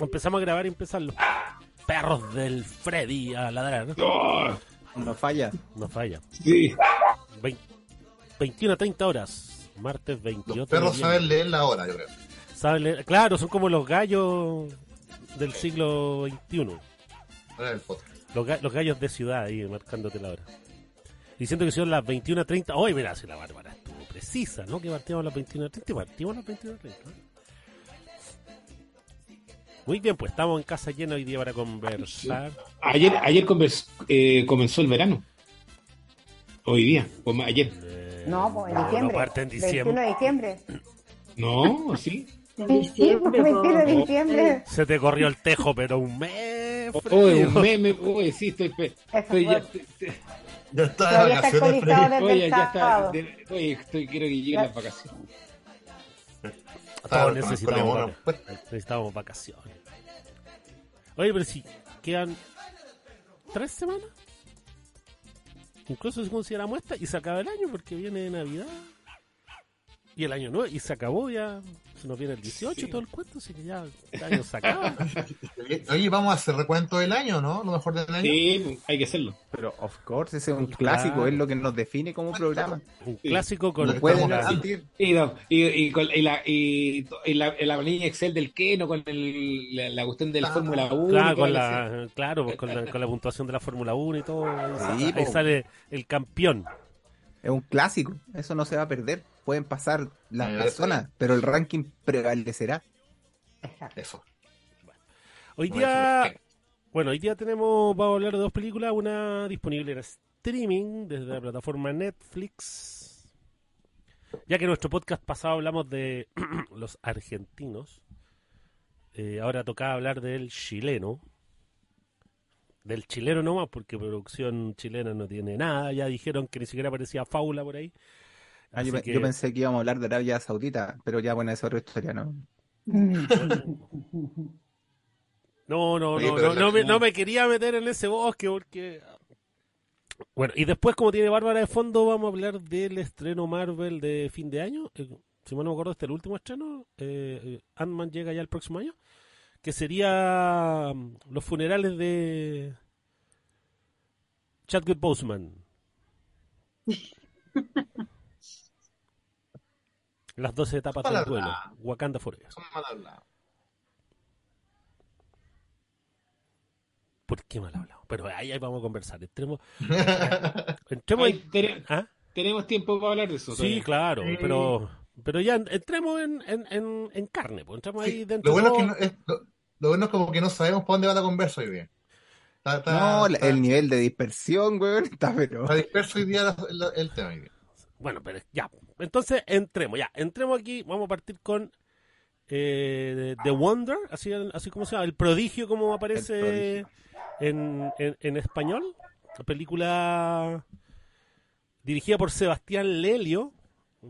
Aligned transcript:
Empezamos 0.00 0.38
a 0.38 0.42
grabar 0.42 0.64
y 0.64 0.68
empiezan 0.68 1.06
los 1.06 1.14
perros 1.86 2.32
del 2.34 2.64
Freddy 2.64 3.34
a 3.34 3.50
ladrar. 3.50 3.88
¿no? 3.88 3.94
Oh, 4.02 4.48
No 4.96 5.14
falla. 5.14 5.50
No 5.76 5.88
falla. 5.88 6.20
sí. 6.30 6.74
Vein- 7.42 7.58
21 8.38 8.74
a 8.74 8.76
30 8.76 9.06
horas. 9.06 9.68
Martes 9.76 10.22
28 10.22 10.56
Los 10.60 10.68
perros 10.68 10.96
saben 10.98 11.28
leer 11.28 11.46
la 11.48 11.64
hora, 11.64 11.86
yo 11.86 11.94
creo. 11.94 12.06
Saben 12.54 12.82
leer- 12.84 13.04
Claro, 13.04 13.38
son 13.38 13.48
como 13.48 13.68
los 13.68 13.86
gallos 13.86 14.72
del 15.38 15.52
siglo 15.52 16.26
XXI. 16.28 16.76
Ahora 17.56 17.70
el 17.72 17.80
podcast. 17.80 18.34
Los, 18.34 18.46
ga- 18.46 18.60
los 18.60 18.72
gallos 18.72 19.00
de 19.00 19.08
ciudad 19.08 19.44
ahí 19.44 19.62
marcándote 19.66 20.18
la 20.20 20.30
hora. 20.30 20.42
Diciendo 21.38 21.64
que 21.64 21.72
son 21.72 21.90
las 21.90 22.04
21.30. 22.04 22.72
Hoy, 22.74 22.92
mira, 22.94 23.14
si 23.16 23.26
la 23.26 23.36
bárbara 23.36 23.72
estuvo 23.72 23.96
precisa, 24.08 24.64
¿no? 24.66 24.80
Que 24.80 24.90
partimos 24.90 25.20
a 25.22 25.24
las 25.24 25.34
21.30 25.34 25.82
y 25.88 25.92
partimos 25.94 26.36
a 26.36 26.40
las 26.40 26.46
21.30. 26.46 26.82
¿no? 27.04 27.30
Muy 29.86 29.98
bien, 29.98 30.16
pues 30.16 30.30
estamos 30.30 30.60
en 30.60 30.64
casa 30.64 30.90
llena 30.90 31.14
hoy 31.14 31.24
día 31.24 31.38
para 31.38 31.52
conversar. 31.52 32.52
Ayer, 32.82 33.12
ayer 33.22 33.44
convers- 33.46 33.88
eh, 34.08 34.44
comenzó 34.46 34.82
el 34.82 34.86
verano. 34.86 35.24
Hoy 36.66 36.84
día, 36.84 37.08
o 37.24 37.32
ma- 37.32 37.46
ayer. 37.46 37.72
Eh, 37.82 38.24
No, 38.28 38.52
pues 38.52 38.72
en 38.74 38.82
diciembre. 38.84 39.02
No 39.02 39.18
parte 39.18 39.40
en 39.42 39.48
21 39.48 39.66
diciembre. 39.66 40.02
de 40.02 40.08
diciembre. 40.08 40.60
No, 41.36 41.96
sí. 41.96 42.26
Sí, 42.60 42.62
En 42.62 42.66
pues, 42.68 42.80
diciembre, 42.94 43.42
21 43.42 43.78
de 43.78 43.84
po. 43.94 44.00
diciembre. 44.00 44.64
Se 44.66 44.86
te 44.86 44.98
corrió 44.98 45.26
el 45.28 45.36
tejo, 45.36 45.74
pero 45.74 45.98
un 45.98 46.18
mes. 46.18 46.94
Oye, 47.10 47.46
frío. 47.46 47.48
un 47.48 47.62
meme, 47.62 47.96
oye, 48.02 48.32
sí, 48.32 48.48
estoy, 48.48 48.66
estoy, 48.68 48.92
estoy 49.12 49.44
ya, 50.72 50.84
está 50.84 51.24
de 51.26 51.34
vacaciones, 51.34 52.22
oye, 52.22 52.50
ya 52.50 52.64
está, 52.64 53.10
de- 53.12 53.46
oye, 53.50 53.72
estoy, 53.72 54.06
quiero 54.08 54.26
que 54.26 54.36
lleguen 54.36 54.62
las 54.62 54.74
vacaciones. 54.74 55.20
Todos 57.08 57.28
el 57.28 57.34
necesitamos, 57.34 58.10
puesto. 58.24 58.52
necesitamos 58.52 59.14
vacaciones. 59.14 59.74
Oye, 61.16 61.32
pero 61.32 61.44
si 61.44 61.64
quedan 62.02 62.36
tres 63.52 63.70
semanas, 63.72 64.02
incluso 65.88 66.22
si 66.24 66.30
consideramos 66.30 66.78
esta, 66.78 66.96
y 66.96 67.06
se 67.06 67.16
acaba 67.16 67.40
el 67.40 67.48
año 67.48 67.68
porque 67.70 67.94
viene 67.94 68.28
Navidad 68.30 68.66
y 70.16 70.24
el 70.24 70.32
año 70.32 70.50
nuevo, 70.50 70.66
y 70.66 70.78
se 70.80 70.92
acabó 70.92 71.30
ya, 71.30 71.60
se 72.00 72.08
nos 72.08 72.18
viene 72.18 72.34
el 72.34 72.40
18 72.40 72.86
y 72.86 72.88
todo 72.90 73.00
el 73.00 73.06
cuento, 73.08 73.38
así 73.38 73.52
que 73.54 73.62
ya 73.62 73.84
el 74.12 74.24
año 74.24 74.42
se 74.42 74.56
acaba. 74.56 74.94
Oye, 75.90 76.08
vamos 76.08 76.30
a 76.30 76.34
hacer 76.34 76.54
recuento 76.56 76.98
del 76.98 77.12
año, 77.12 77.40
¿no? 77.40 77.62
Lo 77.64 77.72
mejor 77.72 77.94
del 77.94 78.14
año. 78.14 78.22
Sí, 78.30 78.60
pues, 78.64 78.78
hay 78.88 78.98
que 78.98 79.04
hacerlo. 79.04 79.34
Pero, 79.50 79.74
of 79.78 79.96
course, 80.04 80.36
ese 80.38 80.50
es 80.52 80.56
un 80.56 80.66
Claro. 80.66 80.78
clásico, 80.78 81.26
es 81.26 81.34
lo 81.34 81.46
que 81.46 81.54
nos 81.54 81.74
define 81.74 82.12
como 82.14 82.32
programa. 82.32 82.80
Un 83.06 83.16
clásico 83.16 83.72
con 83.72 83.86
No 83.86 83.94
No 83.94 84.00
puede 84.00 84.16
no 84.26 84.34
estamos 84.34 84.64
existir. 84.64 84.84
Y, 84.98 85.12
no, 85.12 85.34
y, 85.48 85.64
y 85.66 85.90
con- 85.92 86.08
y 86.14 86.22
la, 86.22 86.42
y, 86.46 87.06
la, 87.34 87.54
la 87.60 87.74
planilla 87.78 88.06
Excel 88.06 88.34
del 88.34 88.52
Keno 88.52 88.88
con 88.88 89.02
el, 89.06 89.76
la, 89.76 89.88
la 89.90 90.04
cuestión 90.06 90.32
de 90.32 90.40
la 90.40 90.48
Ah, 90.48 90.52
Fórmula 90.52 90.84
1. 90.92 91.08
Claro, 91.08 91.34
que 91.34 91.40
con 91.40 91.52
la, 91.52 92.06
claro, 92.14 92.44
pues, 92.44 92.56
con, 92.56 92.74
la, 92.74 92.90
con 92.90 93.00
la 93.00 93.06
puntuación 93.06 93.46
de 93.46 93.52
la 93.52 93.60
Fórmula 93.60 93.94
1 93.94 94.18
y 94.18 94.22
todo. 94.22 94.46
ahí, 94.46 94.98
Sí, 94.98 95.04
ahí 95.16 95.24
po. 95.24 95.30
sale 95.32 95.66
el 95.90 96.06
campeón. 96.06 96.64
Es 97.42 97.50
un 97.50 97.60
clásico, 97.60 98.14
eso 98.34 98.54
no 98.54 98.64
se 98.64 98.76
va 98.76 98.82
a 98.82 98.88
perder. 98.88 99.22
Pueden 99.44 99.64
pasar 99.64 100.08
las 100.30 100.62
personas, 100.62 101.08
pero 101.18 101.34
el 101.34 101.42
ranking 101.42 101.84
prevalecerá. 102.04 102.82
Eso. 103.96 104.22
Hoy 105.56 105.70
No, 105.70 105.76
día, 105.76 106.34
bueno, 106.92 107.10
hoy 107.10 107.18
día 107.18 107.36
tenemos, 107.36 107.96
vamos 107.96 108.12
a 108.12 108.16
hablar 108.16 108.32
de 108.32 108.38
dos 108.38 108.52
películas, 108.52 108.92
una 108.92 109.48
disponible 109.48 109.92
en 109.92 109.98
streaming 109.98 111.08
desde 111.08 111.26
la 111.26 111.40
plataforma 111.40 111.92
Netflix. 111.92 113.32
Ya 114.46 114.58
que 114.58 114.64
en 114.64 114.68
nuestro 114.68 114.90
podcast 114.90 115.22
pasado 115.22 115.54
hablamos 115.54 115.88
de 115.88 116.28
los 116.76 116.98
argentinos, 117.02 118.00
eh, 119.14 119.40
ahora 119.40 119.64
tocaba 119.64 119.94
hablar 119.94 120.20
del 120.20 120.50
chileno. 120.50 121.20
Del 122.90 123.06
chileno 123.06 123.40
nomás, 123.40 123.68
porque 123.68 123.96
producción 123.96 124.74
chilena 124.74 125.14
no 125.14 125.28
tiene 125.28 125.56
nada. 125.56 125.92
Ya 125.92 126.06
dijeron 126.06 126.48
que 126.48 126.58
ni 126.58 126.66
siquiera 126.66 126.88
aparecía 126.88 127.24
Faula 127.24 127.62
por 127.62 127.76
ahí. 127.76 127.92
Ah, 128.72 128.82
yo, 128.82 128.92
que- 129.00 129.20
pensé 129.20 129.52
que 129.52 129.60
íbamos 129.60 129.78
a 129.78 129.80
hablar 129.80 130.00
de 130.00 130.06
Arabia 130.06 130.40
Saudita, 130.40 130.98
pero 131.04 131.20
ya 131.20 131.34
bueno, 131.34 131.52
esa 131.52 131.66
es 131.66 131.72
otra 131.72 131.78
historia, 131.78 132.12
¿no? 132.12 132.34
No, 135.68 136.00
no, 136.00 136.14
Oye, 136.14 136.26
no, 136.26 136.36
no, 136.36 136.54
no 136.54 136.72
me, 136.72 136.82
no 136.82 136.98
me 136.98 137.12
quería 137.12 137.46
meter 137.46 137.76
en 137.76 137.86
ese 137.86 138.08
bosque 138.08 138.48
porque... 138.48 139.00
Bueno, 140.34 140.52
y 140.56 140.64
después, 140.64 140.96
como 140.96 141.12
tiene 141.12 141.28
Bárbara 141.28 141.60
de 141.60 141.68
fondo, 141.68 142.06
vamos 142.06 142.26
a 142.26 142.28
hablar 142.30 142.60
del 142.60 142.98
estreno 142.98 143.46
Marvel 143.46 144.00
de 144.00 144.28
fin 144.32 144.50
de 144.50 144.62
año. 144.62 144.90
Eh, 144.96 145.08
si 145.44 145.54
mal 145.54 145.64
no 145.64 145.70
me 145.70 145.74
acuerdo, 145.74 145.92
este 145.92 146.06
es 146.06 146.08
el 146.08 146.12
último 146.14 146.34
estreno. 146.36 146.86
Eh, 146.98 147.40
eh, 147.44 147.60
Ant-Man 147.76 148.10
llega 148.10 148.32
ya 148.32 148.40
el 148.40 148.48
próximo 148.48 148.80
año. 148.80 148.94
Que 149.62 149.72
sería 149.72 150.92
mm, 150.94 151.16
los 151.30 151.44
funerales 151.44 151.96
de 151.98 152.74
Chadwick 154.66 154.98
Boseman. 154.98 155.54
Las 160.36 160.54
12 160.54 160.78
etapas 160.78 161.04
del 161.12 161.24
duelo. 161.24 161.52
Wakanda 161.80 162.18
Forever. 162.18 162.48
¿Por 167.26 167.44
qué 167.44 167.60
mal 167.60 167.74
hablado? 167.74 168.02
Pero 168.08 168.26
ahí, 168.26 168.50
ahí 168.50 168.58
vamos 168.58 168.78
a 168.80 168.82
conversar. 168.82 169.22
Entremos, 169.22 169.60
entremos 170.90 171.30
¿Ah? 171.88 172.06
tenemos 172.32 172.66
tiempo 172.66 172.98
para 172.98 173.10
hablar 173.12 173.28
de 173.28 173.34
eso. 173.36 173.52
Sí, 173.52 173.58
todavía. 173.58 173.84
claro, 173.84 174.22
Sí. 174.22 174.36
pero 174.40 174.90
pero 175.24 175.40
ya 175.40 175.56
en- 175.56 175.68
entremos 175.70 176.20
en, 176.20 176.42
en, 176.46 176.66
en, 176.70 177.08
en 177.12 177.26
carne, 177.26 177.64
pues 177.64 177.76
entramos 177.78 178.04
ahí 178.04 178.24
dentro 178.24 178.48
lo 178.48 178.52
bueno 178.52 178.68
es 178.72 178.78
que 178.78 178.86
no, 178.86 178.94
es, 178.96 179.12
lo, 179.26 179.46
lo 179.80 179.88
bueno 179.88 180.04
es 180.06 180.10
como 180.10 180.30
que 180.32 180.40
no 180.40 180.50
sabemos 180.50 180.82
para 180.82 180.92
dónde 180.94 181.06
va 181.08 181.14
la 181.14 181.22
conversa 181.22 181.60
hoy 181.60 181.70
día. 181.70 181.90
Está, 182.58 182.76
está- 182.78 182.92
No, 183.00 183.28
la- 183.28 183.34
está- 183.36 183.48
el 183.48 183.62
nivel 183.62 183.88
de 183.88 183.96
dispersión, 183.96 184.80
weón, 184.80 185.04
está 185.04 185.34
pero... 185.34 185.62
está 185.62 185.74
disperso 185.74 186.18
hoy 186.18 186.24
día 186.26 186.42
la- 186.44 186.56
la- 186.70 186.92
el 186.96 187.10
tema. 187.12 187.28
hoy 187.28 187.40
día. 187.40 187.50
Bueno, 187.98 188.22
pero 188.22 188.38
ya. 188.52 188.70
Entonces 188.98 189.42
entremos, 189.46 189.98
ya. 189.98 190.10
Entremos 190.14 190.58
aquí, 190.60 190.82
vamos 190.82 191.04
a 191.04 191.08
partir 191.08 191.38
con 191.40 191.70
eh, 192.48 193.36
The 193.44 193.50
Wonder, 193.50 193.96
así, 194.10 194.32
así 194.52 194.70
como 194.70 194.84
se 194.86 194.92
llama, 194.92 195.04
El 195.04 195.14
Prodigio, 195.14 195.68
como 195.68 195.94
aparece 195.94 196.40
prodigio. 196.40 196.88
en, 197.40 197.90
en, 197.98 198.16
en 198.20 198.36
español. 198.36 198.82
Película 199.46 200.66
dirigida 201.82 202.18
por 202.18 202.30
Sebastián 202.30 203.00
Lelio. 203.02 203.52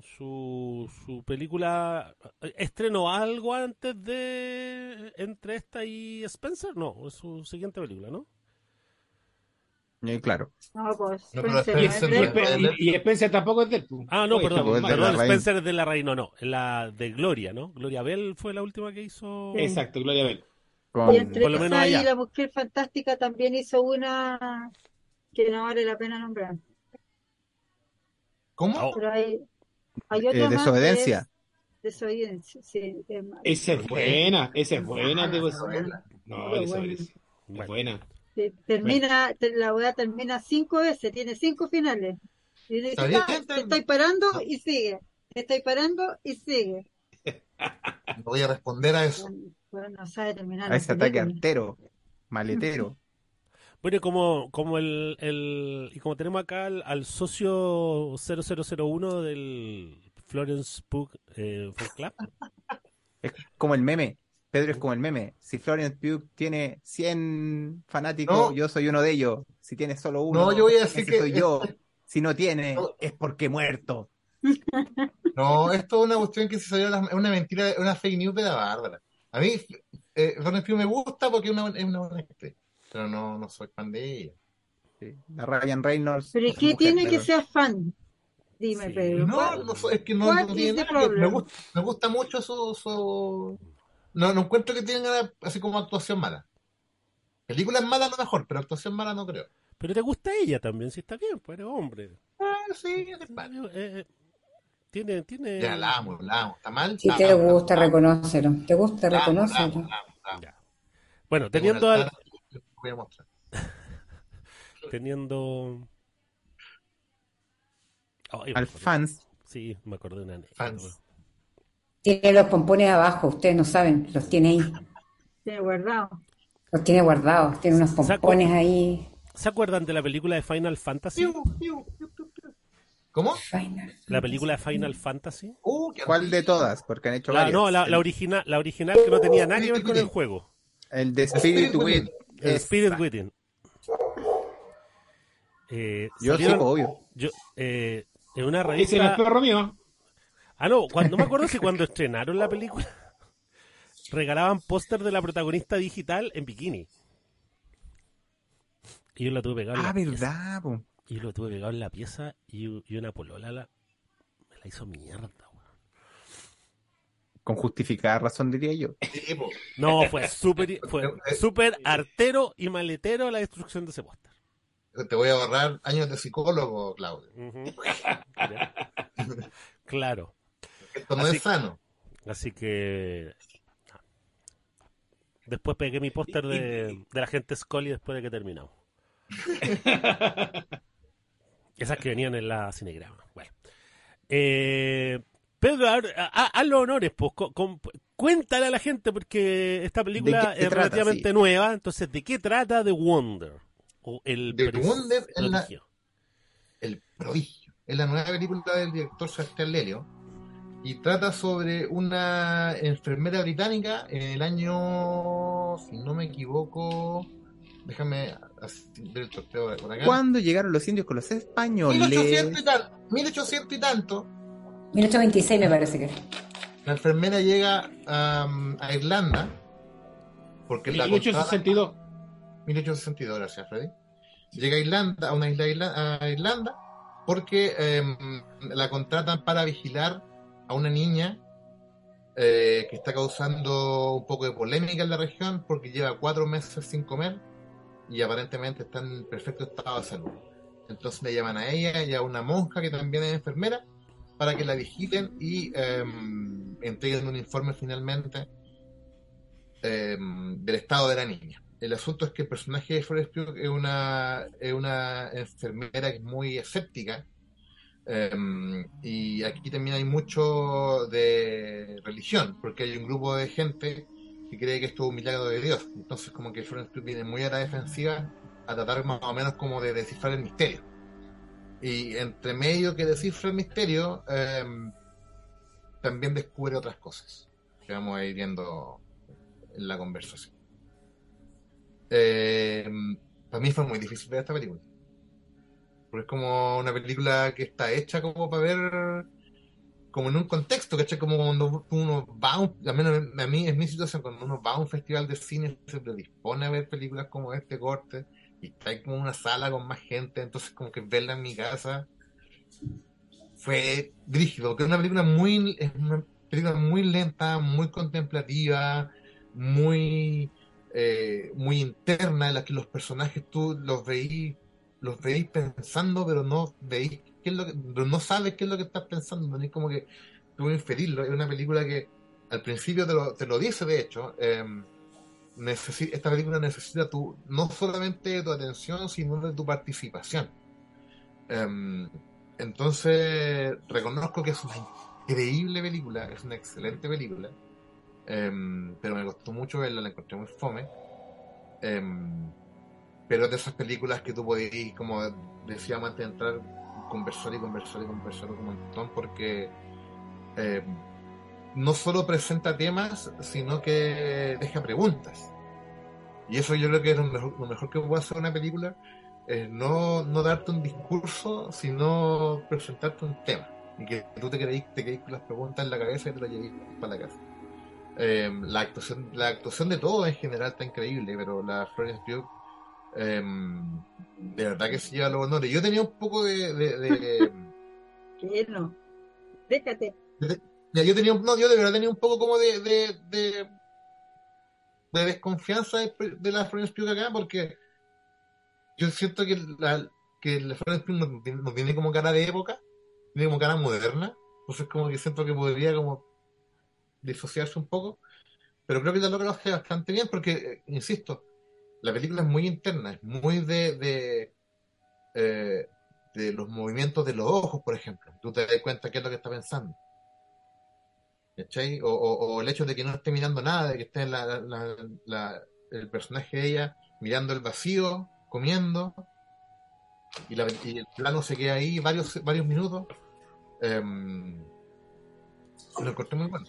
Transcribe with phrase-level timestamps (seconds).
[0.03, 2.15] Su, su película
[2.56, 8.25] estrenó algo antes de entre esta y Spencer no es su siguiente película no
[10.03, 10.53] Eh, claro.
[10.75, 13.62] No, pues, No, Spencer, Y, Spencer ¿no y, es de- Spe- y- y Spencer tampoco
[13.62, 14.06] es del pues.
[14.11, 15.15] ah no Oye, perdón.
[15.21, 18.93] Spencer es de la Reina no la de Gloria no Gloria Bell fue la última
[18.93, 19.55] que hizo.
[19.56, 20.45] Exacto, Gloria Bell.
[20.93, 24.71] Con- Y entre Por lo menos esa y la Mujer Fantástica también hizo una
[25.34, 26.55] que no vale la pena nombrar.
[28.55, 28.79] ¿Cómo?
[28.81, 28.93] Oh.
[28.95, 29.41] Pero hay,
[30.09, 31.19] hay eh, otra más que desobediencia.
[31.21, 31.27] es
[31.83, 33.05] Desobediencia, sí.
[33.09, 33.41] es más.
[33.44, 35.25] Esa es buena, esa es buena.
[35.25, 35.66] Ah, esa.
[36.26, 36.93] No, bueno.
[36.93, 38.00] es buena.
[38.35, 42.17] Sí, Termina, te- la weá termina cinco veces, tiene cinco finales.
[42.69, 45.00] Y dice, "Ah, te estoy parando y sigue.
[45.32, 46.87] Te estoy parando y sigue.
[48.17, 49.23] No voy a responder a eso.
[49.29, 51.79] Bueno, bueno, no sabe terminar A ese ataque artero,
[52.29, 52.97] maletero.
[53.82, 60.12] Bueno, y como, como el, el- y como tenemos acá al, al socio 0001 del
[60.27, 62.12] Florence Pugh eh, Club,
[63.23, 64.19] Es como el meme.
[64.50, 65.35] Pedro es como el meme.
[65.38, 68.53] Si Florence Pugh tiene 100 fanáticos, No.
[68.53, 69.44] yo soy uno de ellos.
[69.61, 71.62] Si tiene solo uno, No, yo voy a decir ese que soy yo.
[72.05, 72.97] Si no tiene, No.
[72.99, 74.11] es porque muerto.
[75.37, 78.43] No, esto es una cuestión que se salió, es una mentira, una fake news de
[78.43, 79.00] la Bárbara.
[79.33, 79.53] A mí,
[80.15, 82.55] eh, Florence Pugh me gusta porque es una, es una buena actriz,
[82.90, 84.32] pero no, no soy fan de ella.
[84.98, 86.31] Sí, La Ryan Reynolds.
[86.32, 87.94] Pero ¿y es qué mujer, tiene que pero- ser fan?
[88.58, 88.92] Dime, Sí.
[88.92, 89.26] Pedro.
[89.26, 92.42] No, ¿cuál- no soy- es que no, no tiene nada me gusta, me gusta mucho
[92.42, 93.58] su, su...
[94.12, 96.44] No, no encuentro que tenga así como actuación mala.
[97.46, 99.46] Películas malas a lo mejor, pero actuación mala no creo.
[99.78, 102.19] Pero te gusta ella también, si está bien, pues eres hombre.
[102.38, 103.66] Ah, sí, es simpático.
[103.69, 104.06] Eh, eh,
[104.90, 105.58] tiene, tiene.
[105.60, 106.56] Ya, la amo, la amo.
[106.56, 106.98] ¿Está mal?
[107.00, 108.52] Si te gusta, reconócelo.
[108.66, 109.88] ¿Te gusta, reconócelo?
[111.31, 112.10] Bueno, teniendo al,
[112.82, 113.27] voy a mostrar.
[114.91, 115.88] teniendo.
[118.55, 119.27] Al fans.
[119.44, 120.77] Sí, me acordé de una anécdota.
[122.03, 124.73] Tiene los pompones abajo, ustedes no saben, los tiene ahí.
[125.43, 126.11] Tiene guardado.
[126.73, 129.09] Los tiene guardados, tiene unos pompones ahí.
[129.35, 131.23] ¿Se acuerdan de la película de Final Fantasy?
[131.26, 132.55] Piu, piu, piu, piu, piu.
[133.11, 133.35] ¿Cómo?
[133.35, 133.93] Final.
[134.06, 135.53] La película de Final Fantasy.
[135.62, 136.85] Uh, ¿Cuál de todas?
[136.85, 137.53] Porque han hecho La, varias.
[137.53, 140.06] no, la, el, la original, la original que no tenía nada que ver con el
[140.06, 140.49] juego.
[140.91, 142.11] el de Spirit Spirit Within.
[142.40, 142.98] El Spirit.
[142.98, 143.32] Within.
[145.70, 146.98] Eh, Yo salieron- obvio.
[147.14, 149.16] yo, eh, en una Ese revista.
[149.16, 149.76] perro mío.
[150.58, 152.87] Ah, no, cuando me acuerdo si cuando estrenaron la película
[154.10, 156.88] regalaban póster de la protagonista digital en bikini.
[159.14, 160.10] Y yo la tuve pegada en Ah, la pieza.
[160.10, 160.84] verdad, po.
[161.08, 163.69] Y yo lo tuve pegado en la pieza y, y una polola la,
[164.50, 165.31] me la hizo mierda.
[167.50, 168.94] Con justificada razón diría yo.
[169.76, 171.02] No, fue súper fue
[171.37, 174.31] súper artero y maletero la destrucción de ese póster.
[175.08, 177.29] Te voy a ahorrar años de psicólogo, Claudio.
[179.85, 180.32] Claro.
[180.94, 181.81] Esto no Así- es sano.
[182.25, 183.32] Así que.
[185.47, 188.70] Después pegué mi póster de, de la gente Scully después de que terminamos.
[191.76, 193.25] Esas que venían en la cinegrama.
[193.35, 193.50] Bueno.
[194.29, 195.19] Eh,
[195.61, 197.33] Pedro, a- a- haz los honores, pues.
[197.35, 197.81] con- con-
[198.17, 200.75] cuéntale a la gente, porque esta película ¿De qué es trata?
[200.89, 201.35] relativamente Sí.
[201.35, 201.73] nueva.
[201.73, 203.53] Entonces, ¿de qué trata The Wonder?
[204.03, 205.87] O el The pres- Wonder es la- prodigio.
[206.81, 207.75] El prodigio.
[207.87, 210.07] Es la nueva película del director Sebastián Lelio
[210.83, 217.27] y trata sobre una enfermera británica en el año, si no me equivoco,
[217.85, 218.35] déjame
[219.12, 220.05] ver el sorteo por acá.
[220.07, 221.99] ¿Cuándo llegaron los indios con los españoles?
[222.09, 224.27] 1800 y, tal, 1800 y tanto,
[224.92, 226.10] 1826 me parece que
[226.84, 228.48] la enfermera llega a,
[228.81, 229.48] a Irlanda
[230.66, 231.94] porque la contratan- 1862.
[232.66, 233.88] 1862, gracias, Freddy.
[234.52, 236.75] Llega a Irlanda, a una isla a Irlanda,
[237.26, 238.02] porque eh,
[238.75, 240.22] la contratan para vigilar
[240.69, 241.38] a una niña
[242.37, 246.84] eh, que está causando un poco de polémica en la región porque lleva cuatro meses
[246.87, 247.38] sin comer
[248.08, 250.31] y aparentemente está en perfecto estado de salud.
[250.88, 253.84] Entonces le llaman a ella y a una monja que también es enfermera
[254.40, 256.02] para que la vigilen y eh,
[256.81, 258.48] entreguen un informe finalmente
[259.82, 261.62] eh, del estado de la niña.
[261.78, 266.56] El asunto es que el personaje de Florence Pugh es una, es una enfermera muy
[266.56, 267.26] escéptica.
[268.06, 274.06] eh, y aquí también hay mucho de religión, porque hay un grupo de gente
[274.50, 275.87] que cree que esto es un milagro de Dios.
[275.94, 278.32] Entonces, como que Florence Pugh viene muy a la defensiva
[278.66, 280.89] a tratar más o menos como de descifrar el misterio.
[281.82, 284.65] Y entre medio que descifra el misterio, eh,
[286.03, 287.49] también descubre otras cosas
[287.87, 289.00] que vamos a ir viendo
[289.75, 290.55] en la conversación.
[292.11, 292.88] Eh,
[293.50, 294.81] para mí fue muy difícil ver esta película.
[296.11, 299.26] Porque es como una película que está hecha como para ver
[300.11, 301.19] como en un contexto, ¿cachai?
[301.19, 304.88] Como cuando uno va, a a mí es mi situación, cuando uno va a un
[304.88, 308.26] festival de cine se predispone a ver películas como este corte
[308.61, 312.07] y está como una sala con más gente, entonces como que verla en mi casa
[313.57, 319.11] fue rígido, porque es una película muy, es una película muy lenta, muy contemplativa,
[319.55, 320.50] muy
[320.93, 324.57] eh, muy interna en la que los personajes tú los veís
[325.00, 328.76] los veís pensando pero no veís qué es lo que, no sabes qué es lo
[328.76, 330.09] que estás pensando tenéis como que
[330.57, 332.09] tú inferirlo es una película que
[332.50, 334.64] al principio te lo, te lo dice de hecho eh,
[335.69, 340.50] esta película necesita tu no solamente tu atención sino de tu participación
[341.49, 342.09] Eh,
[342.59, 344.76] entonces reconozco que es una
[345.26, 347.50] increíble película es una excelente película
[348.26, 350.88] Em, pero me costó mucho verla, la encontré muy fome.
[351.83, 352.52] Em,
[353.29, 355.23] pero de esas películas que tú podías, como
[355.67, 356.61] decíamos antes de entrar,
[357.09, 359.75] conversar y conversar y conversar un montón, porque
[360.57, 361.10] em,
[361.75, 365.53] no solo presenta temas, sino que deja preguntas.
[366.49, 368.97] Y eso yo creo que es lo mejor, lo mejor que puede hacer una película,
[369.47, 373.69] es no, no darte un discurso, sino presentarte un tema.
[373.99, 376.41] Y que tú te quedéis, te quedéis con las preguntas en la cabeza y te
[376.41, 377.37] las llevéis para la casa.
[378.17, 382.45] Eh, la actuación, la actuación de todo en general está increíble, pero la Florence Pugh
[383.17, 383.43] eh,
[384.39, 385.71] de verdad que se lleva los honores.
[385.71, 387.50] Yo tenía un poco de, de-
[388.69, 388.95] no.
[389.69, 390.15] Déjate.
[390.92, 393.70] Mira, yo tenía, un- no, yo de verdad un poco como de, de, de,
[395.12, 397.76] de desconfianza de, de la Florence Pugh acá, porque
[398.97, 401.26] yo siento que la, que la Florence Pugh no,
[401.62, 402.82] no tiene como cara de época,
[403.32, 406.26] tiene como cara moderna, entonces como que siento que podría como
[407.23, 408.20] disociarse un poco,
[408.87, 411.47] pero creo que la logra hacer bastante bien, porque, eh, insisto,
[412.02, 414.54] la película es muy interna, es muy de, de,
[415.35, 415.90] eh,
[416.35, 418.32] de los movimientos de los ojos, por ejemplo.
[418.40, 419.94] Tú te das cuenta qué es lo que está pensando.
[422.02, 425.62] O, el hecho de que no esté mirando nada, de que esté la- la- la-
[425.90, 429.14] el personaje de ella mirando el vacío, comiendo,
[430.49, 430.55] y,
[430.88, 433.07] y el plano se queda ahí varios, varios minutos.
[433.83, 434.62] Em,
[436.02, 436.67] lo encontré muy bueno.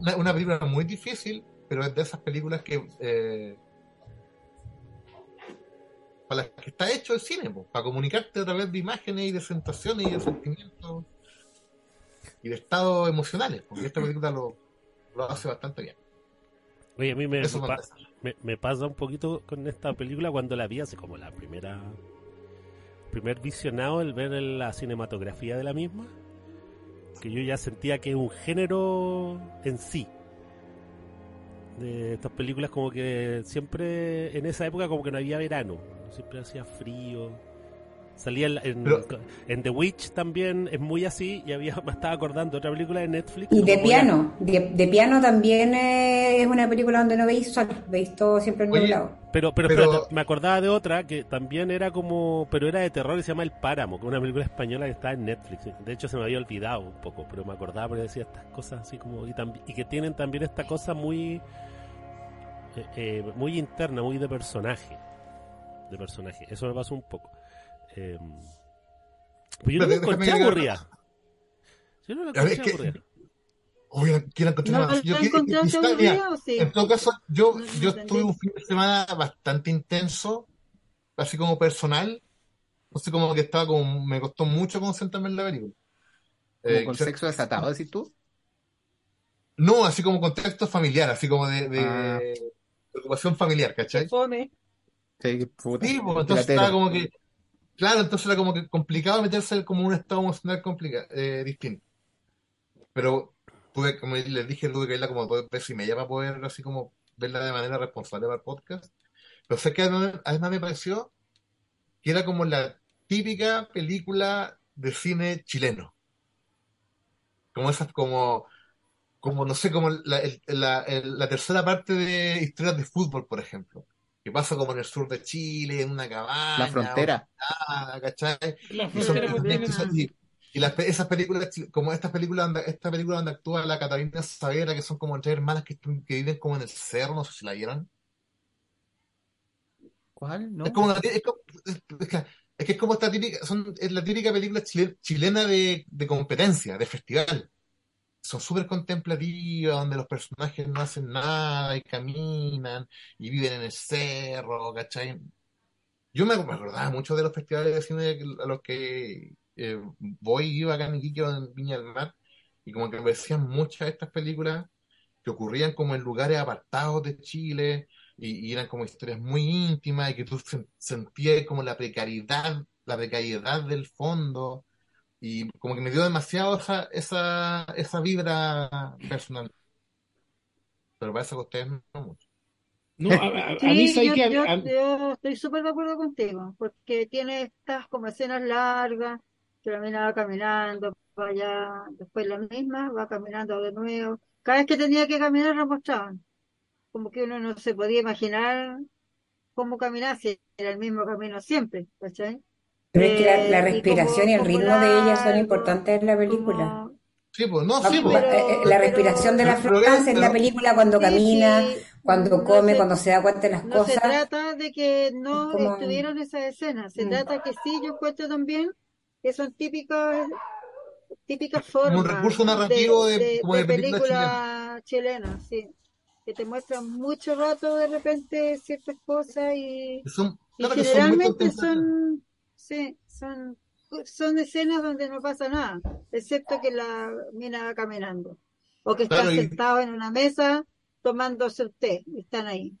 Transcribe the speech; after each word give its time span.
Una, 0.00 0.16
una 0.16 0.32
película 0.32 0.58
muy 0.60 0.84
difícil, 0.84 1.44
pero 1.68 1.84
es 1.84 1.94
de 1.94 2.02
esas 2.02 2.20
películas 2.20 2.62
que 2.62 2.88
eh, 3.00 3.56
para 6.28 6.42
las 6.42 6.50
que 6.50 6.70
está 6.70 6.90
hecho 6.90 7.14
el 7.14 7.20
cine, 7.20 7.50
para 7.70 7.84
comunicarte 7.84 8.40
a 8.40 8.44
través 8.44 8.72
de 8.72 8.78
imágenes 8.78 9.26
y 9.26 9.32
de 9.32 9.40
sensaciones 9.40 10.06
y 10.06 10.10
de 10.10 10.20
sentimientos 10.20 11.04
y 12.42 12.48
de 12.48 12.56
estados 12.56 13.08
emocionales, 13.08 13.62
porque 13.68 13.86
esta 13.86 14.00
película 14.00 14.30
lo, 14.30 14.56
lo 15.14 15.24
hace 15.30 15.48
bastante 15.48 15.82
bien. 15.82 15.96
Oye, 16.98 17.12
a 17.12 17.16
mí 17.16 17.26
me, 17.26 17.48
pa- 17.66 17.80
me- 18.22 18.36
me 18.42 18.56
pasa 18.56 18.86
un 18.86 18.94
poquito 18.94 19.42
con 19.46 19.66
esta 19.66 19.92
película 19.94 20.30
cuando 20.30 20.56
la 20.56 20.66
vi 20.66 20.80
hace 20.80 20.96
como 20.96 21.16
la 21.16 21.30
primera 21.30 21.80
primer 23.10 23.40
visionado 23.40 24.00
el 24.00 24.14
ver 24.14 24.32
la 24.32 24.72
cinematografía 24.72 25.56
de 25.56 25.64
la 25.64 25.74
misma 25.74 26.06
que 27.20 27.30
yo 27.30 27.40
ya 27.42 27.56
sentía 27.56 27.98
que 28.00 28.10
es 28.10 28.16
un 28.16 28.30
género 28.30 29.40
en 29.64 29.78
sí. 29.78 30.06
De 31.78 32.14
estas 32.14 32.32
películas 32.32 32.70
como 32.70 32.90
que 32.90 33.42
siempre 33.44 34.36
en 34.36 34.44
esa 34.46 34.66
época 34.66 34.88
como 34.88 35.02
que 35.02 35.10
no 35.10 35.18
había 35.18 35.38
verano 35.38 35.78
siempre 36.10 36.40
hacía 36.40 36.64
frío 36.64 37.30
salía 38.22 38.46
en, 38.46 38.58
en- 38.62 38.84
Pero- 38.84 39.00
en 39.48 39.62
The 39.62 39.70
Witch 39.70 40.10
también 40.12 40.68
es 40.72 40.80
muy 40.80 41.04
así 41.04 41.42
y 41.46 41.52
había 41.52 41.76
me 41.84 41.92
estaba 41.92 42.14
acordando 42.14 42.52
de 42.52 42.58
otra 42.58 42.70
película 42.70 43.00
de 43.00 43.08
Netflix 43.08 43.48
Y 43.52 43.62
de 43.62 43.78
piano, 43.78 44.32
de, 44.38 44.70
de 44.74 44.88
piano 44.88 45.20
también 45.20 45.74
eh, 45.74 46.40
es 46.40 46.46
una 46.46 46.68
película 46.68 47.00
donde 47.00 47.16
no 47.16 47.26
veis 47.26 47.52
sol, 47.52 47.68
veis 47.88 48.14
todo 48.16 48.40
siempre 48.40 48.66
en 48.66 48.72
Oye, 48.72 48.80
nublado. 48.82 49.10
Pero, 49.32 49.54
pero, 49.54 49.68
Pero- 49.68 49.82
espérate, 49.84 50.14
me 50.14 50.20
acordaba 50.20 50.60
de 50.60 50.68
otra 50.68 51.06
que 51.06 51.24
también 51.24 51.70
era 51.70 51.90
como, 51.90 52.46
pero 52.50 52.68
era 52.68 52.80
de 52.80 52.90
terror 52.90 53.18
y 53.18 53.22
se 53.22 53.28
llama 53.28 53.42
El 53.44 53.50
Páramo, 53.50 53.98
que 53.98 54.04
es 54.04 54.08
una 54.08 54.20
película 54.20 54.44
española 54.44 54.84
que 54.86 54.92
está 54.92 55.12
en 55.12 55.24
Netflix. 55.24 55.68
De 55.84 55.92
hecho 55.92 56.06
se 56.08 56.16
me 56.18 56.24
había 56.24 56.38
olvidado 56.38 56.80
un 56.80 56.92
poco, 57.00 57.26
pero 57.30 57.44
me 57.44 57.52
acordaba 57.54 57.88
porque 57.88 58.02
decía 58.02 58.22
estas 58.24 58.44
cosas 58.46 58.82
así 58.82 58.98
como, 58.98 59.26
y, 59.26 59.34
y 59.66 59.72
que 59.74 59.84
tienen 59.86 60.14
también 60.14 60.44
esta 60.44 60.64
cosa 60.64 60.92
muy, 60.94 61.40
eh, 62.76 62.84
eh, 62.96 63.32
muy 63.36 63.58
interna, 63.58 64.02
muy 64.02 64.18
de 64.18 64.28
personaje, 64.28 64.96
de 65.90 65.96
personaje. 65.98 66.46
Eso 66.50 66.66
me 66.68 66.74
pasó 66.74 66.94
un 66.94 67.02
poco. 67.02 67.30
Eh, 67.96 68.18
pues 69.62 69.74
yo 69.76 69.86
no 69.86 69.92
Espérate, 69.92 69.94
encontré 69.96 70.32
aburrida. 70.32 70.88
Yo 72.08 72.14
no 72.14 72.32
ver, 72.32 72.52
encontré 72.52 72.72
aburrida. 72.72 73.04
Oye, 73.94 74.24
quiero 74.34 74.50
encontrar 74.52 74.80
¿No 74.80 74.86
más. 74.88 75.02
Yo 75.02 75.16
sí? 75.18 76.56
En 76.58 76.72
todo 76.72 76.88
caso, 76.88 77.12
yo, 77.28 77.54
No, 77.58 77.64
yo 77.80 77.90
entendí. 77.90 78.08
tuve 78.08 78.22
un 78.24 78.34
fin 78.36 78.52
de 78.56 78.64
semana 78.64 79.04
bastante 79.16 79.70
intenso, 79.70 80.46
así 81.16 81.36
como 81.36 81.58
personal. 81.58 82.22
No 82.90 82.98
sé, 82.98 83.10
como 83.10 83.34
que 83.34 83.40
estaba 83.42 83.66
como, 83.66 84.04
me 84.06 84.20
costó 84.20 84.44
mucho 84.44 84.80
concentrarme 84.80 85.28
en 85.28 85.36
la 85.36 85.44
película. 85.44 85.72
Eh, 86.64 86.84
con 86.84 86.94
sexo 86.94 87.26
desatado, 87.26 87.70
decís 87.70 87.90
tú. 87.90 88.12
No, 89.56 89.84
así 89.84 90.02
como 90.02 90.20
contexto 90.20 90.66
familiar, 90.66 91.10
así 91.10 91.28
como 91.28 91.46
de, 91.46 91.68
de 91.68 91.80
Ah. 91.80 92.20
preocupación 92.90 93.36
familiar, 93.36 93.74
¿cachai? 93.74 94.08
Fome. 94.08 94.50
Sí, 95.20 95.46
puta. 95.46 95.86
Sí, 95.86 96.00
pues, 96.02 96.16
entonces 96.18 96.48
estaba 96.48 96.70
como 96.70 96.90
que, 96.90 97.08
claro, 97.76 98.00
entonces 98.00 98.26
era 98.26 98.36
como 98.36 98.54
que 98.54 98.68
complicado 98.68 99.22
meterse 99.22 99.64
como 99.64 99.86
un 99.86 99.94
estado 99.94 100.20
emocional 100.22 100.62
complicado, 100.62 101.06
eh, 101.10 101.42
distinto. 101.44 101.84
Pero 102.92 103.34
tuve, 103.72 103.98
como 103.98 104.16
les 104.16 104.48
dije, 104.48 104.68
tuve 104.68 104.86
que 104.86 104.92
verla 104.92 105.08
como 105.08 105.26
dos 105.26 105.48
veces 105.50 105.70
y 105.70 105.74
media 105.74 105.94
para 105.94 106.08
poder 106.08 106.44
así 106.44 106.62
como 106.62 106.92
verla 107.16 107.44
de 107.44 107.52
manera 107.52 107.78
responsable 107.78 108.26
para 108.26 108.36
el 108.36 108.42
podcast. 108.42 108.92
Pero 109.48 109.60
sé 109.60 109.72
que 109.74 109.82
además, 109.82 110.50
me 110.50 110.60
pareció 110.60 111.12
que 112.02 112.12
era 112.12 112.24
como 112.26 112.46
la 112.46 112.80
típica 113.08 113.68
película 113.72 114.60
de 114.76 114.92
cine 114.92 115.44
chileno. 115.44 115.94
Como 117.54 117.70
esas, 117.70 117.92
como, 117.92 118.46
como 119.20 119.44
no 119.46 119.54
sé, 119.54 119.72
como 119.72 119.90
la, 119.90 120.22
la 120.46 121.28
tercera 121.30 121.64
parte 121.64 121.94
de 121.94 122.42
historias 122.42 122.76
de 122.78 122.84
fútbol, 122.84 123.26
por 123.28 123.40
ejemplo. 123.40 123.86
Que 124.24 124.30
pasa 124.30 124.54
como 124.56 124.72
en 124.72 124.78
el 124.78 124.84
sur 124.84 125.08
de 125.08 125.20
Chile, 125.22 125.82
en 125.82 125.90
una 125.90 126.08
cabaña, 126.08 126.58
La 126.58 126.66
frontera. 126.68 127.28
¿cachai? 128.00 128.38
La 128.70 128.84
Y, 128.84 129.02
son- 129.02 129.16
frontera 129.16 129.26
y- 129.26 129.40
bien, 129.40 129.62
porteña. 129.64 129.90
y- 129.92 130.10
y 130.54 130.60
las 130.60 130.72
pe- 130.74 130.88
esas 130.88 131.06
películas, 131.08 131.48
como 131.72 131.92
estas 131.92 132.10
películas, 132.12 132.46
donde- 132.46 132.70
esta 132.70 132.90
película 132.90 133.16
donde 133.16 133.32
actúa 133.32 133.64
la 133.66 133.78
Catalina 133.78 134.22
Savera, 134.22 134.74
que 134.74 134.82
son 134.82 134.98
como 134.98 135.20
tres 135.20 135.32
hermanas 135.34 135.64
que, 135.64 135.78
viven 136.06 136.38
como 136.38 136.56
en 136.56 136.62
el 136.62 136.68
cerro, 136.68 137.14
no 137.14 137.24
sé 137.24 137.32
si 137.32 137.44
la 137.46 137.52
vieron. 137.52 137.90
¿Cuál? 140.14 140.54
No. 140.56 140.66
Es 140.66 140.72
como 140.72 140.86
una- 140.86 141.00
es 141.02 141.22
como- 141.22 141.38
es- 141.64 141.82
es 142.00 142.08
que 142.08 142.16
es 142.58 142.66
que 142.66 142.72
es 142.72 142.78
como 142.78 142.92
esta 142.92 143.10
típica, 143.10 143.44
son, 143.44 143.74
es 143.80 143.90
la 143.90 144.04
típica 144.04 144.32
película 144.32 144.62
chile- 144.62 144.96
chilena 145.00 145.44
de, 145.46 145.84
de 145.88 146.06
competencia, 146.06 146.78
de 146.78 146.86
festival. 146.86 147.50
Son 148.22 148.40
súper 148.40 148.66
contemplativas, 148.66 149.74
donde 149.80 149.96
los 149.96 150.06
personajes 150.06 150.68
no 150.68 150.80
hacen 150.80 151.08
nada 151.08 151.76
y 151.76 151.82
caminan 151.82 152.88
y 153.18 153.30
viven 153.30 153.54
en 153.54 153.62
el 153.62 153.72
cerro, 153.72 154.72
¿cachai? 154.74 155.20
Yo 156.14 156.26
me, 156.26 156.34
acordaba 156.34 156.90
mucho 156.90 157.16
de 157.16 157.22
los 157.22 157.32
festivales 157.34 157.74
de 157.74 157.82
cine 157.82 158.18
a 158.42 158.46
los 158.46 158.60
que 158.62 159.32
eh, 159.56 159.80
voy 159.98 160.46
iba 160.46 160.74
acá 160.74 160.86
en 160.86 160.96
Iquique 160.96 161.22
o 161.22 161.30
en 161.36 161.54
Viña 161.54 161.78
del 161.78 161.86
Mar, 161.92 162.14
y 162.64 162.72
como 162.72 162.90
que 162.90 163.00
me 163.00 163.10
decían 163.12 163.48
muchas 163.48 163.86
de 163.86 163.92
estas 163.92 164.10
películas 164.10 164.66
que 165.24 165.30
ocurrían 165.30 165.72
como 165.74 165.94
en 165.94 166.02
lugares 166.02 166.38
apartados 166.38 167.02
de 167.04 167.18
Chile, 167.20 167.88
y, 168.16 168.48
y 168.48 168.52
eran 168.52 168.68
como 168.68 168.84
historias 168.84 169.20
muy 169.20 169.42
íntimas, 169.42 170.10
y 170.10 170.16
que 170.16 170.24
tú 170.24 170.38
sen- 170.38 170.68
sentías 170.78 171.46
como 171.46 171.62
la 171.62 171.76
precariedad, 171.78 172.64
la 172.86 172.96
precariedad 172.96 173.62
del 173.64 173.86
fondo, 173.86 174.64
y 175.22 175.50
como 175.60 175.76
que 175.76 175.82
me 175.82 175.92
dio 175.92 176.04
demasiado 176.04 176.58
esa, 176.58 176.84
esa, 176.92 177.64
esa 177.76 178.02
vibra 178.02 178.98
personal. 179.08 179.52
Pero 180.98 181.12
parece 181.12 181.34
que 181.34 181.40
ustedes 181.40 181.68
no 181.68 181.82
mucho. 182.02 182.28
No, 182.98 183.20
a, 183.20 183.28
a- 183.28 183.70
a 183.72 183.74
mí 183.74 183.88
Sí, 183.88 183.88
sabes 183.88 184.12
yo, 184.12 184.14
que 184.14 184.24
a- 184.24 184.28
yo- 184.28 184.46
a- 184.52 184.62
yo 184.62 185.12
estoy 185.12 185.36
súper 185.36 185.62
de 185.62 185.70
acuerdo 185.70 185.96
contigo, 185.96 186.54
porque 186.58 187.06
tiene 187.06 187.42
estas 187.42 187.86
como 187.88 188.06
escenas 188.08 188.42
largas, 188.42 189.20
que 189.62 189.70
la 189.70 189.78
mina 189.80 190.04
va 190.06 190.14
caminando 190.14 190.92
para 191.14 191.30
allá, 191.30 191.84
después 191.92 192.26
la 192.26 192.38
misma 192.38 192.90
va 192.92 193.08
caminando 193.08 193.60
de 193.62 193.72
nuevo. 193.72 194.18
Cada 194.42 194.58
vez 194.58 194.66
que 194.66 194.76
tenía 194.76 195.06
que 195.06 195.18
caminar 195.18 195.54
la 195.56 195.64
mostraban. 195.66 196.24
Como 196.92 197.10
que 197.10 197.24
uno 197.24 197.38
no 197.40 197.56
se 197.58 197.74
podía 197.74 198.00
imaginar 198.00 198.78
cómo 199.54 199.78
caminar 199.78 200.18
si 200.18 200.40
era 200.56 200.70
el 200.70 200.78
mismo 200.78 201.04
camino 201.06 201.40
siempre, 201.40 201.88
¿cachai? 202.00 202.42
Pero 202.92 203.06
es 203.06 203.18
que 203.18 203.24
la, 203.24 203.36
la 203.48 203.58
Eh, 203.58 203.70
y 203.70 203.72
respiración 203.72 204.28
y 204.28 204.32
el 204.34 204.38
como- 204.40 204.48
ritmo 204.50 204.72
como 204.74 204.80
de 204.84 205.00
ella 205.02 205.16
son 205.16 205.38
importantes 205.38 206.00
en 206.00 206.06
la 206.06 206.16
película. 206.16 206.64
como- 206.68 206.92
Sí, 207.34 207.46
pues 207.46 207.66
no, 207.66 207.76
Ah, 207.76 207.88
sí, 207.90 208.00
pues. 208.02 208.16
eh, 208.16 208.26
eh, 208.28 208.56
la 208.66 208.76
pero- 208.76 208.78
respiración 208.80 209.36
de 209.38 209.44
la 209.46 209.56
pero- 209.56 209.68
Florence 209.70 210.10
en 210.10 210.20
la 210.20 210.26
pero- 210.26 210.32
película 210.34 210.74
cuando 210.74 210.98
Sí, 210.98 211.04
camina, 211.04 211.60
sí, 211.62 211.76
cuando 212.02 212.36
no 212.36 212.44
come, 212.44 212.72
se- 212.72 212.76
cuando 212.76 212.96
se 212.96 213.10
da 213.10 213.22
cuenta 213.22 213.40
de 213.40 213.50
las 213.50 213.64
No 213.64 213.84
se 213.86 213.94
cosas. 213.94 214.02
trata 214.10 214.54
de 214.54 214.70
que 214.72 215.10
no 215.14 215.50
como- 215.52 215.72
estuvieran 215.74 216.18
esas 216.18 216.42
escenas, 216.42 216.92
se 216.92 217.06
Mm. 217.06 217.08
trata 217.10 217.42
que 217.42 217.52
sí, 217.64 217.80
yo 217.82 217.94
encuentro 217.94 218.28
también 218.28 218.70
que 219.22 219.32
son 219.32 219.52
típicas, 219.54 220.26
típicas 221.24 221.64
Como 221.70 221.84
un 221.86 221.94
formas 221.94 222.16
recurso 222.16 222.44
narrativo 222.44 223.06
de- 223.06 223.38
como 223.40 223.54
de 223.56 223.64
película 223.64 223.98
película 224.00 224.80
chilena, 224.84 225.40
sí. 225.48 225.70
Que 226.26 226.34
te 226.34 226.44
muestran 226.44 226.88
mucho 226.90 227.34
rato 227.34 227.76
de 227.76 227.86
repente 227.86 228.58
ciertas 228.62 228.96
cosas 229.06 229.54
y, 229.56 230.02
Son, 230.04 230.38
y 230.58 230.64
claro 230.64 230.74
muy 230.76 230.84
generalmente 230.84 231.50
son, 231.50 232.22
sí, 232.74 232.98
son, 233.06 233.58
son 234.04 234.38
escenas 234.38 234.82
donde 234.82 235.08
no 235.08 235.20
pasa 235.20 235.48
nada, 235.48 235.80
excepto 236.10 236.60
que 236.60 236.70
la 236.70 237.10
mina 237.32 237.64
va 237.64 237.74
caminando. 237.74 238.38
o 238.84 238.96
que 238.96 239.06
Claro, 239.06 239.30
están 239.30 239.38
y- 239.38 239.48
sentados 239.48 239.80
en 239.84 239.90
una 239.94 240.10
mesa 240.10 240.64
tomándose 241.02 241.62
el 241.64 241.74
té, 241.74 242.02
y 242.06 242.20
están 242.20 242.46
ahí, 242.46 242.76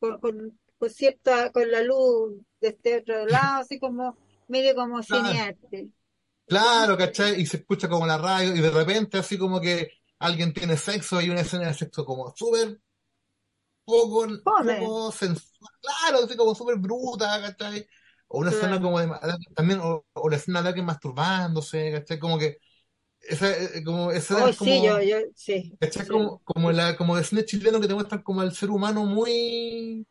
con, 0.00 0.18
con, 0.20 0.58
con 0.78 0.90
cierta, 0.90 1.52
con 1.52 1.70
la 1.70 1.82
luz 1.82 2.34
de 2.60 2.68
este 2.68 2.98
otro 2.98 3.26
lado, 3.26 3.60
así 3.62 3.78
como, 3.78 4.16
medio 4.48 4.74
como 4.74 5.02
Claro. 5.02 5.24
cinearte. 5.26 5.88
Claro, 6.46 6.96
¿cachai? 6.96 7.40
Y 7.40 7.46
se 7.46 7.58
escucha 7.58 7.88
como 7.88 8.06
la 8.06 8.18
radio 8.18 8.54
y 8.54 8.60
de 8.60 8.70
repente 8.70 9.18
así 9.18 9.36
como 9.38 9.60
que 9.60 9.90
alguien 10.20 10.52
tiene 10.52 10.76
sexo 10.76 11.20
y 11.20 11.28
una 11.30 11.40
escena 11.42 11.66
de 11.68 11.74
sexo 11.74 12.04
como 12.04 12.34
súper 12.36 12.80
poco 13.84 15.12
sensual, 15.12 15.70
claro, 15.80 16.24
así 16.24 16.36
como 16.36 16.54
súper 16.54 16.76
bruta, 16.76 17.40
¿cachai? 17.40 17.86
O 18.28 18.40
una 18.40 18.50
escena 18.50 18.80
como 18.80 19.00
de, 19.00 19.08
también, 19.54 19.80
o, 19.82 20.04
o 20.14 20.28
la 20.30 20.36
escena 20.36 20.62
de 20.62 20.68
alguien 20.68 20.86
masturbándose, 20.86 21.92
¿cachai? 21.92 22.18
Como 22.18 22.38
que 22.38 22.58
esa, 23.22 23.50
eh, 23.52 23.84
como, 23.84 24.12
esa 24.12 24.44
es 24.44 24.54
como, 24.56 24.74
sí, 24.74 24.82
yo, 24.82 25.00
yo, 25.02 25.16
sí. 25.34 25.78
sí. 25.80 26.06
Como, 26.08 26.40
como 26.44 26.72
la, 26.72 26.96
como 26.96 27.16
de 27.16 27.24
cine 27.24 27.44
chileno 27.44 27.80
que 27.80 27.88
te 27.88 27.94
muestran 27.94 28.22
como 28.22 28.40
al 28.42 28.54
ser 28.54 28.70
humano 28.70 29.04
muy, 29.06 30.06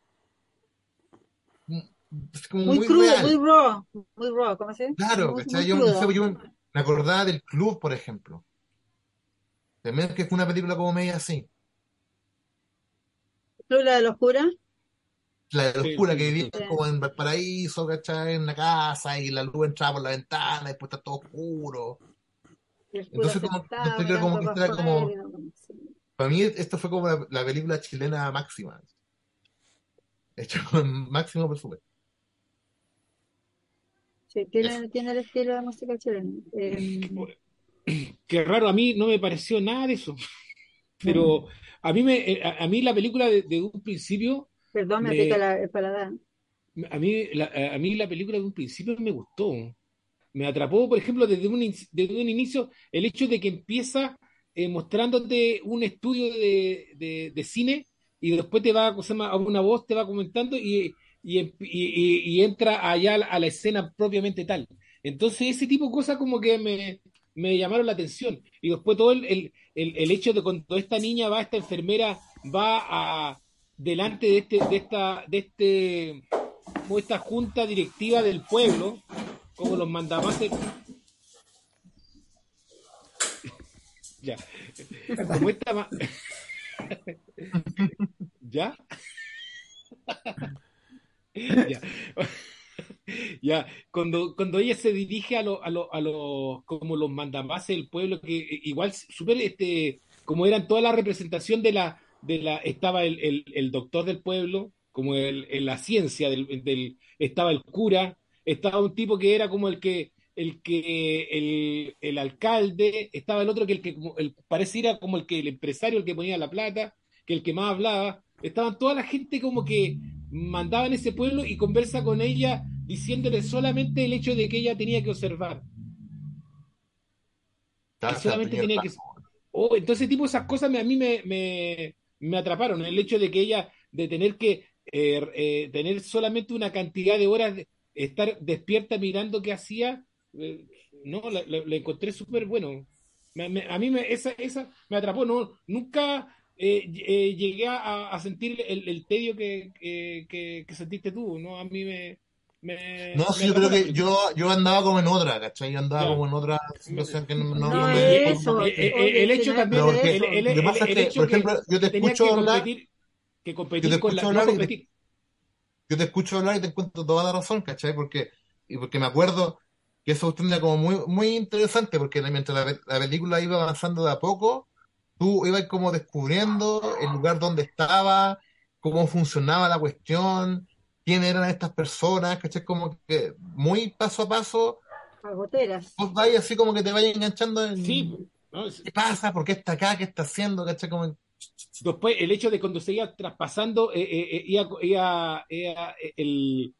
es 2.32 2.48
como 2.48 2.64
Muy 2.64 2.80
muy 2.80 2.88
crudo, 2.88 3.18
real. 3.18 3.22
muy 3.22 3.36
raw, 3.36 3.86
muy 4.16 4.30
raw, 4.30 4.56
¿cómo 4.58 4.74
se 4.74 4.88
dice? 4.88 4.96
Claro, 4.96 5.28
Muy- 5.28 5.44
muy 5.46 5.66
Yo, 5.66 5.86
sé, 5.94 6.12
yo 6.14 6.24
me 6.74 6.80
acordaba 6.80 7.24
del 7.24 7.42
club, 7.42 7.78
por 7.80 7.92
ejemplo. 7.92 8.44
También 9.80 10.14
que 10.14 10.26
fue 10.26 10.36
una 10.36 10.46
película 10.46 10.76
como 10.76 10.92
media 10.92 11.16
así. 11.16 11.48
¿Tú 13.68 13.76
la 13.82 13.96
de 13.96 14.02
los 14.02 14.16
curas? 14.18 14.46
La 15.52 15.72
Sí, 15.72 15.78
oscura 15.78 16.12
sí, 16.12 16.18
que 16.18 16.24
sí. 16.24 16.32
vivían 16.34 16.68
como 16.68 16.86
en 16.86 17.00
Valparaíso, 17.00 17.86
¿cachai? 17.86 18.34
En 18.34 18.46
la 18.46 18.54
casa 18.54 19.18
y 19.18 19.30
la 19.30 19.42
luz 19.44 19.66
entraba 19.66 19.94
por 19.94 20.02
la 20.02 20.10
ventana 20.10 20.62
y 20.64 20.66
después 20.68 20.90
está 20.90 21.02
todo 21.02 21.16
oscuro. 21.16 21.98
Entonces, 22.92 23.42
como- 23.42 23.62
que 23.62 23.68
para 23.68 24.64
era 24.64 24.76
como- 24.76 25.10
sí. 25.54 25.74
Mí 26.28 26.42
esto 26.42 26.78
fue 26.78 26.90
como 26.90 27.06
la, 27.08 27.26
la 27.30 27.44
película 27.44 27.80
chilena 27.80 28.30
máxima. 28.32 28.80
Hecho 30.36 30.60
con 30.70 31.10
máximo 31.10 31.48
presupuesto. 31.48 31.84
Sí, 34.28 34.44
tiene, 34.46 34.88
tiene 34.88 35.12
el 35.12 35.18
estilo 35.18 35.54
de 35.54 35.60
música 35.62 35.96
chilena. 35.96 36.30
Eh, 36.52 37.08
Qué 38.26 38.44
raro, 38.44 38.68
a 38.68 38.72
mí 38.72 38.94
no 38.94 39.06
me 39.06 39.18
pareció 39.18 39.60
nada 39.60 39.86
de 39.86 39.94
eso. 39.94 40.14
Pero 40.98 41.46
a 41.82 41.92
mí, 41.92 42.02
me, 42.02 42.32
eh, 42.32 42.42
a, 42.44 42.64
a 42.64 42.68
mí 42.68 42.82
la 42.82 42.94
película 42.94 43.26
de, 43.28 43.42
de 43.42 43.62
un 43.62 43.82
principio, 43.82 44.48
perdón, 44.76 45.02
me 45.04 45.14
Me- 45.14 45.26
la, 45.38 45.58
el 45.62 45.70
paladar. 45.70 46.12
a 46.90 46.98
mí 46.98 47.26
la, 47.34 47.50
a 47.74 47.78
mí 47.78 47.94
la 47.94 48.08
película 48.08 48.38
de 48.38 48.44
un 48.44 48.52
principio 48.52 48.96
me 48.98 49.10
gustó. 49.10 49.52
Me 50.34 50.46
atrapó, 50.46 50.88
por 50.88 50.98
ejemplo, 50.98 51.26
desde 51.26 51.48
un, 51.48 51.60
desde 51.92 52.22
un 52.22 52.28
inicio, 52.28 52.70
el 52.92 53.04
hecho 53.06 53.26
de 53.28 53.40
que 53.40 53.48
empieza 53.48 54.18
eh, 54.54 54.68
mostrándote 54.68 55.60
un 55.64 55.82
estudio 55.82 56.32
de, 56.34 56.88
de- 56.96 57.32
de 57.34 57.44
cine 57.44 57.86
y 58.20 58.32
después 58.36 58.62
te 58.62 58.72
va, 58.72 58.88
a 58.88 59.36
una 59.36 59.60
voz 59.60 59.86
te 59.86 59.94
va 59.94 60.06
comentando 60.06 60.56
y, 60.58 60.94
y, 61.22 61.40
y- 61.40 61.54
y- 61.60 62.20
y 62.40 62.42
entra 62.42 62.90
allá 62.90 63.14
a 63.16 63.18
la, 63.18 63.26
a 63.26 63.38
la 63.40 63.46
escena 63.48 63.92
propiamente 63.96 64.44
tal. 64.44 64.68
Entonces 65.02 65.56
ese 65.56 65.66
tipo 65.68 65.86
de 65.86 65.92
cosas 65.92 66.18
como 66.18 66.40
que 66.40 66.58
me, 66.58 67.00
me 67.34 67.58
llamaron 67.58 67.86
la 67.86 67.92
atención. 67.92 68.40
Y 68.62 68.70
después 68.70 68.96
todo 68.98 69.12
el, 69.12 69.24
el, 69.26 69.52
el- 69.74 69.96
el 69.98 70.10
hecho 70.12 70.32
de 70.34 70.42
cuando 70.42 70.76
esta 70.76 70.98
niña 70.98 71.28
va, 71.28 71.42
esta 71.42 71.56
enfermera 71.58 72.18
va 72.54 73.30
a 73.32 73.38
delante 73.76 74.26
de 74.26 74.38
este, 74.38 74.58
de 74.68 74.76
esta, 74.76 75.24
de 75.26 75.38
este, 75.38 76.22
como 76.82 76.98
esta 76.98 77.18
junta 77.18 77.66
directiva 77.66 78.22
del 78.22 78.42
pueblo, 78.42 79.02
como 79.54 79.76
los 79.76 79.88
mandamases. 79.88 80.50
ya. 84.22 84.36
Como 85.26 85.50
esta 85.50 85.88
¿Ya? 88.48 88.76
ya. 93.42 93.66
Cuando, 93.90 94.34
cuando 94.36 94.58
ella 94.58 94.74
se 94.74 94.92
dirige 94.92 95.36
a 95.36 95.42
los 95.42 95.58
a 95.62 95.70
lo- 95.70 95.92
a 95.92 96.00
los 96.00 96.64
como 96.64 96.96
los 96.96 97.10
mandamases 97.10 97.76
del 97.76 97.88
pueblo, 97.88 98.20
que 98.20 98.46
igual 98.64 98.92
súper 98.92 99.40
este, 99.40 100.00
como 100.24 100.46
eran 100.46 100.66
toda 100.68 100.80
la 100.80 100.92
representación 100.92 101.62
de 101.62 101.72
la, 101.72 102.00
de 102.26 102.38
la, 102.42 102.56
estaba 102.58 103.04
el, 103.04 103.18
el, 103.20 103.44
el 103.54 103.70
doctor 103.70 104.04
del 104.04 104.20
pueblo, 104.22 104.72
como 104.92 105.14
el, 105.14 105.46
en 105.50 105.66
la 105.66 105.78
ciencia 105.78 106.30
del, 106.30 106.46
del, 106.64 106.98
estaba 107.18 107.50
el 107.50 107.62
cura, 107.62 108.18
estaba 108.44 108.80
un 108.80 108.94
tipo 108.94 109.18
que 109.18 109.34
era 109.34 109.48
como 109.48 109.68
el 109.68 109.80
que, 109.80 110.12
el 110.36 110.62
que, 110.62 111.22
el, 111.32 111.96
el 112.00 112.18
alcalde, 112.18 113.10
estaba 113.12 113.42
el 113.42 113.48
otro 113.48 113.66
que 113.66 113.72
el 113.74 113.82
que 113.82 113.96
el, 114.18 114.34
pareciera 114.48 114.98
como 114.98 115.16
el 115.16 115.26
que 115.26 115.38
el 115.40 115.48
empresario, 115.48 115.98
el 115.98 116.04
que 116.04 116.14
ponía 116.14 116.38
la 116.38 116.50
plata, 116.50 116.94
que 117.26 117.34
el 117.34 117.42
que 117.42 117.52
más 117.54 117.70
hablaba, 117.72 118.22
estaban 118.42 118.78
toda 118.78 118.94
la 118.94 119.02
gente 119.04 119.40
como 119.40 119.64
que 119.64 119.98
mandaba 120.30 120.86
en 120.86 120.94
ese 120.94 121.12
pueblo 121.12 121.44
y 121.44 121.56
conversa 121.56 122.02
con 122.04 122.20
ella 122.20 122.64
diciéndole 122.84 123.42
solamente 123.42 124.04
el 124.04 124.12
hecho 124.12 124.34
de 124.34 124.48
que 124.48 124.58
ella 124.58 124.76
tenía 124.76 125.02
que 125.02 125.10
observar. 125.10 125.62
Sea, 128.00 128.18
solamente 128.18 128.56
tenía- 128.56 128.60
tenía 128.60 128.80
que... 128.80 128.90
Oh, 129.52 129.76
entonces, 129.76 130.08
tipo, 130.08 130.26
esas 130.26 130.46
cosas 130.46 130.70
me- 130.70 130.80
a 130.80 130.84
mí 130.84 130.96
me, 130.96 131.22
me, 131.24 131.96
me 132.26 132.38
atraparon. 132.38 132.84
El 132.84 132.98
hecho 132.98 133.18
de 133.18 133.30
que 133.30 133.40
ella, 133.40 133.72
de 133.90 134.08
tener 134.08 134.36
que 134.36 134.66
eh, 134.92 135.20
eh, 135.34 135.70
tener 135.72 136.00
solamente 136.00 136.54
una 136.54 136.72
cantidad 136.72 137.18
de 137.18 137.26
horas, 137.26 137.56
de 137.56 137.68
estar 137.94 138.38
despierta 138.40 138.98
mirando 138.98 139.42
qué 139.42 139.52
hacía, 139.52 140.04
eh, 140.38 140.66
no, 141.04 141.30
la, 141.30 141.40
encontré 141.76 142.12
súper 142.12 142.46
bueno. 142.46 142.86
Me- 143.34 143.66
a 143.68 143.78
mí 143.78 143.90
me, 143.90 144.12
esa, 144.12 144.30
esa 144.32 144.70
me 144.88 144.96
atrapó. 144.96 145.24
No, 145.24 145.52
nunca 145.66 146.26
eh, 146.56 146.90
eh, 147.06 147.34
llegué 147.36 147.66
a, 147.68 148.18
sentir 148.20 148.62
el, 148.66 148.88
el 148.88 149.06
tedio 149.06 149.36
que, 149.36 149.72
que- 150.28 150.64
que 150.66 150.74
sentiste 150.74 151.12
tú. 151.12 151.38
¿no? 151.38 151.58
A 151.58 151.64
mí 151.64 151.84
me... 151.84 152.18
me- 152.66 153.16
No, 153.16 153.24
me 153.28 153.32
sí, 153.32 153.46
yo 153.48 153.54
creo 153.54 153.70
que 153.70 153.92
yo, 153.92 154.18
yo 154.36 154.50
andaba 154.50 154.82
como 154.82 154.98
en 155.00 155.06
otra, 155.06 155.40
¿cachai? 155.40 155.72
Yo 155.72 155.78
andaba 155.78 156.06
como 156.08 156.26
en 156.26 156.34
otra 156.34 156.58
situación 156.78 157.26
que 157.26 157.34
no, 157.34 157.54
no- 157.54 157.74
No, 157.74 157.76
no 157.76 157.88
me- 157.88 158.16
eso. 158.30 158.62
Eh, 158.64 158.72
eh, 158.76 159.22
el 159.22 159.30
hecho 159.30 159.50
es 159.50 159.56
también, 159.56 159.88
el, 159.88 160.24
el- 160.24 160.46
lo 160.46 160.54
que 160.54 160.62
el- 160.62 160.62
pasa 160.62 160.84
es 160.86 160.90
el 160.90 160.98
que, 160.98 161.06
hecho 161.08 161.14
por 161.14 161.26
que 161.26 161.32
ejemplo, 161.36 161.60
yo 161.68 161.80
te 161.80 161.86
escucho 161.88 162.24
que 162.24 162.30
hablar, 162.32 162.64
competir, 162.64 162.88
que 163.44 163.54
yo 163.80 163.88
competir 163.88 163.90
te 163.90 163.96
con 163.98 164.16
la, 164.16 164.26
escucho 164.26 164.26
no 164.26 164.42
hablar 164.42 164.50
y 164.50 164.58
te, 164.58 164.66
competir, 164.68 164.88
yo 165.88 165.96
te 165.96 166.04
escucho 166.04 166.38
hablar 166.38 166.56
y 166.56 166.60
te 166.60 166.66
encuentro 166.68 167.04
toda 167.06 167.24
la 167.24 167.32
razón, 167.32 167.62
¿cachai? 167.62 167.94
Porque, 167.94 168.30
y 168.68 168.76
porque 168.78 168.98
me 168.98 169.06
acuerdo 169.06 169.58
que 170.04 170.12
eso 170.12 170.34
era 170.38 170.60
como 170.60 170.76
muy, 170.76 170.96
muy 171.06 171.36
interesante, 171.36 171.98
porque 171.98 172.22
mientras 172.22 172.56
la, 172.66 172.94
la 172.94 173.00
película 173.00 173.40
iba 173.40 173.60
avanzando 173.62 174.04
de 174.04 174.12
a 174.12 174.18
poco, 174.20 174.68
tú 175.18 175.46
ibas 175.46 175.66
como 175.66 175.92
descubriendo 175.92 176.96
el 177.00 177.10
lugar 177.12 177.38
donde 177.38 177.62
estaba, 177.62 178.38
cómo 178.80 179.06
funcionaba 179.06 179.68
la 179.68 179.78
cuestión, 179.78 180.68
quién 181.06 181.24
eran 181.24 181.48
estas 181.48 181.72
personas, 181.72 182.38
¿cachai? 182.38 182.64
Como 182.64 182.98
que 183.06 183.32
muy 183.38 183.90
paso 183.96 184.24
a 184.24 184.28
paso, 184.28 184.80
A 185.22 185.30
goteras. 185.32 185.94
vos 185.96 186.12
vais 186.12 186.36
así 186.36 186.56
como 186.56 186.74
que 186.74 186.82
te 186.82 186.92
vayas 186.92 187.14
enganchando 187.16 187.64
en 187.64 187.76
sí, 187.84 188.12
¿no? 188.52 188.66
Es- 188.66 188.82
qué 188.82 188.90
pasa, 188.92 189.32
por 189.32 189.44
qué 189.44 189.52
está 189.52 189.72
acá, 189.72 189.96
qué 189.96 190.04
está 190.04 190.22
haciendo, 190.22 190.64
¿cachai? 190.66 190.90
Como, 190.90 191.16
Después, 191.82 192.16
el 192.18 192.30
hecho 192.32 192.50
de 192.50 192.58
cuando 192.58 192.80
se 192.80 192.94
iba 192.94 193.14
traspasando, 193.14 193.92
eh, 193.92 194.00
eh, 194.02 194.36
eh, 194.38 194.42
iba- 194.46 194.68
iba, 194.82 195.46
eh, 195.48 195.74
el, 196.16 196.74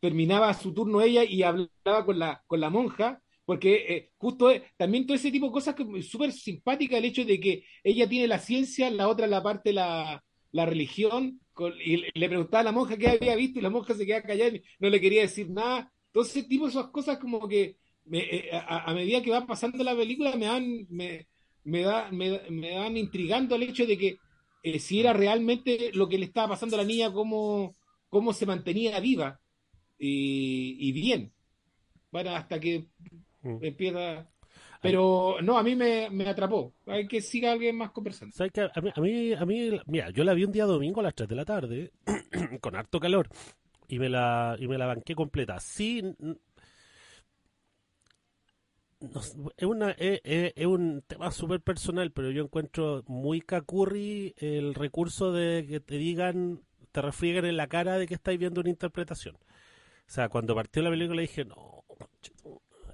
terminaba 0.00 0.52
su 0.54 0.72
turno 0.74 1.00
ella 1.00 1.24
y 1.24 1.42
hablaba 1.42 2.04
con 2.04 2.18
la, 2.18 2.42
con 2.46 2.60
la 2.60 2.70
monja, 2.70 3.20
porque 3.44 3.74
eh, 3.88 4.10
justo 4.18 4.50
eh, 4.50 4.64
también 4.76 5.06
todo 5.06 5.16
ese 5.16 5.30
tipo 5.32 5.46
de 5.46 5.52
cosas 5.52 5.74
que 5.74 5.86
es 5.96 6.08
súper 6.08 6.32
simpática, 6.32 6.98
el 6.98 7.04
hecho 7.06 7.24
de 7.24 7.40
que 7.40 7.64
ella 7.82 8.08
tiene 8.08 8.28
la 8.28 8.38
ciencia, 8.38 8.90
la 8.90 9.08
otra 9.08 9.26
la 9.26 9.42
parte 9.42 9.72
la, 9.72 10.22
la 10.52 10.66
religión, 10.66 11.40
con- 11.52 11.74
y 11.80 11.96
le- 12.14 12.28
preguntaba 12.28 12.60
a 12.60 12.64
la 12.64 12.72
monja 12.72 12.96
qué 12.96 13.08
había 13.10 13.36
visto 13.36 13.58
y 13.58 13.62
la 13.62 13.70
monja 13.70 13.94
se 13.94 14.06
quedaba 14.06 14.26
callada 14.26 14.56
y 14.56 14.62
no 14.80 14.88
le 14.90 15.00
quería 15.00 15.22
decir 15.22 15.50
nada. 15.50 15.92
Entonces, 16.06 16.48
tipo, 16.48 16.68
esas 16.68 16.88
cosas 16.88 17.18
como 17.18 17.48
que 17.48 17.78
me- 18.04 18.20
eh, 18.20 18.50
a, 18.52 18.90
a 18.90 18.94
medida 18.94 19.22
que 19.22 19.30
va 19.30 19.46
pasando 19.46 19.82
la 19.84 19.96
película 19.96 20.36
me 20.36 20.46
dan, 20.46 20.86
me, 20.90 21.28
me, 21.64 21.82
da, 21.82 22.10
me, 22.12 22.40
me 22.50 22.70
dan 22.70 22.96
intrigando 22.96 23.54
el 23.56 23.62
hecho 23.64 23.86
de 23.86 23.96
que 23.98 24.16
eh, 24.62 24.78
si 24.78 25.00
era 25.00 25.12
realmente 25.12 25.90
lo 25.94 26.08
que 26.08 26.18
le 26.18 26.26
estaba 26.26 26.48
pasando 26.50 26.76
a 26.76 26.80
la 26.80 26.84
niña, 26.86 27.12
cómo, 27.12 27.76
cómo 28.08 28.32
se 28.32 28.46
mantenía 28.46 29.00
viva 29.00 29.40
y, 29.98 30.76
y 30.88 30.92
bien. 30.92 31.34
Bueno, 32.10 32.30
hasta 32.36 32.60
que 32.60 32.88
Mm. 33.44 33.58
empieza. 33.64 34.31
Pero 34.82 35.36
no, 35.42 35.56
a 35.58 35.62
mí 35.62 35.76
me, 35.76 36.10
me 36.10 36.28
atrapó. 36.28 36.74
Hay 36.86 37.06
que 37.06 37.20
siga 37.20 37.52
alguien 37.52 37.76
más 37.76 37.90
conversando. 37.92 38.34
A 38.74 38.80
mí, 38.80 38.90
a 38.94 39.00
mí, 39.00 39.32
a 39.34 39.44
mí- 39.46 39.80
mira, 39.86 40.10
yo 40.10 40.24
la 40.24 40.34
vi 40.34 40.44
un 40.44 40.52
día 40.52 40.64
domingo 40.64 41.00
a 41.00 41.04
las 41.04 41.14
3 41.14 41.28
de 41.28 41.36
la 41.36 41.44
tarde, 41.44 41.92
con 42.60 42.74
harto 42.76 42.98
calor, 43.00 43.28
y 43.88 43.98
me 43.98 44.08
la, 44.08 44.56
y 44.58 44.68
me 44.68 44.78
la 44.78 44.86
banqué 44.86 45.14
completa. 45.14 45.60
Sí, 45.60 46.00
n- 46.00 46.36
no 49.00 49.20
es, 49.56 49.64
una, 49.66 49.90
es, 49.92 50.20
es- 50.24 50.52
es 50.56 50.66
un 50.66 51.02
tema 51.06 51.30
súper 51.30 51.60
personal, 51.60 52.12
pero 52.12 52.30
yo 52.30 52.44
encuentro 52.44 53.02
muy 53.06 53.40
cacurri 53.40 54.34
el 54.38 54.74
recurso 54.74 55.32
de 55.32 55.66
que 55.68 55.80
te 55.80 55.96
digan, 55.96 56.60
te 56.92 57.02
refrieguen 57.02 57.46
en 57.46 57.56
la 57.56 57.66
cara 57.68 57.98
de 57.98 58.06
que 58.06 58.14
estáis 58.14 58.38
viendo 58.38 58.60
una 58.60 58.70
interpretación. 58.70 59.34
O 59.36 60.12
sea, 60.12 60.28
cuando 60.30 60.54
partió 60.54 60.82
la 60.82 60.90
película 60.90 61.22
dije, 61.22 61.44
no, 61.44 61.84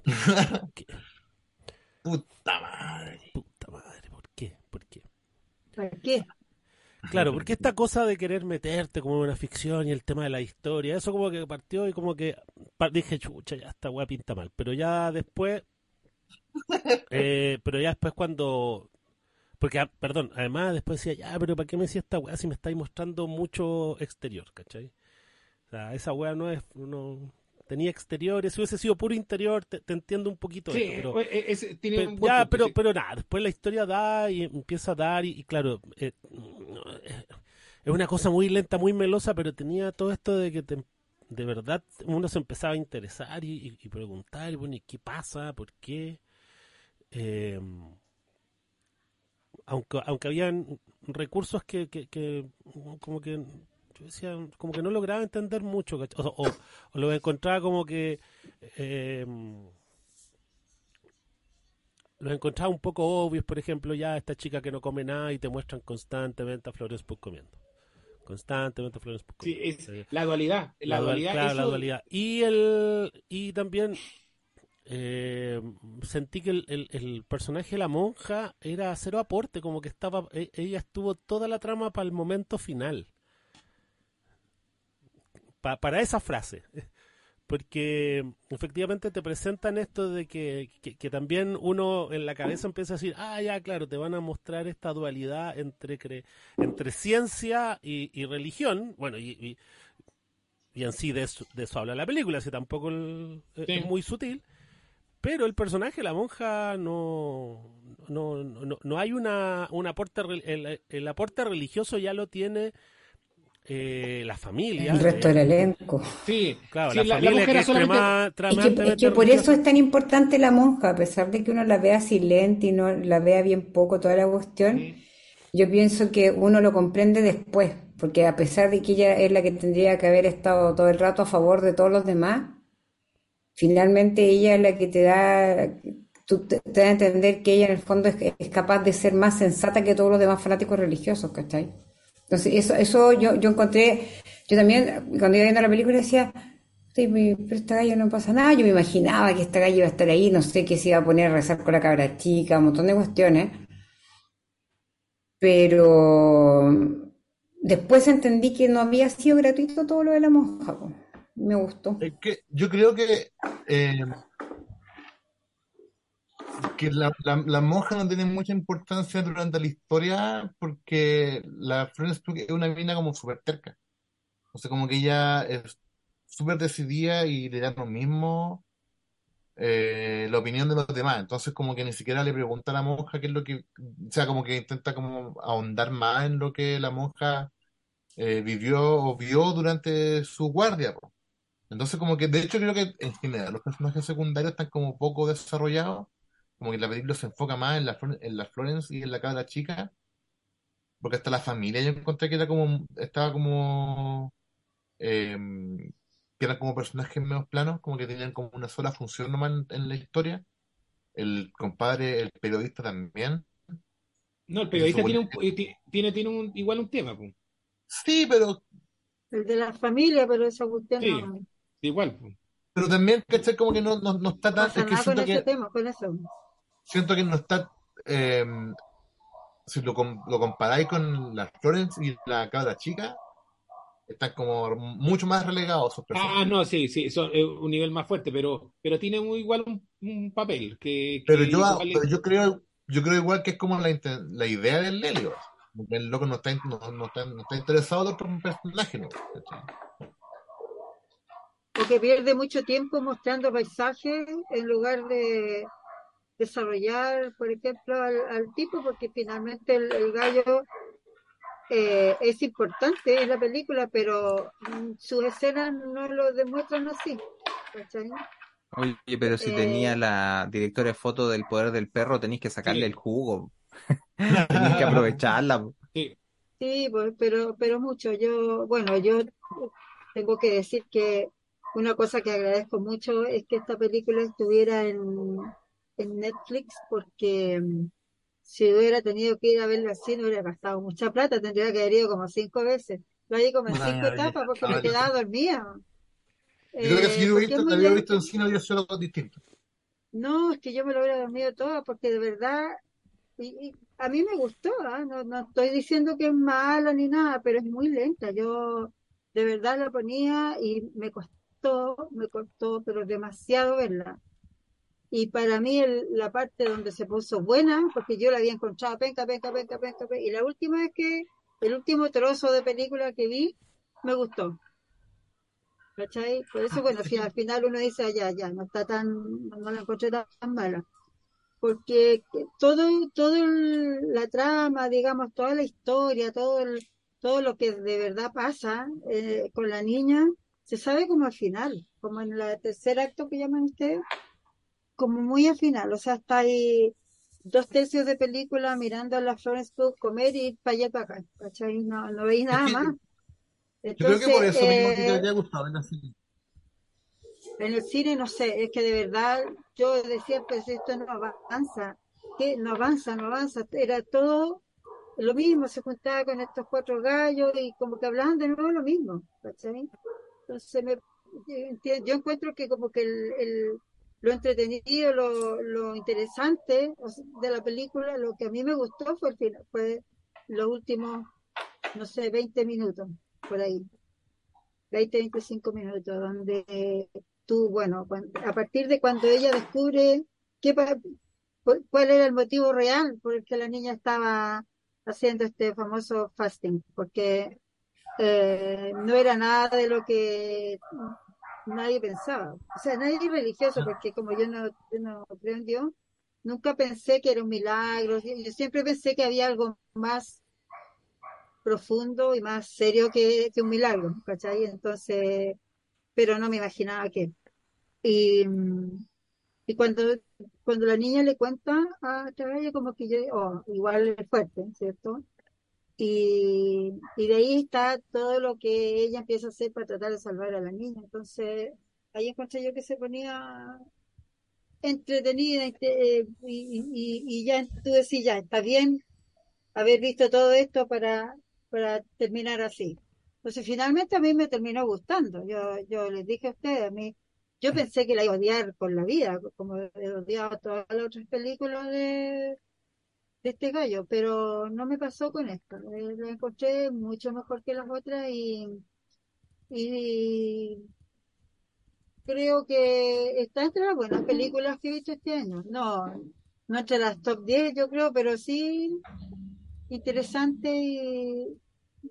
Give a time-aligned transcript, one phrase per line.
[0.73, 0.85] ¿qué?
[2.01, 3.31] Puta madre.
[3.33, 4.55] Puta madre, ¿por qué?
[4.69, 5.03] ¿Por qué?
[5.75, 6.25] ¿Para qué?
[7.11, 10.29] Claro, porque esta cosa de querer meterte como en una ficción y el tema de
[10.29, 12.35] la historia, eso como que partió y como que
[12.91, 14.51] dije, chucha, ya esta weá pinta mal.
[14.55, 15.63] Pero ya después,
[17.09, 18.89] eh, pero ya después cuando,
[19.59, 22.47] porque, ah, perdón, además después decía, ya, pero ¿para qué me decía esta weá si
[22.47, 24.91] me estáis mostrando mucho exterior, ¿cachai?
[25.67, 27.31] O sea, esa weá no es, no,
[27.69, 31.21] tenía exteriores, si hubiese sido puro interior, te, te entiendo un poquito Sí, esto, pero...
[31.21, 32.73] eh, tiene un buen ya, punto, pero, sí.
[32.73, 36.13] pero nada, después la historia da y empieza a dar y, y claro, eh,
[37.85, 40.83] es una cosa muy lenta, muy melosa, pero tenía todo esto de que te-
[41.29, 45.53] de verdad uno se empezaba a interesar y, y- preguntar, bueno, ¿y qué pasa?
[45.53, 46.19] ¿Por qué?
[47.11, 47.59] Eh,
[49.65, 52.45] aunque, aunque habían recursos que, que, que
[52.99, 53.43] como que
[53.99, 58.19] yo decía, como que no lograba entender mucho, o, o, o lo encontraba como que
[58.77, 59.25] eh,
[62.19, 65.39] los encontraba un poco obvios, por ejemplo, ya esta chica que no come nada y
[65.39, 67.51] te muestran constantemente a Flores Pug comiendo.
[68.25, 69.93] Constantemente a Flores Pug Sí, comiendo.
[69.93, 70.73] es la dualidad.
[70.79, 72.03] La, La dual- dualidad, claro, la dualidad.
[72.09, 73.95] Y el y también
[74.85, 75.61] eh,
[76.01, 80.27] sentí que el, el- el personaje de la monja era cero aporte, como que estaba
[80.31, 83.07] e- ella estuvo toda la trama para el momento final.
[85.61, 86.63] Pa- para esa frase.
[87.47, 92.93] Porque efectivamente te presentan esto de que, que- que también uno en la cabeza empieza
[92.93, 96.23] a decir, ah, ya, claro, te van a mostrar esta dualidad entre, cre-
[96.57, 98.93] entre ciencia y, y religión.
[98.99, 99.57] Bueno, y, y-
[100.73, 103.73] y en sí de eso, de eso habla la película, así tampoco el- es- Sí.
[103.73, 104.43] es muy sutil.
[105.19, 107.75] Pero el personaje, la monja, no,
[108.07, 112.73] no, no, no hay una, un aporte, el, el aporte religioso ya lo tiene
[113.65, 114.93] eh, la familia.
[114.93, 116.01] El resto eh, del elenco.
[116.25, 117.97] Sí, Claro, sí, la, la, la familia mujer que es solamente...
[117.97, 121.43] extrema- Es que, es que por eso es tan importante la monja, a pesar de
[121.43, 125.05] que uno la vea silente y no la vea bien poco toda la cuestión, Sí.
[125.53, 129.41] yo pienso que uno lo comprende después, porque a pesar de que ella es la
[129.43, 132.43] que tendría que haber estado todo el rato a favor de todos los demás,
[133.55, 135.69] finalmente ella es la que te da,
[136.25, 138.93] tú- te, te da a entender que ella en el fondo es, es capaz de
[138.93, 141.71] ser más sensata que todos los demás fanáticos religiosos, ¿cachai?
[142.29, 144.07] Entonces, eso, eso yo, yo encontré,
[144.47, 146.31] yo también, cuando iba viendo la película decía,
[146.93, 149.85] "Sí, mi- pero esta galla no pasa nada, yo me imaginaba que esta galla iba
[149.85, 152.17] a estar ahí, no sé, que se iba a poner a rezar con la cabra
[152.17, 153.49] chica, un montón de cuestiones,
[155.39, 156.69] pero
[157.61, 160.77] después entendí que no había sido gratuito todo lo de la monja,
[161.35, 161.97] me gustó.
[161.99, 163.31] Es que yo creo que,
[163.67, 163.99] eh,
[166.77, 172.21] que la, la, la monja no tiene mucha importancia durante la historia porque la Florence
[172.21, 173.77] Pugh es una mina como súper terca.
[174.53, 175.79] O sea, como que ella es
[176.25, 178.65] súper decidida y le da lo mismo
[179.55, 181.19] eh, la opinión de los demás.
[181.19, 184.11] Entonces, como que ni siquiera le pregunta a la monja qué es lo que, o
[184.11, 187.51] sea, como que intenta como ahondar más en lo que la monja
[188.17, 190.95] eh, vivió o vio durante su guardia.
[191.69, 195.27] Entonces, como que, de hecho, creo que en general los personajes secundarios están como poco
[195.27, 196.07] desarrollados.
[196.59, 199.11] Como que la película se enfoca más en la, Flor- en la Florence y en
[199.11, 199.93] la cabra chica.
[201.01, 204.33] Porque hasta la familia yo encontré que era como, estaba como,
[204.99, 205.37] eh,
[206.39, 209.67] que eran como personajes menos planos, como que tenían como una sola función nomás en,
[209.71, 210.43] en la historia.
[211.13, 213.45] El compadre, el periodista también.
[214.47, 217.33] No, el periodista tiene, un, eh, ti- tiene, tiene un, igual un tema, pues.
[217.87, 218.63] Sí, pero,
[219.31, 221.09] El de la familia, pero esa cuestión Sí.
[221.09, 221.39] no
[221.81, 222.35] Igual, pues.
[222.73, 223.55] pero también, ¿cachai?
[223.55, 226.17] Como que no, no, no está tan, es que con ese que, tema, con eso.
[226.89, 227.71] Siento que no está,
[228.05, 228.45] eh,
[229.65, 229.93] si lo,
[230.27, 233.15] lo comparáis con la Florence y la cabra chica,
[234.07, 238.07] están como mucho más relegados esos Ah, no, sí, sí, son eh, un nivel más
[238.07, 242.07] fuerte, pero, pero tiene muy igual un, un papel que, Pero que yo, igual pero
[242.07, 245.33] yo creo, yo creo igual que es como la, inten- la idea del Lelio.
[245.91, 249.09] El loco no está, no, no está, no está interesado en otro personaje, ¿no?
[251.71, 255.65] Porque pierde mucho tiempo mostrando paisajes en lugar de
[256.39, 260.63] desarrollar, por ejemplo, al, al tipo, porque finalmente el, el gallo
[261.69, 267.17] eh, es importante en la película, pero mm, sus escenas no lo demuestran así.
[267.73, 268.09] ¿cachai?
[268.71, 272.49] Oye, pero si Eh, tenía la directora de foto del poder del perro, tenéis que
[272.49, 272.85] sacarle Sí.
[272.85, 273.51] el jugo.
[274.49, 275.65] Tenéis que aprovecharla.
[275.93, 276.17] sí,
[276.59, 278.11] Sí, pues, pero, pero mucho.
[278.13, 279.19] Yo, bueno, yo
[280.13, 281.29] tengo que decir que
[281.75, 285.37] una cosa que agradezco mucho es que esta película estuviera en,
[286.03, 287.89] en Netflix porque mm,
[288.41, 291.81] si hubiera tenido que ir a verla así no hubiera gastado mucha plata, tendría que
[291.81, 293.01] haber ido como cinco veces.
[293.29, 295.63] Lo vi como en cinco etapas porque me quedaba dormida.
[296.81, 297.93] Yo creo que si Eh, yo porque hubiera visto, lenta.
[297.93, 299.41] visto en cine, hubiera sido algo distinto.
[300.11, 302.69] No, es que yo me lo hubiera dormido toda porque de verdad
[303.37, 305.05] y- y a mí me gustó, ¿ah?
[305.05, 308.31] No, no estoy diciendo que es mala ni nada, pero es muy lenta.
[308.31, 308.93] Yo
[309.33, 314.19] de verdad la ponía y me costó, me costó, pero demasiado verla.
[315.11, 318.97] Y para mí el- la parte donde se puso buena, porque yo la había encontrado
[318.97, 321.23] penca, penca, penca, penca, penca, y la última vez que,
[321.61, 323.55] el último trozo de película que vi,
[324.03, 324.59] me gustó.
[325.95, 326.45] ¿Cachai?
[326.53, 329.71] Por eso, bueno, si al final uno dice, "Ah, ya, ya, no está tan, no
[329.71, 330.85] la encontré tan, mala.
[331.59, 332.23] Porque
[332.57, 336.87] todo, todo la trama, digamos, toda la historia, todo el,
[337.19, 340.25] todo lo que de verdad pasa eh, con la niña,
[340.63, 343.99] se sabe como al final, como en el tercer acto que llaman ustedes,
[344.99, 346.93] como muy al final, o sea, está ahí
[347.43, 351.23] dos tercios de película mirando a la Florence Pugh comer y para allá para acá,
[351.39, 351.83] ¿cachai?
[351.85, 352.87] No, no veis nada más.
[353.99, 355.83] Yo creo que por Entonces, eso mismo a ti te eh, habría gustado en la
[355.83, 356.11] serie.
[357.57, 359.43] en el cine, no sé, es que de verdad
[359.75, 361.97] yo decía, pues esto no avanza,
[362.37, 364.63] que no avanza, no avanza, era todo
[365.17, 368.83] lo mismo, se juntaba con estos cuatro gallos y como que hablaban de nuevo lo
[368.83, 369.89] mismo, ¿cachai?
[370.47, 370.97] Entonces me,
[372.05, 373.81] yo encuentro que como que el, el-
[374.21, 376.93] lo entretenido, lo, lo interesante
[377.41, 380.03] de la película, lo que a mí me gustó fue el final, fue
[380.47, 381.25] los últimos,
[381.95, 383.07] no sé, 20 minutos,
[383.47, 383.85] por ahí.
[384.91, 387.09] 20, 25 minutos, donde
[387.45, 388.07] tú, bueno,
[388.45, 390.23] a partir de cuando ella descubre
[390.61, 390.75] qué,
[391.63, 394.65] cuál era el motivo real por el que la niña estaba
[395.05, 397.59] haciendo este famoso fasting, porque
[398.17, 400.79] eh, no era nada de lo que
[401.65, 402.53] nadie pensaba.
[402.53, 405.91] O sea, nadie religioso, porque como yo no, yo no creo en Dios,
[406.43, 408.19] nunca pensé que era un milagro.
[408.19, 410.41] Yo siempre pensé que había algo más
[411.63, 414.65] profundo y más serio que, que un milagro, ¿cachai?
[414.65, 415.55] Entonces,
[416.15, 417.31] pero no me imaginaba que.
[418.03, 418.45] Y,
[419.65, 420.01] y cuando,
[420.63, 425.23] cuando la niña le cuenta a Taraya, como que yo, oh, igual es fuerte, ¿cierto?
[426.01, 430.17] Y, y de ahí está todo lo que ella empieza a hacer para tratar de
[430.17, 431.01] salvar a la niña.
[431.03, 431.73] Entonces,
[432.13, 433.77] ahí encontré yo que se ponía
[434.81, 439.03] entretenida eh, y, y, y ya tú decís, ya, está bien
[439.73, 441.35] haber visto todo esto para,
[441.69, 442.97] para terminar así.
[443.39, 445.45] Entonces, finalmente a mí me terminó gustando.
[445.45, 447.13] Yo, yo les dije a ustedes, a mí,
[447.59, 451.07] yo pensé que la iba a odiar con la vida, como he odiado todas las
[451.07, 452.57] otras películas de,
[453.43, 455.77] de este gallo, pero no me pasó con esta.
[455.77, 458.67] Eh, La encontré mucho mejor que las otras y,
[462.25, 465.63] creo que está entre las buenas películas que he visto este año.
[465.69, 466.07] No,
[466.67, 469.01] no entre las top 10 yo creo, pero sí
[469.89, 471.59] interesante y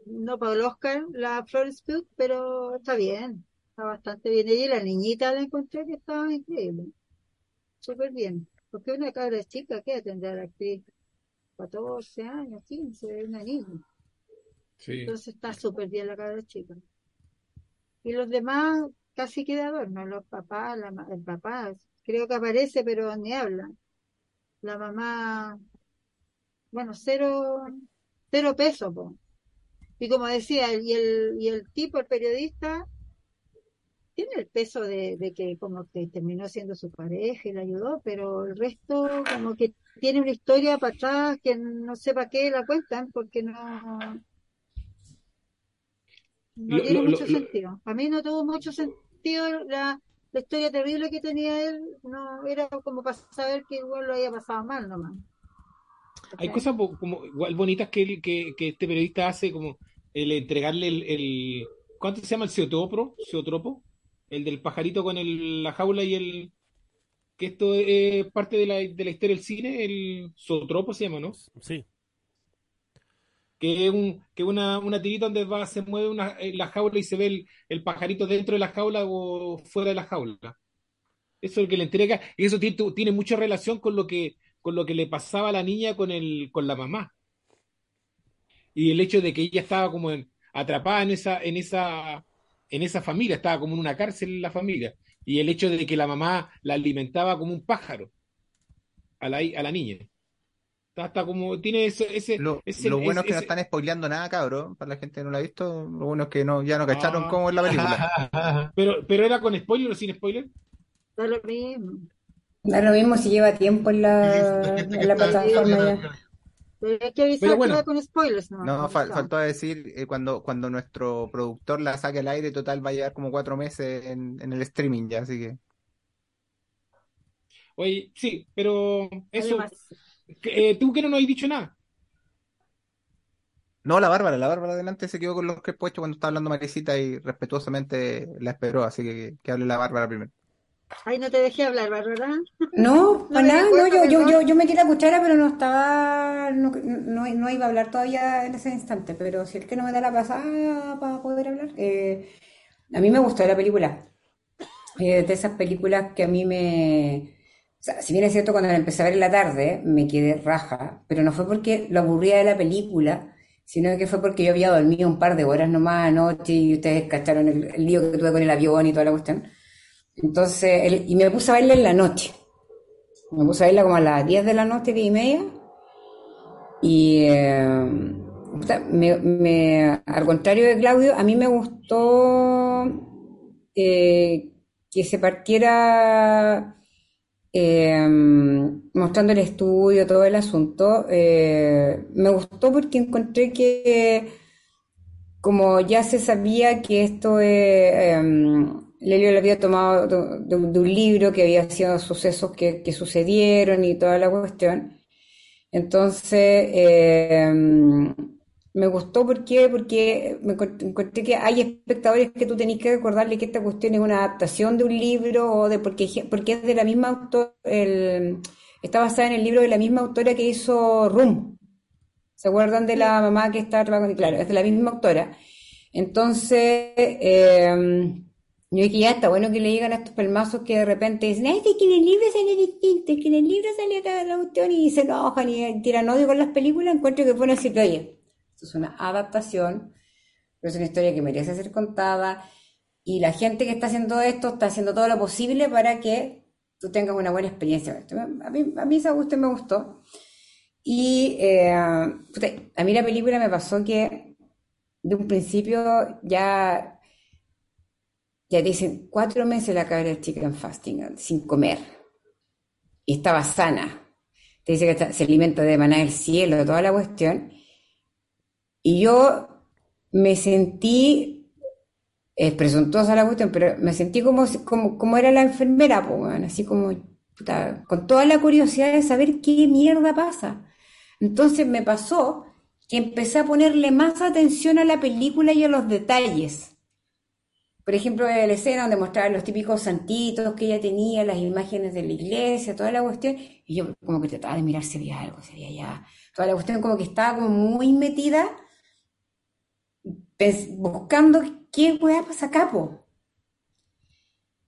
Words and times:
no 0.07 0.39
para 0.39 0.53
el 0.55 0.63
Oscar 0.63 1.05
la 1.13 1.45
Florence 1.47 1.83
Pugh, 1.85 2.07
pero 2.17 2.77
está 2.77 2.95
bien, 2.95 3.45
está 3.71 3.85
bastante 3.85 4.31
bien. 4.31 4.49
Y 4.49 4.67
la 4.69 4.83
niñita 4.83 5.33
la 5.33 5.41
encontré 5.41 5.87
que 5.87 5.95
estaba 5.95 6.33
increíble, 6.33 6.87
súper 7.81 8.13
bien. 8.13 8.49
Porque 8.71 8.93
una 8.93 9.13
cabra 9.13 9.43
chica, 9.45 9.83
¿qué 9.83 10.03
tendrá 10.03 10.35
la 10.35 10.43
actriz? 10.43 10.83
14 11.59 12.23
años, 12.23 12.65
15, 12.65 13.25
una 13.25 13.43
niña. 13.43 13.81
Sí. 14.77 15.01
Entonces 15.01 15.35
está 15.35 15.53
súper 15.53 15.89
bien 15.89 16.07
la 16.07 16.17
cabra 16.17 16.43
chica. 16.47 16.75
Y 18.05 18.13
los 18.13 18.29
demás 18.29 18.85
casi 19.15 19.45
que 19.45 19.57
de 19.57 19.63
adorno, 19.63 20.07
los 20.07 20.25
papás, 20.27 20.79
la, 20.79 20.93
el 21.11 21.21
papá, 21.25 21.75
creo 22.05 22.29
que 22.29 22.35
aparece, 22.37 22.85
pero 22.85 23.15
ni 23.17 23.33
habla. 23.33 23.69
La 24.61 24.79
mamá, 24.79 25.59
bueno, 26.71 26.95
cero, 26.95 27.67
cero 28.31 28.55
peso, 28.55 28.95
po. 28.95 29.17
Y 29.99 30.09
como 30.09 30.27
decía, 30.27 30.73
y 30.73 30.93
el, 30.93 31.37
y 31.41 31.49
el 31.49 31.69
tipo, 31.73 31.99
el 31.99 32.07
periodista, 32.07 32.87
tiene 34.19 34.33
el 34.37 34.49
peso 34.49 34.81
de, 34.81 35.17
de 35.17 35.33
que 35.33 35.57
como 35.59 35.87
que 35.93 36.09
terminó 36.09 36.49
siendo 36.49 36.75
su 36.75 36.91
pareja 36.91 37.49
y 37.49 37.53
le 37.53 37.61
ayudó, 37.61 38.01
pero 38.05 38.47
el 38.47 38.57
resto 38.57 39.09
como 39.33 39.55
que 39.55 39.75
tiene 40.01 40.21
una 40.21 40.33
historia 40.33 40.77
para 40.77 40.93
atrás 40.93 41.39
que 41.41 41.55
no 41.57 41.95
sé 41.95 42.15
para 42.15 42.29
qué 42.29 42.51
la 42.51 42.67
cuentan, 42.67 43.13
porque 43.13 43.45
no, 43.45 43.55
no 46.57 46.77
Lo- 46.77 46.83
tiene 46.83 47.01
lo- 47.01 47.03
mucho 47.05 47.27
lo- 47.29 47.39
sentido. 47.39 47.81
A 47.85 47.95
mí 47.95 48.09
no 48.09 48.21
tuvo 48.25 48.45
mucho 48.45 48.73
sentido 48.73 49.65
la, 49.67 50.01
la 50.33 50.41
historia 50.41 50.73
terrible 50.73 51.11
que 51.11 51.21
tenía 51.21 51.63
él, 51.69 51.81
no 52.03 52.45
era 52.45 52.69
como 52.83 53.05
para 53.05 53.17
saber 53.31 53.65
que 53.69 53.77
igual 53.77 54.07
lo 54.09 54.15
había 54.15 54.33
pasado 54.33 54.65
mal 54.65 54.89
nomás. 54.89 55.13
Hay 56.39 56.49
cosas 56.51 56.75
como 56.77 57.25
igual 57.25 57.55
bonitas 57.55 57.89
que, 57.89 58.03
él- 58.03 58.21
que, 58.21 58.53
que 58.57 58.69
este 58.71 58.87
periodista 58.89 59.29
hace, 59.29 59.53
como 59.53 59.79
el 60.13 60.33
entregarle 60.33 60.89
el, 60.89 61.03
el 61.05 61.67
¿cuánto 61.99 62.21
se 62.21 62.27
llama 62.27 62.45
el 62.45 62.51
ceotropo? 62.51 63.15
Ceotropo, 63.31 63.83
el 64.31 64.45
del 64.45 64.61
pajarito 64.63 65.03
con 65.05 65.19
el, 65.19 65.63
la 65.63 65.73
jaula 65.73 66.05
y 66.05 66.15
el 66.15 66.53
que 67.37 67.47
esto 67.47 67.75
es 67.75 68.27
parte 68.33 68.57
de 68.59 68.67
la, 68.67 68.77
de 68.77 69.05
la 69.05 69.11
historia 69.11 69.37
del 69.37 69.45
cine, 69.45 69.85
el 69.85 70.33
zootropo 70.39 70.95
se 70.95 71.05
llama, 71.05 71.21
¿no? 71.21 71.33
Sí, 71.61 71.85
Que 73.59 73.87
es 73.87 73.93
un, 73.93 74.25
que 74.35 74.45
una, 74.45 74.79
una 74.79 75.03
tirita 75.03 75.27
donde 75.27 75.45
va, 75.45 75.67
se 75.67 75.83
mueve 75.83 76.09
una, 76.09 76.37
en 76.39 76.57
la 76.59 76.69
jaula 76.69 76.99
y 76.99 77.03
se 77.03 77.17
ve 77.17 77.27
el, 77.27 77.49
el 77.69 77.83
pajarito 77.83 78.27
dentro 78.27 78.55
de 78.55 78.61
la 78.61 78.69
jaula 78.69 79.03
o 79.07 79.59
fuera 79.59 79.89
de 79.91 79.95
la 79.97 80.05
jaula. 80.05 80.39
Eso 81.41 81.61
es 81.61 81.67
lo 81.67 81.69
que 81.69 81.77
le 81.79 81.85
entrega, 81.85 82.21
y 82.37 82.47
eso 82.47 82.61
tiene, 82.61 82.77
tiene 82.97 83.13
mucha 83.13 83.37
relación 83.37 83.81
con 83.81 83.97
lo 83.97 84.07
que, 84.07 84.37
con 84.63 84.75
lo 84.77 84.87
que 84.87 84.95
le 84.95 85.07
pasaba 85.09 85.51
a 85.51 85.53
la 85.53 85.63
niña 85.65 85.97
con 85.97 86.11
el, 86.13 86.51
con 86.53 86.67
la 86.69 86.77
mamá. 86.77 87.15
Y 88.75 88.91
el 88.91 89.01
hecho 89.01 89.21
de 89.21 89.33
que 89.33 89.43
ella 89.43 89.61
estaba 89.63 89.91
como 89.91 90.11
en- 90.11 90.31
atrapada 90.53 91.03
en 91.03 91.11
esa, 91.11 91.43
en 91.43 91.57
esa, 91.57 92.25
en 92.71 92.83
esa 92.83 93.01
familia, 93.03 93.37
estaba 93.37 93.61
como 93.61 93.75
en 93.75 93.81
una 93.81 93.97
cárcel 93.97 94.31
en 94.37 94.43
la 94.43 94.51
familia. 94.51 94.95
Y 95.25 95.41
el 95.41 95.49
hecho 95.49 95.69
de 95.71 95.85
que 95.87 95.97
la 95.97 96.07
mamá 96.07 96.51
la 96.63 96.75
alimentaba 96.75 97.39
como 97.39 97.53
un 97.53 97.65
pájaro 97.65 98.11
a 99.21 99.29
la, 99.29 99.39
a 99.39 99.63
la 99.63 99.73
niña. 99.73 99.97
Está, 100.91 101.07
está 101.07 101.25
como, 101.27 101.61
tiene 101.61 101.87
ese, 101.87 102.17
ese, 102.17 102.39
Lo, 102.39 102.61
ese- 102.65 102.89
lo 102.91 102.99
bueno 102.99 103.21
es 103.21 103.27
que 103.27 103.33
no 103.35 103.39
están 103.41 103.61
spoileando 103.65 104.09
nada, 104.09 104.29
cabrón. 104.29 104.75
Para 104.77 104.91
la 104.91 104.97
gente 104.97 105.21
que 105.21 105.25
no 105.25 105.31
lo 105.31 105.39
ha 105.39 105.41
visto, 105.43 105.85
lo 105.85 106.07
bueno 106.07 106.25
es 106.25 106.29
que 106.29 106.45
no, 106.45 106.63
ya 106.63 106.77
no 106.79 106.87
cacharon 106.87 107.25
Ah. 107.25 107.29
cómo 107.31 107.49
es 107.51 107.55
la 107.55 107.63
película. 107.63 108.73
Pero, 108.75 109.07
pero 109.07 109.25
era 109.25 109.41
con 109.41 109.57
spoiler 109.57 109.93
o 109.93 109.95
sin 109.95 110.15
spoiler. 110.15 110.47
Da 111.17 111.27
lo 111.27 111.41
mismo. 111.43 112.01
Da 112.65 112.81
lo 112.83 112.91
mismo 112.93 113.17
si 113.17 113.31
lleva 113.31 113.53
tiempo 113.53 113.91
en 113.91 114.03
la, 114.03 114.77
en 114.79 115.09
la 115.09 115.15
plataforma 115.15 115.77
ya. 115.77 116.11
Pero 116.81 116.99
hay 117.05 117.13
que 117.13 117.23
avisar 117.23 117.41
Pero 117.41 117.57
bueno. 117.57 117.77
va 117.77 117.85
con 117.85 118.01
spoilers, 118.03 118.51
¿no? 118.51 118.67
No, 118.67 118.89
No, 118.89 118.89
fal- 118.91 119.13
no. 119.13 119.15
faltó 119.15 119.39
decir 119.39 119.93
eh, 119.97 120.07
cuando, 120.07 120.43
cuando 120.43 120.71
nuestro 120.71 121.31
productor 121.33 121.81
la 121.81 121.99
saque 121.99 122.21
al 122.21 122.29
aire, 122.29 122.53
total 122.53 122.85
va 122.87 122.91
a 122.91 122.93
llevar 122.95 123.13
como 123.15 123.31
cuatro 123.31 123.57
meses 123.57 124.07
en, 124.07 124.39
en 124.43 124.53
el 124.53 124.63
streaming 124.63 125.09
ya, 125.11 125.21
así 125.23 125.39
que 125.39 125.59
Oye, 127.77 128.13
sí, 128.15 128.47
pero 128.55 129.09
eso, 129.33 129.65
eh, 130.45 130.77
tú 130.79 130.93
que 130.93 131.03
no 131.03 131.09
nos 131.09 131.21
has 131.21 131.27
dicho 131.27 131.49
nada. 131.49 131.77
No, 133.85 134.01
la 134.01 134.09
Bárbara, 134.09 134.37
la 134.37 134.49
Bárbara 134.49 134.75
adelante 134.75 135.09
se 135.09 135.19
quedó 135.19 135.35
con 135.35 135.47
los 135.47 135.63
que 135.63 135.73
puesto 135.73 136.03
cuando 136.03 136.17
estaba 136.17 136.29
hablando 136.29 136.51
Marisita 136.51 136.99
y 136.99 137.19
respetuosamente 137.21 138.29
la 138.41 138.51
esperó, 138.53 138.85
así 138.85 139.03
que 139.03 139.39
que 139.43 139.53
hable 139.53 139.65
la 139.67 139.79
Bárbara 139.79 140.09
primero. 140.09 140.31
Ay, 141.05 141.19
no 141.19 141.31
te 141.31 141.39
dejé 141.41 141.65
hablar, 141.65 141.91
Bárbara. 141.91 142.29
No, 142.77 143.19
No 143.29 143.29
para 143.33 143.47
nada, 143.47 143.73
no, 143.73 143.87
yo, 143.89 144.05
yo, 144.05 144.23
yo, 144.23 144.41
yo 144.43 144.55
metí 144.55 144.75
la 144.75 144.87
cuchara, 144.87 145.21
pero 145.23 145.35
no 145.35 145.49
estaba, 145.49 146.51
no, 146.53 146.71
no, 146.85 147.27
no 147.35 147.51
iba 147.51 147.65
a 147.67 147.69
hablar 147.69 147.91
todavía 147.91 148.47
en 148.47 148.55
ese 148.55 148.71
instante, 148.71 149.15
pero 149.15 149.45
si 149.47 149.59
es 149.59 149.67
que 149.67 149.77
no 149.77 149.83
me 149.85 149.93
da 149.93 150.01
la 150.01 150.13
pasada 150.13 150.99
para 151.01 151.23
poder 151.23 151.49
hablar, 151.49 151.71
eh, 151.77 152.31
a 152.95 153.01
mí 153.01 153.11
me 153.11 153.19
gustó 153.21 153.47
la 153.47 153.57
película, 153.57 154.05
Eh, 155.01 155.23
de 155.25 155.35
esas 155.35 155.53
películas 155.53 156.13
que 156.15 156.25
a 156.25 156.29
mí 156.29 156.45
me, 156.45 157.35
o 157.81 157.83
sea, 157.83 158.03
si 158.03 158.13
bien 158.13 158.25
es 158.25 158.33
cierto 158.33 158.53
cuando 158.53 158.69
la 158.71 158.77
empecé 158.77 159.03
a 159.03 159.07
ver 159.07 159.15
en 159.15 159.21
la 159.21 159.31
tarde, 159.31 159.81
me 159.85 160.09
quedé 160.09 160.37
raja, 160.37 161.05
pero 161.09 161.23
no 161.23 161.33
fue 161.33 161.47
porque 161.47 161.87
lo 161.91 162.01
aburría 162.01 162.39
de 162.39 162.45
la 162.45 162.57
película, 162.59 163.37
sino 163.65 163.97
que 163.99 164.07
fue 164.09 164.21
porque 164.21 164.45
yo 164.45 164.51
había 164.53 164.71
dormido 164.71 165.09
un 165.09 165.19
par 165.21 165.37
de 165.37 165.45
horas 165.45 165.69
nomás 165.71 166.09
anoche 166.09 166.53
y 166.55 166.75
ustedes 166.75 167.09
cacharon 167.09 167.49
el, 167.49 167.65
el 167.75 167.87
lío 167.87 168.13
que 168.13 168.19
tuve 168.19 168.33
con 168.33 168.43
el 168.43 168.51
avión 168.51 168.87
y 168.87 168.93
toda 168.93 169.05
la 169.07 169.11
cuestión. 169.13 169.45
Entonces, 170.23 170.83
el- 170.85 171.11
y 171.11 171.17
me 171.17 171.31
puse 171.31 171.51
a 171.51 171.55
verla 171.55 171.75
en 171.75 171.83
la 171.83 171.93
noche. 171.95 172.35
Me 173.33 173.45
puse 173.47 173.65
a 173.65 173.67
verla 173.69 173.85
como 173.85 173.97
a 173.97 174.01
las 174.01 174.27
10 174.27 174.45
de 174.45 174.55
la 174.55 174.65
noche, 174.67 174.93
10 174.93 175.07
y 175.09 175.11
media. 175.11 175.43
Y 176.83 177.25
eh, 177.29 177.67
me- 178.91 179.19
me- 179.19 180.03
al 180.07 180.25
contrario 180.27 180.65
de 180.67 180.79
Claudio, 180.79 181.15
a 181.17 181.23
mí 181.23 181.37
me 181.37 181.47
gustó 181.47 182.85
eh, 183.75 184.53
que 184.91 185.05
se 185.05 185.19
partiera 185.19 186.77
eh, 187.53 188.09
mostrando 188.95 189.33
el 189.33 189.39
estudio, 189.41 190.07
todo 190.07 190.25
el 190.25 190.35
asunto. 190.37 191.07
Eh, 191.11 192.07
me 192.15 192.31
gustó 192.31 192.73
porque 192.73 192.99
encontré 192.99 193.53
que 193.53 194.29
como 195.41 195.81
ya 195.81 196.03
se 196.03 196.19
sabía 196.19 196.83
que 196.83 197.05
esto 197.05 197.41
eh, 197.41 198.13
em, 198.13 198.83
Lelio 199.01 199.33
lo 199.33 199.39
había 199.39 199.59
tomado 199.61 200.07
de, 200.07 200.57
de- 200.57 200.73
de 200.73 200.81
un 200.81 200.95
libro 200.95 201.33
que 201.33 201.43
había 201.43 201.69
sido 201.71 201.99
sucesos 201.99 202.53
que, 202.53 202.83
que 202.83 202.93
sucedieron 202.93 203.85
y 203.85 203.95
toda 203.97 204.19
la 204.19 204.31
cuestión. 204.31 204.99
Entonces, 205.73 206.71
em, 206.73 208.15
me 208.75 208.87
gustó 208.87 209.27
¿por 209.27 209.45
qué? 209.45 209.69
porque 209.69 210.39
me 210.43 210.57
encont- 210.57 210.83
encontré 210.83 211.23
que 211.25 211.37
hay 211.37 211.61
espectadores 211.61 212.31
que 212.33 212.47
tú 212.47 212.57
tenés 212.57 212.79
que 212.79 212.97
recordarle 212.97 213.39
que 213.39 213.47
esta 213.47 213.63
cuestión 213.63 213.95
es 213.95 214.01
una 214.01 214.19
adaptación 214.19 214.79
de 214.79 214.85
un 214.85 214.99
libro 214.99 215.53
o 215.53 215.69
de 215.69 215.79
porque, 215.79 216.27
porque 216.31 216.53
es 216.55 216.63
de 216.63 216.75
la 216.75 216.85
misma 216.85 217.09
autor, 217.09 217.57
el, 217.65 218.39
está 218.83 219.01
basada 219.01 219.29
en 219.29 219.35
el 219.35 219.45
libro 219.45 219.61
de 219.63 219.69
la 219.69 219.79
misma 219.79 220.03
autora 220.03 220.35
que 220.35 220.45
hizo 220.49 221.09
Room. 221.09 221.59
¿Se 222.35 222.49
acuerdan 222.49 222.87
de 222.87 222.97
la 222.97 223.21
mamá 223.21 223.51
que 223.53 223.59
está 223.61 223.85
trabajando? 223.85 224.17
Claro, 224.17 224.37
es 224.39 224.49
de 224.49 224.55
la 224.55 224.63
misma 224.63 224.93
autora. 224.93 225.37
Entonces, 225.93 226.93
eh, 226.97 228.15
yo 228.71 228.83
dije, 228.85 228.99
ya 228.99 229.11
está 229.13 229.29
bueno 229.29 229.51
que 229.51 229.61
le 229.61 229.69
digan 229.69 229.93
a 229.93 229.97
estos 229.97 230.15
pelmazos 230.15 230.63
que 230.63 230.79
de 230.79 230.85
repente 230.85 231.27
dicen, 231.27 231.47
es 231.47 231.63
que 231.63 231.85
en 231.85 231.93
el 231.93 232.05
libro 232.05 232.25
sale 232.33 232.55
distinto, 232.57 233.13
es 233.13 233.19
que 233.19 233.29
en 233.29 233.35
el 233.35 233.49
libro 233.49 233.69
sale 233.77 233.99
acá 233.99 234.25
la 234.25 234.37
cuestión 234.37 234.71
y 234.73 234.91
se 234.91 235.03
enojan 235.03 235.49
y 235.49 235.83
tiran 235.83 236.09
odio 236.09 236.27
con 236.27 236.39
las 236.39 236.49
películas, 236.49 236.95
encuentro 236.95 237.25
que 237.25 237.35
pueden 237.35 237.57
decir, 237.57 237.79
oye, 237.79 238.21
esto 238.55 238.67
es 238.67 238.75
una 238.75 238.95
adaptación, 238.99 239.95
pero 240.61 240.71
es 240.71 240.77
una 240.77 240.87
historia 240.87 241.15
que 241.15 241.23
merece 241.23 241.55
ser 241.55 241.73
contada 241.73 242.45
y 243.05 243.21
la 243.21 243.33
gente 243.33 243.65
que 243.65 243.73
está 243.73 243.87
haciendo 243.87 244.21
esto 244.21 244.49
está 244.49 244.67
haciendo 244.67 244.93
todo 244.93 245.09
lo 245.09 245.19
posible 245.19 245.69
para 245.71 246.01
que 246.01 246.45
tú 246.79 246.93
tengas 246.93 247.17
una 247.17 247.31
buena 247.31 247.49
experiencia. 247.49 248.05
A 248.43 248.51
mí, 248.51 248.75
a 248.77 248.85
mí 248.85 248.97
esa 248.97 249.15
cuestión 249.15 249.41
me 249.41 249.49
gustó. 249.49 250.03
Y 250.85 251.37
eh, 251.41 251.73
a 251.73 252.85
mí 252.85 252.93
la 252.93 253.05
película 253.05 253.39
me 253.39 253.49
pasó 253.49 253.85
que 253.85 254.37
de 255.03 255.15
un 255.15 255.27
principio 255.27 256.19
ya, 256.23 256.98
ya 258.49 258.63
dicen 258.63 259.09
cuatro 259.11 259.45
meses 259.45 259.75
la 259.75 259.87
cabra 259.87 260.21
chica 260.21 260.41
en 260.41 260.55
fasting, 260.55 261.19
sin 261.19 261.47
comer. 261.47 261.79
Y 263.05 263.17
estaba 263.17 263.43
sana. 263.43 264.07
Te 264.65 264.73
dice 264.73 264.95
que 264.95 265.13
se 265.13 265.25
alimenta 265.25 265.63
de 265.63 265.79
maná 265.79 265.99
del 265.99 266.11
cielo, 266.11 266.65
toda 266.65 266.83
la 266.83 266.93
cuestión. 266.93 267.53
Y 268.83 269.01
yo 269.01 269.49
me 270.13 270.37
sentí, 270.37 271.53
es 272.37 272.55
presuntuosa 272.55 273.15
la 273.15 273.25
cuestión, 273.25 273.51
pero 273.51 273.77
me 273.79 273.93
sentí 273.93 274.23
como, 274.23 274.47
como, 274.65 274.99
como 274.99 275.17
era 275.17 275.31
la 275.31 275.43
enfermera, 275.43 276.07
así 276.45 276.65
como, 276.65 276.91
puta, 277.37 277.85
con 277.87 278.07
toda 278.07 278.25
la 278.25 278.41
curiosidad 278.41 278.93
de 278.93 279.03
saber 279.03 279.41
qué 279.41 279.67
mierda 279.67 280.15
pasa. 280.15 280.65
Entonces 281.21 281.67
me 281.67 281.83
pasó 281.83 282.47
que 282.89 282.97
empecé 282.97 283.41
a 283.41 283.45
ponerle 283.45 283.91
más 283.91 284.23
atención 284.23 284.79
a 284.79 284.85
la 284.85 285.01
película 285.01 285.53
y 285.53 285.65
a 285.65 285.69
los 285.69 285.89
detalles. 285.89 286.78
Por 287.89 287.95
ejemplo, 287.95 288.27
la 288.27 288.45
escena 288.45 288.83
donde 288.83 288.99
mostraban 288.99 289.33
los 289.33 289.45
típicos 289.45 289.81
santitos 289.81 290.53
que 290.53 290.67
ella 290.67 290.79
tenía, 290.79 291.25
las 291.25 291.39
imágenes 291.39 291.95
de 291.95 292.03
la 292.03 292.13
iglesia, 292.13 292.77
toda 292.77 292.93
la 292.93 293.03
cuestión, 293.03 293.39
y 293.39 293.77
yo 293.77 293.95
como 294.05 294.21
que 294.21 294.29
trataba 294.29 294.57
de 294.57 294.63
mirar 294.63 294.85
si 294.85 294.99
había 294.99 295.19
algo, 295.23 295.41
si 295.41 295.53
había 295.53 295.71
ya, 295.71 296.07
toda 296.37 296.49
la 296.49 296.53
cuestión 296.53 296.83
como 296.83 296.99
que 296.99 297.05
estaba 297.05 297.37
como 297.37 297.49
muy 297.49 297.95
metida 297.95 298.45
buscando 300.77 301.41
qué 301.73 301.95
weá 301.95 302.23
pasa 302.25 302.47
acá, 302.49 302.71
po. 302.71 303.07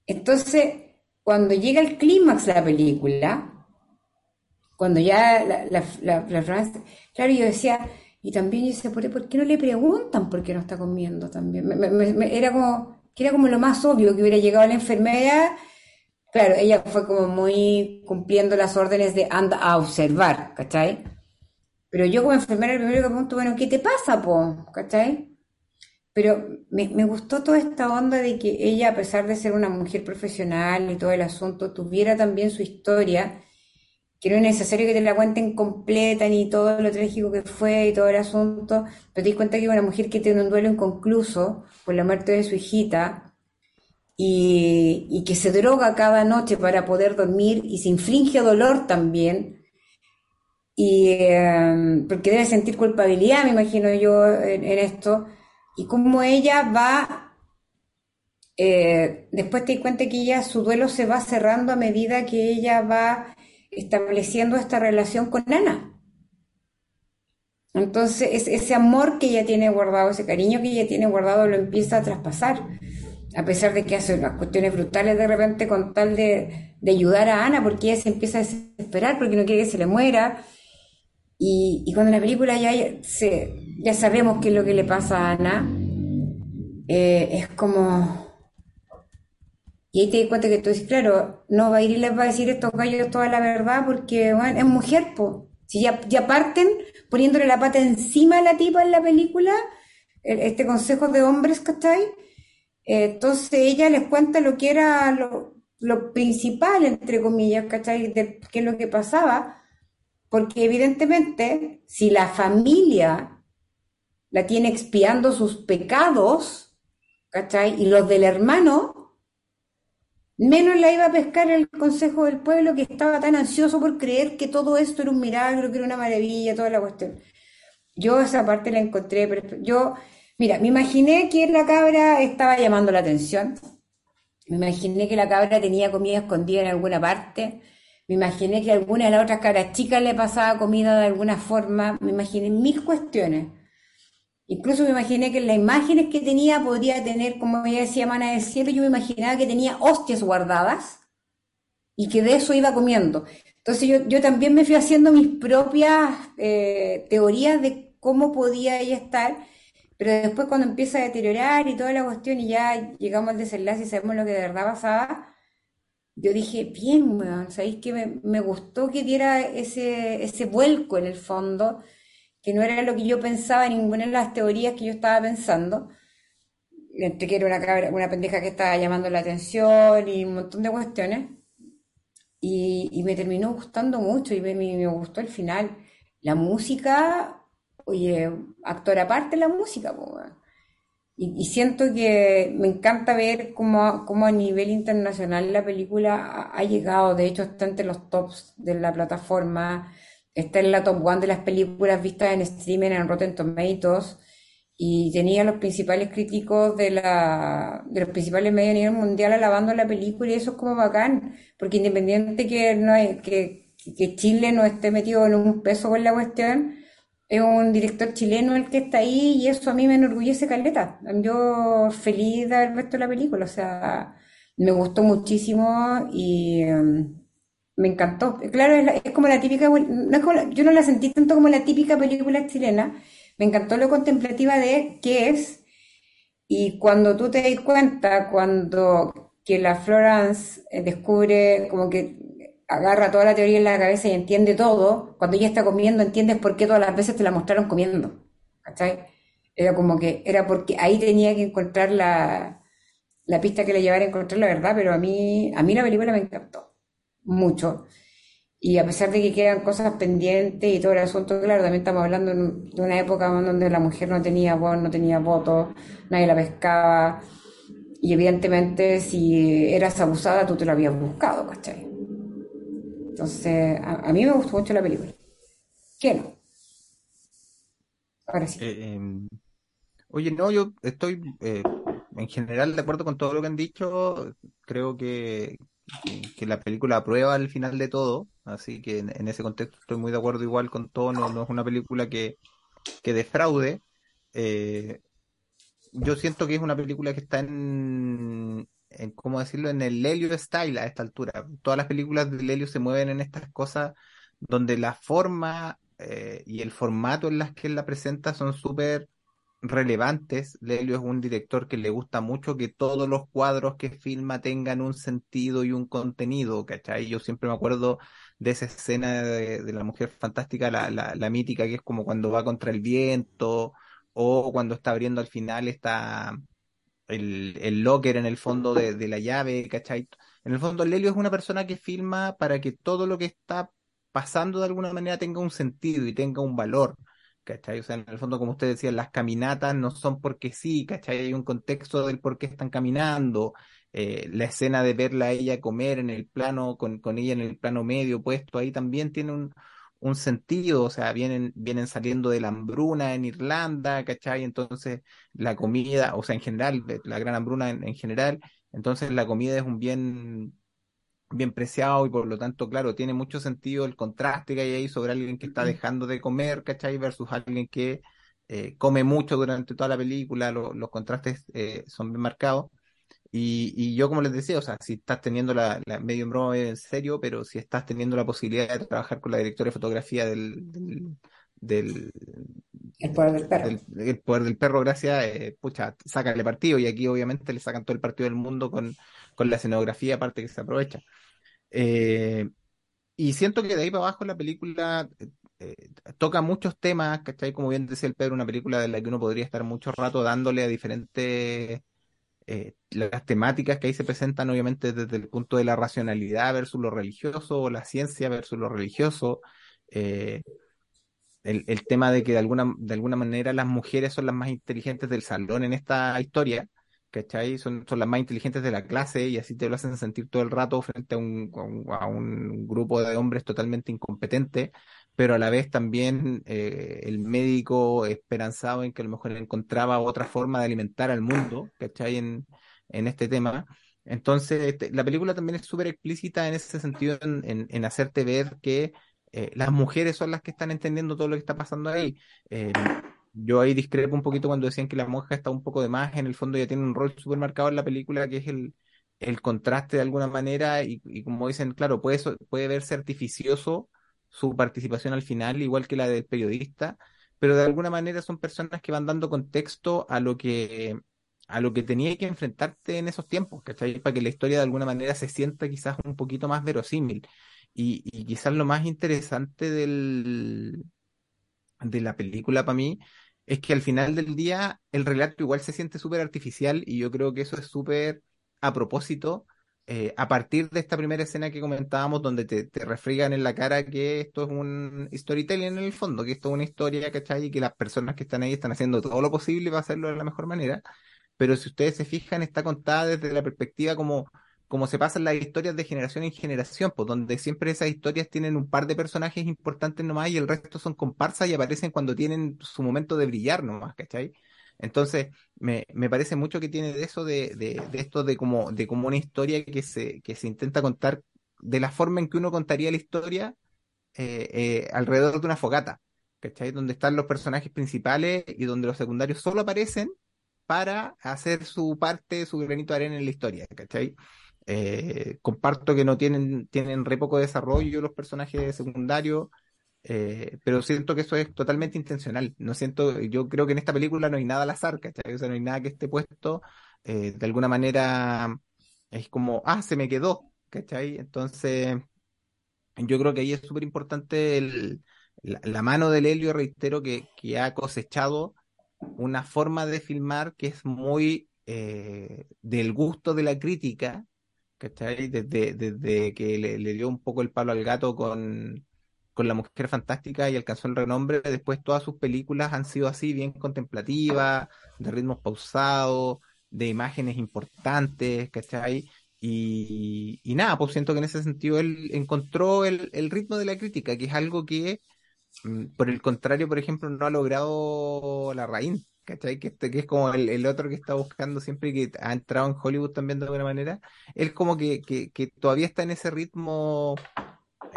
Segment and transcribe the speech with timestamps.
[0.06, 0.76] Entonces,
[1.22, 3.66] cuando llega el clímax de la película,
[4.78, 7.87] cuando ya la, la, claro, yo decía,
[8.22, 11.70] y también yo decía, ¿por, qué no le preguntan por qué no está comiendo también?
[12.22, 15.57] Era como, que era como lo más obvio que hubiera llegado la enfermera.
[16.33, 21.05] Claro, ella fue como muy cumpliendo las órdenes de anda a observar, ¿cachai?
[21.90, 24.66] Pero yo como enfermera, el primero que pregunto, bueno, ¿qué te pasa, po?
[24.73, 25.37] ¿Cachai?
[26.12, 29.68] Pero me, me gustó toda esta onda de que ella, a pesar de ser una
[29.68, 33.42] mujer profesional y todo el asunto, tuviera también su historia,
[34.20, 37.88] que no es necesario que te la cuenten completa ni todo lo trágico que fue
[37.88, 40.68] y todo el asunto, pero te das cuenta que una mujer que tiene un duelo
[40.68, 43.35] inconcluso por la muerte de su hijita
[44.16, 49.64] y, que se droga cada noche para poder dormir y se inflige dolor también.
[50.76, 55.26] Y eh, porque debe sentir culpabilidad, me imagino yo, en, esto.
[55.76, 57.35] Y cómo ella va,
[58.56, 62.50] eh, después te das cuenta que ella, su duelo se va cerrando a medida que
[62.50, 63.35] ella va
[63.70, 65.94] estableciendo esta relación con Ana.
[67.74, 71.56] Entonces, es- ese amor que ella tiene guardado, ese cariño que ella tiene guardado, lo
[71.56, 72.61] empieza a traspasar.
[73.37, 77.28] A pesar de que hace unas cuestiones brutales de repente con tal de, de ayudar
[77.28, 80.42] a Ana, porque ella se empieza a desesperar porque no quiere que se le muera.
[81.38, 84.85] Y, y cuando en la película ya, se, ya sabemos qué es lo que le
[84.85, 85.68] pasa a Ana,
[86.88, 88.29] eh, es como...
[89.93, 92.17] Y ahí te das cuenta que tú dices, claro, no va a ir y les
[92.17, 95.49] va a decir estos gallos toda la verdad porque bueno, es mujer, po.
[95.67, 96.69] Si ya, ya parten
[97.11, 99.53] poniéndole la pata encima a la tipa en la película,
[100.23, 102.03] el- este consejo de hombres, ¿cachai?
[102.87, 108.13] Eh, entonces ella les cuenta lo que era lo, lo principal, entre comillas, ¿cachai?
[108.13, 109.63] De qué es lo que pasaba,
[110.31, 113.43] porque evidentemente si la familia
[114.31, 116.77] la tiene expiando sus pecados,
[117.31, 117.81] ¿cachai?
[117.83, 119.00] Y los del hermano,
[120.49, 124.37] menos la iba a pescar el Consejo del Pueblo que estaba tan ansioso por creer
[124.37, 127.21] que todo esto era un milagro, que era una maravilla, toda la cuestión.
[127.97, 129.29] Yo esa parte la encontré,
[129.63, 129.95] yo,
[130.38, 133.57] mira, me imaginé que la cabra estaba llamando la atención,
[134.49, 137.61] me imaginé que la cabra tenía comida escondida en alguna parte,
[138.09, 141.99] me imaginé que alguna de las otras cabras chicas le pasaba comida de alguna forma,
[142.01, 143.49] me imaginé mil cuestiones.
[144.55, 148.42] Incluso me imaginé que las imágenes que tenía podría tener, como ella decía, mana del
[148.42, 151.01] cielo, yo me imaginaba que tenía hostias guardadas
[151.96, 153.25] y que de eso iba comiendo.
[153.59, 158.96] Entonces yo, yo también me fui haciendo mis propias eh, teorías de cómo podía ella
[158.96, 159.37] estar,
[159.98, 163.85] pero después cuando empieza a deteriorar y toda la cuestión y ya llegamos al desenlace
[163.85, 165.35] y sabemos lo que de verdad pasaba,
[166.17, 171.07] yo dije, bien, weón, ¿sabéis que me, me gustó que diera ese, ese vuelco en
[171.07, 171.83] el fondo?
[172.43, 175.21] Que no era lo que yo pensaba en ninguna de las teorías que yo estaba
[175.23, 175.88] pensando,
[177.07, 180.63] entre que era una, cabra- una pendeja que estaba llamando la atención y un montón
[180.63, 181.29] de cuestiones,
[182.41, 185.77] y, y me terminó gustando mucho y me, me- me gustó el final.
[186.23, 187.43] La música,
[187.85, 188.31] oye,
[188.65, 189.95] actor aparte la música.
[191.17, 196.65] Y, y siento que me encanta ver cómo, cómo a nivel internacional la película ha
[196.65, 199.93] llegado, de hecho está entre los tops de la plataforma,
[200.35, 204.18] está en la top one de las películas vistas en streaming en Rotten Tomatoes
[204.76, 209.74] y tenía los principales críticos de la, de los principales medios a nivel mundial alabando
[209.74, 214.52] la película y eso es como bacán, porque independiente que, no hay, que, que Chile
[214.52, 216.76] no esté metido en un peso con la cuestión,
[217.28, 221.00] es un director chileno el que está ahí y eso a mí me enorgullece caleta.
[221.22, 224.16] Yo feliz de haber visto la película, o sea,
[224.56, 227.19] me gustó muchísimo y em,
[227.81, 228.38] me encantó.
[228.52, 229.68] Claro, es, la- es como la típica,
[230.50, 233.02] yo no la sentí tanto como la típica película chilena,
[233.38, 235.64] me encantó lo contemplativa de qué es
[236.48, 242.16] y cuando tú te das cuenta, cuando que la Florence eh, descubre, como que
[242.68, 246.38] agarra toda la teoría en la cabeza y entiende todo, cuando ella está comiendo, entiendes
[246.38, 248.12] por qué todas las veces te la mostraron comiendo.
[248.62, 249.06] ¿Cachai?
[249.56, 252.62] Era como que, era porque ahí tenía que encontrar la,
[253.26, 255.83] la pista que le llevara a encontrar la verdad, pero a mí, a mí la
[255.85, 256.69] película me encantó
[257.25, 257.87] mucho.
[258.60, 262.04] Y a pesar de que quedan cosas pendientes y todo el asunto, claro, también estamos
[262.04, 265.75] hablando de una época donde la mujer no tenía voz, no tenía voto,
[266.10, 267.23] nadie la pescaba.
[268.02, 271.87] Y evidentemente, si eras abusada, tú te lo habías buscado, ¿cachai?
[273.10, 275.12] Entonces, a, a mí me gustó mucho la película.
[276.00, 276.35] ¿Qué no?
[278.27, 278.60] Ahora sí.
[278.60, 279.29] Eh, em,
[280.08, 281.62] oye, no, yo estoy eh,
[282.16, 284.35] en general de acuerdo con todo lo que han dicho.
[284.62, 285.58] Creo que,
[286.37, 289.97] que, la película aprueba al final de todo, así que en, en ese contexto estoy
[289.97, 291.13] muy de acuerdo igual con todo.
[291.13, 292.38] No, no es una película que,
[293.03, 293.83] que defraude.
[294.33, 295.01] Eh,
[295.93, 299.69] yo siento que es una película que está en, en, ¿cómo decirlo?
[299.71, 301.47] En el Lelio style a esta altura.
[301.63, 303.93] Todas las películas de Lelio se mueven en estas cosas
[304.41, 309.09] donde la forma eh, y el formato en las que él la presenta son súper
[309.63, 310.58] relevantes.
[310.61, 314.81] Lelio es un director que le gusta mucho que todos los cuadros que filma tengan
[314.81, 317.06] un sentido y un contenido, ¿cachai?
[317.06, 317.98] Yo siempre me acuerdo
[318.38, 322.31] de esa escena de, la mujer fantástica, la, la, la mítica, que es como cuando
[322.31, 323.73] va contra el viento
[324.13, 326.37] o cuando está abriendo al final está
[327.08, 330.08] el, el locker en el fondo de, de la llave, ¿cachai?
[330.44, 333.71] En el fondo, Lelio es una persona que filma para que todo lo que está
[334.13, 336.96] pasando de alguna manera tenga un sentido y tenga un valor,
[337.51, 337.81] ¿cachai?
[337.81, 341.19] O sea, en el fondo, como usted decía, las caminatas no son porque sí, ¿cachai?
[341.19, 343.55] Hay un contexto del por qué están caminando,
[343.92, 347.40] eh, la escena de verla a ella comer en el plano, con, con ella en
[347.40, 349.53] el plano medio puesto ahí también tiene un,
[349.98, 354.44] un sentido, o sea, vienen, vienen saliendo de la hambruna en Irlanda, ¿cachai?
[354.44, 355.01] Entonces,
[355.35, 358.40] la comida, o sea, en general, la gran hambruna en, en general,
[358.73, 360.55] entonces la comida es un bien
[361.31, 364.88] bien preciado y por lo tanto, claro, tiene mucho sentido el contraste que hay ahí
[364.88, 366.98] sobre alguien que está dejando de comer, ¿cachai?
[366.98, 368.02] Versus alguien que
[368.48, 372.66] eh, come mucho durante toda la película, lo- los contrastes eh, son bien marcados.
[373.33, 376.31] Y, y yo, como les decía, o sea, si estás teniendo la, la medio en
[376.31, 379.68] broma, medio en serio, pero si estás teniendo la posibilidad de trabajar con la directora
[379.68, 381.16] de fotografía del, del,
[381.60, 382.12] del,
[382.98, 383.68] El poder del perro.
[383.68, 386.78] del, del poder del perro, gracias, eh, pucha, sácale partido.
[386.78, 388.96] Y aquí obviamente le sacan todo el partido del mundo con,
[389.41, 391.01] con la escenografía, aparte que se aprovecha.
[391.71, 392.51] Eh,
[393.17, 395.31] y siento que de ahí para abajo la película eh,
[395.61, 395.75] eh,
[396.19, 397.55] toca muchos temas, ¿cachai?
[397.55, 400.23] Como bien decía el Pedro, una película de la que uno podría estar mucho rato
[400.23, 401.81] dándole a diferentes
[402.91, 406.91] las temáticas que ahí se presentan, obviamente desde el punto de la racionalidad versus lo
[406.91, 409.41] religioso, o la ciencia versus lo religioso,
[409.88, 410.43] el,
[411.45, 415.09] el tema de que de alguna, de alguna manera las mujeres son las más inteligentes
[415.09, 416.69] del salón en esta historia,
[417.11, 417.58] ¿cachai?
[417.58, 420.42] Son, son las más inteligentes de la clase y así te lo hacen sentir todo
[420.42, 421.50] el rato frente a un,
[421.90, 424.71] a un, grupo de hombres totalmente incompetentes,
[425.17, 429.98] pero a la vez también eh, el médico esperanzado en que a lo mejor encontraba
[430.00, 432.17] otra forma de alimentar al mundo, ¿cachai?
[432.17, 432.46] En,
[432.88, 433.67] en este tema.
[434.04, 438.25] Entonces, este, la película también es súper explícita en ese sentido, en, en, en hacerte
[438.25, 438.92] ver que
[439.33, 442.17] eh, las mujeres son las que están entendiendo todo lo que está pasando ahí.
[442.50, 442.73] Eh,
[443.33, 446.16] yo ahí discrepo un poquito cuando decían que la monja está un poco de más,
[446.16, 448.74] en el fondo ya tiene un rol súper marcado en la película, que es el,
[449.20, 452.18] el contraste de alguna manera, y, y como dicen, claro, puede,
[452.48, 453.88] puede verse artificioso
[454.28, 456.96] su participación al final, igual que la del periodista,
[457.38, 460.98] pero de alguna manera son personas que van dando contexto a lo que,
[461.48, 463.98] a lo que tenía que enfrentarte en esos tiempos, ¿cachai?
[464.00, 467.26] Para que la historia de alguna manera se sienta quizás un poquito más verosímil.
[467.72, 470.85] Y quizás lo más interesante del,
[471.81, 472.98] de la película para mí
[473.46, 477.10] es que al final del día el relato igual se siente súper artificial y yo
[477.10, 478.22] creo que eso es súper
[478.60, 479.46] a propósito
[479.92, 483.56] eh, a partir de esta primera escena que comentábamos donde te, te refrigan en la
[483.56, 487.46] cara que esto es un storytelling en el fondo, que esto es una historia, ¿cachai?
[487.46, 490.14] Y que las personas que están ahí están haciendo todo lo posible para hacerlo de
[490.16, 490.81] la mejor manera.
[491.37, 494.31] Pero si ustedes se fijan, está contada desde la perspectiva como,
[494.71, 498.56] como se pasan las historias de generación en generación, pues donde siempre esas historias tienen
[498.56, 502.58] un par de personajes importantes nomás y el resto son comparsas y aparecen cuando tienen
[502.62, 504.33] su momento de brillar nomás, ¿cachai?
[504.79, 508.73] Entonces, me, me parece mucho que tiene de eso, de, de, de esto de como,
[508.73, 511.23] de como una historia que se, que se intenta contar
[511.60, 513.54] de la forma en que uno contaría la historia
[514.14, 516.00] eh, eh, alrededor de una fogata,
[516.40, 516.73] ¿cachai?
[516.73, 520.10] Donde están los personajes principales y donde los secundarios solo aparecen
[520.66, 524.14] para hacer su parte, su granito de arena en la historia, ¿cachai?
[524.73, 529.48] Eh, comparto que no tienen, tienen re poco desarrollo los personajes secundarios,
[530.04, 532.54] eh, pero siento que eso es totalmente intencional.
[532.58, 535.35] No siento, yo creo que en esta película no hay nada al azar, ¿cachai?
[535.35, 536.62] O sea, no hay nada que esté puesto,
[537.04, 538.56] eh, de alguna manera
[539.10, 541.16] es como, ah, se me quedó, ¿cachai?
[541.16, 541.96] Entonces,
[542.96, 545.00] yo creo que ahí es súper importante
[545.42, 547.27] la, mano del Helio, reitero, que,
[547.58, 548.54] ha cosechado
[549.00, 554.27] una forma de filmar que es muy del gusto de la crítica,
[554.81, 555.28] ¿cachai?
[555.28, 558.87] Desde, desde que le, le dio un poco el palo al gato con,
[559.35, 563.33] con La Mujer Fantástica y alcanzó el renombre, después todas sus películas han sido así,
[563.35, 564.68] bien contemplativas,
[564.98, 566.38] de ritmos pausados,
[566.70, 569.08] de imágenes importantes, ¿cachai?
[569.40, 573.64] Y, y nada, pues siento que en ese sentido él encontró el, el ritmo de
[573.66, 575.00] la crítica, que es algo que
[575.64, 579.58] Mm, Por el contrario, por ejemplo, no ha logrado la raíz, ¿cachai?
[579.58, 582.66] Que, este- que es como el, otro que está buscando siempre y que ha entrado
[582.68, 584.00] en Hollywood también de alguna manera.
[584.35, 585.02] Él como que,
[585.60, 587.14] todavía está en ese ritmo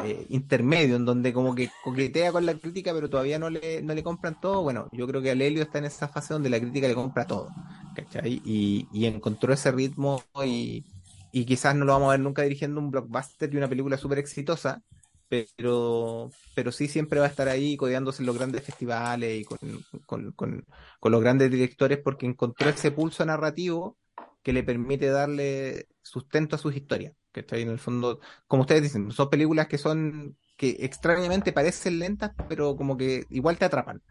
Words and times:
eh, 0.04 0.26
intermedio, 0.30 0.96
en 0.96 1.06
donde 1.06 1.34
como 1.34 1.56
que 1.56 1.70
coquetea 1.84 2.32
con 2.32 2.46
la 2.46 2.54
crítica, 2.56 2.94
pero 2.94 3.10
todavía 3.10 3.40
no 3.40 3.50
le, 3.50 3.82
no 3.82 3.94
le 3.96 4.04
compran 4.04 4.40
todo. 4.40 4.62
Bueno, 4.64 4.90
yo 4.92 5.08
creo 5.08 5.22
que 5.22 5.32
Alelio 5.32 5.64
está 5.64 5.80
en 5.80 5.86
esa 5.86 6.08
fase 6.08 6.34
donde 6.34 6.50
la 6.50 6.60
crítica 6.60 6.88
le 6.88 6.96
compra 6.96 7.26
todo, 7.26 7.50
¿cachai? 7.96 8.42
Y, 8.46 8.88
y 8.92 9.06
encontró 9.06 9.54
ese 9.54 9.72
ritmo 9.72 10.24
y, 10.46 10.86
y 11.32 11.46
quizás 11.46 11.76
no 11.76 11.86
lo 11.86 11.94
vamos 11.94 12.10
a 12.10 12.12
ver 12.12 12.20
nunca 12.20 12.44
dirigiendo 12.44 12.80
un 12.80 12.92
blockbuster 12.92 13.54
y 13.54 13.58
una 13.58 13.70
película 13.70 13.98
súper 13.98 14.20
exitosa 14.20 14.84
pero, 15.58 16.30
pero 16.56 16.72
sí 16.72 16.88
siempre 16.88 17.20
va 17.20 17.26
a 17.26 17.30
estar 17.30 17.48
ahí 17.48 17.76
codeándose 17.78 18.22
en 18.22 18.28
los 18.28 18.38
grandes 18.38 18.64
festivales 18.64 19.42
y 19.42 19.44
con, 19.44 19.58
con, 20.06 20.32
con, 20.34 20.66
con 21.00 21.12
los 21.12 21.22
grandes 21.22 21.50
directores 21.50 22.00
porque 22.00 22.26
encontró 22.26 22.70
ese 22.70 22.92
pulso 22.92 23.26
narrativo 23.26 23.98
que 24.44 24.54
le 24.54 24.64
permite 24.64 25.08
darle 25.08 25.88
sustento 26.02 26.56
a 26.56 26.60
sus 26.60 26.76
historias, 26.76 27.14
que 27.32 27.40
está 27.40 27.56
ahí 27.56 27.64
en 27.64 27.70
el 27.70 27.80
fondo, 27.80 28.20
como 28.48 28.64
ustedes 28.64 28.84
dicen, 28.84 29.12
son 29.12 29.30
películas 29.30 29.68
que 29.68 29.78
son, 29.78 30.38
que 30.58 30.78
extrañamente 30.82 31.54
parecen 31.54 32.00
lentas, 32.00 32.32
pero 32.50 32.76
como 32.76 32.98
que 32.98 33.26
igual 33.30 33.58
te 33.58 33.66
atrapan, 33.66 34.04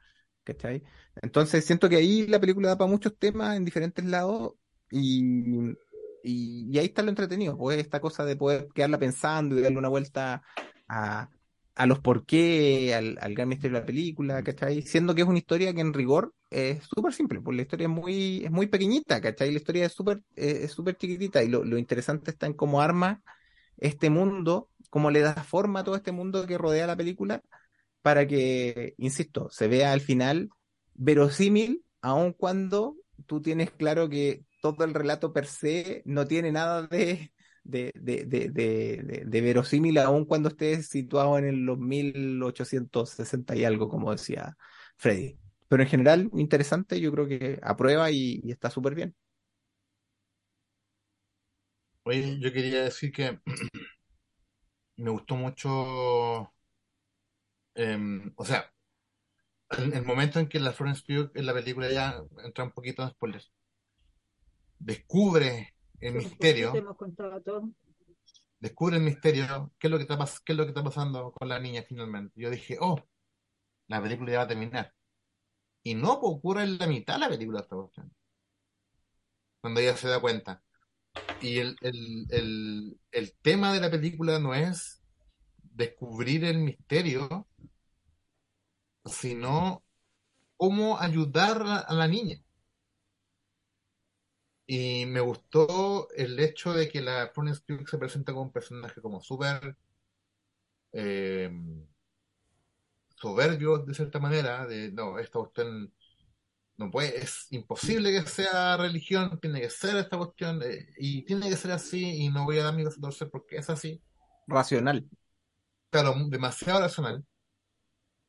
¿cachai? 0.44 0.82
Entonces 1.20 1.64
siento 1.64 1.88
que 1.88 1.96
ahí 1.96 2.26
la 2.26 2.40
película 2.40 2.68
da 2.68 2.78
para 2.78 2.90
muchos 2.90 3.16
temas 3.18 3.56
en 3.56 3.64
diferentes 3.64 4.04
lados 4.04 4.54
y, 4.90 5.76
y, 6.22 6.68
y 6.70 6.78
ahí 6.78 6.86
está 6.86 7.02
lo 7.02 7.10
entretenido, 7.10 7.56
pues 7.56 7.78
esta 7.78 8.00
cosa 8.00 8.24
de 8.24 8.36
poder 8.36 8.68
quedarla 8.74 8.98
pensando 8.98 9.58
y 9.58 9.62
darle 9.62 9.78
una 9.78 9.88
vuelta 9.88 10.42
a, 10.88 11.28
a 11.74 11.86
los 11.86 12.00
por 12.00 12.26
qué, 12.26 12.94
al, 12.94 13.18
al 13.20 13.34
gran 13.34 13.48
misterio 13.48 13.76
de 13.76 13.80
la 13.80 13.86
película, 13.86 14.42
¿cachai? 14.42 14.82
Siendo 14.82 15.14
que 15.14 15.22
es 15.22 15.28
una 15.28 15.38
historia 15.38 15.72
que 15.74 15.80
en 15.80 15.92
rigor 15.94 16.34
es 16.50 16.84
súper 16.84 17.12
simple, 17.14 17.40
pues 17.40 17.56
la 17.56 17.62
historia 17.62 17.86
es 17.86 17.90
muy, 17.92 18.44
es 18.44 18.50
muy 18.50 18.66
pequeñita, 18.66 19.20
¿cachai? 19.20 19.50
La 19.50 19.56
historia 19.58 19.86
es 19.86 19.92
súper, 19.92 20.18
eh, 20.36 20.60
es 20.64 20.72
súper 20.72 20.96
chiquitita 20.96 21.42
y 21.42 21.48
lo, 21.48 21.64
lo 21.64 21.78
interesante 21.78 22.30
está 22.30 22.46
en 22.46 22.54
cómo 22.54 22.80
arma 22.82 23.22
este 23.78 24.10
mundo, 24.10 24.68
cómo 24.90 25.10
le 25.10 25.20
da 25.20 25.34
forma 25.34 25.80
a 25.80 25.84
todo 25.84 25.96
este 25.96 26.12
mundo 26.12 26.46
que 26.46 26.58
rodea 26.58 26.86
la 26.86 26.96
película 26.96 27.42
para 28.02 28.26
que, 28.26 28.94
insisto, 28.98 29.48
se 29.50 29.68
vea 29.68 29.92
al 29.92 30.00
final 30.00 30.50
verosímil, 30.94 31.84
aun 32.02 32.32
cuando 32.32 32.96
tú 33.26 33.40
tienes 33.40 33.70
claro 33.70 34.08
que 34.08 34.44
todo 34.62 34.84
el 34.86 34.94
relato 34.94 35.34
per 35.34 35.46
se 35.46 36.02
no 36.06 36.26
tiene 36.26 36.52
nada 36.52 36.84
de, 36.88 37.32
de, 37.64 37.92
de, 37.96 38.24
de, 38.26 39.24
de, 39.26 39.42
verosímil, 39.42 39.98
aun 39.98 40.24
cuando 40.26 40.48
estés 40.50 40.88
situado 40.88 41.38
en 41.38 41.46
el- 41.46 41.66
los 41.66 41.78
1860 41.78 43.56
y 43.56 43.64
algo, 43.66 43.90
como 43.90 44.12
decía 44.12 44.56
Freddy. 44.98 45.38
Pero 45.68 45.84
en 45.84 45.90
general, 45.90 46.30
interesante, 46.36 47.00
yo 47.00 47.12
creo 47.12 47.28
que 47.28 47.60
aprueba 47.62 48.10
y, 48.12 48.42
está 48.50 48.70
súper 48.70 48.94
bien. 48.96 49.16
Oye, 52.04 52.38
yo 52.40 52.52
quería 52.52 52.84
decir 52.84 53.12
que 53.12 53.40
me 54.96 55.10
gustó 55.10 55.36
mucho, 55.36 56.52
em, 57.74 58.32
o 58.36 58.44
sea, 58.44 58.72
el, 59.70 59.92
el 59.94 60.04
momento 60.04 60.38
en 60.40 60.48
que 60.48 60.60
la 60.60 60.72
Florence 60.72 61.02
Pugh 61.06 61.30
en 61.34 61.46
la 61.46 61.54
película 61.54 61.90
ya 61.90 62.22
entra 62.44 62.64
un 62.64 62.70
poquito 62.72 63.02
en 63.02 63.10
spoilers, 63.10 63.52
descubre 64.84 65.74
el 66.00 66.14
pues, 66.14 66.24
misterio, 66.26 66.72
descubre 68.58 68.96
el 68.96 69.02
misterio, 69.02 69.72
qué 69.78 69.86
es 69.86 69.90
lo 69.90 69.96
que 69.98 70.02
está, 70.02 70.18
qué 70.44 70.52
es 70.52 70.56
lo 70.56 70.64
que 70.64 70.70
está 70.70 70.82
pasando 70.82 71.32
con 71.32 71.48
la 71.48 71.58
niña 71.58 71.84
finalmente. 71.88 72.40
Yo 72.40 72.50
dije, 72.50 72.76
oh, 72.80 73.00
la 73.88 74.02
película 74.02 74.32
ya 74.32 74.38
va 74.38 74.44
a 74.44 74.48
terminar. 74.48 74.92
Y 75.84 75.94
no, 75.94 76.20
pues 76.20 76.34
ocurre 76.36 76.62
en 76.62 76.78
la 76.78 76.86
mitad 76.86 77.14
de 77.14 77.20
la 77.20 77.28
película 77.28 77.60
esta 77.60 77.76
cuestión, 77.76 78.12
cuando 79.60 79.80
ella 79.80 79.96
se 79.96 80.08
da 80.08 80.20
cuenta. 80.20 80.62
Y 81.40 81.58
el, 81.58 81.76
el, 81.80 82.26
el, 82.30 83.00
el 83.10 83.34
tema 83.42 83.72
de 83.72 83.80
la 83.80 83.90
película 83.90 84.38
no 84.38 84.54
es 84.54 85.02
descubrir 85.60 86.44
el 86.44 86.58
misterio, 86.58 87.48
sino 89.04 89.84
cómo 90.56 90.98
ayudar 90.98 91.84
a 91.86 91.92
la 91.92 92.06
niña. 92.06 92.36
Y 94.74 95.04
me 95.04 95.20
gustó 95.20 96.08
el 96.16 96.40
hecho 96.40 96.72
de 96.72 96.88
que 96.88 97.02
la 97.02 97.30
Florence 97.34 97.60
Pugh 97.60 97.86
se 97.86 97.98
presenta 97.98 98.32
como 98.32 98.46
un 98.46 98.52
personaje 98.52 99.02
como 99.02 99.20
súper 99.20 99.76
eh, 100.92 101.50
soberbio 103.14 103.76
de 103.76 103.92
cierta 103.92 104.18
manera, 104.18 104.66
de 104.66 104.90
no, 104.90 105.18
esta 105.18 105.40
cuestión 105.40 105.92
no 106.78 106.90
puede, 106.90 107.18
es 107.18 107.48
imposible 107.50 108.12
que 108.12 108.26
sea 108.26 108.78
religión, 108.78 109.38
tiene 109.40 109.60
que 109.60 109.68
ser 109.68 109.96
esta 109.96 110.16
cuestión, 110.16 110.62
eh, 110.62 110.88
y 110.96 111.20
tiene 111.26 111.50
que 111.50 111.56
ser 111.56 111.72
así, 111.72 112.24
y 112.24 112.30
no 112.30 112.46
voy 112.46 112.58
a 112.58 112.64
dar 112.64 112.74
mi 112.74 112.82
brazo 112.82 112.96
a 113.00 113.02
torcer 113.02 113.28
porque 113.28 113.56
es 113.56 113.68
así. 113.68 114.00
Racional. 114.46 115.06
Claro, 115.90 116.14
demasiado 116.30 116.80
racional. 116.80 117.22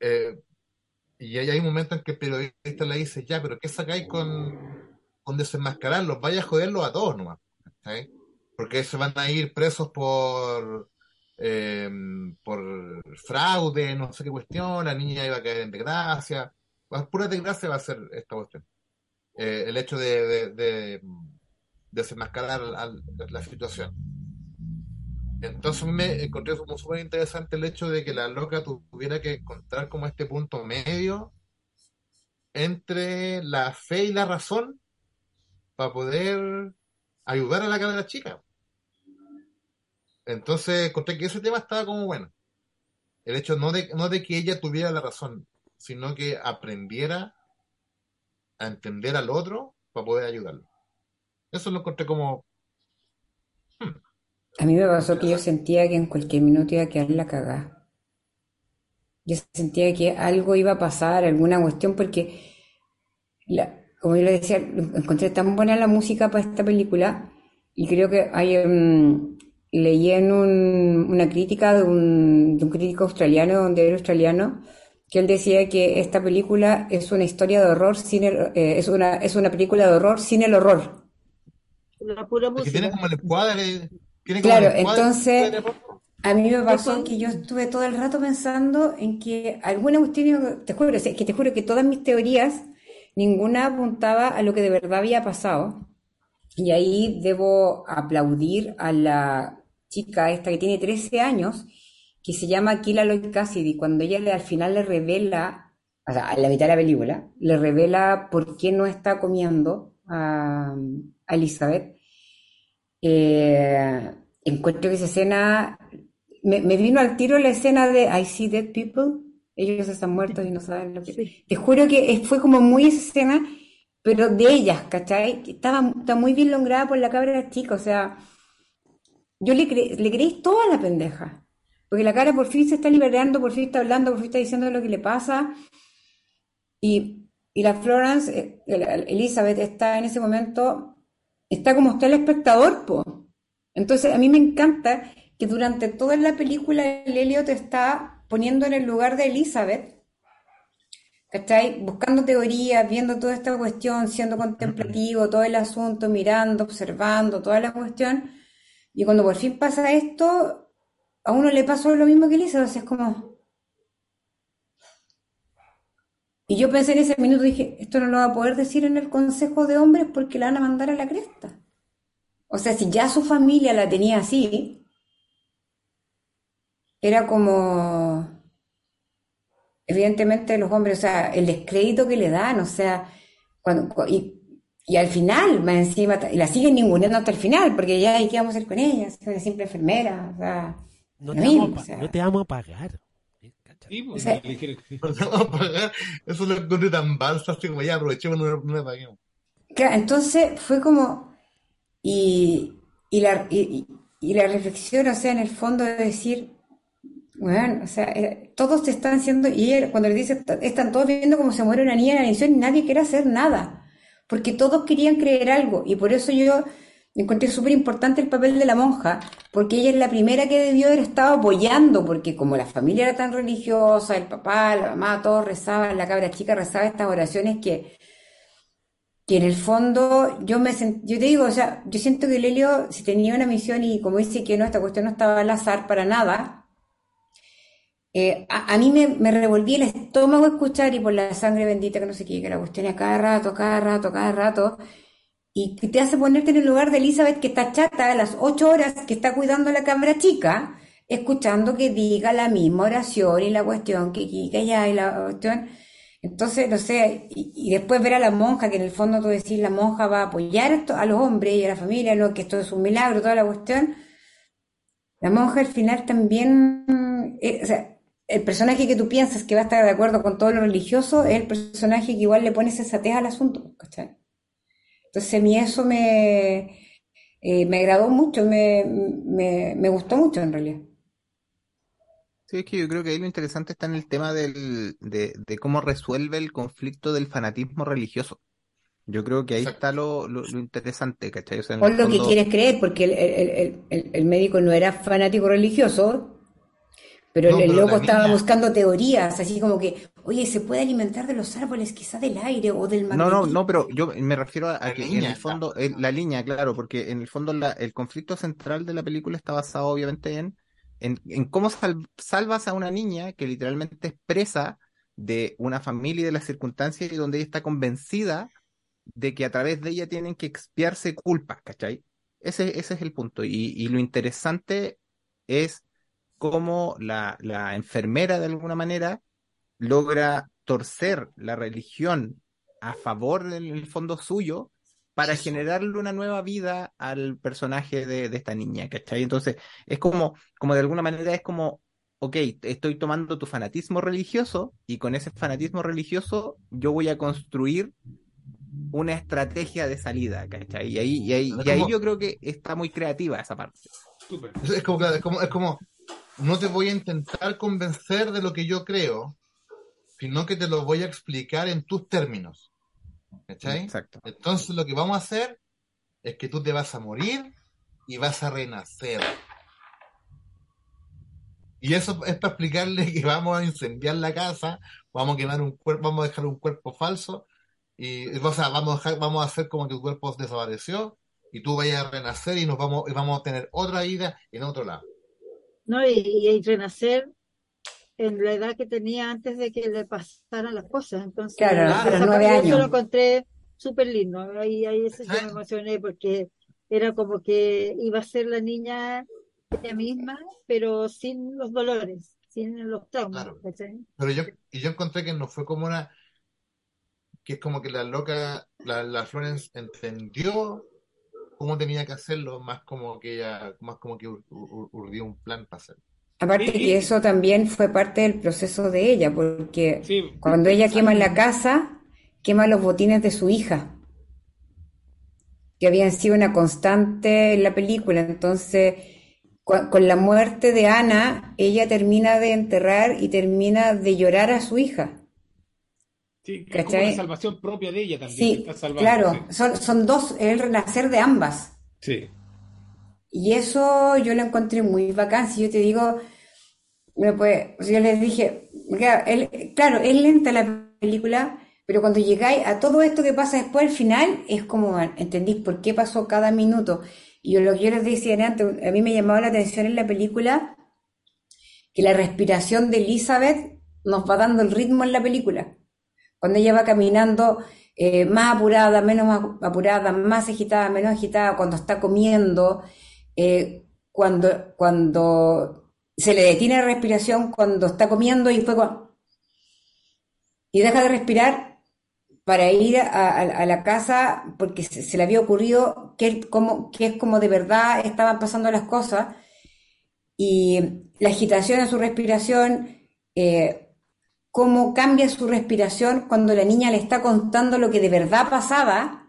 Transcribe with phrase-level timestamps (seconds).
[0.02, 0.38] Eh,
[1.20, 4.93] y hay, hay momentos en que el periodista le dice, ya, pero ¿qué sacáis con,
[5.24, 6.20] con desenmascararlos?
[6.22, 7.40] Vaya a joderlos a todos nomás.
[8.56, 10.90] Porque se van a ir presos por
[11.38, 11.90] eh,
[12.44, 16.54] por fraude, no sé qué cuestión, la niña iba a caer en desgracia.
[16.88, 18.66] Pues, pura desgracia va a ser esta cuestión.
[19.36, 21.02] Eh, el hecho de, de
[21.92, 23.96] desenmascarar la situación.
[25.42, 29.90] Entonces me encontré como súper interesante el hecho de que la loca tuviera que encontrar
[29.90, 31.34] como este punto medio
[32.54, 34.80] entre la fe y la razón
[35.76, 36.74] para poder
[37.26, 38.42] ayudar a la la chica.
[40.26, 42.30] Entonces encontré que ese tema estaba como bueno.
[43.26, 45.48] El hecho no de, no de que ella tuviera la razón,
[45.78, 47.36] sino que aprendiera
[48.60, 50.68] a entender al otro para poder ayudarlo.
[51.52, 52.46] Eso lo encontré como...
[54.58, 57.28] A mí me pasó que yo sentía que en cualquier minuto iba a quedar la
[57.28, 57.88] cagada.
[59.26, 62.40] Yo sentía que algo iba a pasar, alguna cuestión, porque,
[63.48, 67.32] la- como yo le decía, encontré tan buena la música para esta película
[67.76, 69.40] y creo que hay, mm,
[69.74, 74.62] leí en un- una crítica de un, de un crítico australiano, un diario australiano,
[75.10, 78.90] que él decía que esta película es una historia de horror sin el- eh, es
[78.90, 81.04] una, es una película de horror sin el horror.
[82.02, 82.92] La pura Que tiene música.
[82.92, 83.90] como el encuadre...
[84.24, 85.64] Tiene como Claro, el entonces
[86.24, 90.64] a mí me pasó que yo estuve todo el rato pensando en que alguna cuestión,
[90.66, 92.64] te juro, que te juro que todas mis teorías,
[93.16, 95.88] ninguna apuntaba a lo que de verdad había pasado.
[96.56, 101.66] Y ahí debo aplaudir a la chica esta que tiene 13 años,
[102.24, 105.74] que se llama Kila Lloyd Cassidy, cuando ella le- al final le revela,
[106.08, 109.94] o sea, a la mitad de la película, le revela por qué no está comiendo
[110.08, 110.76] a,
[111.28, 111.98] a Elizabeth.
[113.02, 114.12] Eh,
[114.46, 115.78] encuentro que esa escena,
[116.44, 119.20] me, me vino al tiro la escena de I see dead people,
[119.56, 121.14] ellos están muertos y no saben lo que...
[121.14, 121.46] Sí.
[121.48, 123.46] Te juro que fue como muy esa escena,
[124.02, 125.44] pero de ellas, ¿cachai?
[125.44, 128.18] Que Estaba, está muy bien lograda por la cabra chica, o sea,
[129.40, 131.46] yo le, cre- le creí toda la pendeja,
[131.90, 134.38] porque la cara por fin se está liberando, por fin está hablando, por fin está
[134.40, 135.54] diciendo lo que le pasa,
[136.82, 140.98] y, y la Florence, eh, Elizabeth está en ese momento,
[141.50, 143.28] está como está el espectador, po.
[143.74, 148.74] Entonces a mí me encanta que durante toda la película el Elliot está poniendo en
[148.74, 150.04] el lugar de Elizabeth,
[151.30, 151.84] ¿cachai?
[151.84, 157.74] Buscando teorías, viendo toda esta cuestión, siendo contemplativo, todo el asunto, mirando, observando, toda la
[157.74, 158.32] cuestión.
[158.92, 160.72] Y cuando por fin pasa esto,
[161.24, 163.38] a uno le pasó lo mismo que Elizabeth, o sea, es como...
[166.48, 168.98] Y yo pensé en ese minuto, dije, esto no lo va a poder decir en
[168.98, 171.62] el Consejo de Hombres porque la van a mandar a la cresta.
[172.48, 174.83] O sea, si ya su familia la tenía así,
[177.04, 178.28] era como,
[179.88, 183.10] evidentemente los hombres, o sea, el descrédito que le dan, o sea,
[183.62, 184.40] cuando, cu- y,
[184.86, 188.30] y al final, más encima, y la siguen ninguneando hasta el final, porque ya, ¿y
[188.30, 189.08] qué vamos a hacer con ella?
[189.08, 190.78] Es una simple enfermera, o sea,
[191.20, 191.98] No te, mismo, vamos a, o sea.
[191.98, 193.00] no te vamos a pagar.
[193.64, 193.90] ¿Cachai?
[193.90, 194.42] Sí, pues, O sea.
[195.02, 195.92] No te vamos a pagar.
[196.26, 199.18] Eso lo encontré tan balsa, así como ya aprovechemos, no, no le paguemos.
[199.76, 201.34] Claro, entonces fue como,
[202.04, 202.74] y,
[203.12, 203.88] y la, y-
[204.22, 206.53] y la reflexión, o sea, en el fondo de decir,
[207.44, 211.08] bueno, o sea, eh, todos están haciendo, y ella cuando le dice, "Está- están todos
[211.08, 213.86] viendo cómo se muere una niña en la edición y nadie quiere hacer nada,
[214.28, 216.64] porque todos querían creer algo, y por eso yo
[217.16, 219.20] encontré súper importante el papel de la monja,
[219.52, 223.18] porque ella es la primera que debió haber estado apoyando, porque como la familia era
[223.18, 227.98] tan religiosa, el papá, la mamá, todos rezaban, la cabra chica rezaba estas oraciones que
[229.28, 232.40] que en el fondo yo me sen- yo te digo, o sea, yo siento que
[232.40, 235.50] Lelio, si tenía una misión y como dice que no, esta cuestión no estaba al
[235.50, 236.63] azar para nada,
[238.14, 242.00] eh, a, a mí me, me revolvía el estómago escuchar y por la sangre bendita
[242.00, 244.78] que no sé qué, que la cuestión a cada rato, cada rato, cada rato,
[245.54, 248.70] y te hace ponerte en el lugar de Elizabeth que está chata a las ocho
[248.70, 253.64] horas que está cuidando la cámara chica, escuchando que diga la misma oración y la
[253.64, 255.70] cuestión que que allá y la cuestión.
[256.22, 259.28] Entonces, no sé, y, y después ver a la monja, que en el fondo tú
[259.28, 262.34] decís, la monja va a apoyar esto, a los hombres y a la familia, no,
[262.34, 263.96] que esto es un milagro, toda la cuestión.
[265.22, 266.86] La monja al final también,
[267.42, 267.93] eh, o sea,
[268.34, 271.26] el personaje que tú piensas que va a estar de acuerdo con todo lo religioso
[271.26, 274.18] es el personaje que igual le pone sensatez al asunto, ¿cachai?
[275.08, 276.80] Entonces a mí eso me,
[277.42, 280.82] eh, me agradó mucho, me, me, me gustó mucho en realidad.
[282.46, 285.34] Sí, es que yo creo que ahí lo interesante está en el tema del, de,
[285.48, 288.42] de cómo resuelve el conflicto del fanatismo religioso.
[289.08, 291.60] Yo creo que ahí está lo, lo, lo interesante, ¿cachai?
[291.60, 295.50] O sea, lo que quieres creer, porque el- el- el- el médico no era fanático
[295.50, 296.33] religioso,
[297.34, 300.82] pero No, el, pero loco estaba niña, buscando teorías, así como que, oye, se puede
[300.82, 303.68] alimentar de los árboles, quizá del aire o del No, no, no, magnetismo.
[303.68, 307.22] pero yo me refiero a, que en el fondo, el- la línea, claro, porque en
[307.22, 310.58] el fondo la- el conflicto central de la película está basado obviamente en,
[311.00, 314.80] en, en cómo sal- salvas a una niña que literalmente es presa
[315.16, 318.50] de una familia y de las circunstancias y donde ella está convencida
[319.06, 322.04] de que a través de ella tienen que expiarse culpas, ¿cachai?
[322.40, 323.44] Ese, ese es el punto.
[323.44, 324.98] Y, y lo interesante
[325.48, 325.84] es
[326.44, 329.22] cómo la, la enfermera, de alguna manera,
[329.78, 332.42] logra torcer la religión
[332.82, 334.70] a favor del el fondo suyo
[335.14, 339.24] para generarle una nueva vida al personaje de, de esta niña, ¿cachai?
[339.24, 341.80] Entonces, es como, como de alguna manera es como,
[342.20, 347.94] ok, estoy tomando tu fanatismo religioso y con ese fanatismo religioso yo voy a construir
[348.92, 350.90] una estrategia de salida, ¿cachai?
[350.90, 353.80] Y ahí, y ahí, y ahí como, yo creo que está muy creativa esa parte.
[354.76, 355.80] Es como, es como, es como,
[356.38, 359.38] no te voy a intentar convencer de lo que yo creo,
[360.20, 362.72] sino que te lo voy a explicar en tus términos.
[363.48, 363.84] ¿Cachai?
[363.84, 364.20] Exacto.
[364.24, 365.60] Entonces lo que vamos a hacer
[366.24, 367.54] es que tú te vas a morir
[368.08, 369.22] y vas a renacer.
[371.80, 374.80] Y eso es para explicarle que vamos a incendiar la casa,
[375.12, 377.46] vamos a quemar un cuerpo, vamos a dejar un cuerpo falso,
[377.98, 381.18] y o sea, vamos a dejar- vamos a hacer como que tu cuerpo desapareció,
[381.52, 384.64] y tú vayas a renacer y nos vamos, y vamos a tener otra vida en
[384.64, 385.04] otro lado.
[385.86, 386.08] ¿No?
[386.08, 387.30] Y, y renacer
[388.18, 391.24] en la edad que tenía antes de que le pasaran las cosas.
[391.24, 392.06] Entonces, Claro, a Claro.
[392.12, 392.88] los esa nueve parte yo lo años.
[392.88, 394.40] encontré súper lindo.
[394.60, 395.52] Ahí, ahí ese- yo me ¿Cachai?
[395.52, 396.50] emocioné porque
[396.90, 399.26] era como que iba a ser la niña
[399.72, 403.46] ella misma, pero sin los dolores, sin los traumas.
[403.46, 403.60] Claro.
[404.18, 406.12] Pero yo, y yo encontré que no fue como una,
[407.44, 410.86] que es como que la loca, la, la Florence entendió
[411.64, 415.38] cómo tenía que hacerlo, más como que ella, más como que ur- ur- urdió un
[415.42, 416.04] plan para hacerlo.
[416.40, 420.90] Aparte Y- que eso también fue parte del proceso de ella, porque Sí, cuando ella
[420.90, 422.02] quema la casa,
[422.44, 423.96] quema los botines de su hija,
[425.80, 428.22] que habían sido una constante en la película.
[428.22, 428.96] Entonces,
[429.64, 434.78] con la muerte de Ana, ella termina de enterrar y termina de llorar a su
[434.78, 435.23] hija.
[436.44, 440.06] Sí, es la salvación propia de ella también, Sí, que está salvando, claro, son, son
[440.06, 441.74] dos, el renacer de ambas.
[442.02, 442.30] sí.
[443.32, 445.50] Y eso yo lo encontré muy bacán.
[445.50, 446.20] Si yo te digo,
[447.16, 452.80] sea, yo les dije, claro, él- claro, es lenta la película, pero cuando llegáis a
[452.80, 457.02] todo esto que pasa después al final, es como, entendís por qué pasó cada minuto.
[457.42, 459.96] Y yo, lo que yo les decía antes, a mí me llamaba la atención en
[459.96, 460.78] la película
[461.94, 465.78] que la respiración de Elizabeth nos va dando el ritmo en la película.
[466.44, 467.60] Cuando ella va caminando
[467.96, 472.84] eh, más apurada, menos apurada, más agitada, menos agitada, cuando está comiendo,
[473.38, 478.76] eh, cuando, cuando se le detiene la respiración, cuando está comiendo y fue
[480.74, 481.80] y deja de respirar
[482.44, 487.18] para ir a, la casa porque se, se le había ocurrido que, como, que es
[487.18, 489.34] como de verdad estaban pasando las cosas.
[490.36, 490.82] Y
[491.20, 493.00] la agitación en su respiración,
[493.34, 493.93] eh,
[494.54, 499.28] cómo cambia su respiración cuando la niña le está contando lo que de verdad pasaba.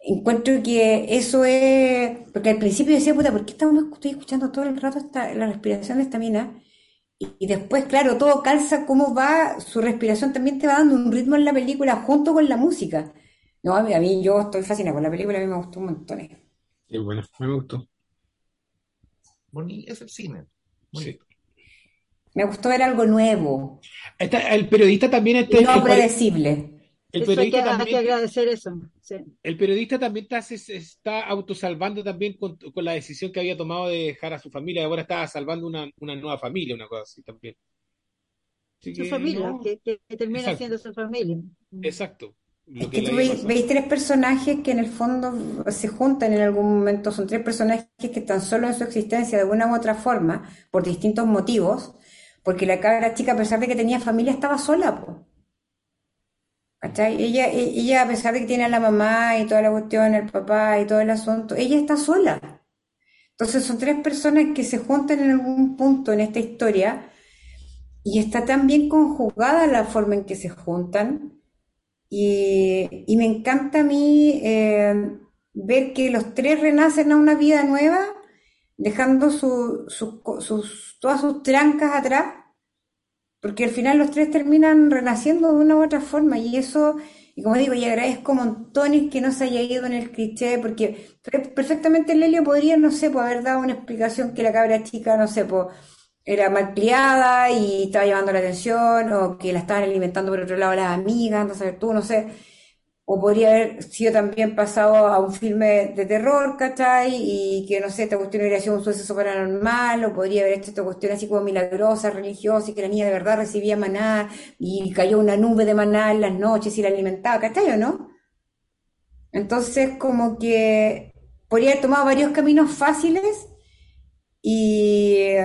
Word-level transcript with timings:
Encuentro 0.00 0.62
que 0.62 1.06
eso 1.16 1.44
es, 1.44 2.18
porque 2.32 2.50
al 2.50 2.58
principio 2.58 2.94
decía, 2.94 3.14
puta, 3.14 3.32
¿por 3.32 3.44
qué 3.46 3.52
estamos, 3.52 3.84
estoy 3.94 4.12
escuchando 4.12 4.52
todo 4.52 4.64
el 4.64 4.80
rato 4.80 4.98
esta, 4.98 5.34
la 5.34 5.46
respiración 5.48 5.98
de 5.98 6.04
esta 6.04 6.18
mina? 6.18 6.60
Y, 7.18 7.28
y 7.40 7.46
después, 7.48 7.86
claro, 7.86 8.18
todo 8.18 8.42
calza 8.42 8.86
cómo 8.86 9.14
va, 9.14 9.60
su 9.60 9.80
respiración 9.82 10.32
también 10.32 10.58
te 10.60 10.66
va 10.68 10.74
dando 10.74 10.96
un 10.96 11.12
ritmo 11.12 11.36
en 11.36 11.44
la 11.46 11.52
película 11.54 11.96
junto 12.06 12.34
con 12.34 12.48
la 12.48 12.56
música. 12.58 13.12
No, 13.64 13.76
a 13.76 13.82
mí, 13.82 13.94
a 13.94 14.00
mí 14.00 14.22
yo 14.22 14.40
estoy 14.40 14.62
fascinada 14.62 14.94
con 14.94 15.04
la 15.04 15.10
película, 15.10 15.38
a 15.38 15.42
mí 15.42 15.46
me 15.48 15.56
gustó 15.56 15.80
un 15.80 15.86
montón. 15.86 16.20
Qué 16.88 16.98
bueno, 16.98 17.22
me 17.38 17.46
gustó. 17.54 17.88
Boni- 19.52 19.84
es 19.88 20.00
el 20.02 20.08
cine. 20.08 20.46
Sí. 20.92 21.16
Bonito. 21.16 21.25
Me 22.36 22.44
gustó 22.44 22.68
ver 22.68 22.82
algo 22.82 23.04
nuevo 23.06 23.80
el 24.18 24.68
periodista 24.68 25.10
también 25.10 25.36
este, 25.38 25.62
y 25.62 25.64
no 25.64 25.82
predecible. 25.82 26.72
el 27.12 27.24
Eso 27.24 27.40
hay 27.40 27.48
que, 27.48 27.56
periodista 27.56 27.58
hay 27.58 27.86
que 27.88 27.96
también 27.96 27.96
agradecer 27.96 28.48
eso. 28.48 28.70
sí. 29.00 29.16
el 29.42 29.56
periodista 29.56 29.98
también 29.98 30.24
está, 30.24 30.42
se, 30.42 30.76
está 30.76 31.22
autosalvando 31.26 32.02
también 32.04 32.34
con, 32.36 32.56
con 32.58 32.84
la 32.84 32.92
decisión 32.92 33.32
que 33.32 33.40
había 33.40 33.56
tomado 33.56 33.88
de 33.88 33.98
dejar 34.08 34.32
a 34.34 34.38
su 34.38 34.50
familia. 34.50 34.84
Ahora 34.84 35.02
está 35.02 35.26
salvando 35.28 35.66
una, 35.66 35.88
una 36.00 36.16
nueva 36.16 36.38
familia, 36.38 36.74
una 36.74 36.88
cosa 36.88 37.02
así 37.02 37.22
también. 37.22 37.54
Así 38.80 38.94
Su 38.96 39.04
que, 39.04 39.04
familia, 39.04 39.48
no, 39.48 39.60
que, 39.62 39.78
que- 39.80 40.00
que 40.08 40.16
termina 40.16 40.48
exacto, 40.48 40.58
siendo 40.58 40.78
su 40.78 40.92
familia. 40.94 41.36
exacto. 41.80 42.36
Lo 42.66 42.84
Es 42.84 42.90
que 42.90 42.98
que 42.98 43.02
le 43.02 43.10
tú 43.10 43.14
había 43.14 43.34
veis, 43.46 43.66
tres 43.66 43.86
personajes 43.86 44.58
que 44.62 44.70
en 44.72 44.78
el 44.80 44.86
fondo 44.88 45.32
se 45.70 45.88
juntan 45.88 46.32
en 46.34 46.42
algún 46.42 46.78
momento, 46.78 47.10
son 47.12 47.26
tres 47.26 47.42
personajes 47.42 47.88
que 47.98 48.20
están 48.20 48.40
solo 48.42 48.66
en 48.68 48.74
su 48.74 48.84
existencia 48.84 49.38
de 49.38 49.44
una 49.44 49.70
u 49.72 49.74
otra 49.76 49.94
forma, 49.94 50.50
por 50.70 50.84
distintos 50.84 51.26
motivos, 51.26 51.94
porque 52.46 52.64
la 52.70 52.80
cabra 52.80 53.12
chica, 53.14 53.32
a 53.34 53.36
pesar 53.42 53.60
de 53.60 53.68
que 53.68 53.76
tenía 53.82 54.00
familia, 54.00 54.32
estaba 54.32 54.56
sola. 54.58 54.90
¿Cachai? 56.80 57.12
Ella, 57.26 57.46
e- 57.48 57.70
ella, 57.80 58.02
a 58.02 58.08
pesar 58.08 58.32
de 58.34 58.40
que 58.40 58.46
tiene 58.46 58.64
a 58.64 58.68
la 58.68 58.80
mamá 58.80 59.38
y 59.38 59.46
toda 59.46 59.62
la 59.62 59.70
cuestión, 59.70 60.14
el 60.14 60.30
papá 60.30 60.78
y 60.80 60.86
todo 60.86 61.00
el 61.00 61.10
asunto, 61.10 61.54
ella 61.56 61.76
está 61.78 61.96
sola. 61.96 62.40
Entonces 63.32 63.64
son 63.64 63.78
tres 63.78 63.96
personas 64.02 64.46
que 64.54 64.64
se 64.64 64.78
juntan 64.78 65.20
en 65.20 65.32
algún 65.32 65.76
punto 65.76 66.12
en 66.12 66.20
esta 66.20 66.40
historia 66.40 67.10
y 68.04 68.20
está 68.20 68.44
tan 68.44 68.66
bien 68.66 68.88
conjugada 68.88 69.66
la 69.66 69.84
forma 69.84 70.14
en 70.16 70.24
que 70.24 70.36
se 70.36 70.48
juntan 70.50 71.40
Y, 72.10 72.88
y 73.08 73.16
me 73.18 73.26
encanta 73.26 73.80
a 73.80 73.84
mí 73.84 74.40
eh, 74.44 75.18
ver 75.54 75.94
que 75.94 76.10
los 76.10 76.34
tres 76.34 76.60
renacen 76.60 77.12
a 77.12 77.18
una 77.18 77.34
vida 77.36 77.64
nueva, 77.64 78.00
dejando 78.76 79.30
su- 79.30 79.84
su- 79.88 80.22
sus, 80.40 80.98
todas 81.00 81.20
sus 81.20 81.42
trancas 81.42 81.94
atrás, 81.96 82.26
porque 83.40 83.64
al 83.64 83.70
final 83.70 83.98
los 83.98 84.10
tres 84.10 84.30
terminan 84.30 84.90
renaciendo 84.90 85.48
de 85.52 85.62
una 85.64 85.76
u 85.76 85.84
otra 85.84 86.00
forma. 86.00 86.38
Y 86.38 86.56
eso, 86.56 86.96
y 87.34 87.42
como 87.42 87.56
digo, 87.56 87.74
y 87.74 87.84
agradezco 87.84 88.34
montones 88.34 89.10
que 89.10 89.20
no 89.20 89.32
se 89.32 89.44
haya 89.44 89.60
ido 89.62 89.86
en 89.86 89.92
el 89.92 90.10
cliché, 90.10 90.58
porque 90.58 91.18
per- 91.22 91.54
perfectamente 91.54 92.14
Lelio 92.14 92.42
podría, 92.44 92.76
no 92.76 92.90
sé, 92.90 93.10
pues 93.10 93.24
haber 93.24 93.42
dado 93.44 93.60
una 93.60 93.74
explicación 93.74 94.34
que 94.34 94.42
la 94.42 94.52
cabra 94.52 94.82
chica, 94.82 95.16
no 95.16 95.28
sé, 95.28 95.44
pues 95.44 95.66
era 96.24 96.50
mal 96.50 96.74
criada 96.74 97.50
y 97.50 97.84
estaba 97.84 98.04
llamando 98.06 98.32
la 98.32 98.40
atención, 98.40 99.12
o 99.12 99.38
que 99.38 99.52
la 99.52 99.60
estaban 99.60 99.84
alimentando 99.84 100.32
por 100.32 100.40
otro 100.40 100.56
lado 100.56 100.74
las 100.74 100.92
amigas, 100.98 101.46
no 101.46 101.54
sé, 101.54 101.72
tú, 101.72 101.92
no 101.92 102.02
sé. 102.02 102.28
O 103.08 103.20
podría 103.20 103.50
haber 103.50 103.82
sido 103.84 104.12
también 104.12 104.56
pasado 104.56 104.96
a 104.96 105.20
un 105.20 105.32
filme 105.32 105.92
de 105.96 106.06
terror, 106.06 106.56
¿cachai? 106.58 107.14
Y 107.16 107.64
que, 107.68 107.80
no 107.80 107.88
sé, 107.90 108.04
esta 108.04 108.18
cuestión 108.18 108.42
hubiera 108.42 108.60
sido 108.60 108.76
un 108.76 108.84
suceso 108.84 109.14
paranormal, 109.14 110.04
o 110.04 110.12
podría 110.14 110.42
haber 110.42 110.54
hecho 110.58 110.70
esta 110.70 110.82
cuestión 110.84 111.12
así 111.12 111.28
como 111.28 111.42
milagrosa, 111.42 112.10
religiosa, 112.10 112.70
y 112.70 112.74
que 112.74 112.82
la 112.82 112.88
niña 112.88 113.06
de 113.06 113.12
verdad 113.12 113.36
recibía 113.38 113.76
maná, 113.76 114.28
y 114.58 114.92
cayó 114.92 115.20
una 115.20 115.36
nube 115.36 115.64
de 115.64 115.74
maná 115.74 116.10
en 116.12 116.20
las 116.20 116.34
noches 116.34 116.76
y 116.78 116.82
la 116.82 116.88
alimentaba, 116.88 117.40
¿cachai 117.40 117.70
o 117.70 117.76
no? 117.76 118.08
Entonces, 119.32 119.98
como 119.98 120.38
que 120.38 121.12
podría 121.48 121.70
haber 121.70 121.82
tomado 121.82 122.04
varios 122.06 122.32
caminos 122.32 122.72
fáciles 122.72 123.48
y, 124.42 125.36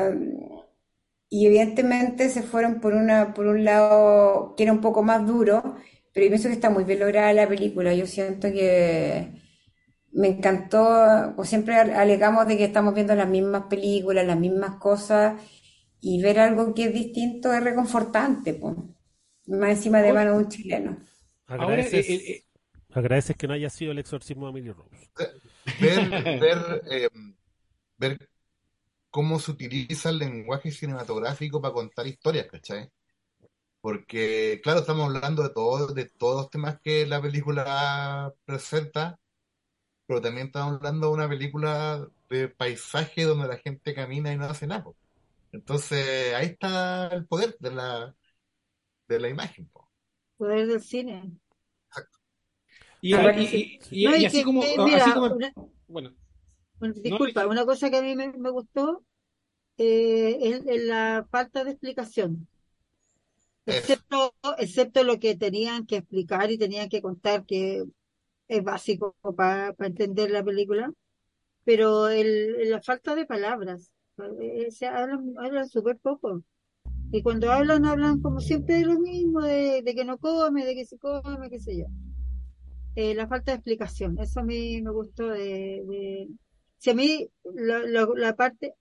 y 1.29 1.45
evidentemente 1.47 2.29
se 2.29 2.43
fueron 2.43 2.81
por 2.81 2.93
una, 2.93 3.33
por 3.33 3.47
un 3.47 3.63
lado 3.63 4.53
que 4.55 4.63
era 4.63 4.73
un 4.73 4.81
poco 4.81 5.01
más 5.03 5.25
duro, 5.25 5.75
pero 6.13 6.25
yo 6.25 6.31
pienso 6.31 6.47
que 6.49 6.53
está 6.55 6.69
muy 6.69 6.83
bien 6.83 6.99
lograda 6.99 7.33
la 7.33 7.47
película. 7.47 7.93
Yo 7.93 8.05
siento 8.05 8.51
que 8.51 9.31
me 10.11 10.27
encantó, 10.27 11.33
pues 11.35 11.49
siempre 11.49 11.75
alegamos 11.75 12.47
de 12.47 12.57
que 12.57 12.65
estamos 12.65 12.93
viendo 12.93 13.15
las 13.15 13.29
mismas 13.29 13.63
películas, 13.69 14.25
las 14.25 14.37
mismas 14.39 14.75
cosas, 14.77 15.41
y 16.01 16.21
ver 16.21 16.39
algo 16.39 16.73
que 16.73 16.85
es 16.85 16.93
distinto 16.93 17.53
es 17.53 17.63
reconfortante, 17.63 18.53
pues. 18.53 18.75
Más 19.47 19.71
encima 19.71 20.01
de 20.01 20.13
mano 20.13 20.31
de 20.31 20.37
un 20.37 20.49
chileno. 20.49 20.97
ahora, 21.47 21.81
eh, 21.81 21.85
Agradeces, 21.85 22.09
eh, 22.09 22.31
eh, 22.31 22.45
agradeces 22.93 23.35
que 23.35 23.47
no 23.47 23.53
haya 23.53 23.69
sido 23.69 23.91
el 23.91 23.99
exorcismo 23.99 24.45
de 24.45 24.49
Emily 24.51 24.71
Rose. 24.71 25.11
Ver, 25.79 26.39
ver, 26.39 26.81
eh, 26.91 27.09
ver 27.97 28.29
cómo 29.09 29.39
se 29.39 29.51
utiliza 29.51 30.09
el 30.09 30.19
lenguaje 30.19 30.71
cinematográfico 30.71 31.61
para 31.61 31.73
contar 31.73 32.07
historias, 32.07 32.47
¿cachai? 32.47 32.89
Porque, 33.81 34.61
claro, 34.63 34.81
estamos 34.81 35.07
hablando 35.07 35.41
de 35.43 35.49
todo, 35.49 35.87
de 35.93 36.05
todos 36.05 36.37
los 36.43 36.49
temas 36.51 36.79
que 36.81 37.05
la 37.07 37.21
película 37.21 38.33
presenta, 38.45 39.19
pero 40.07 40.21
también 40.21 40.47
estamos 40.47 40.75
hablando 40.77 41.07
de 41.07 41.13
una 41.13 41.29
película 41.29 42.07
de 42.29 42.49
paisaje 42.49 43.23
donde 43.23 43.47
la 43.47 43.57
gente 43.57 43.93
camina 43.95 44.33
y 44.33 44.37
no 44.37 44.45
hace 44.45 44.67
nada. 44.67 44.85
Entonces, 45.51 46.33
ahí 46.35 46.47
está 46.47 47.07
el 47.09 47.27
poder 47.27 47.57
de 47.59 47.71
la, 47.71 48.15
de 49.07 49.19
la 49.19 49.29
imagen. 49.29 49.67
po. 49.69 49.89
Poder 50.37 50.67
del 50.67 50.81
cine. 50.81 51.31
y, 53.01 53.15
Ah, 53.15 53.31
y- 53.35 53.43
y- 53.43 53.47
sí, 53.47 53.79
y- 53.91 54.05
No, 54.05 54.15
y 54.15 54.25
y 54.25 54.25
así 54.25 54.43
que, 54.43 54.43
como, 54.43 54.73
que, 54.75 54.77
así 54.93 55.11
mira, 55.11 55.13
como, 55.13 55.35
una, 55.35 55.53
bueno, 55.87 56.15
bueno, 56.79 56.93
no, 57.03 57.19
disculpa, 57.19 57.47
una 57.47 57.65
cosa 57.65 57.89
que 57.89 57.97
a 57.97 58.01
mí 58.01 58.15
me, 58.15 58.31
me 58.33 58.49
gustó 58.49 59.03
eh, 59.77 60.37
es, 60.41 60.63
es 60.67 60.83
la 60.85 61.27
falta 61.31 61.63
de 61.65 61.71
explicación. 61.71 62.47
Excepto, 63.77 64.33
excepto 64.57 65.03
lo 65.03 65.19
que 65.19 65.35
tenían 65.35 65.85
que 65.85 65.97
explicar 65.97 66.51
y 66.51 66.57
tenían 66.57 66.89
que 66.89 67.01
contar, 67.01 67.45
que 67.45 67.83
es 68.47 68.63
básico 68.63 69.15
para 69.35 69.73
entender 69.79 70.31
la 70.31 70.43
película, 70.43 70.91
pero 71.63 72.09
el, 72.09 72.69
la 72.69 72.81
falta 72.81 73.15
de 73.15 73.25
palabras, 73.25 73.91
eh, 74.41 74.71
se 74.71 74.87
hablan, 74.87 75.33
hablan 75.37 75.69
súper 75.69 75.97
poco. 75.97 76.43
Y 77.11 77.21
cuando 77.23 77.51
hablan, 77.51 77.85
hablan 77.85 78.21
como 78.21 78.39
siempre 78.39 78.75
de 78.75 78.85
lo 78.85 78.99
mismo, 78.99 79.41
de, 79.41 79.81
de 79.83 79.95
que 79.95 80.05
no 80.05 80.17
come, 80.17 80.65
de 80.65 80.75
que 80.75 80.85
se 80.85 80.97
come, 80.97 81.49
qué 81.49 81.59
sé 81.59 81.77
yo. 81.77 81.85
Eh, 82.95 83.15
la 83.15 83.27
falta 83.27 83.51
de 83.51 83.57
explicación, 83.57 84.19
eso 84.19 84.41
a 84.41 84.43
mí 84.43 84.81
me 84.81 84.91
gustó 84.91 85.29
de, 85.29 85.83
de... 85.87 86.27
Si 86.77 86.89
a 86.89 86.93
mí 86.93 87.29
la, 87.53 87.79
la, 87.79 88.07
la 88.15 88.35
parte, 88.35 88.73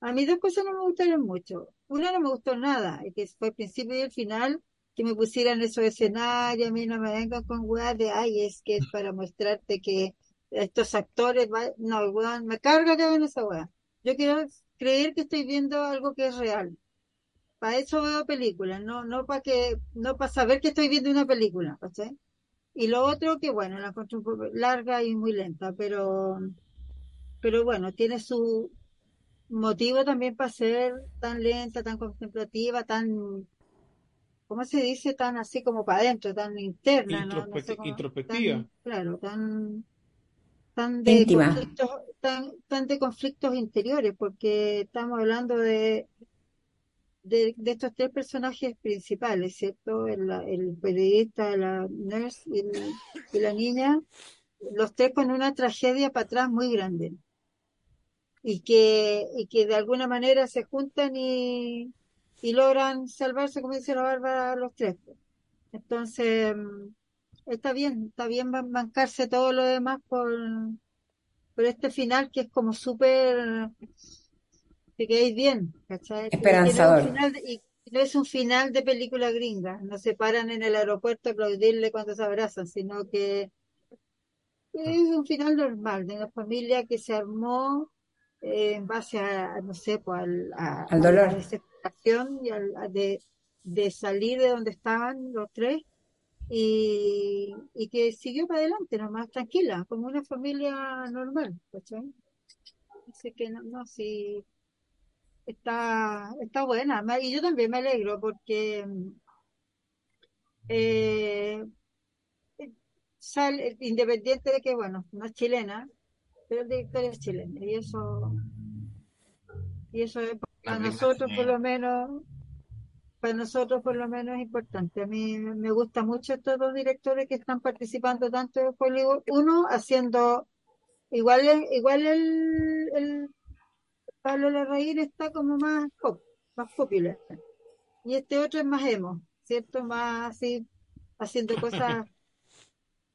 a 0.00 0.12
mí 0.12 0.26
dos 0.26 0.38
cosas 0.38 0.64
no 0.64 0.72
me 0.72 0.80
gustaron 0.80 1.22
mucho. 1.22 1.68
Una 1.88 2.12
no 2.12 2.20
me 2.20 2.28
gustó 2.30 2.56
nada, 2.56 3.00
que 3.14 3.26
fue 3.38 3.48
el 3.48 3.54
principio 3.54 3.96
y 3.96 4.00
el 4.02 4.12
final, 4.12 4.60
que 4.94 5.04
me 5.04 5.14
pusieran 5.14 5.62
esos 5.62 5.84
escenarios, 5.84 6.68
a 6.68 6.72
mí 6.72 6.86
no 6.86 6.98
me 7.00 7.12
vengan 7.12 7.42
con 7.44 7.60
weas 7.64 7.96
de, 7.98 8.10
ay, 8.10 8.44
es 8.44 8.62
que 8.62 8.76
es 8.76 8.86
para 8.92 9.12
mostrarte 9.12 9.80
que 9.80 10.14
estos 10.50 10.94
actores, 10.94 11.48
va-". 11.52 11.72
no, 11.78 12.10
weón, 12.10 12.46
me 12.46 12.58
carga 12.58 12.96
que 12.96 13.02
hagan 13.04 13.22
esa 13.22 13.44
wea. 13.44 13.70
Yo 14.02 14.14
quiero 14.16 14.46
creer 14.78 15.14
que 15.14 15.22
estoy 15.22 15.44
viendo 15.44 15.82
algo 15.82 16.14
que 16.14 16.26
es 16.28 16.36
real. 16.36 16.76
Para 17.58 17.78
eso 17.78 18.02
veo 18.02 18.26
películas, 18.26 18.82
no, 18.82 19.04
no 19.04 19.26
para 19.26 19.40
que, 19.40 19.76
no 19.94 20.16
para 20.16 20.32
saber 20.32 20.60
que 20.60 20.68
estoy 20.68 20.88
viendo 20.88 21.10
una 21.10 21.26
película, 21.26 21.78
¿cachai? 21.80 22.18
Y 22.74 22.88
lo 22.88 23.04
otro 23.04 23.38
que 23.40 23.50
bueno, 23.50 23.78
la 23.78 23.88
encuentro 23.88 24.18
un 24.18 24.24
poco 24.24 24.46
larga 24.52 25.02
y 25.02 25.14
muy 25.16 25.32
lenta, 25.32 25.72
pero, 25.72 26.38
pero 27.40 27.64
bueno, 27.64 27.92
tiene 27.92 28.18
su 28.20 28.70
motivo 29.54 30.04
también 30.04 30.36
para 30.36 30.50
ser 30.50 30.94
tan 31.20 31.42
lenta, 31.42 31.82
tan 31.82 31.98
contemplativa, 31.98 32.84
tan, 32.84 33.48
¿cómo 34.46 34.64
se 34.64 34.82
dice? 34.82 35.14
Tan 35.14 35.36
así 35.38 35.62
como 35.62 35.84
para 35.84 36.00
adentro, 36.00 36.34
tan 36.34 36.58
interna, 36.58 37.24
no, 37.26 37.46
no 37.46 37.58
sé 37.60 37.76
introspe- 37.76 37.76
cómo, 37.76 37.92
introspectiva. 37.92 38.26
tan, 38.26 38.70
claro, 38.82 39.18
tan, 39.18 39.84
tan 40.74 41.04
de 41.04 41.16
Íntima. 41.16 41.28
conflictos, 41.28 41.90
tan, 42.20 42.52
tan 42.68 42.86
de 42.88 42.98
conflictos 43.00 43.54
interiores, 43.56 44.14
porque 44.18 44.82
estamos 44.82 45.20
hablando 45.20 45.56
de, 45.58 46.08
de, 47.22 47.54
de 47.56 47.70
estos 47.72 47.94
tres 47.94 48.10
personajes 48.10 48.76
principales, 48.82 49.56
¿cierto? 49.56 50.06
El, 50.06 50.30
el 50.30 50.76
periodista, 50.80 51.56
la 51.56 51.86
nurse 51.90 52.42
y 53.32 53.38
la 53.40 53.52
niña, 53.52 54.00
los 54.72 54.94
tres 54.94 55.12
con 55.14 55.30
una 55.30 55.54
tragedia 55.54 56.10
para 56.12 56.26
atrás 56.26 56.50
muy 56.50 56.72
grande 56.72 57.14
y 58.44 58.60
que, 58.60 59.26
y 59.36 59.46
que 59.48 59.66
de 59.66 59.74
alguna 59.74 60.06
manera 60.06 60.46
se 60.46 60.64
juntan 60.64 61.16
y, 61.16 61.92
y 62.42 62.52
logran 62.52 63.08
salvarse, 63.08 63.62
como 63.62 63.74
dice 63.74 63.94
la 63.96 64.02
Bárbara, 64.02 64.56
los 64.56 64.74
tres. 64.74 64.96
Entonces, 65.72 66.54
mm, 66.56 66.88
está 67.46 67.72
bien, 67.72 68.08
está 68.10 68.28
bien 68.28 68.52
ban- 68.52 68.70
bancarse 68.70 69.28
todo 69.28 69.52
lo 69.52 69.64
demás 69.64 70.00
por, 70.08 70.30
por 71.54 71.64
este 71.64 71.90
final 71.90 72.30
que 72.30 72.42
es 72.42 72.50
como 72.50 72.72
súper, 72.72 73.70
que 74.96 75.06
quedéis 75.06 75.34
bien, 75.34 75.72
¿cachai? 75.88 76.26
Y 76.26 76.30
que 76.30 76.36
no 76.38 76.66
es 76.66 76.78
un 76.78 76.80
Esperanzador. 76.80 77.02
y 77.44 77.62
no 77.92 78.00
es 78.00 78.14
un 78.14 78.24
final 78.24 78.72
de 78.72 78.82
película 78.82 79.30
gringa, 79.30 79.78
no 79.82 79.98
se 79.98 80.14
paran 80.14 80.50
en 80.50 80.62
el 80.62 80.74
aeropuerto 80.76 81.28
a 81.28 81.32
aplaudirle 81.32 81.90
cuando 81.92 82.14
se 82.14 82.24
abrazan, 82.24 82.66
sino 82.66 83.06
que 83.10 83.50
es 84.72 84.98
un 84.98 85.24
final 85.24 85.56
normal 85.56 86.06
de 86.06 86.16
una 86.16 86.30
familia 86.30 86.84
que 86.86 86.98
se 86.98 87.14
armó 87.14 87.90
eh, 88.44 88.74
en 88.76 88.86
base 88.86 89.18
a, 89.20 89.60
no 89.62 89.74
sé, 89.74 89.98
pues, 89.98 90.20
al- 90.22 90.52
a, 90.56 90.82
Al 90.84 90.88
a 90.90 90.96
la 90.98 91.10
dolor. 91.10 91.34
desesperación 91.36 92.40
y 92.44 92.50
al, 92.50 92.76
a 92.76 92.88
de, 92.88 93.20
de 93.62 93.90
salir 93.90 94.40
de 94.40 94.48
donde 94.50 94.70
estaban 94.72 95.32
los 95.32 95.48
tres 95.52 95.82
y, 96.50 97.54
y 97.74 97.88
que 97.88 98.12
siguió 98.12 98.46
para 98.46 98.60
adelante, 98.60 98.98
nomás 98.98 99.30
tranquila, 99.30 99.84
como 99.88 100.06
una 100.08 100.22
familia 100.24 100.74
normal, 101.10 101.58
¿cachai? 101.72 102.02
Así 103.10 103.32
que 103.32 103.50
no, 103.50 103.62
no, 103.62 103.86
sí, 103.86 104.44
está, 105.46 106.30
está 106.40 106.64
buena. 106.64 107.02
Y 107.20 107.32
yo 107.32 107.40
también 107.42 107.70
me 107.70 107.78
alegro 107.78 108.20
porque 108.20 108.84
eh, 110.68 111.64
sale, 113.18 113.76
independiente 113.80 114.52
de 114.52 114.60
que, 114.60 114.74
bueno, 114.74 115.04
no 115.12 115.24
es 115.26 115.32
chilena, 115.32 115.88
pero 116.48 116.62
el 116.62 116.68
director 116.68 117.04
es 117.04 117.18
chileno 117.20 117.60
y 117.64 117.74
eso, 117.74 118.32
y 119.92 120.02
eso 120.02 120.20
es 120.20 120.36
para 120.64 120.78
nosotros 120.78 121.30
por 121.36 121.46
lo 121.46 121.58
menos, 121.58 122.22
para 123.20 123.34
nosotros 123.34 123.82
por 123.82 123.96
lo 123.96 124.08
menos 124.08 124.36
es 124.36 124.42
importante. 124.42 125.02
A 125.02 125.06
mí 125.06 125.38
me 125.38 125.70
gusta 125.70 126.04
mucho 126.04 126.34
estos 126.34 126.58
dos 126.58 126.74
directores 126.74 127.26
que 127.28 127.34
están 127.36 127.60
participando 127.60 128.30
tanto 128.30 128.60
en 128.60 128.74
Hollywood, 128.78 129.22
uno 129.28 129.66
haciendo, 129.68 130.46
igual, 131.10 131.46
el- 131.46 131.66
igual 131.72 132.06
el, 132.06 132.90
el 132.94 133.28
Pablo 134.22 134.50
Larraín 134.50 134.98
está 134.98 135.30
como 135.30 135.56
más 135.58 135.88
pop, 136.00 136.20
más 136.56 136.72
popular, 136.74 137.18
y 138.04 138.14
este 138.14 138.38
otro 138.38 138.60
es 138.60 138.66
más 138.66 138.84
emo, 138.86 139.20
¿cierto? 139.44 139.84
Más 139.84 140.30
así, 140.30 140.66
haciendo 141.18 141.54
cosas 141.60 142.06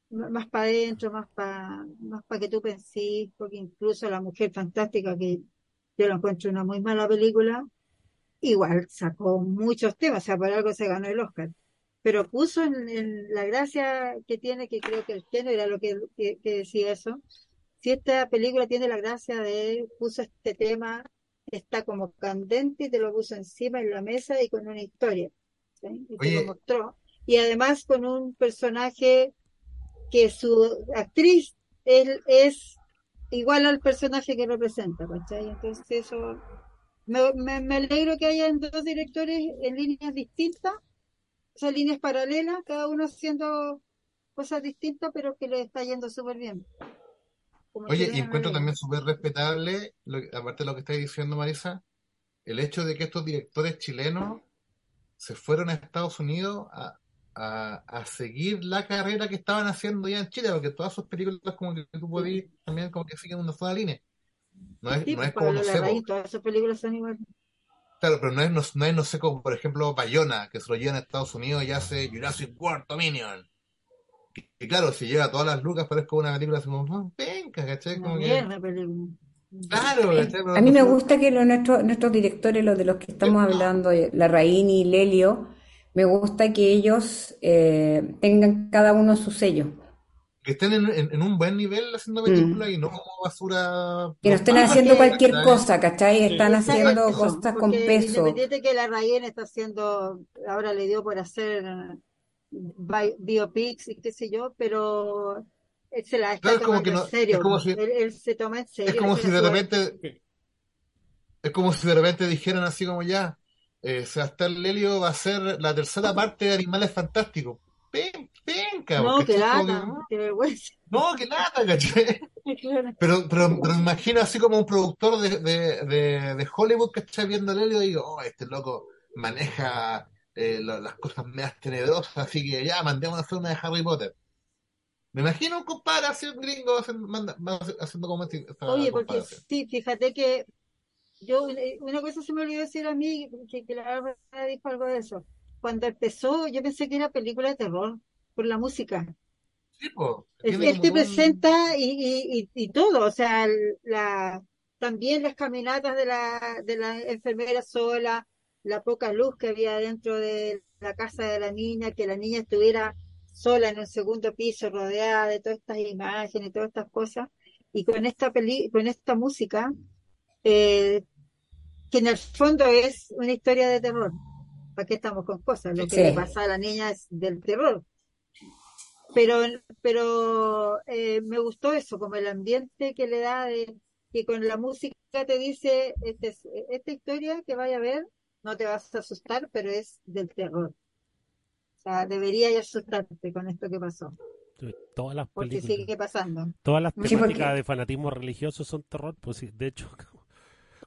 más 0.09 0.47
para 0.49 0.65
adentro, 0.65 1.11
más 1.11 1.27
para 1.33 1.85
más 1.99 2.23
para 2.25 2.39
que 2.41 2.49
tú 2.49 2.61
pensís, 2.61 3.31
porque 3.37 3.57
incluso 3.57 4.09
La 4.09 4.21
Mujer 4.21 4.51
Fantástica, 4.51 5.17
que 5.17 5.41
yo 5.97 6.07
la 6.07 6.15
encuentro 6.15 6.49
una 6.49 6.63
muy 6.63 6.81
mala 6.81 7.07
película, 7.07 7.65
igual 8.41 8.87
sacó 8.89 9.39
muchos 9.41 9.97
temas, 9.97 10.23
o 10.23 10.25
sea, 10.25 10.37
por 10.37 10.51
algo 10.51 10.73
se 10.73 10.87
ganó 10.87 11.07
el 11.07 11.19
Oscar. 11.19 11.51
pero 12.01 12.29
puso 12.29 12.63
en, 12.63 12.89
en 12.89 13.33
la 13.33 13.45
gracia 13.45 14.15
que 14.27 14.37
tiene, 14.37 14.67
que 14.69 14.79
creo 14.81 15.05
que 15.05 15.13
el 15.13 15.25
género 15.31 15.51
era 15.55 15.67
lo 15.67 15.79
que, 15.79 15.99
que, 16.17 16.39
que 16.39 16.59
decía 16.59 16.91
eso, 16.93 17.21
si 17.79 17.91
esta 17.91 18.29
película 18.29 18.67
tiene 18.67 18.87
la 18.87 18.97
gracia 18.97 19.41
de 19.41 19.87
puso 19.99 20.21
este 20.21 20.53
tema, 20.55 21.03
está 21.51 21.83
como 21.83 22.11
candente 22.13 22.85
y 22.85 22.89
te 22.89 22.99
lo 22.99 23.13
puso 23.13 23.35
encima 23.35 23.81
en 23.81 23.91
la 23.91 24.01
mesa 24.01 24.41
y 24.41 24.49
con 24.49 24.67
una 24.67 24.81
historia, 24.81 25.29
¿sí? 25.73 26.05
Y 26.09 26.17
te 26.17 26.31
lo 26.31 26.43
mostró. 26.45 26.97
Y 27.25 27.37
además 27.37 27.85
con 27.85 28.05
un 28.05 28.35
personaje 28.35 29.33
que 30.09 30.29
su 30.29 30.85
actriz 30.95 31.55
él 31.85 32.21
es 32.27 32.77
igual 33.31 33.65
al 33.65 33.79
personaje 33.79 34.35
que 34.35 34.47
representa, 34.47 35.07
¿cachai? 35.07 35.49
Entonces 35.49 35.85
eso 35.89 36.41
me, 37.05 37.33
me, 37.33 37.61
me 37.61 37.75
alegro 37.77 38.17
que 38.17 38.27
hayan 38.27 38.59
dos 38.59 38.83
directores 38.83 39.39
en 39.61 39.75
líneas 39.75 40.13
distintas, 40.13 40.73
o 40.73 41.59
sea, 41.59 41.71
líneas 41.71 41.99
paralelas, 41.99 42.59
cada 42.65 42.87
uno 42.87 43.05
haciendo 43.05 43.81
cosas 44.33 44.61
distintas, 44.61 45.11
pero 45.13 45.35
que 45.35 45.47
le 45.47 45.61
está 45.61 45.83
yendo 45.83 46.09
súper 46.09 46.37
bien. 46.37 46.65
Como 47.71 47.87
Oye, 47.87 48.09
y 48.13 48.19
encuentro 48.19 48.51
también 48.51 48.75
súper 48.75 49.03
respetable, 49.03 49.95
aparte 50.33 50.63
de 50.63 50.65
lo 50.65 50.73
que 50.73 50.79
estáis 50.79 50.99
diciendo, 50.99 51.35
Marisa, 51.35 51.83
el 52.45 52.59
hecho 52.59 52.85
de 52.85 52.95
que 52.95 53.03
estos 53.05 53.25
directores 53.25 53.77
chilenos 53.77 54.41
se 55.17 55.35
fueron 55.35 55.69
a 55.69 55.73
Estados 55.73 56.19
Unidos 56.19 56.67
a, 56.71 56.98
a, 57.39 57.75
a 57.87 58.05
seguir 58.05 58.63
la 58.65 58.87
carrera 58.87 59.27
que 59.27 59.35
estaban 59.35 59.67
haciendo 59.67 60.07
ya 60.09 60.19
en 60.19 60.29
Chile, 60.29 60.49
porque 60.51 60.71
todas 60.71 60.93
sus 60.93 61.05
películas 61.07 61.55
como 61.57 61.75
que 61.75 61.85
tú 61.99 62.09
podías 62.09 62.45
también 62.65 62.91
como 62.91 63.05
que 63.05 63.17
siguen 63.17 63.39
una 63.39 63.53
sola 63.53 63.73
línea. 63.73 63.99
No 64.81 64.91
es, 64.93 65.05
Sí, 65.05 65.15
no 65.15 65.17
pues 65.17 65.29
es 65.29 65.33
como, 65.33 65.51
no 65.53 65.63
sé, 65.63 65.79
todas 66.05 66.25
esas 66.27 66.41
películas 66.41 66.79
son 66.79 66.95
iguales. 66.95 67.19
claro, 67.99 68.19
pero 68.19 68.31
no 68.33 68.41
es, 68.41 68.51
no, 68.51 68.61
no 68.75 68.85
es, 68.85 68.93
no 68.95 69.03
sé, 69.05 69.19
como 69.19 69.41
por 69.41 69.53
ejemplo 69.53 69.93
Bayona, 69.93 70.49
que 70.51 70.59
se 70.59 70.69
lo 70.71 70.77
llevan 70.77 70.95
a 70.95 70.99
Estados 70.99 71.33
Unidos 71.35 71.63
y 71.63 71.71
hace 71.71 72.09
Jurassic 72.09 72.59
World 72.61 72.85
Dominion. 72.89 73.47
Y 74.59 74.67
claro, 74.67 74.91
si 74.91 75.07
llega 75.07 75.25
a 75.25 75.31
todas 75.31 75.47
las 75.47 75.63
lucas, 75.63 75.87
parece 75.87 76.07
como 76.07 76.21
una 76.21 76.33
película 76.33 76.59
así 76.59 76.67
como, 76.67 76.85
"Ah, 76.95 77.09
venga, 77.17 77.65
¿cachai? 77.65 77.97
Una 77.97 78.07
Como 78.07 78.17
que, 78.19 78.25
mierda 78.27 78.59
película. 78.59 79.07
claro, 79.69 80.09
¿cachai? 80.15 80.41
Pero 80.43 80.55
A 80.55 80.61
mí 80.61 80.71
me 80.71 80.81
gusta 80.83 81.19
que 81.19 81.31
los, 81.31 81.45
nuestros, 81.45 81.83
nuestros 81.83 82.11
directores, 82.11 82.63
los 82.63 82.77
de 82.77 82.85
los 82.85 82.97
que 82.97 83.11
estamos 83.11 83.43
hablando, 83.43 83.91
Larraín 84.13 84.69
y 84.69 84.83
Lelio, 84.85 85.47
me 85.93 86.05
gusta 86.05 86.53
que 86.53 86.71
ellos 86.71 87.35
eh, 87.41 88.15
tengan 88.21 88.69
cada 88.71 88.93
uno 88.93 89.15
su 89.15 89.31
sello. 89.31 89.67
que 90.43 90.51
estén 90.53 90.73
en, 90.73 90.85
en- 90.89 91.13
en 91.13 91.21
un 91.21 91.37
buen 91.37 91.57
nivel 91.57 91.93
haciendo 91.95 92.23
películas 92.23 92.69
y 92.69 92.77
no 92.77 92.89
como 92.89 93.11
basura. 93.23 94.13
Que 94.21 94.29
no 94.29 94.35
estén 94.35 94.57
Ah, 94.57 94.65
haciendo 94.65 94.95
cualquier 94.97 95.31
¿cachai? 95.31 95.41
cosa, 95.41 95.79
¿cachai? 95.79 96.23
Están 96.23 96.53
Exacto, 96.53 97.01
haciendo 97.01 97.13
cosas 97.13 97.55
con 97.57 97.71
peso. 97.85 98.05
Independiente 98.15 98.61
que 98.61 98.73
la 98.73 98.87
Rayen 98.87 99.23
está 99.23 99.43
haciendo, 99.43 100.19
ahora 100.47 100.73
le 100.73 100.87
dio 100.87 101.03
por 101.03 101.17
hacer 101.19 101.63
bi- 102.51 103.15
biopics 103.19 103.87
y 103.89 103.95
qué 104.01 104.11
sé 104.11 104.29
yo, 104.29 104.53
pero 104.57 105.45
él 105.91 106.05
se 106.05 106.17
la 106.17 106.33
está 106.33 106.41
Claro, 106.41 106.57
es 106.57 106.63
como 106.63 106.77
tomando 106.77 106.83
que 106.83 106.91
en 106.91 106.97
no- 106.97 107.09
serio. 107.09 107.37
es 107.37 107.39
como 107.39 107.59
si- 107.59 107.71
él, 107.71 107.91
él 107.91 108.13
se 108.13 108.35
toma 108.35 108.59
en 108.59 108.67
serio. 108.67 108.93
Es 108.93 108.95
como 108.95 109.15
si 109.17 109.29
de 109.31 109.41
repente. 109.41 110.21
Es 111.41 111.51
como 111.51 111.73
si 111.73 111.87
de 111.87 111.95
repente 111.95 112.27
dijeran 112.27 112.63
así 112.63 112.85
como 112.85 113.03
ya. 113.03 113.37
Eh, 113.81 114.05
Sebastián 114.05 114.61
Lelio 114.61 114.99
va 114.99 115.09
a 115.09 115.13
ser 115.13 115.41
la 115.61 115.73
tercera 115.75 116.13
parte 116.13 116.45
de 116.45 116.53
Animales 116.55 116.91
Fantásticos. 116.91 117.59
Ven, 117.91 118.29
venga, 118.45 119.01
No, 119.01 119.25
que. 119.25 119.25
Como 119.25 119.25
que, 119.25 119.37
lata, 119.37 120.05
qué 120.09 120.17
vergüenza. 120.17 120.73
no, 120.89 121.15
que 121.15 121.25
lata. 121.25 121.61
Claro. 122.61 122.91
Pero, 122.99 123.27
pero, 123.29 123.59
pero 123.61 123.73
me 123.75 123.81
imagino 123.81 124.21
así 124.21 124.39
como 124.39 124.57
un 124.57 124.65
productor 124.65 125.19
de, 125.21 125.39
de, 125.39 125.85
de, 125.85 126.35
de 126.35 126.47
Hollywood 126.55 126.91
que 126.91 127.01
está 127.01 127.23
viendo 127.25 127.51
a 127.51 127.55
Lelio 127.55 127.81
y 127.83 127.87
digo, 127.87 128.03
oh, 128.05 128.21
este 128.21 128.45
loco 128.47 128.87
maneja 129.15 130.09
eh, 130.35 130.59
lo- 130.61 130.79
las 130.81 130.95
cosas 130.95 131.25
medias 131.25 131.59
tenebrosas, 131.59 132.17
así 132.17 132.49
que 132.49 132.65
ya, 132.65 132.83
mandemos 132.83 133.17
a 133.19 133.21
hacer 133.21 133.37
una 133.37 133.49
de 133.49 133.57
Harry 133.61 133.83
Potter. 133.83 134.15
Me 135.13 135.21
imagino 135.21 135.57
un 135.59 135.63
compadre 135.65 136.07
así, 136.07 136.27
un 136.27 136.39
gringo, 136.41 136.77
haciendo, 136.79 137.07
haciendo 137.79 138.07
como 138.07 138.23
esta 138.25 138.65
Oye, 138.67 138.91
porque 138.91 139.07
comparación. 139.07 139.41
sí, 139.47 139.67
fíjate 139.67 140.13
que 140.13 140.45
yo, 141.19 141.47
una 141.81 142.01
cosa 142.01 142.21
se 142.21 142.33
me 142.33 142.41
olvidó 142.43 142.61
decir 142.61 142.87
a 142.87 142.95
mí, 142.95 143.29
que, 143.49 143.65
que 143.65 143.75
la 143.75 143.83
Bárbara 143.83 144.45
dijo 144.47 144.67
algo 144.69 144.85
de 144.85 144.97
eso. 144.97 145.25
Cuando 145.61 145.87
empezó, 145.87 146.47
yo 146.47 146.61
pensé 146.63 146.87
que 146.89 146.95
era 146.97 147.09
película 147.11 147.49
de 147.49 147.55
terror, 147.55 147.99
por 148.35 148.45
la 148.45 148.57
música. 148.57 149.05
Sí, 149.79 149.89
po, 149.89 150.27
Él, 150.41 150.79
te 150.79 150.91
un- 150.91 150.91
presenta 150.91 151.77
y, 151.77 151.83
y, 151.83 152.39
y, 152.41 152.63
y 152.63 152.69
todo, 152.69 153.05
o 153.05 153.11
sea, 153.11 153.47
la, 153.83 154.41
también 154.77 155.23
las 155.23 155.35
caminatas 155.35 155.95
de 155.97 156.05
la, 156.05 156.61
de 156.63 156.77
la 156.77 156.99
enfermera 157.01 157.61
sola, 157.61 158.25
la 158.63 158.81
poca 158.83 159.11
luz 159.13 159.35
que 159.37 159.49
había 159.49 159.77
dentro 159.77 160.15
de 160.17 160.63
la 160.79 160.93
casa 160.95 161.23
de 161.25 161.39
la 161.39 161.51
niña, 161.51 161.91
que 161.91 162.07
la 162.07 162.15
niña 162.17 162.39
estuviera 162.39 162.95
sola 163.33 163.69
en 163.69 163.79
un 163.79 163.87
segundo 163.87 164.33
piso, 164.33 164.69
rodeada 164.69 165.27
de 165.27 165.39
todas 165.41 165.57
estas 165.59 165.77
imágenes, 165.79 166.53
todas 166.53 166.69
estas 166.69 166.89
cosas, 166.89 167.27
y 167.73 167.83
con 167.83 168.05
esta 168.05 168.31
peli, 168.31 168.69
con 168.71 168.87
esta 168.87 169.15
música, 169.15 169.71
eh, 170.43 171.03
que 171.91 171.97
en 171.99 172.07
el 172.07 172.17
fondo 172.17 172.65
es 172.65 173.11
una 173.17 173.31
historia 173.31 173.67
de 173.69 173.81
terror. 173.81 174.11
¿Para 174.75 174.85
qué 174.85 174.93
estamos 174.95 175.25
con 175.25 175.41
cosas? 175.41 175.77
Lo 175.77 175.87
que 175.87 175.95
Sí. 175.97 176.01
le 176.03 176.13
pasa 176.13 176.43
a 176.43 176.47
la 176.47 176.57
niña 176.57 176.89
es 176.91 177.07
del 177.09 177.41
terror. 177.41 177.83
Pero, 179.15 179.41
pero 179.81 180.79
eh, 180.85 181.21
me 181.21 181.39
gustó 181.39 181.73
eso, 181.73 181.97
como 181.97 182.15
el 182.15 182.27
ambiente 182.27 182.93
que 182.93 183.07
le 183.07 183.19
da, 183.21 183.45
de, 183.45 183.75
que 184.13 184.23
con 184.25 184.47
la 184.47 184.55
música 184.57 184.93
te 185.25 185.39
dice, 185.39 185.95
este 186.03 186.27
es- 186.29 186.47
esta 186.69 186.91
historia 186.91 187.41
que 187.45 187.55
vaya 187.55 187.77
a 187.77 187.79
ver, 187.79 188.05
no 188.43 188.55
te 188.55 188.65
vas 188.65 188.93
a 188.93 188.99
asustar, 188.99 189.49
pero 189.51 189.69
es 189.71 189.99
del 190.05 190.29
terror. 190.29 190.69
O 191.79 191.81
sea, 191.81 192.05
debería 192.05 192.51
ya 192.51 192.59
asustarte 192.59 193.33
con 193.33 193.47
esto 193.49 193.69
que 193.69 193.79
pasó, 193.79 194.13
Todas 194.95 195.15
las 195.15 195.27
porque 195.29 195.49
películas, 195.61 195.77
sigue 195.77 195.97
pasando. 195.97 196.47
todas 196.61 196.83
las 196.83 196.93
Sí, 196.93 197.09
temáticas 197.15 197.39
porque- 197.47 197.55
de 197.55 197.63
fanatismo 197.63 198.09
religioso 198.11 198.63
son 198.63 198.83
terror, 198.83 199.15
pues 199.19 199.37
sí, 199.37 199.49
de 199.53 199.67
hecho, 199.67 199.89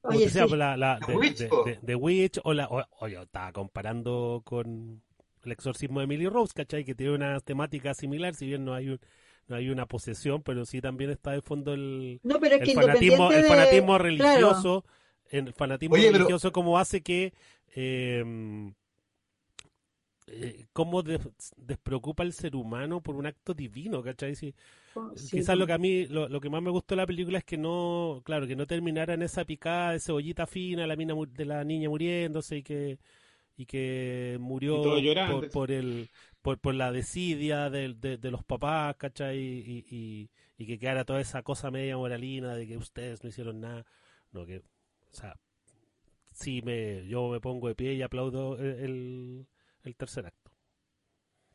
como 0.03 0.17
Oye, 0.17 0.27
decía, 0.27 0.43
sí. 0.43 0.49
pues, 0.49 0.59
la, 0.59 0.77
la- 0.77 0.99
The 1.07 1.13
de, 1.13 1.19
Witch, 1.19 1.39
de- 1.39 1.49
po. 1.49 1.65
de- 1.65 1.79
de 1.81 1.95
Witch, 1.95 2.41
o 2.45 2.53
la, 2.53 2.67
o, 2.69 2.83
o 3.01 3.09
yo 3.09 3.23
estaba 3.23 3.53
comparando 3.53 4.43
con 4.45 5.03
el 5.45 5.53
exorcismo 5.53 6.01
de 6.01 6.05
Emily 6.05 6.27
Rose, 6.29 6.53
¿cachai? 6.55 6.85
Que 6.85 6.95
tiene 6.95 7.15
una 7.15 7.41
temática 7.41 7.95
similar, 7.95 8.35
si 8.35 8.47
bien 8.47 8.65
no 8.65 8.75
hay 8.75 8.91
un, 8.91 9.01
no 9.49 9.57
hay 9.57 9.71
una 9.71 9.87
posesión, 9.87 10.43
pero 10.43 10.65
sí 10.67 10.81
también 10.81 11.11
está 11.11 11.33
de 11.33 11.41
fondo 11.43 11.73
el, 11.75 12.21
No, 12.23 12.39
pero 12.39 12.57
es 12.57 12.61
el 12.63 12.67
que 12.69 12.75
fanatismo, 12.75 13.33
el 13.33 13.45
fanatismo 13.45 13.87
claro, 13.89 14.05
religioso, 14.05 14.85
el 15.31 15.53
fanatismo 15.55 15.95
Oye, 15.95 16.07
pero- 16.07 16.19
religioso 16.19 16.53
como 16.53 16.79
hace 16.79 17.01
que 17.03 17.33
eh, 17.75 18.73
eh, 20.27 20.67
cómo 20.73 21.03
des- 21.03 21.21
despreocupa 21.57 22.23
al 22.23 22.33
ser 22.33 22.55
humano 22.57 23.01
por 23.01 23.17
un 23.17 23.27
acto 23.27 23.55
divino, 23.55 24.03
¿cachai? 24.03 24.35
Si- 24.35 24.55
sí, 25.15 25.31
quizás 25.31 25.57
lo 25.59 25.67
que 25.67 25.73
a 25.73 25.79
mí, 25.79 26.07
lo, 26.07 26.29
lo 26.29 26.41
que 26.41 26.51
más 26.51 26.63
me 26.63 26.71
gustó 26.71 26.95
de 26.95 27.03
la 27.03 27.07
película 27.07 27.39
es 27.39 27.45
que 27.45 27.57
no, 27.59 28.23
claro, 28.25 28.47
que 28.47 28.57
no 28.57 28.67
terminara 28.67 29.15
en 29.15 29.23
esa 29.23 29.45
picada 29.45 29.93
de 29.93 30.01
cebollita 30.01 30.47
fina, 30.47 30.87
la 30.87 30.97
mina 30.97 31.15
mu- 31.15 31.27
de 31.27 31.45
la 31.45 31.65
niña 31.65 31.89
muriéndose 31.89 32.59
y 32.59 32.63
que 32.63 32.99
y 33.57 33.67
que 33.67 34.39
murió 34.41 35.05
Y 35.05 35.19
por, 35.25 35.47
por 35.49 35.71
el 35.73 36.11
por, 36.43 36.59
por 36.61 36.75
la 36.75 36.93
desidia 36.93 37.71
del- 37.71 38.01
de, 38.01 38.19
de 38.19 38.31
los 38.31 38.45
papás, 38.45 38.97
¿cachai? 38.97 39.39
Y, 39.39 39.87
y, 39.91 40.31
y 40.59 40.67
que 40.67 40.79
quedara 40.79 41.05
toda 41.05 41.21
esa 41.21 41.43
cosa 41.43 41.71
media 41.71 41.97
moralina 41.99 42.55
de 42.57 42.67
que 42.69 42.77
ustedes 42.79 43.23
no 43.25 43.31
hicieron 43.31 43.61
nada. 43.61 43.87
No, 44.33 44.47
que, 44.47 44.59
o 44.59 44.63
sea, 45.15 45.37
sí, 46.33 46.63
me, 46.63 47.07
yo 47.09 47.29
me 47.31 47.41
pongo 47.41 47.69
de 47.69 47.75
pie 47.77 47.95
y 47.95 48.03
aplaudo 48.03 48.57
el, 48.59 48.67
el, 48.85 49.49
el 49.85 49.97
tercer 49.97 50.27
acto. 50.27 50.53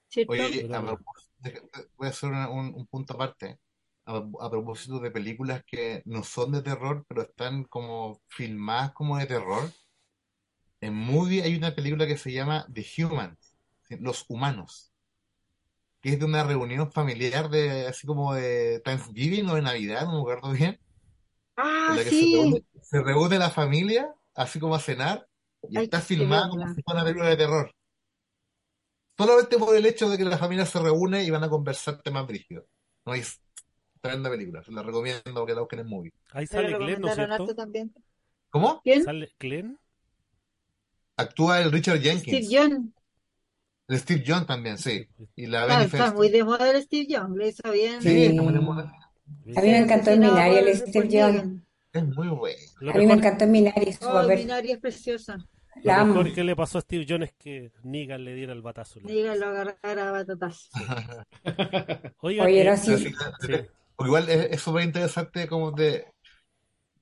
¿cierto? 0.09 0.31
Oye, 0.33 0.67
a 0.73 0.81
bueno. 0.81 0.99
Deja- 1.39 1.61
voy 1.97 2.07
a 2.07 2.11
hacer 2.11 2.29
una- 2.29 2.49
un, 2.49 2.73
un 2.75 2.87
punto 2.87 3.13
aparte. 3.13 3.59
A, 4.05 4.17
a 4.41 4.49
propósito 4.49 4.99
de 4.99 5.11
películas 5.11 5.63
que 5.67 6.01
no 6.05 6.23
son 6.23 6.51
de 6.53 6.61
terror, 6.63 7.05
pero 7.09 7.23
están 7.23 7.63
como 7.65 8.21
filmadas 8.27 8.93
como 8.93 9.17
de 9.17 9.25
terror. 9.27 9.69
En 10.81 10.95
Movie 10.95 11.43
hay 11.43 11.55
una 11.55 11.75
película 11.75 12.07
que 12.07 12.17
se 12.17 12.31
llama 12.33 12.65
The 12.73 12.83
Humans. 13.03 13.53
Los 13.99 14.25
Humanos, 14.27 14.91
que 16.01 16.09
es 16.13 16.19
de 16.19 16.25
una 16.25 16.43
reunión 16.43 16.91
familiar 16.91 17.49
de 17.49 17.87
así 17.87 18.07
como 18.07 18.33
de 18.33 18.81
Thanksgiving 18.83 19.49
o 19.49 19.55
de 19.55 19.61
Navidad, 19.61 20.05
no 20.05 20.13
me 20.13 20.19
acuerdo 20.21 20.51
bien, 20.51 20.79
Ah, 21.57 21.87
en 21.87 21.95
la 21.95 22.03
que 22.03 22.11
se 22.11 22.25
reúne, 22.27 22.61
se 22.81 23.01
reúne 23.03 23.39
la 23.39 23.49
familia, 23.49 24.13
así 24.35 24.59
como 24.59 24.75
a 24.75 24.79
cenar, 24.79 25.27
y 25.67 25.77
está 25.77 26.01
filmada 26.01 26.49
como 26.49 26.67
si 26.67 26.81
fuera 26.83 27.01
una 27.01 27.05
película 27.05 27.29
de 27.29 27.37
terror. 27.37 27.71
Solamente 29.17 29.57
por 29.57 29.75
el 29.75 29.85
hecho 29.85 30.09
de 30.09 30.17
que 30.17 30.25
la 30.25 30.37
familia 30.37 30.65
se 30.65 30.79
reúne 30.79 31.23
y 31.23 31.29
van 31.31 31.43
a 31.43 31.49
conversar 31.49 32.01
temas 32.01 32.27
brígidos. 32.27 32.65
No 33.05 33.13
es 33.13 33.39
tremenda 34.01 34.29
película, 34.29 34.63
se 34.63 34.71
la 34.71 34.83
recomiendo 34.83 35.45
que 35.45 35.53
la 35.53 35.61
busquen 35.61 35.79
en 35.79 35.87
movie. 35.87 36.13
Ahí 36.31 36.45
sale 36.45 36.77
Glenn. 36.77 37.01
¿Cómo? 38.49 38.81
¿Quién? 38.83 39.03
¿Sale 39.03 39.29
Glenn? 39.39 39.79
Actúa 41.17 41.61
el 41.61 41.71
Richard 41.71 41.97
Steve 41.97 42.15
Jenkins, 42.21 42.49
Young. 42.49 42.91
el 43.87 43.97
Steve 43.99 44.23
John 44.25 44.45
también, 44.45 44.77
sí. 44.77 45.07
Y 45.35 45.47
la 45.47 45.63
Ah, 45.63 45.65
Benny 45.67 45.85
está 45.85 46.13
muy 46.13 46.29
de 46.29 46.43
moda 46.43 46.69
el 46.69 46.81
Steve 46.83 47.07
Young, 47.07 47.35
lo 47.35 47.47
hizo 47.47 47.71
bien. 47.71 48.01
Sí, 48.01 48.09
Sí. 48.09 48.23
está 48.25 48.41
muy 48.43 48.53
de 48.53 48.59
moda. 48.59 48.93
A 49.55 49.61
mí 49.61 49.67
me 49.71 49.77
encantó 49.79 50.11
en 50.11 50.23
Asesinado 50.23 50.35
Minari 50.51 50.69
el 50.69 50.77
Steve 50.77 51.09
Young. 51.09 51.61
Es 51.91 52.03
muy 52.05 52.27
bueno. 52.27 52.57
A 52.93 52.97
mí 52.97 53.05
me 53.07 53.13
encantó 53.13 53.43
en 53.45 53.51
Minari 53.51 53.93
su 53.93 54.07
Oh, 54.07 54.13
papel. 54.13 54.37
Minari 54.39 54.71
es 54.71 54.77
preciosa. 54.79 55.37
Lo 55.83 55.93
La 55.93 56.01
amo. 56.01 56.13
mejor 56.13 56.31
que 56.31 56.43
le 56.43 56.55
pasó 56.55 56.77
a 56.77 56.81
Steve 56.81 57.05
Jones 57.07 57.29
es 57.29 57.35
que 57.35 57.71
Negan 57.83 58.23
le 58.23 58.33
diera 58.35 58.53
el 58.53 58.61
batazo. 58.61 59.01
Diga, 59.07 59.35
lo 59.35 59.47
agarrara 59.47 60.09
a 60.09 60.11
batatazos. 60.11 60.69
Oiga, 62.21 62.45
Oye, 62.45 62.63
eh, 62.63 62.65
no, 62.65 62.77
Pero 62.83 62.97
sí. 62.97 62.97
sí, 62.99 63.11
sí. 63.39 63.53
Porque 63.95 64.09
igual 64.09 64.29
es 64.29 64.51
es 64.51 64.61
súper 64.61 64.83
interesante 64.83 65.47
cómo 65.47 65.73
te, 65.73 66.13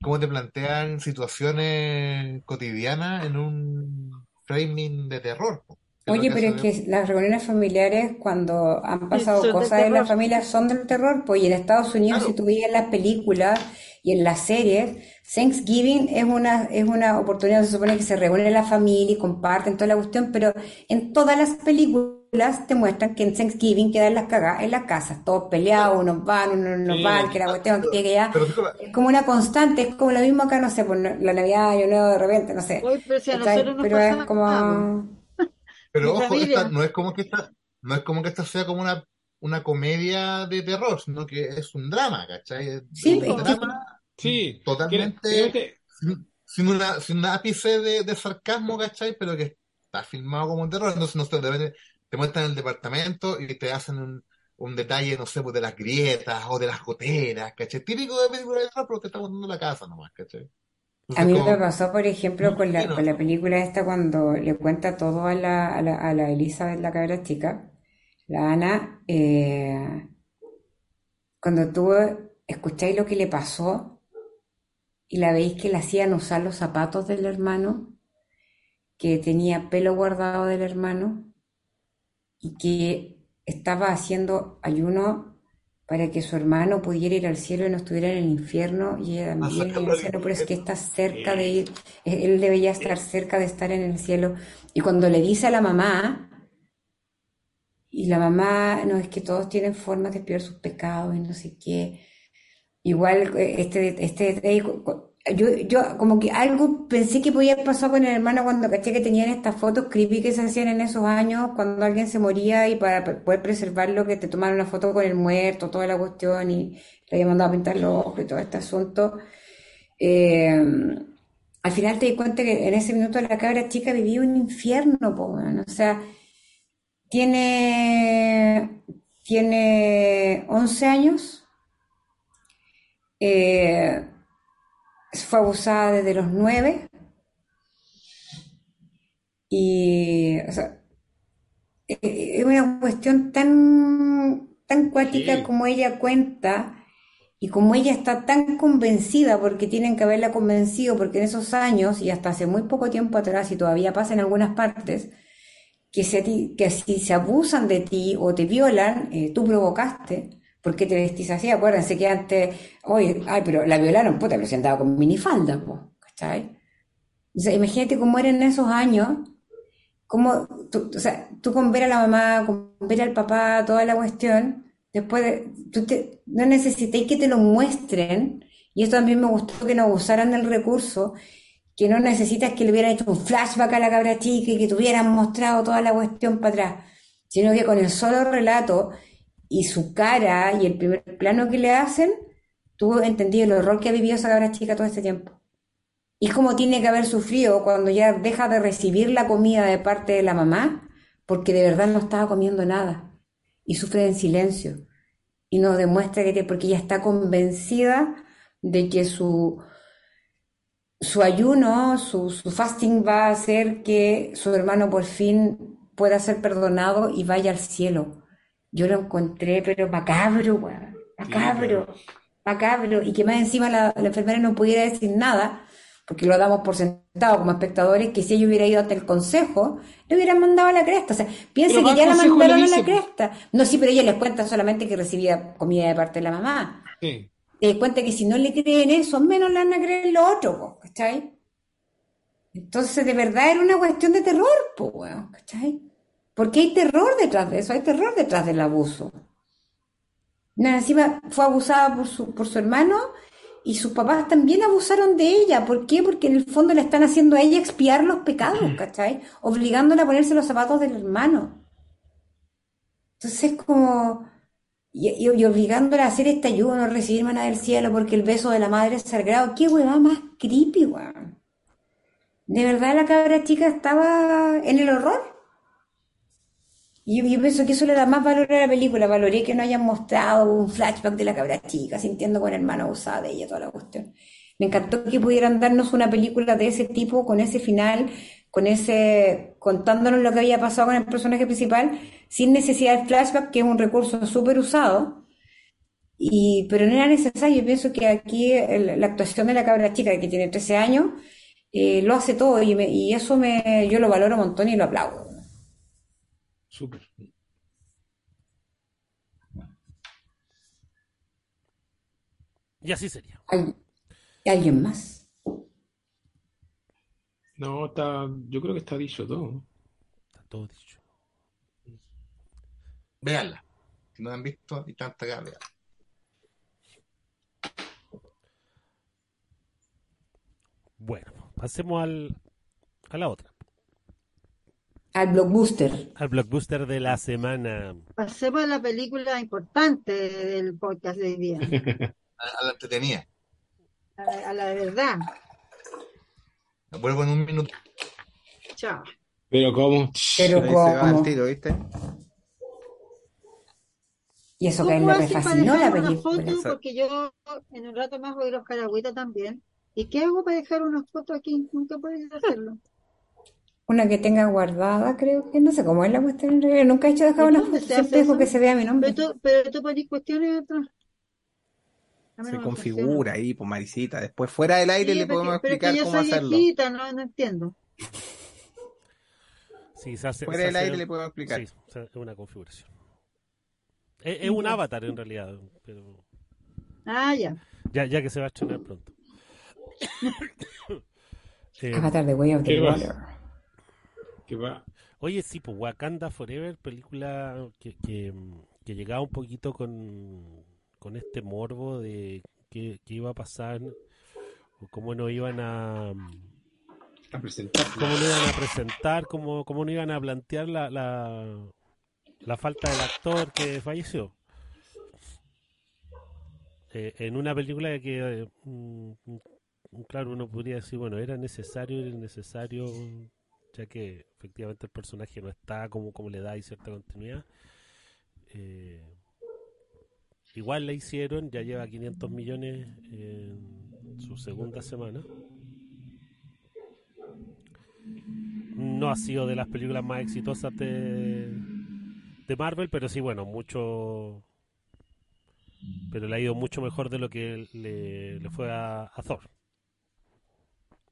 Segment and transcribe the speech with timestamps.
[0.02, 5.64] cómo te plantean situaciones cotidianas en un framing de terror.
[6.06, 10.40] lo Oye, pero es que las reuniones familiares, cuando han pasado cosas en la familia,
[10.42, 11.24] son del terror.
[11.26, 12.26] Pues, y en Estados Unidos, Claro.
[12.26, 13.58] si tú veías las películas
[14.06, 14.96] y en las series,
[15.34, 19.76] Thanksgiving es una, es una oportunidad, se supone que se reúne la familia y comparten
[19.76, 20.52] toda la cuestión, pero
[20.88, 25.24] en todas las películas te muestran que en Thanksgiving quedan las cagadas en las casas,
[25.24, 27.02] todos peleados, unos van, unos no Sí.
[27.02, 28.32] van, que la cuestión que que ya.
[28.32, 28.46] Pero
[28.78, 31.86] Es como una constante, es como lo mismo acá, no sé, por la Navidad, Año
[31.88, 32.86] Nuevo, de repente, no sé.
[32.86, 35.08] Oye, pero si a nosotros nos Pero es como...
[35.92, 37.50] pero Mi ojo, esta no es como que esta,
[37.82, 39.04] no es como que esta sea como una,
[39.40, 42.68] una comedia de terror, sino que es un drama, ¿cachai?
[42.68, 48.02] Es Sí, un es drama Sí, totalmente que- sin, sin una, sin un ápice de,
[48.04, 49.16] de sarcasmo, ¿cachai?
[49.18, 50.92] Pero que está filmado como un terror.
[50.92, 54.24] Entonces, no sé, de repente te muestran el departamento y te hacen un,
[54.56, 57.80] un detalle, no sé, pues de las grietas o de las goteras, ¿cachai?
[57.84, 60.50] Típico de película de terror, pero te está mostrando la casa nomás, ¿cachai?
[61.14, 64.34] A Entonces, mí como- me pasó, por ejemplo, con la, con la película esta cuando
[64.34, 67.70] le cuenta todo a la, a la, a la Elizabeth, la cabra chica,
[68.28, 70.08] la Ana, eh,
[71.40, 71.92] cuando tú
[72.46, 73.95] escucháis lo que le pasó
[75.08, 77.96] y la veis que le hacían usar los zapatos del hermano,
[78.98, 81.32] que tenía pelo guardado del hermano
[82.38, 85.36] y que estaba haciendo ayuno
[85.86, 89.18] para que su hermano pudiera ir al cielo y no estuviera en el infierno y
[89.18, 91.72] ella también al del cielo, pero es que está cerca de ir,
[92.04, 94.34] él debería estar cerca de estar en el cielo.
[94.74, 96.26] Y cuando le dice a la mamá,
[97.90, 101.32] y la mamá, no, es que todos tienen formas de expiar sus pecados y no
[101.32, 102.00] sé qué.
[102.92, 108.04] Igual eh, este, este cu- yo, yo como que algo pensé que podía pasar con
[108.04, 111.50] el hermano cuando caché que tenían estas fotos creepy que se hacían en esos años
[111.56, 115.14] cuando alguien se moría y para poder preservarlo que te tomaron una foto con el
[115.16, 116.70] muerto, toda la cuestión y
[117.10, 119.18] le habían mandado a pintar los ojos y todo este asunto.
[119.98, 120.54] Eh,
[121.62, 125.14] al final te di cuenta que en ese minuto la cabra chica vivía un infierno,
[125.14, 125.24] po.
[125.34, 126.00] O sea,
[127.08, 128.82] tiene,
[129.22, 131.45] tiene 11 años,
[133.20, 134.04] eh,
[135.28, 136.88] fue abusada desde los 9
[139.48, 140.80] y, o sea,
[141.88, 141.98] eh,
[142.40, 145.42] es una cuestión tan, tan cuática Sí.
[145.42, 146.74] como ella cuenta
[147.40, 152.00] y como ella está tan convencida, porque tienen que haberla convencido, porque en esos años
[152.02, 155.10] y hasta hace muy poco tiempo atrás y todavía pasa en algunas partes,
[155.92, 160.30] que si, que si se abusan de ti o te violan, eh, tú provocaste,
[160.66, 161.48] ¿por qué te vestís así?
[161.48, 165.92] Acuérdense que antes, oye, ay, pero la violaron, puta, pero se andaba con minifalda, po,
[166.00, 166.58] ¿cachai?
[167.36, 169.10] O sea, imagínate cómo era en esos años,
[170.08, 173.84] cómo, tú, o sea, tú con ver a la mamá, con ver al papá, toda
[173.84, 175.86] la cuestión, después de, tú
[176.26, 178.44] no necesitáis que te lo muestren,
[178.74, 181.14] y esto también me gustó que no abusaran del recurso,
[181.76, 184.66] que no necesitas que le hubieran hecho un flashback a la cabra chica y que
[184.66, 186.84] te hubieran mostrado toda la cuestión para atrás,
[187.28, 188.90] sino que con el solo relato
[189.48, 192.12] y su cara y el primer plano que le hacen,
[192.76, 195.32] tú entendí el horror que ha vivido esa cabra chica todo este tiempo.
[196.18, 200.14] Y cómo tiene que haber sufrido cuando ya deja de recibir la comida de parte
[200.14, 200.88] de la mamá,
[201.26, 203.12] porque de verdad no estaba comiendo nada.
[203.64, 204.86] Y sufre en silencio.
[205.50, 208.16] Y nos demuestra que, porque ella está convencida
[208.62, 209.62] de que su,
[211.00, 216.40] su ayuno, su, su fasting va a hacer que su hermano por fin pueda ser
[216.42, 218.25] perdonado y vaya al cielo.
[218.76, 220.94] Yo lo encontré, pero macabro, weón.
[221.16, 221.86] Macabro,
[222.44, 223.02] macabro.
[223.02, 225.64] Y que más encima la, la enfermera no pudiera decir nada,
[226.06, 229.80] porque lo damos por sentado como espectadores, que si ella hubiera ido hasta el consejo,
[230.08, 231.14] le hubieran mandado a la cresta.
[231.14, 232.84] O sea, piensa que ya la mandaron a la pues.
[232.84, 233.32] cresta.
[233.50, 236.84] No, sí, pero ella les cuenta solamente que recibía comida de parte de la mamá.
[237.00, 237.30] Sí.
[237.58, 240.36] Te das cuenta que si no le creen eso, menos le van a creer lo
[240.36, 241.32] otro, ¿cachai?
[242.52, 244.46] Entonces, de verdad era una cuestión de terror,
[244.78, 245.80] weón, ¿cachai?
[246.36, 249.10] Porque hay terror detrás de eso, hay terror detrás del abuso.
[250.56, 252.96] Encima fue abusada por su, por su hermano
[253.64, 255.64] y sus papás también abusaron de ella.
[255.64, 256.02] ¿Por qué?
[256.02, 259.22] Porque en el fondo le están haciendo a ella expiar los pecados, ¿cachai?
[259.42, 261.64] Obligándola a ponerse los zapatos del hermano.
[263.18, 264.28] Entonces, como.
[264.92, 268.50] Y, y- y obligándola a hacer este ayuno, recibir maná del cielo, porque el beso
[268.50, 269.54] de la madre es sagrado.
[269.54, 271.40] ¡Qué huevada más creepy, weón!
[272.46, 275.35] De verdad la cabra chica estaba en el horror.
[277.06, 279.06] Y yo, yo pienso que eso le da más valor a la película.
[279.06, 282.84] Valoré que no hayan mostrado un flashback de la cabra chica, sintiendo con el hermano
[282.84, 284.14] abusada de ella, toda la cuestión.
[284.58, 288.10] Me encantó que pudieran darnos una película de ese tipo, con ese final,
[288.50, 293.50] con ese, contándonos lo que había pasado con el personaje principal, sin necesidad de flashback,
[293.52, 295.26] que es un recurso súper usado.
[296.18, 297.58] Y, pero no era necesario.
[297.58, 301.06] Yo pienso que aquí el- la actuación de la cabra chica, que tiene 13 años,
[301.72, 304.76] eh, lo hace todo y, me- y eso me, yo lo valoro un montón y
[304.76, 305.28] lo aplaudo.
[306.76, 307.02] Súper.
[312.82, 313.42] Y así sería.
[313.48, 313.74] ¿Al-
[314.44, 315.26] ¿Alguien más?
[317.56, 319.64] No, está, yo creo que está dicho todo.
[320.26, 321.00] Está todo dicho.
[323.22, 323.64] Véanla.
[324.12, 325.42] Si no la han visto y tanta acá.
[330.98, 332.36] Bueno, pasemos al,
[333.10, 333.55] a la otra.
[335.16, 336.12] Al blockbuster.
[336.14, 337.96] Al blockbuster de la semana.
[338.14, 341.58] Pasemos a la película importante del podcast de hoy día,
[342.38, 343.26] A, la entretenida.
[344.18, 345.18] a la, a la de verdad.
[347.00, 347.74] Vuelvo en un minuto.
[348.74, 349.02] Chao.
[349.48, 350.10] Pero ¿cómo?
[350.36, 351.22] Pero Ahí se va al como...
[351.22, 351.74] tiro, ¿viste?
[354.58, 356.20] Y eso que a él ¿Cómo para fascinó la película.
[356.20, 356.40] foto?
[356.60, 357.32] Esa- Porque yo
[357.72, 359.62] en un rato más voy a ir a buscar agüita también.
[359.94, 361.66] ¿Y qué hago para dejar una foto aquí?
[361.72, 362.76] Nunca puedes hacerlo.
[363.88, 366.84] Una que tenga guardada, creo que no sé cómo es la cuestión en realidad.
[366.86, 369.12] Nunca he hecho dejar ¿Y una foto, siempre dejo que se vea mi nombre.
[369.12, 370.86] Pero tú, pero tú pones cuestiones atrás.
[372.44, 373.32] Se no configura funciona.
[373.32, 374.20] ahí, pues Marisita.
[374.20, 376.48] Después fuera del aire Sí, le podemos que- pero que explicar yo cómo soy hacerlo.
[376.50, 377.74] viejita, no, no entiendo.
[379.96, 381.66] Sí, se hace, Fuera se del hace- aire le podemos explicar.
[381.66, 382.88] Sí, es una configuración.
[384.20, 386.24] Es, es un avatar en realidad, pero
[387.06, 387.56] Ah, ya.
[387.92, 389.12] ya, ya que se va a estrenar pronto.
[391.80, 392.80] Eh, Avatar de Way of the.
[392.82, 393.14] Water.
[394.46, 394.84] Que va.
[395.18, 398.32] Oye, sí, pues Wakanda Forever, película que, que,
[398.84, 400.64] que llegaba un poquito con,
[400.98, 403.80] con este morbo de qué, qué iba a pasar,
[404.80, 406.10] o cómo nos iban a
[407.32, 407.86] A presentar.
[407.94, 411.58] cómo nos iban a presentar, cómo, cómo nos iban a plantear la, la,
[412.40, 414.32] la falta del actor que falleció.
[416.92, 422.00] Eh, en una película que, eh, mm, mm, claro, uno podría decir, bueno, era necesario,
[422.00, 422.86] era innecesario,
[423.76, 427.44] ya que efectivamente el personaje no está como, como le da ahí cierta continuidad.
[428.54, 429.02] Eh,
[430.54, 435.22] igual la hicieron, ya lleva 500 millones en su segunda semana.
[438.76, 441.50] No ha sido de las películas más exitosas de,
[442.46, 444.42] de Marvel, pero sí, bueno, mucho.
[446.10, 449.50] Pero le ha ido mucho mejor de lo que le, le fue a, a Thor.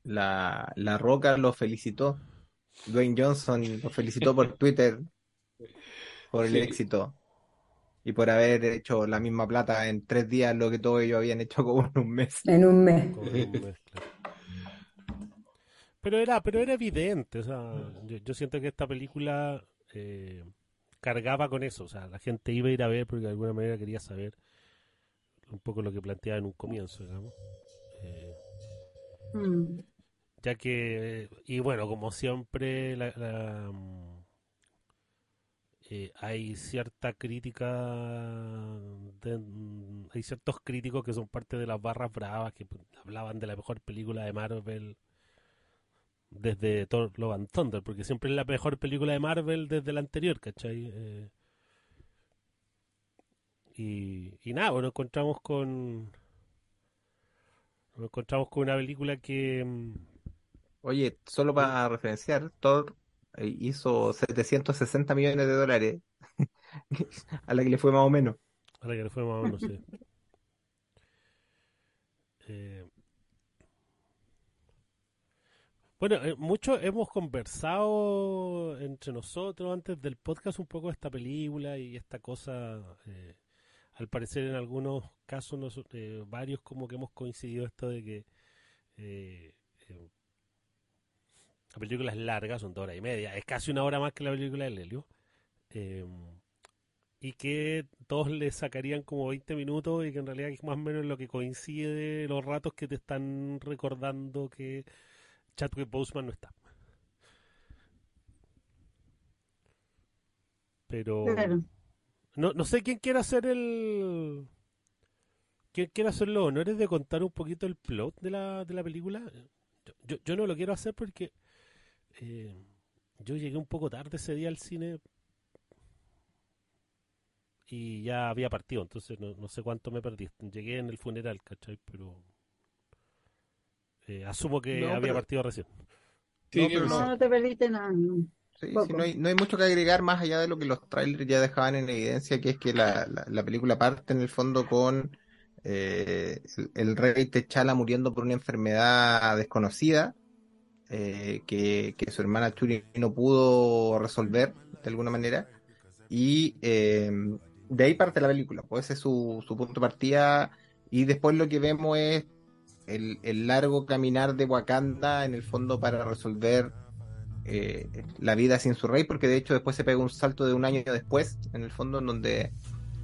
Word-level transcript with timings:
La, 0.04 0.72
la 0.76 0.98
Roca 0.98 1.36
lo 1.36 1.52
felicitó. 1.52 2.18
Dwayne 2.86 3.14
Johnson 3.20 3.80
lo 3.82 3.90
felicitó 3.90 4.34
por 4.34 4.52
Twitter 4.58 5.00
por 6.30 6.44
el 6.44 6.52
Sí. 6.52 6.58
éxito 6.58 7.14
y 8.04 8.12
por 8.12 8.28
haber 8.30 8.64
hecho 8.64 9.06
la 9.06 9.20
misma 9.20 9.48
plata 9.48 9.88
en 9.88 10.06
tres 10.06 10.28
días 10.28 10.54
lo 10.54 10.70
que 10.70 10.78
todos 10.78 11.02
ellos 11.02 11.18
habían 11.18 11.40
hecho 11.40 11.64
como 11.64 11.84
en 11.86 11.98
un 12.02 12.10
mes. 12.10 12.40
En 12.46 12.64
un 12.64 12.84
mes. 12.84 13.08
Pero 16.00 16.18
era, 16.18 16.42
pero 16.42 16.60
era 16.60 16.74
evidente, 16.74 17.38
o 17.38 17.42
sea, 17.42 17.72
yo, 18.06 18.18
yo 18.18 18.34
siento 18.34 18.60
que 18.60 18.68
esta 18.68 18.86
película 18.86 19.64
eh, 19.94 20.44
cargaba 21.00 21.48
con 21.48 21.62
eso, 21.62 21.84
o 21.84 21.88
sea, 21.88 22.06
la 22.08 22.18
gente 22.18 22.52
iba 22.52 22.68
a 22.68 22.72
ir 22.72 22.82
a 22.82 22.88
ver 22.88 23.06
porque 23.06 23.22
de 23.24 23.30
alguna 23.30 23.54
manera 23.54 23.78
quería 23.78 24.00
saber 24.00 24.34
un 25.50 25.58
poco 25.58 25.80
lo 25.82 25.92
que 25.92 26.02
planteaba 26.02 26.38
en 26.38 26.44
un 26.46 26.52
comienzo, 26.52 27.04
digamos. 27.04 27.32
Eh, 28.02 28.34
Mm. 29.34 29.80
Ya 30.44 30.54
que, 30.56 31.30
y 31.46 31.60
bueno, 31.60 31.88
como 31.88 32.12
siempre, 32.12 32.96
la- 32.96 33.70
mm, 33.72 34.24
eh, 35.90 36.12
hay 36.16 36.56
cierta 36.56 37.12
crítica, 37.12 37.66
mm, 39.24 40.06
hay 40.12 40.22
ciertos 40.22 40.56
críticos 40.64 41.04
que 41.04 41.12
son 41.12 41.28
parte 41.28 41.56
de 41.56 41.66
las 41.66 41.80
barras 41.80 42.12
bravas 42.12 42.52
que 42.54 42.64
pues, 42.66 42.82
hablaban 43.02 43.38
de 43.38 43.46
la 43.46 43.56
mejor 43.56 43.80
película 43.80 44.24
de 44.24 44.32
Marvel 44.32 44.96
desde 46.30 46.86
Thor 46.86 47.12
Love 47.18 47.32
and 47.34 47.48
Thunder, 47.50 47.82
porque 47.82 48.04
siempre 48.04 48.28
es 48.30 48.36
la 48.36 48.44
mejor 48.44 48.78
película 48.78 49.12
de 49.14 49.20
Marvel 49.20 49.68
desde 49.68 49.92
la 49.94 50.00
anterior, 50.00 50.38
¿cachai? 50.40 50.90
Eh, 50.94 51.28
y, 53.76 54.38
y 54.42 54.54
nada, 54.54 54.70
bueno, 54.70 54.88
encontramos 54.88 55.40
con... 55.42 56.10
Nos 57.96 58.04
encontramos 58.06 58.48
con 58.50 58.62
una 58.64 58.76
película 58.76 59.16
que... 59.16 59.64
Oye, 60.86 61.18
solo 61.26 61.54
para 61.54 61.88
referenciar, 61.88 62.50
Thor 62.60 62.94
eh, 63.38 63.46
hizo 63.58 64.12
760 64.12 65.14
millones 65.14 65.46
de 65.46 65.54
dólares 65.54 66.02
a 67.46 67.54
la 67.54 67.62
que 67.62 67.70
le 67.70 67.78
fue 67.78 67.90
más 67.92 68.02
o 68.06 68.10
menos. 68.10 68.36
A 68.82 68.86
la 68.88 68.94
que 68.94 69.02
le 69.02 69.10
fue 69.10 69.24
más 69.24 69.34
o 69.40 69.42
menos, 69.44 69.62
sí. 69.62 69.78
Eh, 72.48 72.84
bueno, 75.98 76.16
eh, 76.24 76.34
mucho 76.36 76.78
hemos 76.80 77.08
conversado 77.08 78.78
entre 78.80 79.12
nosotros 79.12 79.72
antes 79.72 80.00
del 80.00 80.16
podcast 80.16 80.58
un 80.58 80.66
poco 80.66 80.88
de 80.88 80.92
esta 80.94 81.10
película 81.10 81.78
y 81.78 81.96
esta 81.96 82.18
cosa. 82.18 82.82
eh, 83.06 83.34
al 83.94 84.08
parecer, 84.08 84.44
en 84.44 84.54
algunos 84.56 85.04
casos, 85.26 85.58
nos- 85.58 85.80
eh, 85.92 86.22
varios 86.26 86.60
como 86.62 86.88
que 86.88 86.96
hemos 86.96 87.12
coincidido 87.12 87.66
esto 87.66 87.88
de 87.88 88.04
que 88.04 88.26
la 91.74 91.80
película 91.80 92.12
es 92.12 92.18
larga, 92.18 92.58
son 92.58 92.74
dos 92.74 92.84
horas 92.84 92.96
y 92.96 93.00
media, 93.00 93.36
es 93.36 93.44
casi 93.44 93.70
una 93.70 93.84
hora 93.84 94.00
más 94.00 94.12
que 94.12 94.24
la 94.24 94.30
película 94.32 94.64
de 94.64 94.70
Lelio. 94.70 95.06
Eh, 95.70 96.04
y 97.20 97.32
que 97.32 97.86
todos 98.06 98.30
le 98.30 98.50
sacarían 98.50 99.02
como 99.02 99.28
20 99.28 99.56
minutos 99.56 100.04
y 100.06 100.12
que 100.12 100.18
en 100.18 100.26
realidad 100.26 100.50
es 100.50 100.62
más 100.62 100.74
o 100.74 100.78
menos 100.78 101.04
lo 101.06 101.16
que 101.16 101.26
coincide 101.28 102.28
los 102.28 102.44
ratos 102.44 102.74
que 102.74 102.86
te 102.86 102.96
están 102.96 103.58
recordando 103.60 104.48
que 104.50 104.84
Chadwick 105.56 105.90
Boseman 105.90 106.26
no 106.26 106.32
está. 106.32 106.52
Pero 110.86 111.16
Claro. 111.24 111.64
no, 112.36 112.52
no 112.52 112.64
sé 112.64 112.82
quién 112.82 112.98
quiere 112.98 113.18
hacer 113.20 113.46
el 113.46 114.48
quién 115.72 115.90
quiere 115.92 116.10
hacer 116.10 116.28
los 116.28 116.46
honores 116.46 116.78
de 116.78 116.88
contar 116.88 117.22
un 117.22 117.30
poquito 117.30 117.66
el 117.66 117.76
plot 117.76 118.20
de 118.20 118.30
la, 118.30 118.64
de 118.64 118.74
la 118.74 118.82
película. 118.84 119.22
Yo, 119.84 119.92
yo, 120.06 120.16
yo 120.24 120.36
no 120.36 120.46
lo 120.46 120.56
quiero 120.56 120.72
hacer 120.72 120.94
porque 120.94 121.32
eh, 122.20 122.66
yo 123.24 123.36
llegué 123.36 123.56
un 123.56 123.66
poco 123.66 123.90
tarde 123.90 124.16
ese 124.16 124.34
día 124.34 124.48
al 124.48 124.58
cine 124.58 124.98
y 127.66 128.02
ya 128.02 128.28
había 128.30 128.50
partido, 128.50 128.82
entonces 128.82 129.18
no, 129.18 129.34
no 129.34 129.48
sé 129.48 129.62
cuánto 129.62 129.90
me 129.90 130.02
perdí. 130.02 130.28
Llegué 130.52 130.78
en 130.78 130.88
el 130.90 130.98
funeral, 130.98 131.40
¿cachai? 131.42 131.78
Pero 131.84 132.22
eh, 134.06 134.24
asumo 134.24 134.60
que 134.60 134.80
No, 134.80 134.88
había 134.88 135.00
pero- 135.00 135.14
partido 135.14 135.42
recién. 135.42 135.66
Sí, 136.52 136.60
No, 136.60 136.68
bien 136.68 136.82
pero 136.82 136.88
No, 136.88 136.88
pensado. 136.90 137.10
no 137.10 137.18
te 137.18 137.28
perdiste 137.28 137.70
nada. 137.70 137.90
no. 137.92 138.26
Sí, 138.60 138.68
sí, 138.68 138.72
Poco. 138.74 138.92
no 138.92 139.02
hay, 139.02 139.14
no 139.16 139.28
hay 139.28 139.34
mucho 139.34 139.56
que 139.56 139.64
agregar 139.64 140.02
más 140.02 140.20
allá 140.20 140.38
de 140.40 140.46
lo 140.46 140.58
que 140.58 140.64
los 140.64 140.88
trailers 140.88 141.26
ya 141.26 141.40
dejaban 141.40 141.74
en 141.74 141.88
evidencia, 141.88 142.40
que 142.40 142.50
es 142.50 142.58
que 142.58 142.72
la, 142.72 143.06
la, 143.08 143.24
la 143.28 143.44
película 143.44 143.76
parte 143.78 144.12
en 144.12 144.20
el 144.20 144.28
fondo 144.28 144.66
con 144.66 145.16
eh, 145.64 146.40
el, 146.56 146.70
el 146.74 146.96
rey 146.96 147.26
T'Challa 147.26 147.74
muriendo 147.74 148.14
por 148.14 148.24
una 148.24 148.34
enfermedad 148.34 149.36
desconocida, 149.36 150.14
eh, 150.96 151.42
que, 151.44 151.96
su 152.12 152.22
hermana 152.22 152.54
Churi 152.54 152.84
no 152.94 153.12
pudo 153.12 153.98
resolver 153.98 154.54
de 154.80 154.90
alguna 154.90 155.10
manera, 155.10 155.48
y 156.08 156.54
eh, 156.62 157.10
de 157.68 157.84
ahí 157.84 157.94
parte 157.94 158.20
la 158.20 158.28
película, 158.28 158.62
pues 158.62 158.84
ese 158.84 158.92
es 158.92 159.00
su, 159.00 159.44
punto 159.48 159.72
de 159.72 159.80
partida, 159.80 160.52
y 160.92 161.04
después 161.04 161.34
lo 161.34 161.48
que 161.48 161.58
vemos 161.58 161.98
es 161.98 162.26
el, 162.86 163.46
largo 163.48 163.86
caminar 163.86 164.36
de 164.36 164.44
Wakanda 164.44 165.24
en 165.24 165.34
el 165.34 165.42
fondo 165.42 165.80
para 165.80 166.04
resolver 166.04 166.70
eh, 167.44 168.04
la 168.20 168.36
vida 168.36 168.60
sin 168.60 168.76
su 168.76 168.86
rey, 168.86 169.02
porque 169.02 169.26
de 169.26 169.36
hecho 169.36 169.52
después 169.52 169.74
se 169.74 169.82
pega 169.82 169.98
un 169.98 170.10
salto 170.10 170.46
de 170.46 170.54
un 170.54 170.64
año 170.64 170.84
después, 170.84 171.38
en 171.54 171.64
el 171.64 171.72
fondo, 171.72 171.98
en 171.98 172.06
donde 172.06 172.52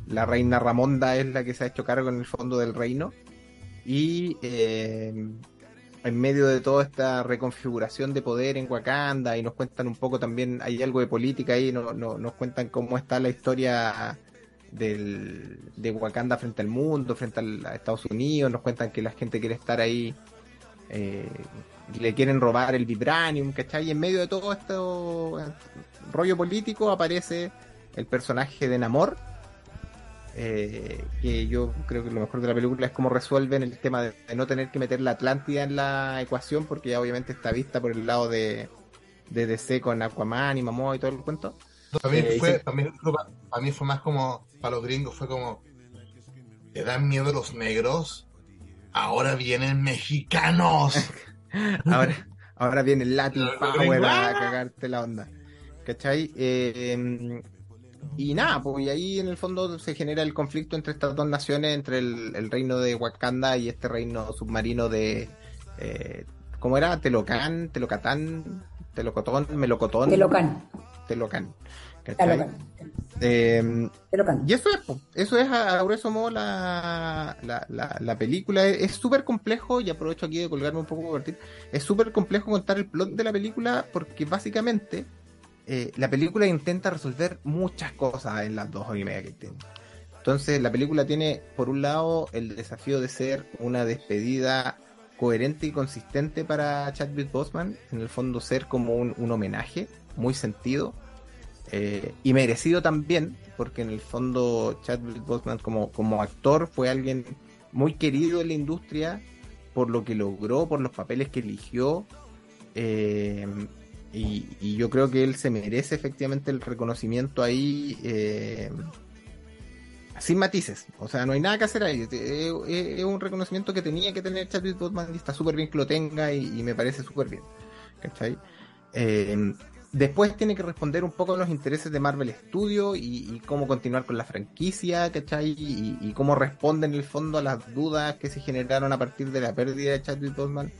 la 0.06 0.26
reina 0.26 0.60
Ramonda 0.60 1.16
es 1.16 1.26
la 1.26 1.42
que 1.42 1.54
se 1.54 1.64
ha 1.64 1.66
hecho 1.66 1.82
cargo 1.82 2.08
en 2.08 2.20
el 2.20 2.26
fondo 2.26 2.56
del 2.56 2.72
reino. 2.72 3.10
Y 3.84 4.36
en 6.02 6.18
medio 6.18 6.46
de 6.46 6.60
toda 6.60 6.82
esta 6.84 7.22
reconfiguración 7.22 8.12
de 8.14 8.22
poder 8.22 8.56
en 8.56 8.66
Wakanda, 8.70 9.36
y 9.36 9.42
nos 9.42 9.54
cuentan 9.54 9.86
un 9.86 9.96
poco 9.96 10.18
también, 10.18 10.60
hay 10.62 10.82
algo 10.82 11.00
de 11.00 11.06
política 11.06 11.54
ahí, 11.54 11.72
no, 11.72 11.92
no- 11.92 12.16
nos 12.18 12.32
cuentan 12.34 12.68
cómo 12.68 12.96
está 12.96 13.20
la 13.20 13.28
historia 13.28 14.18
del, 14.72 15.58
de 15.76 15.90
Wakanda 15.90 16.36
frente 16.38 16.62
al 16.62 16.68
mundo, 16.68 17.14
frente 17.16 17.40
al- 17.40 17.64
a 17.66 17.74
Estados 17.74 18.06
Unidos, 18.06 18.50
nos 18.50 18.60
cuentan 18.62 18.90
que 18.90 19.02
la 19.02 19.10
gente 19.10 19.40
quiere 19.40 19.56
estar 19.56 19.80
ahí 19.80 20.14
eh, 20.88 21.28
le 22.00 22.14
quieren 22.14 22.40
robar 22.40 22.74
el 22.74 22.84
vibranium, 22.84 23.52
¿cachai? 23.52 23.86
Y 23.86 23.90
en 23.92 24.00
medio 24.00 24.18
de 24.20 24.26
todo 24.26 24.52
esto 24.52 25.38
eh, 25.40 25.44
rollo 26.12 26.36
político 26.36 26.90
aparece 26.90 27.52
el 27.94 28.06
personaje 28.06 28.68
de 28.68 28.78
Namor, 28.78 29.16
eh, 30.36 31.04
que 31.20 31.46
yo 31.48 31.72
creo 31.86 32.04
que 32.04 32.10
lo 32.10 32.20
mejor 32.20 32.40
de 32.40 32.48
la 32.48 32.54
película 32.54 32.86
es 32.86 32.92
cómo 32.92 33.08
resuelven 33.08 33.62
el 33.62 33.78
tema 33.78 34.02
de, 34.02 34.12
de 34.28 34.34
no 34.36 34.46
tener 34.46 34.70
que 34.70 34.78
meter 34.78 35.00
la 35.00 35.12
Atlántida 35.12 35.62
en 35.64 35.76
la 35.76 36.20
ecuación, 36.22 36.64
porque 36.66 36.90
ya 36.90 37.00
obviamente 37.00 37.32
está 37.32 37.52
vista 37.52 37.80
por 37.80 37.92
el 37.92 38.06
lado 38.06 38.28
de, 38.28 38.68
de 39.30 39.46
DC 39.46 39.80
con 39.80 40.02
Aquaman 40.02 40.58
y 40.58 40.62
Momoa 40.62 40.96
y 40.96 40.98
todo 40.98 41.10
el 41.10 41.18
cuento. 41.18 41.56
Mí, 42.10 42.18
Eh, 42.18 42.36
fue, 42.38 42.62
mí, 42.74 42.84
fue- 43.02 43.12
para 43.50 43.62
mí 43.62 43.72
fue 43.72 43.86
más 43.86 44.00
como, 44.00 44.46
para 44.60 44.76
los 44.76 44.84
gringos 44.84 45.14
fue 45.16 45.26
como, 45.26 45.62
¿te 46.72 46.84
dan 46.84 47.08
miedo 47.08 47.32
los 47.32 47.54
negros? 47.54 48.26
Ahora 48.92 49.34
vienen 49.34 49.82
mexicanos. 49.82 50.94
Ahora, 51.86 52.28
ahora 52.54 52.82
viene 52.82 53.02
el 53.02 53.16
Latin 53.16 53.42
Power 53.58 54.04
a 54.04 54.32
cagarte 54.32 54.88
la 54.88 55.00
onda. 55.00 55.28
¿Cachai? 55.84 56.30
Eh, 56.36 56.92
em, 56.92 57.42
y 58.16 58.34
nada, 58.34 58.60
pues 58.62 58.84
y 58.86 58.88
ahí 58.88 59.20
en 59.20 59.28
el 59.28 59.36
fondo 59.36 59.78
se 59.78 59.94
genera 59.94 60.22
el 60.22 60.34
conflicto 60.34 60.76
entre 60.76 60.92
estas 60.92 61.14
dos 61.14 61.26
naciones, 61.26 61.74
entre 61.74 61.98
el, 61.98 62.34
el 62.34 62.50
reino 62.50 62.78
de 62.78 62.94
Wakanda 62.94 63.56
y 63.56 63.68
este 63.68 63.88
reino 63.88 64.32
submarino 64.32 64.88
de... 64.88 65.28
Eh, 65.78 66.26
¿Cómo 66.58 66.76
era? 66.76 66.98
Telocan, 67.00 67.70
Telocatán, 67.70 68.64
Telocotón, 68.94 69.46
Melocotón. 69.54 70.10
Telocan. 70.10 71.54
¿Cachai? 72.04 72.28
Telocan, 72.28 72.54
Eh, 73.20 73.88
Telocan. 74.10 74.42
y 74.46 74.52
eso 74.52 74.68
es, 74.70 74.96
eso 75.14 75.38
es 75.38 75.48
a, 75.48 75.82
grueso 75.82 76.10
modo 76.10 76.30
la, 76.30 77.36
la, 77.42 77.64
la, 77.68 77.96
la 78.00 78.18
película. 78.18 78.66
Es 78.66 78.92
súper 78.92 79.24
complejo, 79.24 79.80
y 79.80 79.88
aprovecho 79.90 80.26
aquí 80.26 80.38
de 80.38 80.50
colgarme 80.50 80.80
un 80.80 80.86
poco. 80.86 81.18
Es 81.72 81.82
súper 81.82 82.12
complejo 82.12 82.50
contar 82.50 82.76
el 82.78 82.86
plot 82.86 83.10
de 83.10 83.24
la 83.24 83.32
película 83.32 83.86
porque 83.92 84.24
básicamente 84.24 85.06
eh, 85.72 85.92
la 85.94 86.10
película 86.10 86.48
intenta 86.48 86.90
resolver 86.90 87.38
muchas 87.44 87.92
cosas 87.92 88.44
en 88.44 88.56
las 88.56 88.72
dos 88.72 88.88
horas 88.88 89.00
y 89.00 89.04
media 89.04 89.22
que 89.22 89.30
tiene. 89.30 89.54
Entonces 90.18 90.60
la 90.60 90.72
película 90.72 91.06
tiene, 91.06 91.42
por 91.56 91.68
un 91.68 91.80
lado, 91.80 92.28
el 92.32 92.56
desafío 92.56 93.00
de 93.00 93.06
ser 93.06 93.48
una 93.60 93.84
despedida 93.84 94.78
coherente 95.16 95.68
y 95.68 95.70
consistente 95.70 96.44
para 96.44 96.92
Chadwick 96.92 97.30
Boseman, 97.30 97.78
en 97.92 98.00
el 98.00 98.08
fondo 98.08 98.40
ser 98.40 98.66
como 98.66 98.96
un, 98.96 99.30
homenaje 99.30 99.86
muy 100.16 100.34
sentido 100.34 100.92
eh, 101.70 102.14
y 102.24 102.32
merecido 102.32 102.82
también, 102.82 103.36
porque 103.56 103.82
en 103.82 103.90
el 103.90 104.00
fondo 104.00 104.80
Chadwick 104.82 105.24
Boseman 105.24 105.58
como, 105.58 105.92
como 105.92 106.20
actor 106.20 106.66
fue 106.66 106.90
alguien 106.90 107.24
muy 107.70 107.94
querido 107.94 108.40
en 108.40 108.48
la 108.48 108.54
industria 108.54 109.22
por 109.72 109.88
lo 109.88 110.02
que 110.02 110.16
logró, 110.16 110.66
por 110.66 110.80
los 110.80 110.90
papeles 110.90 111.28
que 111.28 111.38
eligió. 111.38 112.06
eh, 112.74 113.46
y, 114.12 114.76
yo 114.76 114.90
creo 114.90 115.10
que 115.10 115.22
él 115.22 115.36
se 115.36 115.50
merece 115.50 115.94
efectivamente 115.94 116.50
el 116.50 116.60
reconocimiento 116.60 117.42
ahí 117.42 117.96
eh, 118.02 118.70
sin 120.18 120.38
matices. 120.38 120.86
O 120.98 121.08
sea, 121.08 121.26
no 121.26 121.32
hay 121.32 121.40
nada 121.40 121.58
que 121.58 121.64
hacer 121.64 121.84
ahí. 121.84 122.08
Es, 122.10 123.04
un 123.04 123.20
reconocimiento 123.20 123.72
que 123.72 123.82
tenía 123.82 124.12
que 124.12 124.22
tener 124.22 124.48
Chadwick 124.48 124.78
Boseman 124.78 125.12
y 125.12 125.16
está 125.16 125.32
súper 125.32 125.54
bien 125.54 125.70
que 125.70 125.78
lo 125.78 125.86
tenga 125.86 126.32
y, 126.32 126.62
me 126.62 126.74
parece 126.74 127.02
súper 127.02 127.28
bien. 127.28 127.42
Eh, 128.92 129.54
después 129.92 130.36
tiene 130.36 130.56
que 130.56 130.62
responder 130.64 131.04
un 131.04 131.12
poco 131.12 131.34
a 131.34 131.38
los 131.38 131.48
intereses 131.48 131.92
de 131.92 132.00
Marvel 132.00 132.34
Studios 132.48 132.96
y, 132.96 133.32
y 133.32 133.40
cómo 133.40 133.68
continuar 133.68 134.04
con 134.04 134.18
la 134.18 134.24
franquicia, 134.24 135.12
¿cachai? 135.12 135.50
Y, 135.50 135.98
y 136.00 136.12
cómo 136.14 136.34
responde 136.34 136.88
en 136.88 136.94
el 136.94 137.04
fondo 137.04 137.38
a 137.38 137.42
las 137.42 137.72
dudas 137.74 138.16
que 138.16 138.28
se 138.28 138.40
generaron 138.40 138.92
a 138.92 138.98
partir 138.98 139.30
de 139.30 139.40
la 139.40 139.54
pérdida 139.54 139.92
de 139.92 140.02
Chadwick 140.02 140.34
Boseman 140.34 140.72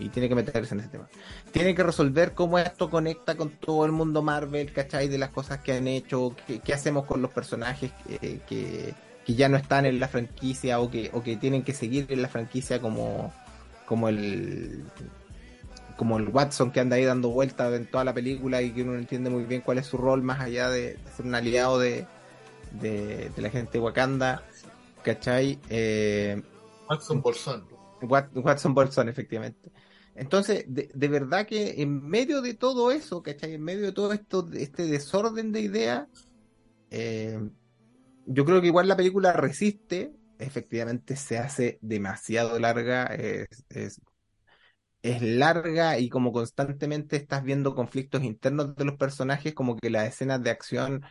y 0.00 0.08
tiene 0.08 0.28
que 0.28 0.34
meterse 0.34 0.74
en 0.74 0.80
ese 0.80 0.88
tema. 0.88 1.08
Tiene 1.52 1.74
que 1.74 1.82
resolver 1.82 2.32
cómo 2.34 2.58
esto 2.58 2.90
conecta 2.90 3.36
con 3.36 3.50
todo 3.50 3.84
el 3.86 3.92
mundo 3.92 4.22
Marvel, 4.22 4.72
¿cachai? 4.72 5.08
De 5.08 5.18
las 5.18 5.30
cosas 5.30 5.60
que 5.60 5.72
han 5.74 5.86
hecho, 5.88 6.34
qué, 6.46 6.60
qué 6.60 6.72
hacemos 6.74 7.04
con 7.06 7.22
los 7.22 7.30
personajes 7.32 7.92
que, 8.06 8.40
que, 8.48 8.94
que 9.24 9.34
ya 9.34 9.48
no 9.48 9.56
están 9.56 9.86
en 9.86 10.00
la 10.00 10.08
franquicia 10.08 10.80
o 10.80 10.90
que, 10.90 11.10
o 11.12 11.22
que 11.22 11.36
tienen 11.36 11.62
que 11.64 11.74
seguir 11.74 12.06
en 12.10 12.22
la 12.22 12.28
franquicia 12.28 12.80
como, 12.80 13.32
como 13.86 14.08
el 14.08 14.84
como 15.96 16.18
el 16.18 16.28
Watson 16.28 16.70
que 16.70 16.80
anda 16.80 16.96
ahí 16.96 17.04
dando 17.04 17.28
vueltas 17.30 17.72
en 17.74 17.86
toda 17.90 18.04
la 18.04 18.14
película 18.14 18.62
y 18.62 18.70
que 18.72 18.82
uno 18.82 18.92
no 18.92 18.98
entiende 18.98 19.30
muy 19.30 19.44
bien 19.44 19.60
cuál 19.60 19.78
es 19.78 19.86
su 19.86 19.98
rol 19.98 20.22
más 20.22 20.40
allá 20.40 20.70
de, 20.70 20.94
de 20.94 21.10
ser 21.14 21.26
un 21.26 21.34
aliado 21.34 21.78
de, 21.78 22.06
de, 22.72 23.30
de 23.30 23.42
la 23.42 23.50
gente 23.50 23.72
de 23.72 23.80
Wakanda, 23.80 24.42
¿cachai? 25.02 25.58
Eh, 25.68 26.42
Watson 26.88 27.22
Bolsón. 27.22 27.64
Wat- 28.02 28.30
Watson 28.34 28.74
Bolson, 28.74 29.08
efectivamente. 29.08 29.70
Entonces, 30.20 30.66
de, 30.68 31.08
verdad 31.08 31.46
que 31.46 31.80
en 31.80 32.06
medio 32.06 32.42
de 32.42 32.52
todo 32.52 32.90
eso, 32.90 33.22
¿cachai? 33.22 33.54
En 33.54 33.62
medio 33.62 33.86
de 33.86 33.92
todo 33.92 34.12
esto, 34.12 34.46
este 34.52 34.82
desorden 34.82 35.50
de 35.50 35.62
ideas, 35.62 36.08
eh, 36.90 37.40
yo 38.26 38.44
creo 38.44 38.60
que 38.60 38.66
igual 38.66 38.86
la 38.86 38.98
película 38.98 39.32
resiste, 39.32 40.12
efectivamente 40.38 41.16
se 41.16 41.38
hace 41.38 41.78
demasiado 41.80 42.58
larga, 42.58 43.06
es 45.02 45.22
larga 45.22 45.98
y 45.98 46.10
como 46.10 46.32
constantemente 46.32 47.16
estás 47.16 47.42
viendo 47.42 47.74
conflictos 47.74 48.22
internos 48.22 48.76
de 48.76 48.84
los 48.84 48.98
personajes, 48.98 49.54
como 49.54 49.78
que 49.78 49.88
las 49.88 50.06
escenas 50.06 50.42
de 50.42 50.50
acción 50.50 51.02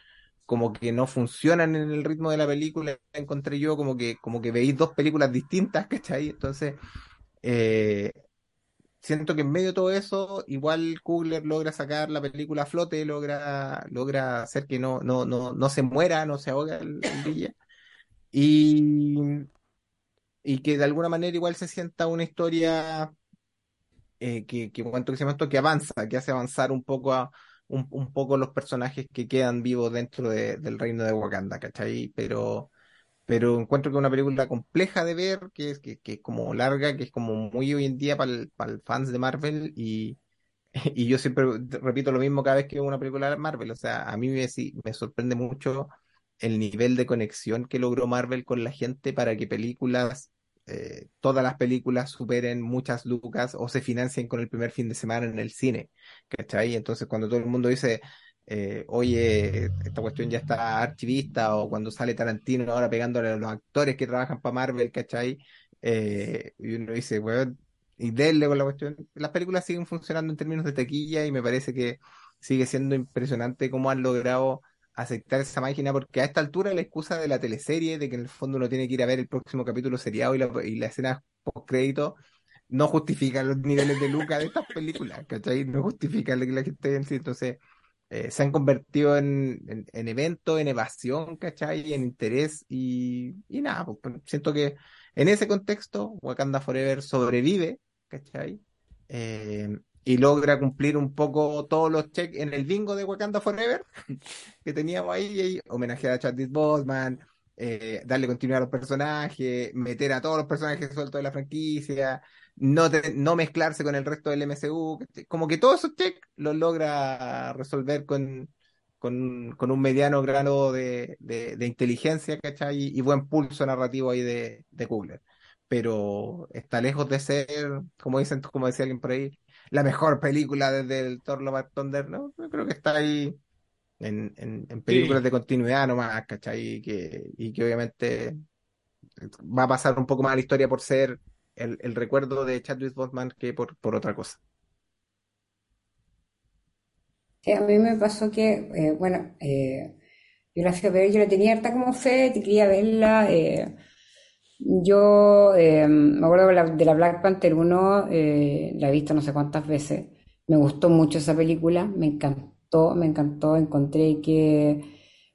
como 0.45 0.71
que 0.71 0.91
no 0.91 1.07
funcionan 1.07 1.75
en 1.75 1.89
el 1.89 2.03
ritmo 2.03 2.29
de 2.29 2.37
la 2.37 2.45
película, 2.45 2.95
encontré 3.13 3.57
yo 3.57 3.75
como 3.75 3.97
que, 3.97 4.17
como 4.21 4.39
que 4.39 4.51
veis 4.51 4.77
dos 4.77 4.93
películas 4.93 5.31
distintas, 5.31 5.87
¿cachai? 5.87 6.29
Entonces, 6.29 6.75
eh, 7.41 8.11
siento 9.01 9.35
que 9.35 9.41
en 9.41 9.51
medio 9.51 9.67
de 9.69 9.73
todo 9.73 9.91
eso, 9.91 10.43
igual 10.47 11.01
Kugler 11.03 11.45
logra 11.45 11.71
sacar 11.71 12.09
la 12.11 12.21
película 12.21 12.63
a 12.63 12.65
flote, 12.65 13.05
logra, 13.05 13.85
logra 13.91 14.43
hacer 14.43 14.67
que 14.67 14.79
no, 14.79 14.99
no, 15.01 15.25
no, 15.25 15.53
no 15.53 15.69
se 15.69 15.81
muera, 15.83 16.25
no 16.25 16.37
se 16.37 16.51
ahoga 16.51 16.77
el, 16.77 16.99
el 17.03 17.23
Villa. 17.23 17.53
Y, 18.31 19.15
y 20.43 20.59
que 20.61 20.77
de 20.77 20.83
alguna 20.85 21.09
manera 21.09 21.35
igual 21.35 21.55
se 21.55 21.67
sienta 21.67 22.07
una 22.07 22.23
historia 22.23 23.13
eh, 24.19 24.45
que, 24.45 24.71
que, 24.71 24.83
¿cuánto 24.83 25.11
que 25.13 25.17
se 25.17 25.25
que 25.49 25.57
avanza, 25.57 26.07
que 26.09 26.17
hace 26.17 26.31
avanzar 26.31 26.71
un 26.71 26.83
poco 26.83 27.13
a 27.13 27.31
un, 27.67 27.87
un 27.91 28.11
poco 28.13 28.37
los 28.37 28.49
personajes 28.49 29.05
que 29.13 29.27
quedan 29.27 29.61
vivos 29.63 29.91
dentro 29.93 30.29
de- 30.29 30.57
del 30.57 30.79
reino 30.79 31.03
de 31.03 31.13
Wakanda, 31.13 31.59
¿cachai? 31.59 32.11
Pero, 32.15 32.71
pero 33.29 33.59
encuentro 33.59 33.91
que 33.91 33.95
es 33.97 33.99
una 33.99 34.09
película 34.09 34.47
compleja 34.47 35.05
de 35.05 35.13
ver, 35.13 35.39
que 35.53 35.69
es, 35.69 35.79
que, 35.79 35.99
que 35.99 36.13
es 36.13 36.21
como 36.21 36.51
larga, 36.55 36.97
que 36.97 37.03
es 37.03 37.11
como 37.11 37.35
muy 37.51 37.71
hoy 37.75 37.85
en 37.85 37.97
día 37.97 38.17
para 38.17 38.31
para 38.55 38.71
el 38.71 38.81
fans 38.83 39.11
de 39.11 39.19
Marvel 39.19 39.71
y, 39.75 40.17
y 40.95 41.07
yo 41.07 41.17
siempre 41.19 41.45
repito 41.81 42.11
lo 42.11 42.19
mismo 42.19 42.43
cada 42.43 42.57
vez 42.57 42.67
que 42.67 42.75
veo 42.77 42.85
una 42.85 42.99
película 42.99 43.29
de 43.29 43.37
Marvel, 43.37 43.71
o 43.71 43.75
sea, 43.75 44.03
a 44.09 44.17
mí 44.17 44.29
me 44.29 44.93
sorprende 44.93 45.35
mucho 45.35 45.89
el 46.39 46.59
nivel 46.59 46.95
de 46.95 47.05
conexión 47.05 47.65
que 47.65 47.79
logró 47.79 48.07
Marvel 48.07 48.45
con 48.45 48.63
la 48.63 48.71
gente 48.71 49.13
para 49.13 49.37
que 49.37 49.47
películas, 49.47 50.31
eh, 50.67 51.09
todas 51.19 51.43
las 51.43 51.55
películas 51.57 52.11
superen 52.11 52.61
muchas 52.61 53.05
lucas 53.05 53.55
o 53.59 53.67
se 53.69 53.81
financien 53.81 54.27
con 54.27 54.39
el 54.39 54.49
primer 54.49 54.71
fin 54.71 54.89
de 54.89 54.95
semana 54.95 55.27
en 55.27 55.39
el 55.39 55.51
cine, 55.51 55.91
¿cachai? 56.29 56.75
Entonces 56.75 57.07
cuando 57.07 57.27
todo 57.29 57.39
el 57.39 57.45
mundo 57.45 57.69
dice, 57.69 58.01
eh, 58.51 58.83
oye, 58.87 59.65
esta 59.85 60.01
cuestión 60.01 60.27
ya 60.29 60.39
está 60.39 60.81
archivista, 60.81 61.55
o 61.55 61.69
cuando 61.69 61.91
sale 61.91 62.15
Tarantino 62.15 62.71
ahora 62.73 62.89
pegándole 62.89 63.29
a 63.29 63.37
los 63.37 63.51
actores 63.51 63.95
que 63.95 64.07
trabajan 64.07 64.41
para 64.41 64.53
Marvel, 64.53 64.91
¿cachai? 64.91 65.37
Eh, 65.83 66.53
y 66.57 66.73
uno 66.75 66.93
dice, 66.93 67.19
weón, 67.19 67.59
y 67.97 68.09
denle 68.09 68.47
con 68.47 68.57
la 68.57 68.63
cuestión. 68.63 68.97
Las 69.13 69.29
películas 69.31 69.65
siguen 69.65 69.85
funcionando 69.85 70.33
en 70.33 70.37
términos 70.37 70.65
de 70.65 70.71
taquilla 70.73 71.25
y 71.27 71.31
me 71.31 71.43
parece 71.43 71.75
que 71.75 71.99
sigue 72.39 72.65
siendo 72.65 72.95
impresionante 72.95 73.69
cómo 73.69 73.91
han 73.91 74.01
logrado 74.01 74.61
aceptar 74.95 75.41
esa 75.41 75.61
máquina, 75.61 75.93
porque 75.93 76.21
a 76.21 76.25
esta 76.25 76.41
altura 76.41 76.73
la 76.73 76.81
excusa 76.81 77.17
de 77.19 77.27
la 77.27 77.39
teleserie, 77.39 77.99
de 77.99 78.09
que 78.09 78.15
en 78.15 78.21
el 78.21 78.29
fondo 78.29 78.57
uno 78.57 78.67
tiene 78.67 78.87
que 78.87 78.95
ir 78.95 79.03
a 79.03 79.05
ver 79.05 79.19
el 79.19 79.27
próximo 79.27 79.63
capítulo 79.63 79.97
seriado 79.99 80.33
y 80.35 80.75
la, 80.75 80.87
escena 80.87 81.23
post 81.43 81.67
crédito, 81.67 82.15
no 82.69 82.87
justifica 82.87 83.43
los 83.43 83.57
niveles 83.57 83.99
de 83.99 84.09
lucas 84.09 84.39
de 84.39 84.45
estas 84.45 84.65
películas, 84.73 85.23
¿cachai? 85.27 85.65
No 85.65 85.83
justifica 85.83 86.37
que 86.37 86.45
la 86.47 86.63
gente. 86.63 86.95
Entonces, 86.95 87.57
eh, 88.09 88.31
se 88.31 88.43
han 88.43 88.51
convertido 88.51 89.17
en, 89.17 89.61
en, 89.67 89.85
en 89.91 90.07
eventos, 90.07 90.59
en 90.59 90.67
evasión, 90.67 91.37
¿cachai? 91.37 91.93
En 91.93 92.03
interés 92.03 92.65
y, 92.67 93.35
y 93.47 93.61
nada, 93.61 93.85
pues, 93.85 94.15
siento 94.25 94.51
que 94.53 94.75
en 95.15 95.27
ese 95.27 95.47
contexto 95.47 96.17
Wakanda 96.21 96.61
Forever 96.61 97.01
sobrevive, 97.01 97.79
¿cachai? 98.07 98.59
Eh, 99.09 99.69
y 100.03 100.17
logra 100.17 100.59
cumplir 100.59 100.97
un 100.97 101.13
poco 101.13 101.65
todos 101.67 101.91
los 101.91 102.11
checks 102.11 102.37
en 102.37 102.53
el 102.53 102.65
bingo 102.65 102.95
de 102.95 103.03
Wakanda 103.03 103.41
Forever 103.41 103.83
que 104.63 104.73
teníamos 104.73 105.13
ahí, 105.13 105.59
homenajear 105.69 106.13
a 106.13 106.19
Chadwick 106.19 106.49
Boseman, 106.49 107.19
eh, 107.57 108.01
darle 108.05 108.25
continuidad 108.27 108.59
a 108.59 108.65
los 108.65 108.69
personajes, 108.69 109.73
meter 109.73 110.13
a 110.13 110.21
todos 110.21 110.37
los 110.37 110.45
personajes 110.47 110.93
sueltos 110.93 111.19
de 111.19 111.23
la 111.23 111.31
franquicia, 111.31 112.21
no, 112.59 112.89
te- 112.91 113.13
no 113.13 113.35
mezclarse 113.35 113.83
con 113.83 113.95
el 113.95 114.05
resto 114.05 114.29
del 114.29 114.41
MCU, 114.43 114.99
como 115.27 115.47
que 115.47 115.57
todos 115.57 115.79
esos 115.79 115.95
checks 115.95 116.21
los 116.35 116.55
logra 116.55 117.53
resolver 117.53 118.05
con, 118.05 118.49
con, 118.99 119.51
con 119.57 119.71
un 119.71 119.81
mediano 119.81 120.21
grado 120.21 120.71
de, 120.71 121.17
de, 121.19 121.55
de 121.57 121.65
inteligencia, 121.67 122.39
¿cachai? 122.39 122.77
Y, 122.77 122.97
y 122.97 123.01
buen 123.01 123.27
pulso 123.27 123.65
narrativo 123.65 124.11
ahí 124.11 124.21
de, 124.21 124.65
de. 124.71 125.21
Pero 125.67 126.47
está 126.53 126.81
lejos 126.81 127.07
de 127.09 127.19
ser, 127.19 127.81
como 128.01 128.19
dicen, 128.19 128.41
como 128.41 128.67
decía 128.67 128.83
alguien 128.83 128.99
por 128.99 129.11
ahí, 129.11 129.31
la 129.69 129.83
mejor 129.83 130.19
película 130.19 130.71
desde 130.71 130.99
el 131.01 131.21
and 131.27 131.69
Thunder, 131.73 132.09
¿no? 132.09 132.33
Yo 132.37 132.49
creo 132.49 132.65
que 132.65 132.73
está 132.73 132.95
ahí 132.97 133.35
en, 133.99 134.33
en, 134.37 134.65
en 134.69 134.81
películas 134.83 135.23
Sí. 135.23 135.23
de 135.23 135.31
continuidad 135.31 135.87
nomás, 135.87 136.25
¿cachai? 136.27 136.61
Y 136.77 136.81
que, 136.81 137.31
y 137.37 137.53
que 137.53 137.63
obviamente 137.65 138.37
va 139.57 139.63
a 139.63 139.67
pasar 139.67 139.97
un 139.99 140.05
poco 140.05 140.23
más 140.23 140.33
a 140.33 140.35
la 140.35 140.41
historia 140.41 140.67
por 140.69 140.81
ser 140.81 141.19
el, 141.59 141.77
el 141.81 141.95
recuerdo 141.95 142.45
de 142.45 142.61
Chadwick 142.63 142.93
Boseman 142.95 143.31
que 143.37 143.53
por, 143.53 143.77
por 143.77 143.95
otra 143.95 144.15
cosa. 144.15 144.39
Sí, 147.41 147.51
a 147.53 147.61
mí 147.61 147.79
me 147.79 147.95
pasó 147.97 148.29
que, 148.31 148.69
eh, 148.75 148.91
bueno, 148.97 149.35
eh, 149.39 149.95
yo 150.55 150.63
la 150.63 150.73
fui 150.73 150.89
a 150.89 150.91
ver, 150.91 151.11
yo 151.11 151.19
la 151.19 151.27
tenía 151.29 151.53
harta 151.53 151.71
como 151.71 151.93
fe, 151.93 152.31
quería 152.33 152.67
verla. 152.67 153.31
eh, 153.31 153.75
yo 154.59 155.55
eh, 155.55 155.87
me 155.87 156.25
acuerdo 156.25 156.47
de 156.47 156.53
la, 156.55 156.65
de 156.65 156.85
la 156.85 156.93
Black 156.95 157.21
Panther 157.21 157.53
1, 157.55 158.07
eh, 158.11 158.73
la 158.77 158.89
he 158.89 158.91
visto 158.91 159.13
no 159.13 159.21
sé 159.21 159.33
cuántas 159.33 159.67
veces. 159.67 160.05
Me 160.47 160.57
gustó 160.57 160.89
mucho 160.89 161.17
esa 161.19 161.35
película, 161.35 161.85
me 161.85 162.07
encantó, 162.07 162.95
me 162.95 163.05
encantó. 163.07 163.57
Encontré 163.57 164.21
que 164.21 164.81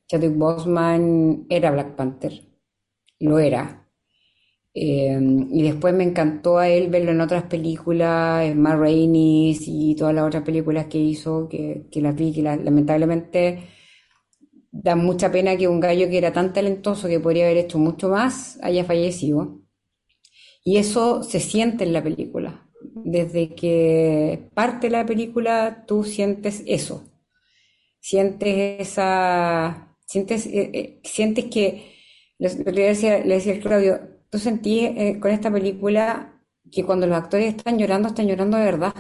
Chadwick 0.09 0.37
Boseman 0.37 1.47
era 1.51 1.71
Black 1.73 1.97
Panther, 1.97 2.33
lo 3.21 3.39
era. 3.41 3.84
Eh, 4.75 5.19
y 5.53 5.63
después 5.63 5.95
me 5.95 6.05
encantó 6.05 6.59
a 6.59 6.69
él 6.69 6.89
verlo 6.91 7.13
en 7.13 7.21
otras 7.21 7.45
películas, 7.45 8.45
en 8.45 8.61
Ma 8.61 8.77
y 8.89 9.95
todas 9.97 10.15
las 10.15 10.27
otras 10.27 10.43
películas 10.43 10.87
que 10.87 10.99
hizo, 10.99 11.49
que, 11.49 11.87
que 11.91 12.01
las 12.03 12.15
vi, 12.17 12.33
que 12.33 12.43
la- 12.43 12.57
lamentablemente 12.57 13.61
da 14.87 14.95
mucha 14.97 15.31
pena 15.33 15.57
que 15.57 15.69
un 15.69 15.81
gallo 15.81 16.09
que 16.11 16.19
era 16.19 16.33
tan 16.33 16.53
talentoso 16.53 17.09
que 17.09 17.19
podría 17.21 17.45
haber 17.47 17.57
hecho 17.59 17.79
mucho 17.79 18.09
más 18.11 18.59
haya 18.63 18.85
fallecido. 18.85 19.61
Y 20.65 20.79
eso 20.79 21.23
se 21.23 21.41
siente 21.41 21.85
en 21.85 21.93
la 21.93 22.03
película. 22.03 22.67
Desde 23.05 23.55
que 23.55 24.49
parte 24.55 24.91
la 24.91 25.07
película, 25.07 25.85
tú 25.87 26.05
sientes 26.05 26.63
eso. 26.67 27.05
Sientes 28.01 28.81
esa, 28.81 29.97
sientes, 30.07 30.47
eh, 30.47 30.71
eh, 30.75 31.01
sientes 31.05 31.47
que, 31.47 31.95
le 32.39 32.83
decía, 32.89 33.25
le 33.25 33.35
decía 33.37 33.61
Claudio, 33.61 34.01
tú 34.35 34.41
sentí 34.41 34.81
eh, 34.87 35.21
con 35.21 35.31
esta 35.31 35.49
película 35.53 36.41
que 36.73 36.85
cuando 36.85 37.07
los 37.07 37.17
actores 37.17 37.55
están 37.55 37.79
llorando, 37.79 38.09
están 38.09 38.27
llorando 38.27 38.57
de 38.57 38.65
verdad. 38.65 38.95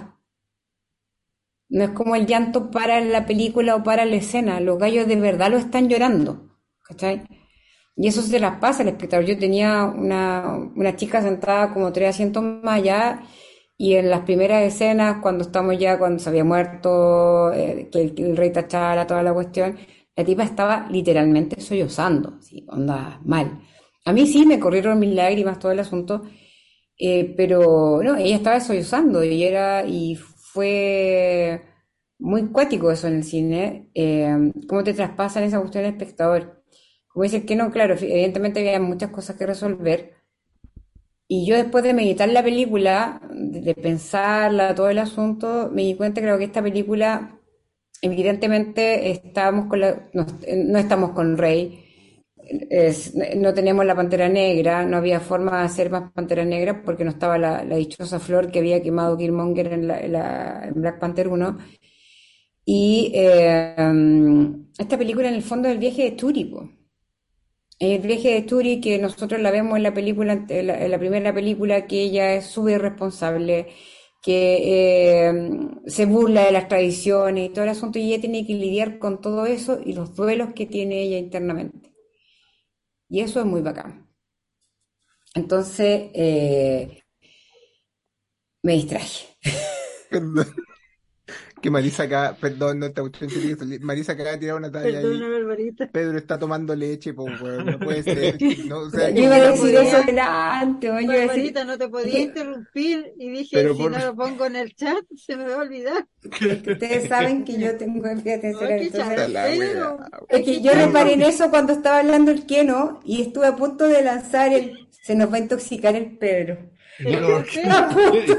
No 1.68 1.84
es 1.84 1.90
como 1.90 2.14
el 2.14 2.26
llanto 2.26 2.70
para 2.70 3.00
la 3.00 3.26
película 3.26 3.74
o 3.76 3.82
para 3.82 4.04
la 4.04 4.16
escena, 4.16 4.60
los 4.60 4.78
gallos 4.78 5.06
de 5.08 5.16
verdad 5.16 5.50
lo 5.50 5.56
están 5.58 5.88
llorando, 5.88 6.50
¿cachai? 6.82 7.24
Y 7.96 8.08
eso 8.08 8.22
se 8.22 8.40
las 8.40 8.58
pasa 8.60 8.82
al 8.82 8.88
espectador. 8.88 9.26
Yo 9.26 9.38
tenía 9.38 9.84
una, 9.84 10.48
una 10.76 10.96
chica 10.96 11.22
sentada 11.22 11.72
como 11.72 11.92
tres 11.92 12.10
asientos 12.10 12.42
más 12.44 12.76
allá 12.80 13.22
y 13.78 13.94
en 13.94 14.10
las 14.10 14.20
primeras 14.22 14.62
escenas, 14.64 15.18
cuando 15.22 15.44
estamos 15.44 15.78
ya, 15.78 15.98
cuando 15.98 16.18
se 16.20 16.28
había 16.28 16.44
muerto, 16.44 17.52
eh, 17.52 17.88
que 17.92 18.02
el, 18.02 18.14
el 18.18 18.36
rey 18.36 18.52
T'Challa, 18.52 19.06
toda 19.06 19.22
la 19.22 19.34
cuestión, 19.34 19.76
la 20.16 20.24
tipa 20.24 20.44
estaba 20.44 20.88
literalmente 20.90 21.60
sollozando, 21.60 22.36
así, 22.38 22.64
onda 22.68 23.20
mal. 23.24 23.60
A 24.04 24.12
mí 24.12 24.26
sí 24.26 24.44
me 24.46 24.60
corrieron 24.60 24.98
mis 24.98 25.14
lágrimas 25.14 25.58
todo 25.58 25.72
el 25.72 25.80
asunto, 25.80 26.22
eh, 26.98 27.34
pero 27.36 28.02
no, 28.02 28.16
ella 28.16 28.36
estaba 28.36 28.60
sollozando 28.60 29.24
y 29.24 29.44
era, 29.44 29.86
y 29.86 30.16
fue 30.16 31.62
muy 32.18 32.48
cuático 32.48 32.90
eso 32.90 33.08
en 33.08 33.16
el 33.16 33.24
cine, 33.24 33.90
eh, 33.94 34.52
cómo 34.68 34.84
te 34.84 34.94
traspasan 34.94 35.44
esa 35.44 35.60
cuestión 35.60 35.84
al 35.84 35.92
espectador. 35.92 36.62
Como 37.08 37.24
dice 37.24 37.44
que 37.46 37.56
no, 37.56 37.70
claro, 37.70 37.94
evidentemente 37.94 38.60
había 38.60 38.80
muchas 38.80 39.10
cosas 39.10 39.36
que 39.36 39.46
resolver. 39.46 40.14
Y 41.26 41.46
yo 41.46 41.56
después 41.56 41.82
de 41.84 41.94
meditar 41.94 42.28
la 42.28 42.42
película, 42.42 43.20
de, 43.32 43.74
pensarla, 43.74 44.74
todo 44.74 44.90
el 44.90 44.98
asunto, 44.98 45.70
me 45.72 45.82
di 45.82 45.94
cuenta 45.96 46.20
creo 46.20 46.38
que 46.38 46.44
esta 46.44 46.62
película, 46.62 47.40
evidentemente 48.02 49.10
estábamos 49.10 49.66
con 49.66 49.80
la, 49.80 50.08
no, 50.12 50.26
no 50.66 50.78
estamos 50.78 51.12
con 51.12 51.38
Rey, 51.38 51.83
no 53.36 53.54
teníamos 53.54 53.84
la 53.86 53.94
Pantera 53.96 54.28
Negra, 54.28 54.84
no 54.84 54.96
había 54.98 55.20
forma 55.20 55.58
de 55.60 55.64
hacer 55.66 55.90
más 55.90 56.12
Pantera 56.12 56.44
Negra 56.44 56.82
porque 56.84 57.04
no 57.04 57.10
estaba 57.10 57.38
la, 57.38 57.64
dichosa 57.64 58.18
flor 58.20 58.50
que 58.50 58.58
había 58.60 58.82
quemado 58.82 59.16
Killmonger 59.16 59.72
en, 59.72 59.88
la, 59.88 60.00
en 60.00 60.12
la- 60.12 60.64
en 60.68 60.74
Black 60.80 60.98
Panther 61.00 61.28
1. 61.28 61.58
Y 62.66 63.12
eh, 63.14 63.74
esta 64.78 64.98
película 64.98 65.28
en 65.28 65.34
el 65.34 65.42
fondo 65.42 65.68
es 65.68 65.74
el 65.74 65.80
viaje 65.80 66.04
de 66.04 66.10
Turi. 66.12 66.50
El 67.78 68.00
viaje 68.02 68.30
de 68.34 68.42
Turi 68.42 68.80
que 68.80 68.98
nosotros 68.98 69.40
la 69.40 69.50
vemos 69.52 69.76
en 69.76 69.82
la 69.84 69.94
película, 69.94 70.44
en 70.48 70.66
la, 70.66 70.84
en 70.84 70.90
la 70.90 70.98
primera 70.98 71.32
película, 71.34 71.86
que 71.86 72.02
ella 72.02 72.34
es 72.34 72.46
súper 72.46 72.74
irresponsable, 72.76 73.68
que 74.22 75.28
eh, 75.28 75.32
se 75.86 76.06
burla 76.06 76.46
de 76.46 76.52
las 76.52 76.68
tradiciones 76.68 77.46
y 77.50 77.52
todo 77.52 77.64
el 77.64 77.70
asunto, 77.70 77.98
y 77.98 78.12
ella 78.12 78.20
tiene 78.20 78.46
que 78.46 78.54
lidiar 78.54 78.98
con 78.98 79.20
todo 79.20 79.46
eso 79.46 79.78
y 79.84 79.92
los 79.92 80.14
duelos 80.16 80.50
que 80.54 80.66
tiene 80.66 81.02
ella 81.02 81.18
internamente. 81.18 81.93
Y 83.08 83.20
eso 83.20 83.40
es 83.40 83.46
muy 83.46 83.60
bacán. 83.62 84.08
Entonces, 85.34 86.10
eh, 86.14 87.02
me 88.62 88.72
distraje. 88.74 89.26
Perdón. 91.64 91.64
Que 91.64 91.70
Marisa 91.70 92.02
acá, 92.02 92.36
perdón, 92.38 92.78
no 92.80 92.86
salir. 93.56 93.80
Marisa 93.80 94.12
acaba 94.12 94.32
de 94.32 94.38
tirar 94.38 94.56
una 94.56 94.70
talla 94.70 95.00
Barbarita. 95.00 95.88
Pedro 95.88 96.18
está 96.18 96.38
tomando 96.38 96.74
leche, 96.76 97.12
weón, 97.12 97.64
no 97.64 97.78
puede 97.78 98.02
ser. 98.02 98.36
No, 98.66 98.80
o 98.80 98.90
sea, 98.90 99.10
Yo 99.10 99.24
iba 99.24 99.36
a 99.36 99.38
no 99.38 99.44
decir 99.52 99.74
eso 99.74 100.02
delante, 100.04 100.88
Barbarita, 100.88 101.64
no 101.64 101.78
te 101.78 101.88
podía 101.88 102.18
interrumpir 102.20 103.12
y 103.18 103.30
dije, 103.30 103.56
Pero 103.56 103.74
si 103.74 103.82
por- 103.82 103.90
no 103.92 103.98
lo 103.98 104.14
pongo 104.14 104.46
en 104.46 104.56
el 104.56 104.74
chat, 104.74 105.04
se 105.16 105.36
me 105.36 105.44
va 105.44 105.54
a 105.54 105.58
olvidar. 105.58 106.06
ustedes 106.22 107.08
saben 107.08 107.44
que 107.44 107.58
yo 107.58 107.76
tengo 107.76 108.02
déficit 108.02 108.42
de 108.42 108.54
wea, 108.56 109.96
Es 110.28 110.42
que 110.42 110.60
yo 110.60 110.72
reparé 110.72 111.14
en 111.14 111.22
eso 111.22 111.50
cuando 111.50 111.72
estaba 111.72 112.00
hablando 112.00 112.30
el 112.30 112.46
Keno 112.46 113.00
y 113.04 113.22
estuve 113.22 113.46
a 113.46 113.56
punto 113.56 113.86
de 113.88 114.02
lanzar 114.02 114.52
el... 114.52 114.86
Se 114.90 115.14
nos 115.14 115.30
va 115.30 115.36
a 115.36 115.40
intoxicar 115.40 115.94
el 115.96 116.16
Pedro. 116.16 116.56
No, 117.00 117.44
yo, 117.44 118.34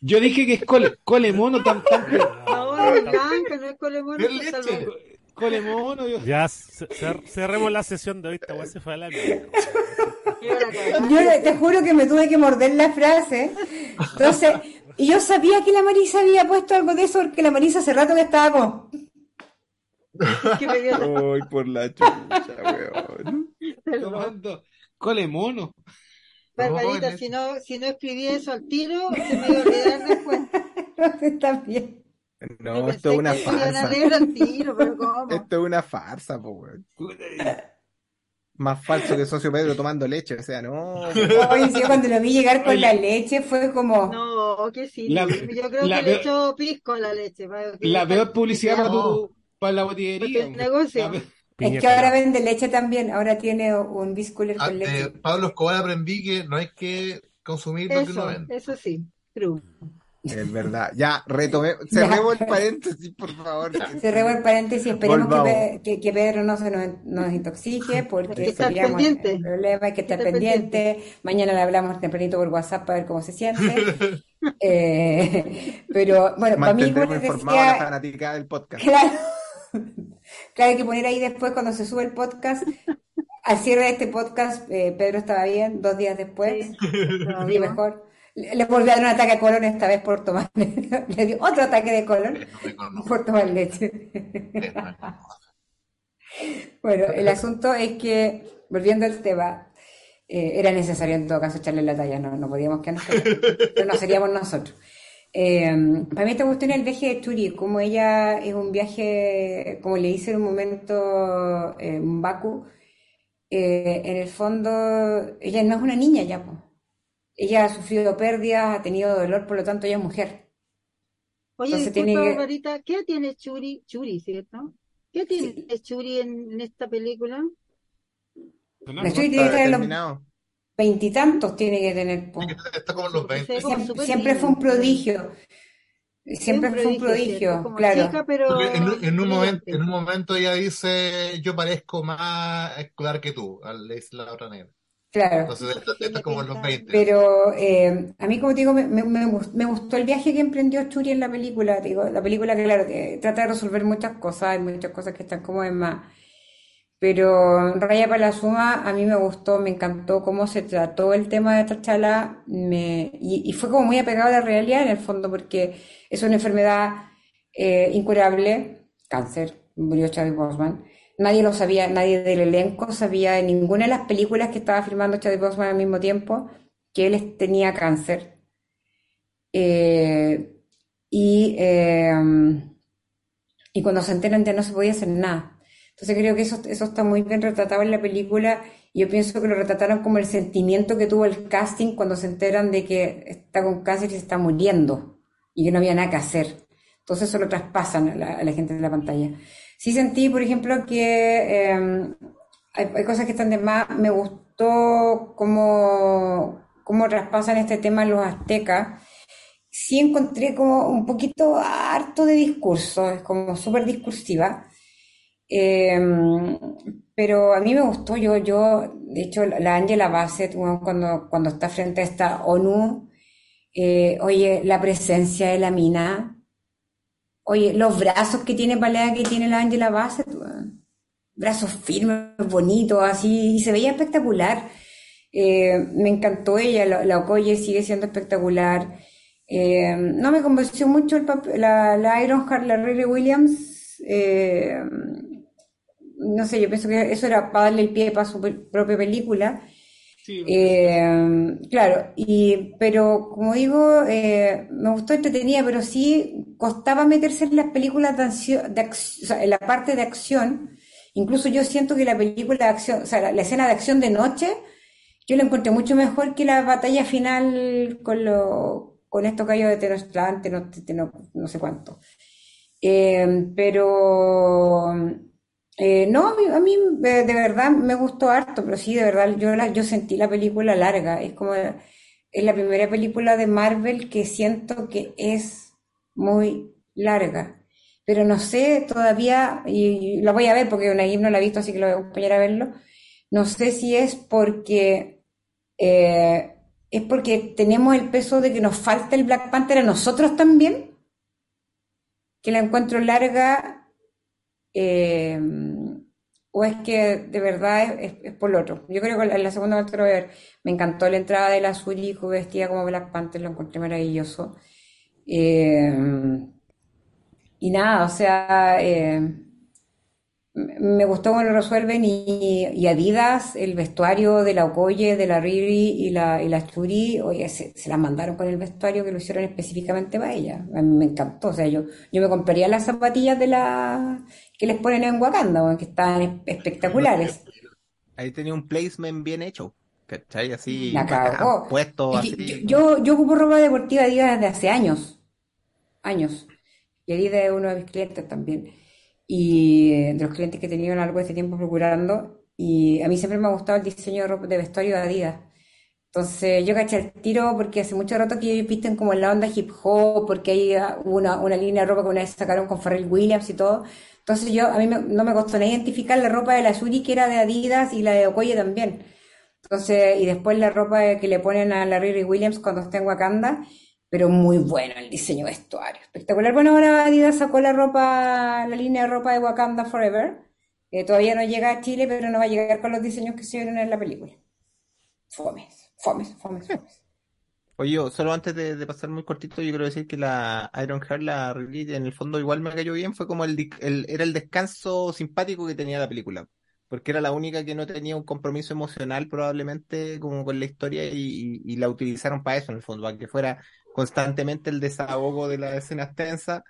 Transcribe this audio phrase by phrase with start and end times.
[0.00, 4.32] yo dije que es cole, cole mono, tan, tan, no, es blanca, no es es
[4.32, 4.50] leche.
[4.50, 4.86] salvaje.
[5.34, 6.06] cole mono.
[6.08, 8.34] yo- Ya ce- cer- cerremos la sesión de hoy.
[8.40, 9.48] Esta weá se fue a la mierda.
[11.10, 13.52] Yo te juro que me tuve que morder la frase.
[14.12, 14.54] Entonces,
[14.96, 17.92] y yo sabía que la Marisa había puesto algo de eso porque la Marisa hace
[17.92, 18.90] rato que estaba como...
[20.18, 22.24] Ay, por la chucha,
[22.64, 23.54] weón.
[24.00, 24.62] Tomando
[24.98, 25.72] cole mono.
[26.56, 30.08] Barbarita, No, si no, si no escribí eso al tiro, se me iba a olvidar
[30.08, 30.40] después.
[31.22, 32.02] Está bien.
[32.60, 33.88] No, esto es una farsa.
[33.88, 35.28] leer al tiro, pero ¿cómo?
[35.30, 36.86] Esto es una farsa, po, weón.
[38.58, 40.94] Más falso que socio Pedro tomando leche, o sea, no.
[41.50, 44.06] Oye, sí, cuando lo vi llegar con la leche fue como...
[44.10, 45.08] No, que sí.
[45.10, 47.48] La- Yo creo la que le echó pisco a la leche.
[47.48, 50.40] para que- La peor publicidad para, tu, para la botillería.
[50.40, 51.04] Para el negocio.
[51.04, 51.22] La peor-
[51.56, 55.08] Piña Es que ahora vende leche también, ahora tiene un bisculer Ah, con De leche.
[55.22, 58.56] Pablo Escobar aprendí que no hay que consumir lo que uno Eso, vende.
[58.56, 59.60] eso sí, true.
[60.26, 60.92] Es verdad.
[60.94, 61.74] Ya, retomé.
[61.90, 63.72] Cerremos el paréntesis, por favor.
[64.00, 68.92] Cerremos el paréntesis, esperemos que, que, que Pedro no se nos, nos intoxique, porque seríamos
[68.92, 69.32] pendiente.
[69.32, 71.02] el problema, hay que estar estar pendiente.
[71.22, 73.74] Mañana le hablamos tempranito por WhatsApp para ver cómo se siente.
[74.60, 78.84] Eh, pero bueno, para mí, les informado a la decía, fanática del podcast.
[78.84, 79.10] Claro.
[80.54, 82.64] Claro, hay que poner ahí después cuando se sube el podcast.
[83.42, 88.05] Al cierre de este podcast, eh, Pedro estaba bien, dos días después, Sí, y mejor.
[88.36, 91.62] Le volvió a dar un ataque a colon esta vez por tomar, le dio otro
[91.62, 92.38] ataque de colon
[93.08, 94.10] por tomar leche.
[96.82, 99.72] Bueno, el asunto es que, volviendo al tema,
[100.28, 103.38] eh, era necesario en todo caso echarle la talla, no, no podíamos quedarnos callados,
[103.74, 104.76] pero no seríamos nosotros.
[105.32, 105.70] Eh,
[106.14, 109.96] para mí esta cuestión es el viaje de Churi, como ella es un viaje, como
[109.96, 112.66] le hice en un momento eh, Baku,
[113.50, 114.70] eh, en el fondo
[115.40, 116.65] ella no es una niña ya, po.
[117.36, 120.50] Ella ha sufrido pérdidas, ha tenido dolor, por lo tanto ella es mujer.
[121.58, 123.82] Oye, Entonces disculpa, tiene ¿qué tiene Churi?
[123.86, 124.74] Churi, ¿cierto?
[125.12, 127.42] ¿Qué tiene Churi en, en esta película?
[128.86, 130.22] La Churi tiene que estar en los Terminado.
[130.76, 132.32] veintitantos, tiene que tener.
[132.74, 133.56] Está como en los 20.
[133.56, 135.32] Sí, como Siempre, fue un prodigio.
[136.26, 137.62] Siempre fue un prodigio, ¿cierto?
[137.64, 138.02] Como claro.
[138.02, 142.02] chica, pero Porque en, un- en un momento, en un momento ella dice, yo parezco
[142.04, 144.68] más escolar que tú, le dice la otra negra.
[145.16, 145.40] Claro.
[145.40, 146.92] Entonces, esta, esta es como en los 20.
[146.92, 150.32] Pero eh, a mí, como te digo, me, me- me gust- me gustó el viaje
[150.32, 151.80] que emprendió Churi en la película.
[151.82, 155.22] Te digo, la película, claro, que trata de resolver muchas cosas, hay muchas cosas que
[155.24, 156.02] están como en más.
[156.98, 161.28] Pero Raya para la Suma, a mí me gustó, me encantó cómo se trató el
[161.28, 161.64] tema de
[162.46, 165.76] me, y, y fue como muy apegado a la realidad en el fondo, porque
[166.10, 166.90] es una enfermedad
[167.54, 170.84] eh, incurable, cáncer, murió Chadwick Boseman.
[171.18, 175.18] Nadie lo sabía, nadie del elenco sabía en ninguna de las películas que estaba filmando
[175.18, 176.50] Chadwick Boseman al mismo tiempo
[176.94, 178.38] que él tenía cáncer.
[179.52, 180.52] Eh,
[181.10, 182.12] y, eh,
[183.72, 185.58] y cuando se enteran ya no se podía hacer nada.
[185.90, 188.62] Entonces creo que eso, eso está muy bien retratado en la película
[188.94, 192.70] yo pienso que lo retrataron como el sentimiento que tuvo el casting cuando se enteran
[192.70, 195.18] de que está con cáncer y se está muriendo
[195.54, 196.66] y que no había nada que hacer.
[197.00, 199.32] Entonces eso lo traspasan a la, a la gente de la pantalla.
[199.78, 202.14] Sí sentí, por ejemplo, que eh,
[202.74, 203.88] hay, cosas que están de más.
[203.90, 209.02] Me gustó cómo, cómo traspasan este tema los aztecas.
[209.70, 214.66] Sí encontré como un poquito harto de discurso, es como súper discursiva.
[215.48, 215.98] Eh,
[217.16, 221.70] pero a mí me gustó, yo, yo, de hecho, la Angela Bassett, cuando, cuando está
[221.70, 223.08] frente a esta ONU,
[223.74, 226.36] eh, oye, la presencia de la mina,
[227.46, 230.28] oye, los brazos que tiene Palea, que tiene la Angela Bassett,
[231.34, 234.70] brazos firmes, bonitos, así, y se veía espectacular.
[235.32, 238.98] Eh, me encantó ella, la, la Okoye sigue siendo espectacular.
[239.48, 244.00] Eh, no me convenció mucho el papel, la, la Ironheart, la Williams.
[244.06, 244.78] eh,
[246.18, 249.62] no sé, yo pienso que eso era para darle el pie para su propia película.
[250.22, 257.44] Sí, Eh, claro, y, pero como digo, eh, me gustó entretenida, pero sí costaba meterse
[257.44, 260.76] en las películas de acción, de o sea, en la parte de acción.
[261.14, 264.10] Incluso yo siento que la película de acción, o sea, la, escena de acción de
[264.10, 264.48] noche,
[265.26, 269.76] yo la encontré mucho mejor que la batalla final con lo, con estos gallos de
[269.78, 272.00] Tenochtitlan, Teno- Teno- no sé cuánto.
[272.82, 273.26] Eh,
[273.56, 274.94] pero
[275.78, 276.74] eh, no, a mí, a mí,
[277.04, 280.28] eh, de verdad me gustó harto, pero sí, de verdad yo, la, yo sentí la
[280.28, 281.22] película larga.
[281.22, 285.65] Es como, es la primera película de Marvel que siento que es
[286.16, 287.62] muy larga.
[288.04, 291.60] Pero no sé todavía, y, la voy a ver porque Unai no la ha visto,
[291.60, 292.72] así que lo voy a acompañar a verlo.
[293.30, 295.24] No sé si es porque
[295.78, 296.56] eh,
[296.90, 300.96] es porque tenemos el peso de que nos falta el Black Panther a nosotros también,
[302.42, 303.90] que la encuentro larga,
[304.72, 305.40] eh,
[306.52, 308.86] o es que de verdad es, por lo otro.
[308.88, 310.30] Yo creo que la segunda que lo ver,
[310.64, 314.56] me encantó la entrada de la Azurijo vestida como Black Panther, lo encontré maravilloso.
[315.26, 315.92] Eh,
[317.58, 319.20] y nada, o sea, eh,
[320.54, 325.38] me gustó cómo lo resuelven y, y Adidas, el vestuario de la Okoye, de la
[325.40, 329.12] Riri y la, y la Churi, oye, se, se las mandaron con el vestuario que
[329.12, 330.66] lo hicieron específicamente para ella.
[330.74, 334.24] A mí me encantó, o sea, yo, yo me compraría las zapatillas de la
[334.58, 337.40] que les ponen en Wakanda, que están es- espectaculares.
[338.16, 339.74] Ahí tenía un placement bien hecho.
[340.06, 340.52] ¿cachai?
[340.52, 341.06] Así, La
[341.68, 342.36] puesto así.
[342.38, 342.56] yo,
[342.98, 345.15] yo, yo ocupo ropa deportiva Adidas desde hace años,
[346.06, 346.48] años.
[347.06, 348.72] Y Adidas es uno de mis clientes también.
[349.26, 352.42] Y eh, de los clientes que he tenido a lo largo de este tiempo procurando.
[352.56, 355.40] Y a mí siempre me ha gustado el diseño de ropa de vestuario de Adidas.
[356.12, 359.32] Entonces yo caché el tiro porque hace mucho rato que ellos visten como en la
[359.32, 362.66] onda hip hop, porque hay ah, una, una línea de ropa que una vez sacaron
[362.66, 363.84] con Pharrell Williams y todo.
[364.20, 367.02] Entonces yo, a mí me- no me costó nada identificar la ropa de la Yuri
[367.02, 369.04] que era de Adidas y la de Okoye también.
[369.62, 373.06] Entonces, y después la ropa que le ponen a la Riri Williams cuando está en
[373.06, 373.66] Wakanda,
[374.10, 376.52] pero muy bueno el diseño de vestuario, espectacular.
[376.52, 380.38] Bueno, ahora Adidas sacó la ropa, la línea de ropa de Wakanda Forever,
[380.90, 383.44] que todavía no llega a Chile, pero no va a llegar con los diseños que
[383.44, 384.32] se vieron en la película.
[385.30, 387.02] Fomes, fomes, fomes, fomes.
[387.78, 391.52] Oye, solo antes de, pasar muy cortito, yo quiero decir que la Iron Heart, la
[391.52, 395.12] Riley, en el fondo igual me cayó bien, fue como el, el- era el descanso
[395.12, 396.48] simpático que tenía la película,
[396.88, 401.04] porque era la única que no tenía un compromiso emocional probablemente como con la historia
[401.12, 401.18] y,
[401.66, 403.62] y- y la utilizaron para eso en el fondo, para que fuera
[403.96, 406.62] constantemente el desahogo de las escenas tensas,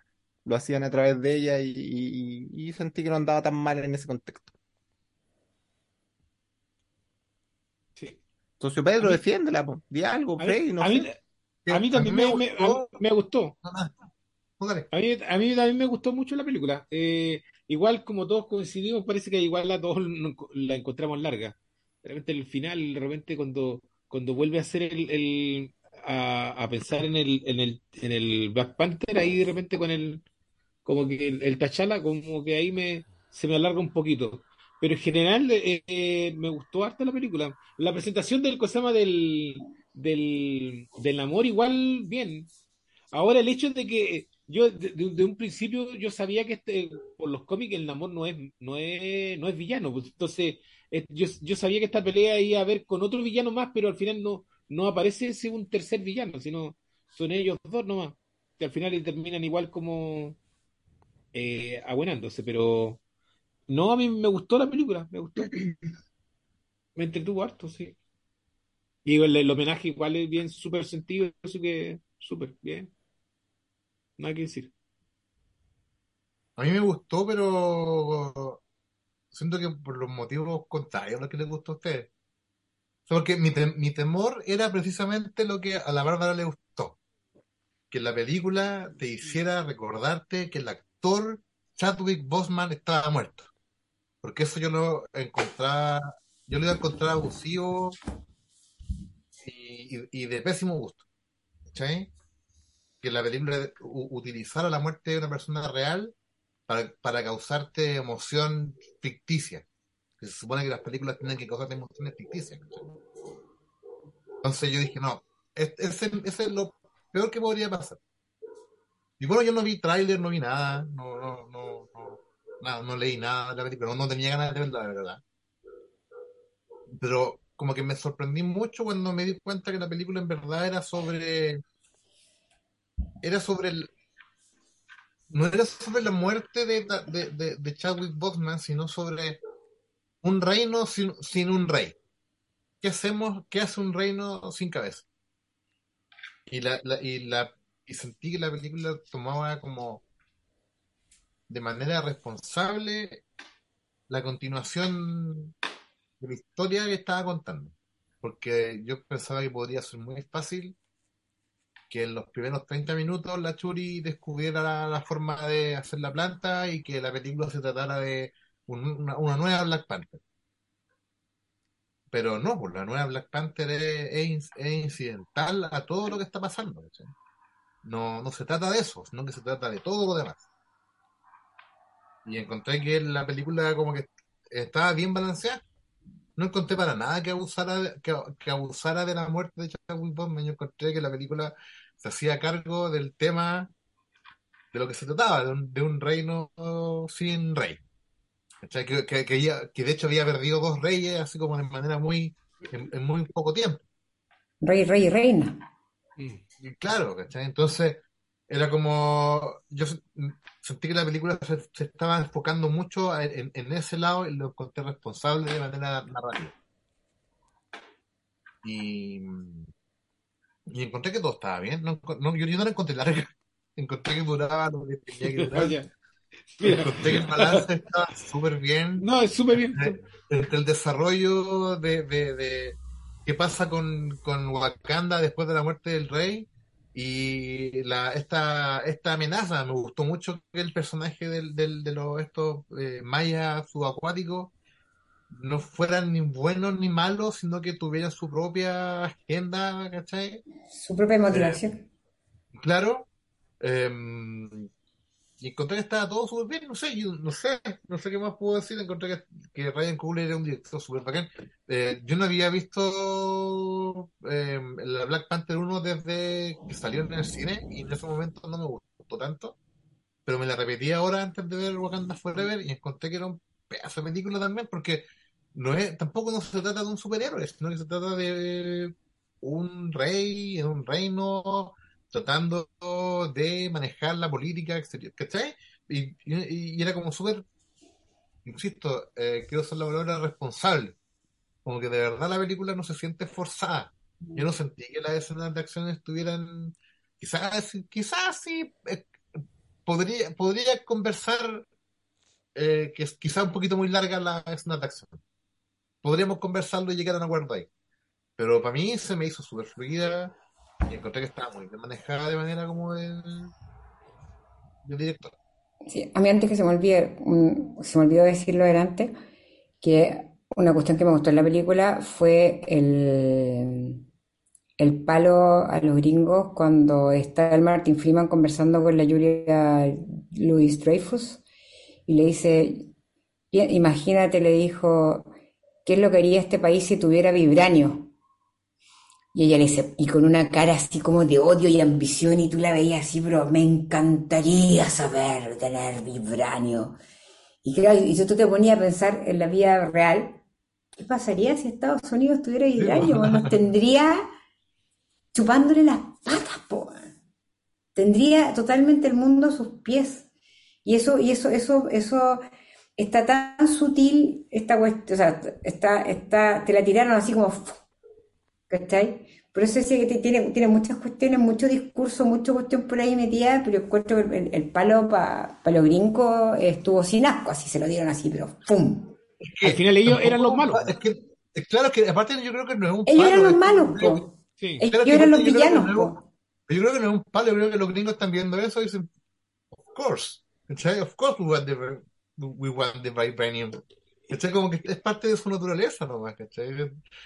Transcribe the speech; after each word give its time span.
lo 0.44 0.54
hacían 0.54 0.84
a 0.84 0.90
través 0.92 1.20
de 1.20 1.34
ella 1.34 1.58
y, 1.60 1.72
y- 1.76 2.68
y 2.68 2.72
sentí 2.72 3.02
que 3.02 3.10
no 3.10 3.16
andaba 3.16 3.42
tan 3.42 3.54
mal 3.56 3.78
en 3.82 3.96
ese 3.96 4.06
contexto. 4.06 4.52
Sí. 7.94 8.16
Socio 8.60 8.84
Pedro, 8.84 9.06
mí- 9.08 9.12
defiéndela, 9.12 9.66
po. 9.66 9.82
Di 9.88 10.04
algo, 10.04 10.34
A 10.40 10.44
mí, 10.44 10.44
Frey, 10.44 10.72
no 10.72 10.82
a 10.84 10.88
mí- 10.88 11.00
sé. 11.00 11.20
a 11.72 11.80
mí 11.80 11.90
también 11.90 12.14
me, 12.14 12.32
me- 12.36 12.50
a- 12.50 12.66
gustó. 12.66 12.88
me 13.00 13.10
gustó. 13.10 13.58
Dale. 14.60 14.86
A 14.92 14.96
mí, 14.98 15.12
a 15.28 15.38
mí 15.38 15.54
también 15.56 15.76
me 15.78 15.86
gustó 15.86 16.12
mucho 16.12 16.36
la 16.36 16.44
película. 16.44 16.86
Eh, 16.92 17.42
igual 17.66 18.04
como 18.04 18.26
todos 18.28 18.46
coincidimos, 18.46 19.04
parece 19.04 19.30
que 19.32 19.40
igual 19.40 19.68
a 19.72 19.80
todos 19.80 19.98
la 20.54 20.76
encontramos 20.76 21.20
larga. 21.20 21.58
De 22.04 22.08
repente 22.10 22.30
el 22.30 22.46
final, 22.46 22.94
de 22.94 23.00
repente 23.00 23.36
cuando, 23.36 23.82
cuando 24.06 24.32
vuelve 24.34 24.60
a 24.60 24.62
el, 24.92 25.10
el- 25.10 25.74
a, 26.06 26.52
a 26.64 26.68
pensar 26.70 27.04
en 27.04 27.16
el, 27.16 27.42
en 27.46 27.60
el, 27.60 27.82
en 27.94 28.12
el 28.12 28.50
Black 28.50 28.76
Panther, 28.76 29.18
ahí 29.18 29.36
de 29.38 29.44
repente 29.46 29.78
con 29.78 29.90
el, 29.90 30.22
como 30.82 31.06
que 31.08 31.28
el, 31.28 31.58
T'Challa, 31.58 32.02
como 32.02 32.44
que 32.44 32.56
ahí 32.56 32.72
me, 32.72 33.04
se 33.30 33.48
me 33.48 33.56
alarga 33.56 33.80
un 33.80 33.92
poquito. 33.92 34.42
Pero 34.80 34.94
en 34.94 35.00
general 35.00 35.50
eh, 35.50 35.82
eh, 35.86 36.34
me 36.36 36.48
gustó 36.50 36.84
harto 36.84 37.04
la 37.04 37.12
película. 37.12 37.56
La 37.78 37.92
presentación 37.92 38.42
del 38.42 38.58
Cosama 38.58 38.92
del, 38.92 39.54
del, 39.92 40.88
del 40.98 41.20
amor 41.20 41.46
igual 41.46 42.02
bien. 42.06 42.46
Ahora 43.10 43.40
el 43.40 43.48
hecho 43.48 43.70
de 43.70 43.86
que 43.86 44.28
yo 44.46 44.70
de, 44.70 44.90
de- 44.90 45.24
un 45.24 45.36
principio 45.36 45.94
yo 45.96 46.10
sabía 46.10 46.44
que 46.46 46.54
este, 46.54 46.90
por 47.16 47.30
los 47.30 47.44
cómics 47.44 47.74
el 47.74 47.86
Namor 47.86 48.10
no 48.10 48.26
es, 48.26 48.36
no 48.60 48.76
es, 48.76 49.38
no 49.38 49.48
es 49.48 49.56
villano. 49.56 49.92
pues, 49.92 50.06
entonces 50.06 50.56
yo, 51.08 51.26
yo 51.42 51.56
sabía 51.56 51.78
que 51.80 51.86
esta 51.86 52.02
pelea 52.04 52.40
iba 52.40 52.58
a 52.58 52.62
haber 52.62 52.84
con 52.84 53.02
otro 53.02 53.22
villano 53.22 53.50
más, 53.50 53.70
pero 53.74 53.88
al 53.88 53.96
final 53.96 54.22
no, 54.22 54.46
no 54.68 54.86
aparece 54.86 55.28
ese 55.28 55.50
un 55.50 55.68
tercer 55.68 56.00
villano, 56.00 56.40
sino 56.40 56.76
son 57.10 57.32
ellos 57.32 57.58
dos 57.64 57.84
nomás. 57.86 58.14
Que 58.58 58.66
al 58.66 58.70
final 58.72 59.02
terminan 59.02 59.44
igual 59.44 59.70
como 59.70 60.36
eh, 61.32 61.82
abuenándose, 61.86 62.42
pero 62.42 63.00
no, 63.68 63.92
a 63.92 63.96
mí 63.96 64.08
me 64.10 64.28
gustó 64.28 64.58
la 64.58 64.70
película, 64.70 65.08
me 65.10 65.20
gustó. 65.20 65.44
Me 66.96 67.04
entretuvo 67.04 67.42
harto, 67.44 67.68
sí. 67.68 67.96
Y 69.04 69.16
el, 69.22 69.36
el 69.36 69.50
homenaje 69.50 69.88
igual 69.88 70.16
es 70.16 70.28
bien 70.28 70.48
súper 70.48 70.84
sentido, 70.84 71.30
así 71.42 71.60
que 71.60 72.00
súper 72.18 72.56
bien. 72.60 72.92
Nada 74.18 74.34
que 74.34 74.42
decir. 74.42 74.72
A 76.56 76.62
mí 76.64 76.70
me 76.70 76.80
gustó, 76.80 77.26
pero 77.26 78.62
siento 79.30 79.58
que 79.58 79.70
por 79.70 79.98
los 79.98 80.10
motivos 80.10 80.66
contrarios 80.68 81.18
a 81.18 81.22
los 81.22 81.30
que 81.30 81.36
les 81.38 81.48
gustó 81.48 81.72
a 81.72 81.74
ustedes. 81.76 82.10
Porque 83.08 83.36
mi, 83.36 83.52
mi 83.76 83.92
temor 83.92 84.42
era 84.46 84.70
precisamente 84.72 85.44
lo 85.44 85.60
que 85.60 85.76
a 85.76 85.92
la 85.92 86.02
Bárbara 86.02 86.34
le 86.34 86.44
gustó. 86.44 86.98
Que 87.88 88.00
la 88.00 88.14
película 88.14 88.92
te 88.98 89.06
hiciera 89.06 89.62
recordarte 89.62 90.50
que 90.50 90.58
el 90.58 90.68
actor 90.68 91.40
Chadwick 91.76 92.26
Boseman 92.26 92.72
estaba 92.72 93.08
muerto. 93.10 93.44
Porque 94.20 94.42
eso 94.42 94.58
yo 94.58 94.70
lo 94.70 95.06
encontraba, 95.12 96.00
yo 96.46 96.58
lo 96.58 96.64
iba 96.64 96.72
a 96.72 96.76
encontrar 96.76 97.10
abusivo 97.10 97.92
y, 99.44 100.26
de 100.26 100.42
pésimo 100.42 100.76
gusto. 100.76 101.04
¿Cachai? 101.64 102.12
Que 103.00 103.10
la 103.12 103.22
película 103.22 103.70
utilizara 103.80 104.68
la 104.68 104.80
muerte 104.80 105.12
de 105.12 105.18
una 105.18 105.30
persona 105.30 105.70
real 105.70 106.12
para 106.66 107.22
causarte 107.22 107.94
emoción 107.94 108.74
ficticia. 109.00 109.64
Se 110.26 110.32
supone 110.32 110.62
que 110.64 110.68
las 110.70 110.80
películas 110.80 111.18
tienen 111.18 111.36
que 111.36 111.46
causarte 111.46 111.74
emociones 111.74 112.14
ficticias. 112.16 112.60
Entonces 114.36 114.70
yo 114.70 114.80
dije, 114.80 115.00
no, 115.00 115.22
es- 115.54 115.74
ese, 115.78 116.10
es 116.24 116.52
lo 116.52 116.74
peor 117.12 117.30
que 117.30 117.40
podría 117.40 117.68
pasar. 117.70 117.98
Y 119.18 119.26
bueno, 119.26 119.42
yo 119.42 119.52
no 119.52 119.62
vi 119.62 119.80
tráiler, 119.80 120.18
no 120.20 120.28
vi 120.30 120.40
nada, 120.40 120.84
no, 120.90 121.16
no, 121.20 121.46
no, 121.48 121.88
no, 122.62 122.82
no 122.82 122.96
leí 122.96 123.16
nada 123.18 123.50
de 123.50 123.56
la 123.56 123.64
película, 123.64 123.90
no, 123.90 123.96
no 123.96 124.08
tenía 124.08 124.30
ganas 124.36 124.54
de 124.54 124.60
verla, 124.60 124.80
la 124.82 124.88
verdad. 124.88 125.18
Pero 127.00 127.38
como 127.56 127.74
que 127.74 127.82
me 127.82 127.96
sorprendí 127.96 128.42
mucho 128.42 128.84
cuando 128.84 129.12
me 129.12 129.24
di 129.24 129.38
cuenta 129.40 129.72
que 129.72 129.78
la 129.78 129.88
película 129.88 130.20
en 130.20 130.28
verdad 130.28 130.66
era 130.66 130.82
sobre, 130.82 131.62
era 133.22 133.40
sobre 133.40 133.68
el, 133.68 133.90
no 135.28 135.46
era 135.46 135.64
sobre 135.66 136.02
la 136.02 136.10
muerte 136.10 136.66
de, 136.66 136.86
de, 137.08 137.30
de, 137.30 137.56
de 137.56 137.74
Chadwick 137.74 138.12
Boseman, 138.16 138.58
sino 138.58 138.86
sobre 138.88 139.40
un 140.26 140.40
reino 140.40 140.86
sin, 140.86 141.14
sin 141.22 141.50
un 141.50 141.68
rey. 141.68 141.94
¿Qué 142.80 142.88
hacemos? 142.88 143.44
¿Qué 143.48 143.60
hace 143.60 143.80
un 143.80 143.92
reino 143.92 144.50
sin 144.52 144.70
cabeza? 144.70 145.04
Y 146.44 146.60
la, 146.60 146.80
y 147.00 147.20
la 147.24 147.54
y 147.86 147.94
sentí 147.94 148.32
que 148.32 148.38
la 148.38 148.50
película 148.50 148.98
tomaba 149.10 149.60
como 149.60 150.02
de 151.48 151.60
manera 151.60 152.00
responsable 152.02 153.24
la 154.08 154.22
continuación 154.22 155.54
de 156.20 156.28
la 156.28 156.34
historia 156.34 156.84
que 156.86 156.94
estaba 156.94 157.24
contando. 157.24 157.70
Porque 158.20 158.82
yo 158.84 159.04
pensaba 159.04 159.42
que 159.42 159.50
podría 159.50 159.82
ser 159.82 160.00
muy 160.00 160.22
fácil 160.22 160.76
que 161.88 162.02
en 162.02 162.14
los 162.14 162.28
primeros 162.30 162.66
30 162.66 162.96
minutos 162.96 163.38
la 163.38 163.54
Churi 163.54 164.00
descubriera 164.00 164.88
la, 164.88 165.00
forma 165.02 165.46
de 165.46 165.76
hacer 165.76 166.00
la 166.00 166.12
planta 166.12 166.68
y 166.68 166.82
que 166.82 167.00
la 167.00 167.12
película 167.12 167.48
se 167.48 167.60
tratara 167.60 168.00
de 168.00 168.32
una, 168.66 169.36
nueva 169.36 169.62
Black 169.64 169.86
Panther. 169.86 170.20
Pero 172.10 172.38
no, 172.38 172.58
pues 172.58 172.74
la 172.74 172.84
nueva 172.84 173.06
Black 173.06 173.28
Panther 173.30 173.70
es, 173.70 173.82
es 174.12 174.26
in- 174.26 174.40
es 174.56 174.72
incidental 174.84 175.68
a 175.70 175.84
todo 175.86 176.08
lo 176.08 176.16
que 176.18 176.24
está 176.24 176.40
pasando. 176.40 176.82
No, 177.84 178.22
no 178.22 178.32
se 178.32 178.44
trata 178.44 178.70
de 178.70 178.78
eso, 178.80 179.04
sino 179.06 179.24
que 179.24 179.32
se 179.32 179.40
trata 179.42 179.70
de 179.70 179.80
todo 179.80 180.06
lo 180.06 180.14
demás. 180.14 180.36
Y 182.26 182.38
encontré 182.38 182.80
que 182.82 183.00
la 183.00 183.26
película 183.26 183.74
como 183.76 183.92
que 183.94 184.08
estaba 184.50 184.92
bien 184.92 185.14
balanceada. 185.14 185.62
No 186.36 186.46
encontré 186.46 186.76
para 186.76 186.94
nada 186.96 187.22
que 187.22 187.30
abusara 187.30 187.94
que, 188.02 188.14
que 188.38 188.50
abusara 188.50 189.04
de 189.06 189.14
la 189.14 189.28
muerte 189.28 189.62
de 189.62 189.70
Chadwick 189.70 190.14
Boseman. 190.14 190.44
Yo 190.44 190.52
encontré 190.52 190.92
que 190.92 191.00
la 191.00 191.10
película 191.10 191.54
se 191.96 192.08
hacía 192.08 192.38
cargo 192.40 192.90
del 192.90 193.14
tema 193.16 193.70
de 194.72 194.78
lo 194.78 194.86
que 194.88 194.94
se 194.94 195.06
trataba, 195.06 195.44
de 195.44 195.50
un, 195.52 195.72
de 195.72 195.82
un 195.82 196.00
reino 196.00 196.52
sin 197.08 197.54
rey. 197.56 197.78
Que, 198.70 199.04
que, 199.06 199.24
que, 199.24 199.40
ya- 199.40 199.68
que 199.72 199.84
de 199.84 199.92
hecho 199.92 200.06
había 200.06 200.24
perdido 200.24 200.60
dos 200.60 200.80
reyes 200.80 201.20
así 201.20 201.38
como 201.38 201.56
de 201.56 201.64
manera 201.64 201.98
muy, 201.98 202.34
en, 202.72 202.88
en 202.92 203.04
muy 203.04 203.24
poco 203.26 203.52
tiempo. 203.52 203.78
Rey, 204.60 204.84
rey 204.84 205.08
reina. 205.10 205.72
Y 206.16 206.74
claro, 206.76 207.14
¿cachai? 207.14 207.44
Entonces, 207.44 207.98
era 208.48 208.70
como. 208.70 209.60
Yo 209.68 209.86
se- 209.86 210.00
sentí 210.62 210.88
que 210.88 210.94
la 210.94 211.04
película 211.04 211.38
se, 211.42 211.60
se 211.72 211.84
estaba 211.84 212.18
enfocando 212.18 212.70
mucho 212.70 213.18
en, 213.20 213.52
ese 213.72 213.98
lado 213.98 214.26
y 214.26 214.34
lo 214.34 214.48
encontré 214.48 214.82
responsable 214.82 215.52
de 215.52 215.60
manera 215.60 216.02
narrativa. 216.06 216.52
Y, 218.64 219.20
y 220.66 220.82
encontré 220.82 221.12
que 221.12 221.20
todo 221.20 221.34
estaba 221.34 221.60
bien. 221.60 221.82
No, 221.82 222.00
yo, 222.36 222.46
yo 222.46 222.58
no 222.58 222.64
la 222.64 222.70
encontré 222.70 222.96
larga. 222.96 223.28
Encontré 223.76 224.14
que 224.14 224.22
duraba 224.22 224.70
lo 224.70 224.86
que 224.86 224.96
tenía 224.96 225.36
que 225.36 225.44
durar. 225.50 225.92
Mira, 226.60 226.80
Encontré 226.80 227.12
que 227.12 227.18
el 227.18 227.26
balance 227.26 227.72
estaba 227.74 228.08
súper 228.16 228.58
bien 228.58 229.00
no, 229.02 229.22
es 229.22 229.32
súper 229.34 229.56
bien. 229.58 229.74
entre 230.30 230.58
el 230.58 230.64
desarrollo 230.64 231.76
de, 231.76 232.02
de, 232.02 232.34
de, 232.34 232.76
qué 233.24 233.34
pasa 233.34 233.68
con, 233.68 234.16
con 234.22 234.48
Wakanda 234.48 235.20
después 235.20 235.48
de 235.48 235.54
la 235.54 235.62
muerte 235.62 235.90
del 235.90 236.08
rey 236.08 236.48
y 236.94 237.82
la, 237.82 238.12
esta, 238.12 238.80
esta 238.80 239.12
amenaza. 239.12 239.64
Me 239.66 239.72
gustó 239.72 240.04
mucho 240.04 240.40
que 240.50 240.60
el 240.62 240.72
personaje 240.72 241.28
del, 241.28 241.54
del, 241.54 241.84
de 241.84 241.92
los, 241.92 242.20
estos 242.22 242.64
eh, 242.78 243.02
mayas 243.04 243.68
subacuáticos 243.70 244.48
no 245.42 245.58
fueran 245.58 246.12
ni 246.12 246.20
buenos 246.20 246.80
ni 246.80 246.88
malos, 246.88 247.36
sino 247.36 247.60
que 247.60 247.74
tuvieran 247.74 248.10
su 248.10 248.30
propia 248.30 249.04
agenda, 249.04 249.90
¿cachai? 249.90 250.42
Su 250.70 250.96
propia 250.96 251.18
motivación. 251.18 251.90
Claro. 252.62 253.06
Eh, 253.60 253.90
y 255.38 255.48
encontré 255.48 255.76
que 255.76 255.82
estaba 255.82 256.08
todo 256.08 256.26
súper 256.26 256.46
bien, 256.46 256.68
no 256.68 256.74
sé, 256.74 256.96
yo 256.96 257.12
no 257.14 257.30
sé, 257.30 257.60
no 257.88 257.98
sé 257.98 258.10
qué 258.10 258.18
más 258.18 258.34
puedo 258.38 258.56
decir, 258.56 258.78
encontré 258.78 259.24
que, 259.52 259.70
Ryan 259.70 259.96
Coogler 259.96 260.26
era 260.26 260.36
un 260.36 260.44
director 260.44 260.80
súper 260.80 261.02
bacán. 261.02 261.28
Eh, 261.68 262.00
yo 262.04 262.16
no 262.16 262.24
había 262.24 262.48
visto 262.48 264.10
eh, 264.30 264.60
la 264.84 265.04
Black 265.04 265.28
Panther 265.28 265.58
1 265.58 265.80
desde 265.80 266.56
que 266.66 266.74
salió 266.74 267.02
en 267.02 267.12
el 267.12 267.24
cine 267.24 267.66
y 267.70 267.82
en 267.82 267.92
ese 267.92 268.06
momento 268.06 268.48
no 268.48 268.58
me 268.58 268.64
gustó 268.64 269.18
tanto, 269.18 269.56
pero 270.24 270.38
me 270.38 270.46
la 270.46 270.56
repetí 270.56 270.92
ahora 270.92 271.22
antes 271.22 271.48
de 271.48 271.56
ver 271.56 271.76
Wakanda 271.78 272.14
Forever 272.14 272.60
y 272.62 272.70
encontré 272.70 273.10
que 273.10 273.16
era 273.16 273.26
un 273.26 273.40
pedazo 273.68 274.00
de 274.00 274.10
película 274.10 274.40
también, 274.40 274.68
porque 274.70 275.04
no 275.54 275.74
es, 275.74 275.98
tampoco 275.98 276.32
no 276.32 276.40
se 276.40 276.62
trata 276.62 276.82
de 276.82 276.88
un 276.88 276.98
superhéroe, 276.98 277.46
sino 277.46 277.70
que 277.70 277.78
se 277.78 277.86
trata 277.86 278.16
de 278.16 278.94
un 279.40 279.92
rey 279.92 280.58
en 280.58 280.66
un 280.66 280.86
reino 280.86 281.74
tratando 282.16 282.70
de 283.34 283.68
manejar 283.70 284.16
la 284.16 284.30
política 284.30 284.76
exterior, 284.76 285.12
¿cachai? 285.14 285.54
Y, 285.88 286.80
era 286.80 286.94
como 286.94 287.12
súper, 287.12 287.44
insisto, 288.44 289.10
eh, 289.14 289.44
quiero 289.48 289.62
ser 289.62 289.78
la 289.78 289.86
palabra 289.86 290.18
responsable, 290.20 290.96
como 291.62 291.78
que 291.78 291.88
de 291.88 291.98
verdad 291.98 292.30
la 292.30 292.38
película 292.38 292.74
no 292.74 292.82
se 292.82 292.94
siente 292.94 293.26
forzada. 293.26 293.92
Yo 294.18 294.44
no 294.44 294.52
sentí 294.52 294.84
que 294.90 295.00
las 295.00 295.12
escenas 295.12 295.52
de 295.52 295.60
acción 295.60 295.88
estuvieran, 295.88 296.72
quizás, 297.18 297.72
quizás 297.90 298.40
sí, 298.40 298.72
eh, 298.86 299.04
podría, 299.84 300.34
podría 300.34 300.82
conversar 300.84 301.66
eh, 302.54 302.92
que 302.96 303.02
es 303.02 303.18
quizás 303.18 303.44
un 303.44 303.52
poquito 303.52 303.76
muy 303.76 303.88
larga 303.88 304.18
la 304.20 304.38
escena 304.46 304.78
de 304.78 304.86
acción. 304.86 305.10
Podríamos 306.00 306.38
conversarlo 306.38 306.92
y 306.92 306.96
llegar 306.96 307.16
a 307.16 307.18
un 307.18 307.24
acuerdo 307.24 307.52
ahí. 307.52 307.68
Pero 308.36 308.62
para 308.62 308.72
mí 308.72 308.96
se 308.96 309.16
me 309.16 309.26
hizo 309.26 309.42
súper 309.42 309.66
fluida 309.66 310.34
y 310.88 310.94
encontré 310.94 311.22
que 311.22 311.26
estaba 311.28 311.52
muy 311.52 311.66
bien 311.68 311.80
manejada 311.80 312.28
de 312.30 312.36
manera 312.36 312.66
como 312.66 312.94
el, 312.94 313.22
director. 314.84 315.32
Sí, 315.86 316.10
a 316.14 316.20
mí 316.20 316.28
antes 316.28 316.50
que 316.50 316.56
se 316.56 316.64
me 316.64 316.70
olvide, 316.70 317.16
se 317.82 317.98
me 317.98 318.04
olvidó 318.04 318.24
decirlo 318.24 318.64
delante, 318.64 319.12
que 319.80 320.28
una 320.56 320.72
cuestión 320.74 320.96
que 320.98 321.04
me 321.04 321.12
gustó 321.12 321.30
en 321.30 321.36
la 321.36 321.44
película 321.44 322.00
fue 322.02 322.60
el, 322.66 324.06
el 324.78 325.04
palo 325.04 325.64
a 325.66 325.80
los 325.82 325.96
gringos 325.96 326.52
cuando 326.54 327.12
está 327.12 327.54
el 327.54 327.62
Martin 327.62 327.98
Freeman 327.98 328.28
conversando 328.28 328.82
con 328.82 328.96
la 328.96 329.04
Julia 329.04 329.96
Louis 330.32 330.80
Dreyfus 330.80 331.42
y 332.06 332.14
le 332.16 332.26
dice, 332.26 332.86
"Pi- 333.50 333.62
imagínate, 333.76 334.40
le 334.40 334.52
dijo, 334.52 335.24
¿qué 335.86 335.94
es 335.94 336.00
lo 336.00 336.10
que 336.10 336.18
haría 336.18 336.40
este 336.40 336.58
país 336.60 336.84
si 336.86 336.98
tuviera 336.98 337.32
vibranio? 337.32 338.05
Y 339.38 339.44
ella 339.44 339.58
le 339.58 339.64
dice, 339.64 339.94
y 339.98 340.06
con 340.06 340.24
una 340.24 340.48
cara 340.48 340.72
así 340.72 340.98
como 340.98 341.22
de 341.26 341.38
odio 341.38 341.68
y 341.68 341.78
ambición, 341.78 342.40
y 342.40 342.48
tú 342.48 342.56
la 342.56 342.72
veías 342.72 343.06
así, 343.06 343.20
pero 343.20 343.44
me 343.50 343.62
encantaría 343.62 344.88
saber 344.88 345.58
tener 345.58 346.02
vibranio. 346.02 346.96
Y 347.62 347.74
claro, 347.74 348.00
y 348.02 348.16
tú 348.16 348.34
te 348.34 348.46
ponías 348.46 348.78
a 348.78 348.80
pensar 348.80 349.24
en 349.26 349.38
la 349.38 349.46
vida 349.46 349.90
real, 349.90 350.42
¿qué 350.96 351.04
pasaría 351.04 351.54
si 351.54 351.68
Estados 351.68 352.10
Unidos 352.10 352.40
tuviera 352.40 352.64
vibranio? 352.64 353.16
Nos 353.26 353.50
tendría 353.50 354.16
chupándole 355.34 355.82
las 355.82 355.98
patas, 356.24 356.58
po. 356.66 356.90
Tendría 357.92 358.54
totalmente 358.54 359.06
el 359.06 359.14
mundo 359.14 359.48
a 359.48 359.52
sus 359.52 359.82
pies. 359.82 360.30
Y 360.82 360.94
eso, 360.94 361.18
y 361.18 361.30
eso, 361.30 361.50
eso, 361.50 361.90
eso 361.90 362.40
está 362.96 363.26
tan 363.26 363.68
sutil, 363.68 364.46
esta 364.50 364.78
cuestión, 364.78 365.12
o 365.12 365.16
sea, 365.22 365.40
está, 365.62 366.00
está, 366.04 366.64
te 366.64 366.72
la 366.72 366.82
tiraron 366.82 367.12
así 367.12 367.34
como 367.34 367.52
¿Cachai? 368.68 369.26
Por 369.52 369.62
eso 369.62 369.78
decía 369.78 370.06
que 370.06 370.16
tiene, 370.18 370.50
tiene 370.50 370.68
muchas 370.68 370.98
cuestiones, 370.98 371.38
mucho 371.38 371.66
discurso, 371.66 372.26
mucha 372.26 372.52
cuestión 372.52 372.86
por 372.86 373.00
ahí 373.00 373.16
metida, 373.16 373.62
pero 373.64 373.78
encuentro 373.78 374.16
que 374.28 374.36
el, 374.36 374.54
el 374.54 374.70
palo 374.70 375.08
para 375.08 375.60
los 375.64 375.84
gringos 375.84 376.58
estuvo 376.60 377.02
sin 377.02 377.24
asco, 377.24 377.50
así 377.52 377.68
se 377.68 377.78
lo 377.78 377.86
dieron 377.86 378.08
así, 378.08 378.28
pero 378.28 378.58
¡pum! 378.66 379.14
Al 379.62 379.72
final 379.72 379.96
ellos 379.96 380.18
eran 380.22 380.42
los 380.42 380.54
malos. 380.54 380.76
Es 380.86 380.98
que, 380.98 381.16
es 381.54 381.68
claro 381.68 381.90
que 381.90 382.06
aparte 382.08 382.34
yo 382.42 382.52
creo 382.52 382.66
que 382.66 382.76
no 382.76 382.86
es 382.86 382.92
un 382.92 383.04
Ellos 383.06 383.24
palo, 383.24 383.28
eran 383.28 383.42
los 383.42 383.46
es 383.48 383.52
que- 383.52 383.58
malos, 383.58 384.00
po. 384.20 384.38
Sí. 384.56 384.66
Ellos 384.80 384.90
Claro 384.90 385.04
que 385.04 385.14
eran 385.14 385.30
los 385.30 385.40
que 385.40 385.44
villanos, 385.52 385.84
no 385.84 385.90
es- 385.90 385.96
po. 385.96 386.32
Yo 386.68 386.80
creo 386.80 386.92
que 386.92 387.00
no 387.00 387.06
es 387.10 387.12
un 387.14 387.22
palo, 387.24 387.48
yo 387.48 387.54
creo 387.54 387.70
que 387.70 387.78
los 387.78 387.88
gringos 387.88 388.12
están 388.14 388.30
viendo 388.32 388.58
eso 388.58 388.80
y 388.80 388.84
dicen, 388.84 389.08
of 389.70 389.84
course, 389.94 390.40
¿cachai? 390.68 391.00
Of 391.00 391.14
course 391.14 391.36
we 391.42 391.46
want 391.48 391.64
the, 391.66 391.76
we 392.36 392.68
want 392.68 393.02
the 393.02 393.10
vibranium. 393.10 393.70
¿Cachai? 394.28 394.50
Como 394.50 394.68
que 394.68 394.80
es 394.84 395.00
parte 395.00 395.28
de 395.28 395.36
su 395.36 395.48
naturaleza 395.48 396.04
nomás, 396.06 396.34
¿cachai? 396.34 396.74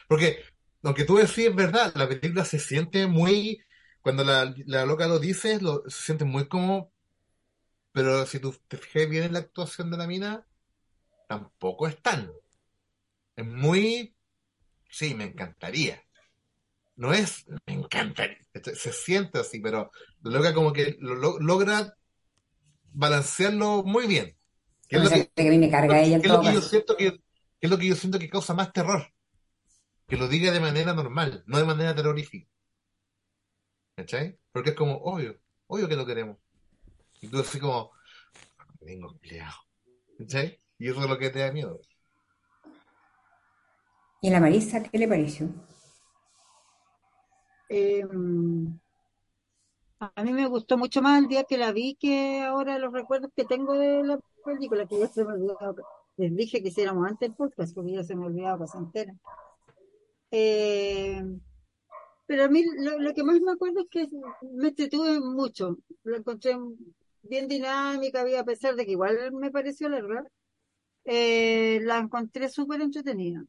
Porque, 0.07 0.37
aunque 0.82 1.05
tú 1.05 1.16
decís, 1.16 1.39
es 1.48 1.55
verdad, 1.55 1.93
la 1.97 2.09
película 2.09 2.44
se 2.44 2.59
siente 2.59 3.07
muy, 3.07 3.61
cuando 4.01 4.24
la, 4.24 4.55
la 4.66 4.86
loca 4.86 5.07
lo 5.09 5.19
dice, 5.19 5.61
lo, 5.61 5.82
se 5.89 6.02
siente 6.05 6.24
muy 6.24 6.48
como, 6.48 6.93
pero 7.93 8.27
si 8.27 8.39
tú 8.40 8.55
te 8.69 8.77
fijas 8.77 9.09
bien 9.09 9.24
en 9.24 9.32
la 9.35 9.40
actuación 9.40 9.90
de 9.90 9.97
la 9.97 10.07
mina, 10.07 10.47
tampoco 11.28 11.89
es 11.89 12.01
tan. 12.02 12.32
Es 13.36 13.47
muy, 13.47 14.15
sí, 14.90 15.15
me 15.15 15.24
encantaría. 15.24 16.02
No 16.97 17.12
es, 17.15 17.47
me 17.66 17.74
encantaría. 17.74 18.39
Se 18.77 18.93
siente 18.93 19.39
así, 19.40 19.61
pero 19.61 19.90
la 20.23 20.39
loca 20.39 20.55
como 20.55 20.73
que 20.73 20.97
lo- 21.01 21.15
lo- 21.16 21.40
logra 21.40 21.94
balancearlo 22.93 23.82
muy 23.85 24.07
bien. 24.07 24.36
Que 24.89 24.98
lo 24.98 25.11
que, 25.12 25.31
que 25.36 25.59
me 25.59 25.70
carga 25.70 26.01
ella 26.02 26.20
que 26.20 26.28
lo 26.28 26.40
que 26.40 26.51
yo 26.52 26.61
siento 26.62 26.97
que, 26.97 27.12
que 27.15 27.20
es 27.61 27.70
lo 27.70 27.78
que 27.78 27.86
yo 27.89 27.97
siento 27.97 28.19
que 28.19 28.28
causa 28.31 28.55
más 28.55 28.73
terror. 28.73 29.12
Que 30.11 30.16
lo 30.16 30.27
diga 30.27 30.51
de 30.51 30.59
manera 30.59 30.93
normal, 30.93 31.45
no 31.47 31.59
de 31.59 31.65
manera 31.65 31.95
terrorífica. 31.95 32.51
¿Cachai? 33.95 34.37
Porque 34.51 34.70
es 34.70 34.77
como, 34.77 34.97
obvio, 34.97 35.39
obvio 35.69 35.89
que 35.89 35.95
lo 35.95 36.05
queremos. 36.05 36.37
Y 37.20 37.28
tú 37.28 37.39
así 37.39 37.61
como, 37.61 37.93
vengo 38.81 39.12
empleado. 39.12 39.55
¿Cachai? 40.19 40.61
Y 40.78 40.89
eso 40.89 41.01
es 41.01 41.09
lo 41.09 41.16
que 41.16 41.31
te 41.31 41.39
da 41.39 41.53
miedo. 41.53 41.81
¿Y 44.20 44.28
a 44.28 44.32
la 44.32 44.41
Marisa 44.41 44.82
qué 44.82 44.99
le 44.99 45.07
pareció? 45.07 45.49
Eh, 47.69 48.05
a 50.01 50.24
mí 50.24 50.32
me 50.32 50.49
gustó 50.49 50.77
mucho 50.77 51.03
más 51.03 51.23
el 51.23 51.28
día 51.28 51.45
que 51.45 51.57
la 51.57 51.70
vi 51.70 51.95
que 51.95 52.41
ahora 52.43 52.81
los 52.81 52.93
recuerdos 52.93 53.31
que 53.37 53.45
tengo 53.45 53.74
de 53.74 54.03
la 54.03 54.19
película, 54.45 54.87
que 54.87 54.99
ya 54.99 55.07
se 55.07 55.24
me 55.24 55.35
olvidó. 55.35 55.57
Les 56.16 56.35
dije 56.35 56.61
que 56.62 56.69
hiciéramos 56.70 57.07
antes 57.07 57.28
el 57.28 57.37
podcast, 57.37 57.73
porque 57.74 57.93
ya 57.93 58.03
se 58.03 58.16
me 58.16 58.27
olvidaba 58.27 58.59
casi 58.59 58.77
entera. 58.77 59.15
Eh, 60.31 61.23
pero 62.27 62.44
a 62.44 62.48
mí 62.48 62.65
lo, 62.78 62.98
lo 62.98 63.15
que 63.15 63.24
más 63.24 63.40
me 63.40 63.52
acuerdo 63.52 63.81
es 63.81 63.89
que 63.90 64.09
me 64.43 64.69
entretuve 64.69 65.20
mucho. 65.20 65.78
Lo 66.05 66.16
encontré 66.16 66.57
bien 67.23 67.48
dinámica, 67.48 68.24
a 68.39 68.44
pesar 68.44 68.77
de 68.77 68.86
que 68.86 68.93
igual 68.93 69.32
me 69.32 69.51
pareció 69.51 69.89
larga, 69.89 70.24
eh, 71.05 71.81
la 71.82 71.98
encontré 71.98 72.48
súper 72.48 72.81
entretenida. 72.82 73.44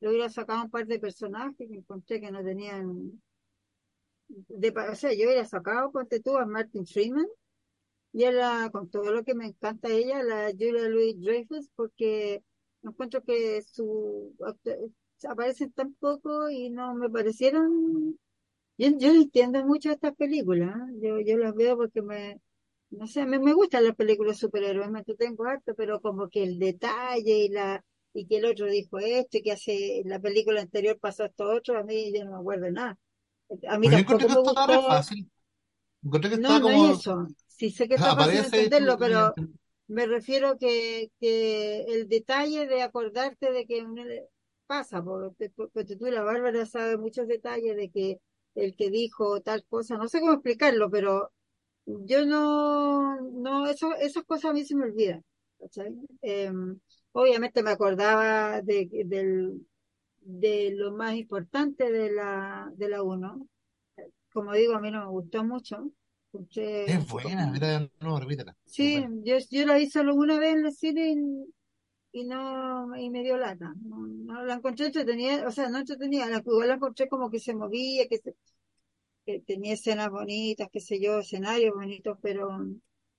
Le 0.00 0.08
hubiera 0.08 0.28
sacado 0.30 0.64
un 0.64 0.70
par 0.70 0.86
de 0.86 0.98
personajes 0.98 1.56
que 1.56 1.76
encontré 1.76 2.20
que 2.20 2.30
no 2.30 2.42
tenían 2.44 3.20
de, 4.28 4.70
o 4.70 4.94
sea, 4.94 5.12
yo 5.12 5.24
hubiera 5.26 5.44
sacado, 5.44 5.90
ponte 5.90 6.20
tú, 6.20 6.36
a 6.36 6.46
Martin 6.46 6.86
Freeman 6.86 7.26
y 8.12 8.24
a 8.24 8.32
la, 8.32 8.70
con 8.70 8.90
todo 8.90 9.12
lo 9.12 9.24
que 9.24 9.34
me 9.34 9.46
encanta 9.46 9.88
ella, 9.88 10.22
la 10.22 10.50
Julia 10.50 10.88
Louis 10.88 11.18
Dreyfus, 11.20 11.68
porque 11.74 12.42
encuentro 12.82 13.22
que 13.22 13.62
su 13.62 14.34
aparecen 15.24 15.72
tan 15.72 15.94
poco 15.94 16.50
y 16.50 16.70
no 16.70 16.94
me 16.94 17.08
parecieron. 17.10 18.18
Yo, 18.78 18.88
yo 18.98 19.10
entiendo 19.12 19.64
mucho 19.66 19.90
estas 19.92 20.14
películas, 20.16 20.70
¿eh? 20.76 20.94
Yo, 21.02 21.20
yo 21.20 21.38
las 21.38 21.54
veo 21.54 21.76
porque 21.76 22.02
me, 22.02 22.40
no 22.90 23.06
sé, 23.06 23.26
me, 23.26 23.38
me 23.40 23.52
gustan 23.54 23.84
las 23.84 23.96
películas 23.96 24.36
de 24.36 24.40
superhéroes, 24.42 24.90
me 24.90 25.00
entretengo 25.00 25.44
harto, 25.46 25.74
pero 25.76 26.00
como 26.00 26.28
que 26.30 26.42
el 26.44 26.58
detalle 26.58 27.38
y 27.46 27.48
la 27.50 27.84
y 28.14 28.26
que 28.26 28.38
el 28.38 28.46
otro 28.46 28.66
dijo 28.66 28.98
esto 28.98 29.38
y 29.38 29.42
que 29.42 29.52
hace 29.52 30.02
la 30.06 30.18
película 30.20 30.60
anterior 30.62 30.98
pasó 31.00 31.24
esto 31.26 31.44
otro, 31.50 31.78
a 31.78 31.84
mí 31.84 32.12
yo 32.14 32.24
no 32.24 32.32
me 32.32 32.38
acuerdo 32.38 32.64
de 32.66 32.72
nada. 32.72 32.98
A 33.68 33.78
mí 33.78 33.90
Pues 33.90 34.04
tampoco 34.06 34.28
me 34.30 34.40
gustó. 34.40 34.74
fácil. 34.86 35.30
Que 36.12 36.20
No, 36.32 36.60
no 36.60 36.70
como, 36.70 36.84
es 36.92 37.00
eso. 37.00 37.26
Sí 37.46 37.70
sé 37.70 37.88
que 37.88 37.94
está 37.94 38.14
fácil 38.14 38.44
entenderlo, 38.44 38.98
pero 38.98 39.38
me 39.88 40.06
refiero 40.06 40.58
que, 40.58 41.10
que 41.20 41.82
el 41.88 42.08
detalle 42.08 42.66
de 42.66 42.82
acordarte 42.82 43.52
de 43.52 43.66
que 43.66 43.78
pasa, 44.68 45.02
porque, 45.04 45.50
porque 45.56 45.96
tú 45.96 46.06
la 46.08 46.22
Bárbara 46.24 46.66
sabe 46.66 46.98
muchos 46.98 47.28
detalles 47.28 47.76
de 47.76 47.90
que 47.90 48.20
el 48.56 48.76
que 48.76 48.90
dijo 48.90 49.42
tal 49.42 49.64
cosa, 49.66 49.98
no 49.98 50.08
sé 50.08 50.20
cómo 50.20 50.34
explicarlo, 50.34 50.90
pero 50.90 51.32
yo 51.86 52.26
no, 52.26 53.20
no, 53.22 53.68
eso, 53.68 53.94
esas 53.96 54.24
cosas 54.24 54.52
a 54.52 54.54
mí 54.54 54.64
se 54.66 54.76
me 54.76 54.84
olvidan. 54.86 55.24
Em, 56.22 56.78
obviamente 57.12 57.62
me 57.62 57.70
acordaba 57.70 58.60
de, 58.62 58.88
del, 59.06 59.66
de 60.20 60.72
lo 60.76 60.92
más 60.92 61.14
importante 61.16 61.90
de 61.92 62.12
la, 62.12 62.70
de 62.76 62.88
la 62.88 63.02
1. 63.02 63.46
Como 64.32 64.54
digo, 64.54 64.74
a 64.76 64.80
mí 64.80 64.90
no 64.90 65.00
me 65.02 65.10
gustó 65.10 65.44
mucho. 65.44 65.90
Es 66.86 67.08
buena, 67.08 67.30
como- 67.36 67.52
mira, 67.52 67.88
no, 68.00 68.18
repítela. 68.18 68.56
Sí, 68.66 69.04
yo, 69.24 69.36
yo 69.50 69.66
la 69.66 69.76
vi 69.76 69.88
solo 69.90 70.14
una 70.14 70.38
vez 70.38 70.54
en 70.54 70.66
el 70.66 70.72
cine 70.72 71.16
y, 72.12 72.24
no, 72.24 72.96
y 72.96 73.10
me 73.10 73.22
dio 73.22 73.36
lata. 73.38 73.74
No, 73.82 73.98
no 74.06 74.44
la 74.44 74.54
encontré 74.54 74.86
entretenida, 74.86 75.46
o 75.46 75.50
sea, 75.52 75.68
no 75.70 75.78
entretenida, 75.78 76.26
igual 76.46 76.68
la 76.68 76.74
encontré 76.74 77.08
como 77.08 77.30
que 77.30 77.40
se 77.40 77.54
movía, 77.54 78.06
que, 78.08 78.18
se- 78.18 78.36
tenía 79.46 79.74
escenas 79.74 80.10
bonitas, 80.10 80.68
qué 80.72 80.80
sé 80.80 81.00
yo, 81.00 81.18
escenarios 81.20 81.74
bonitos, 81.74 82.18
pero 82.22 82.48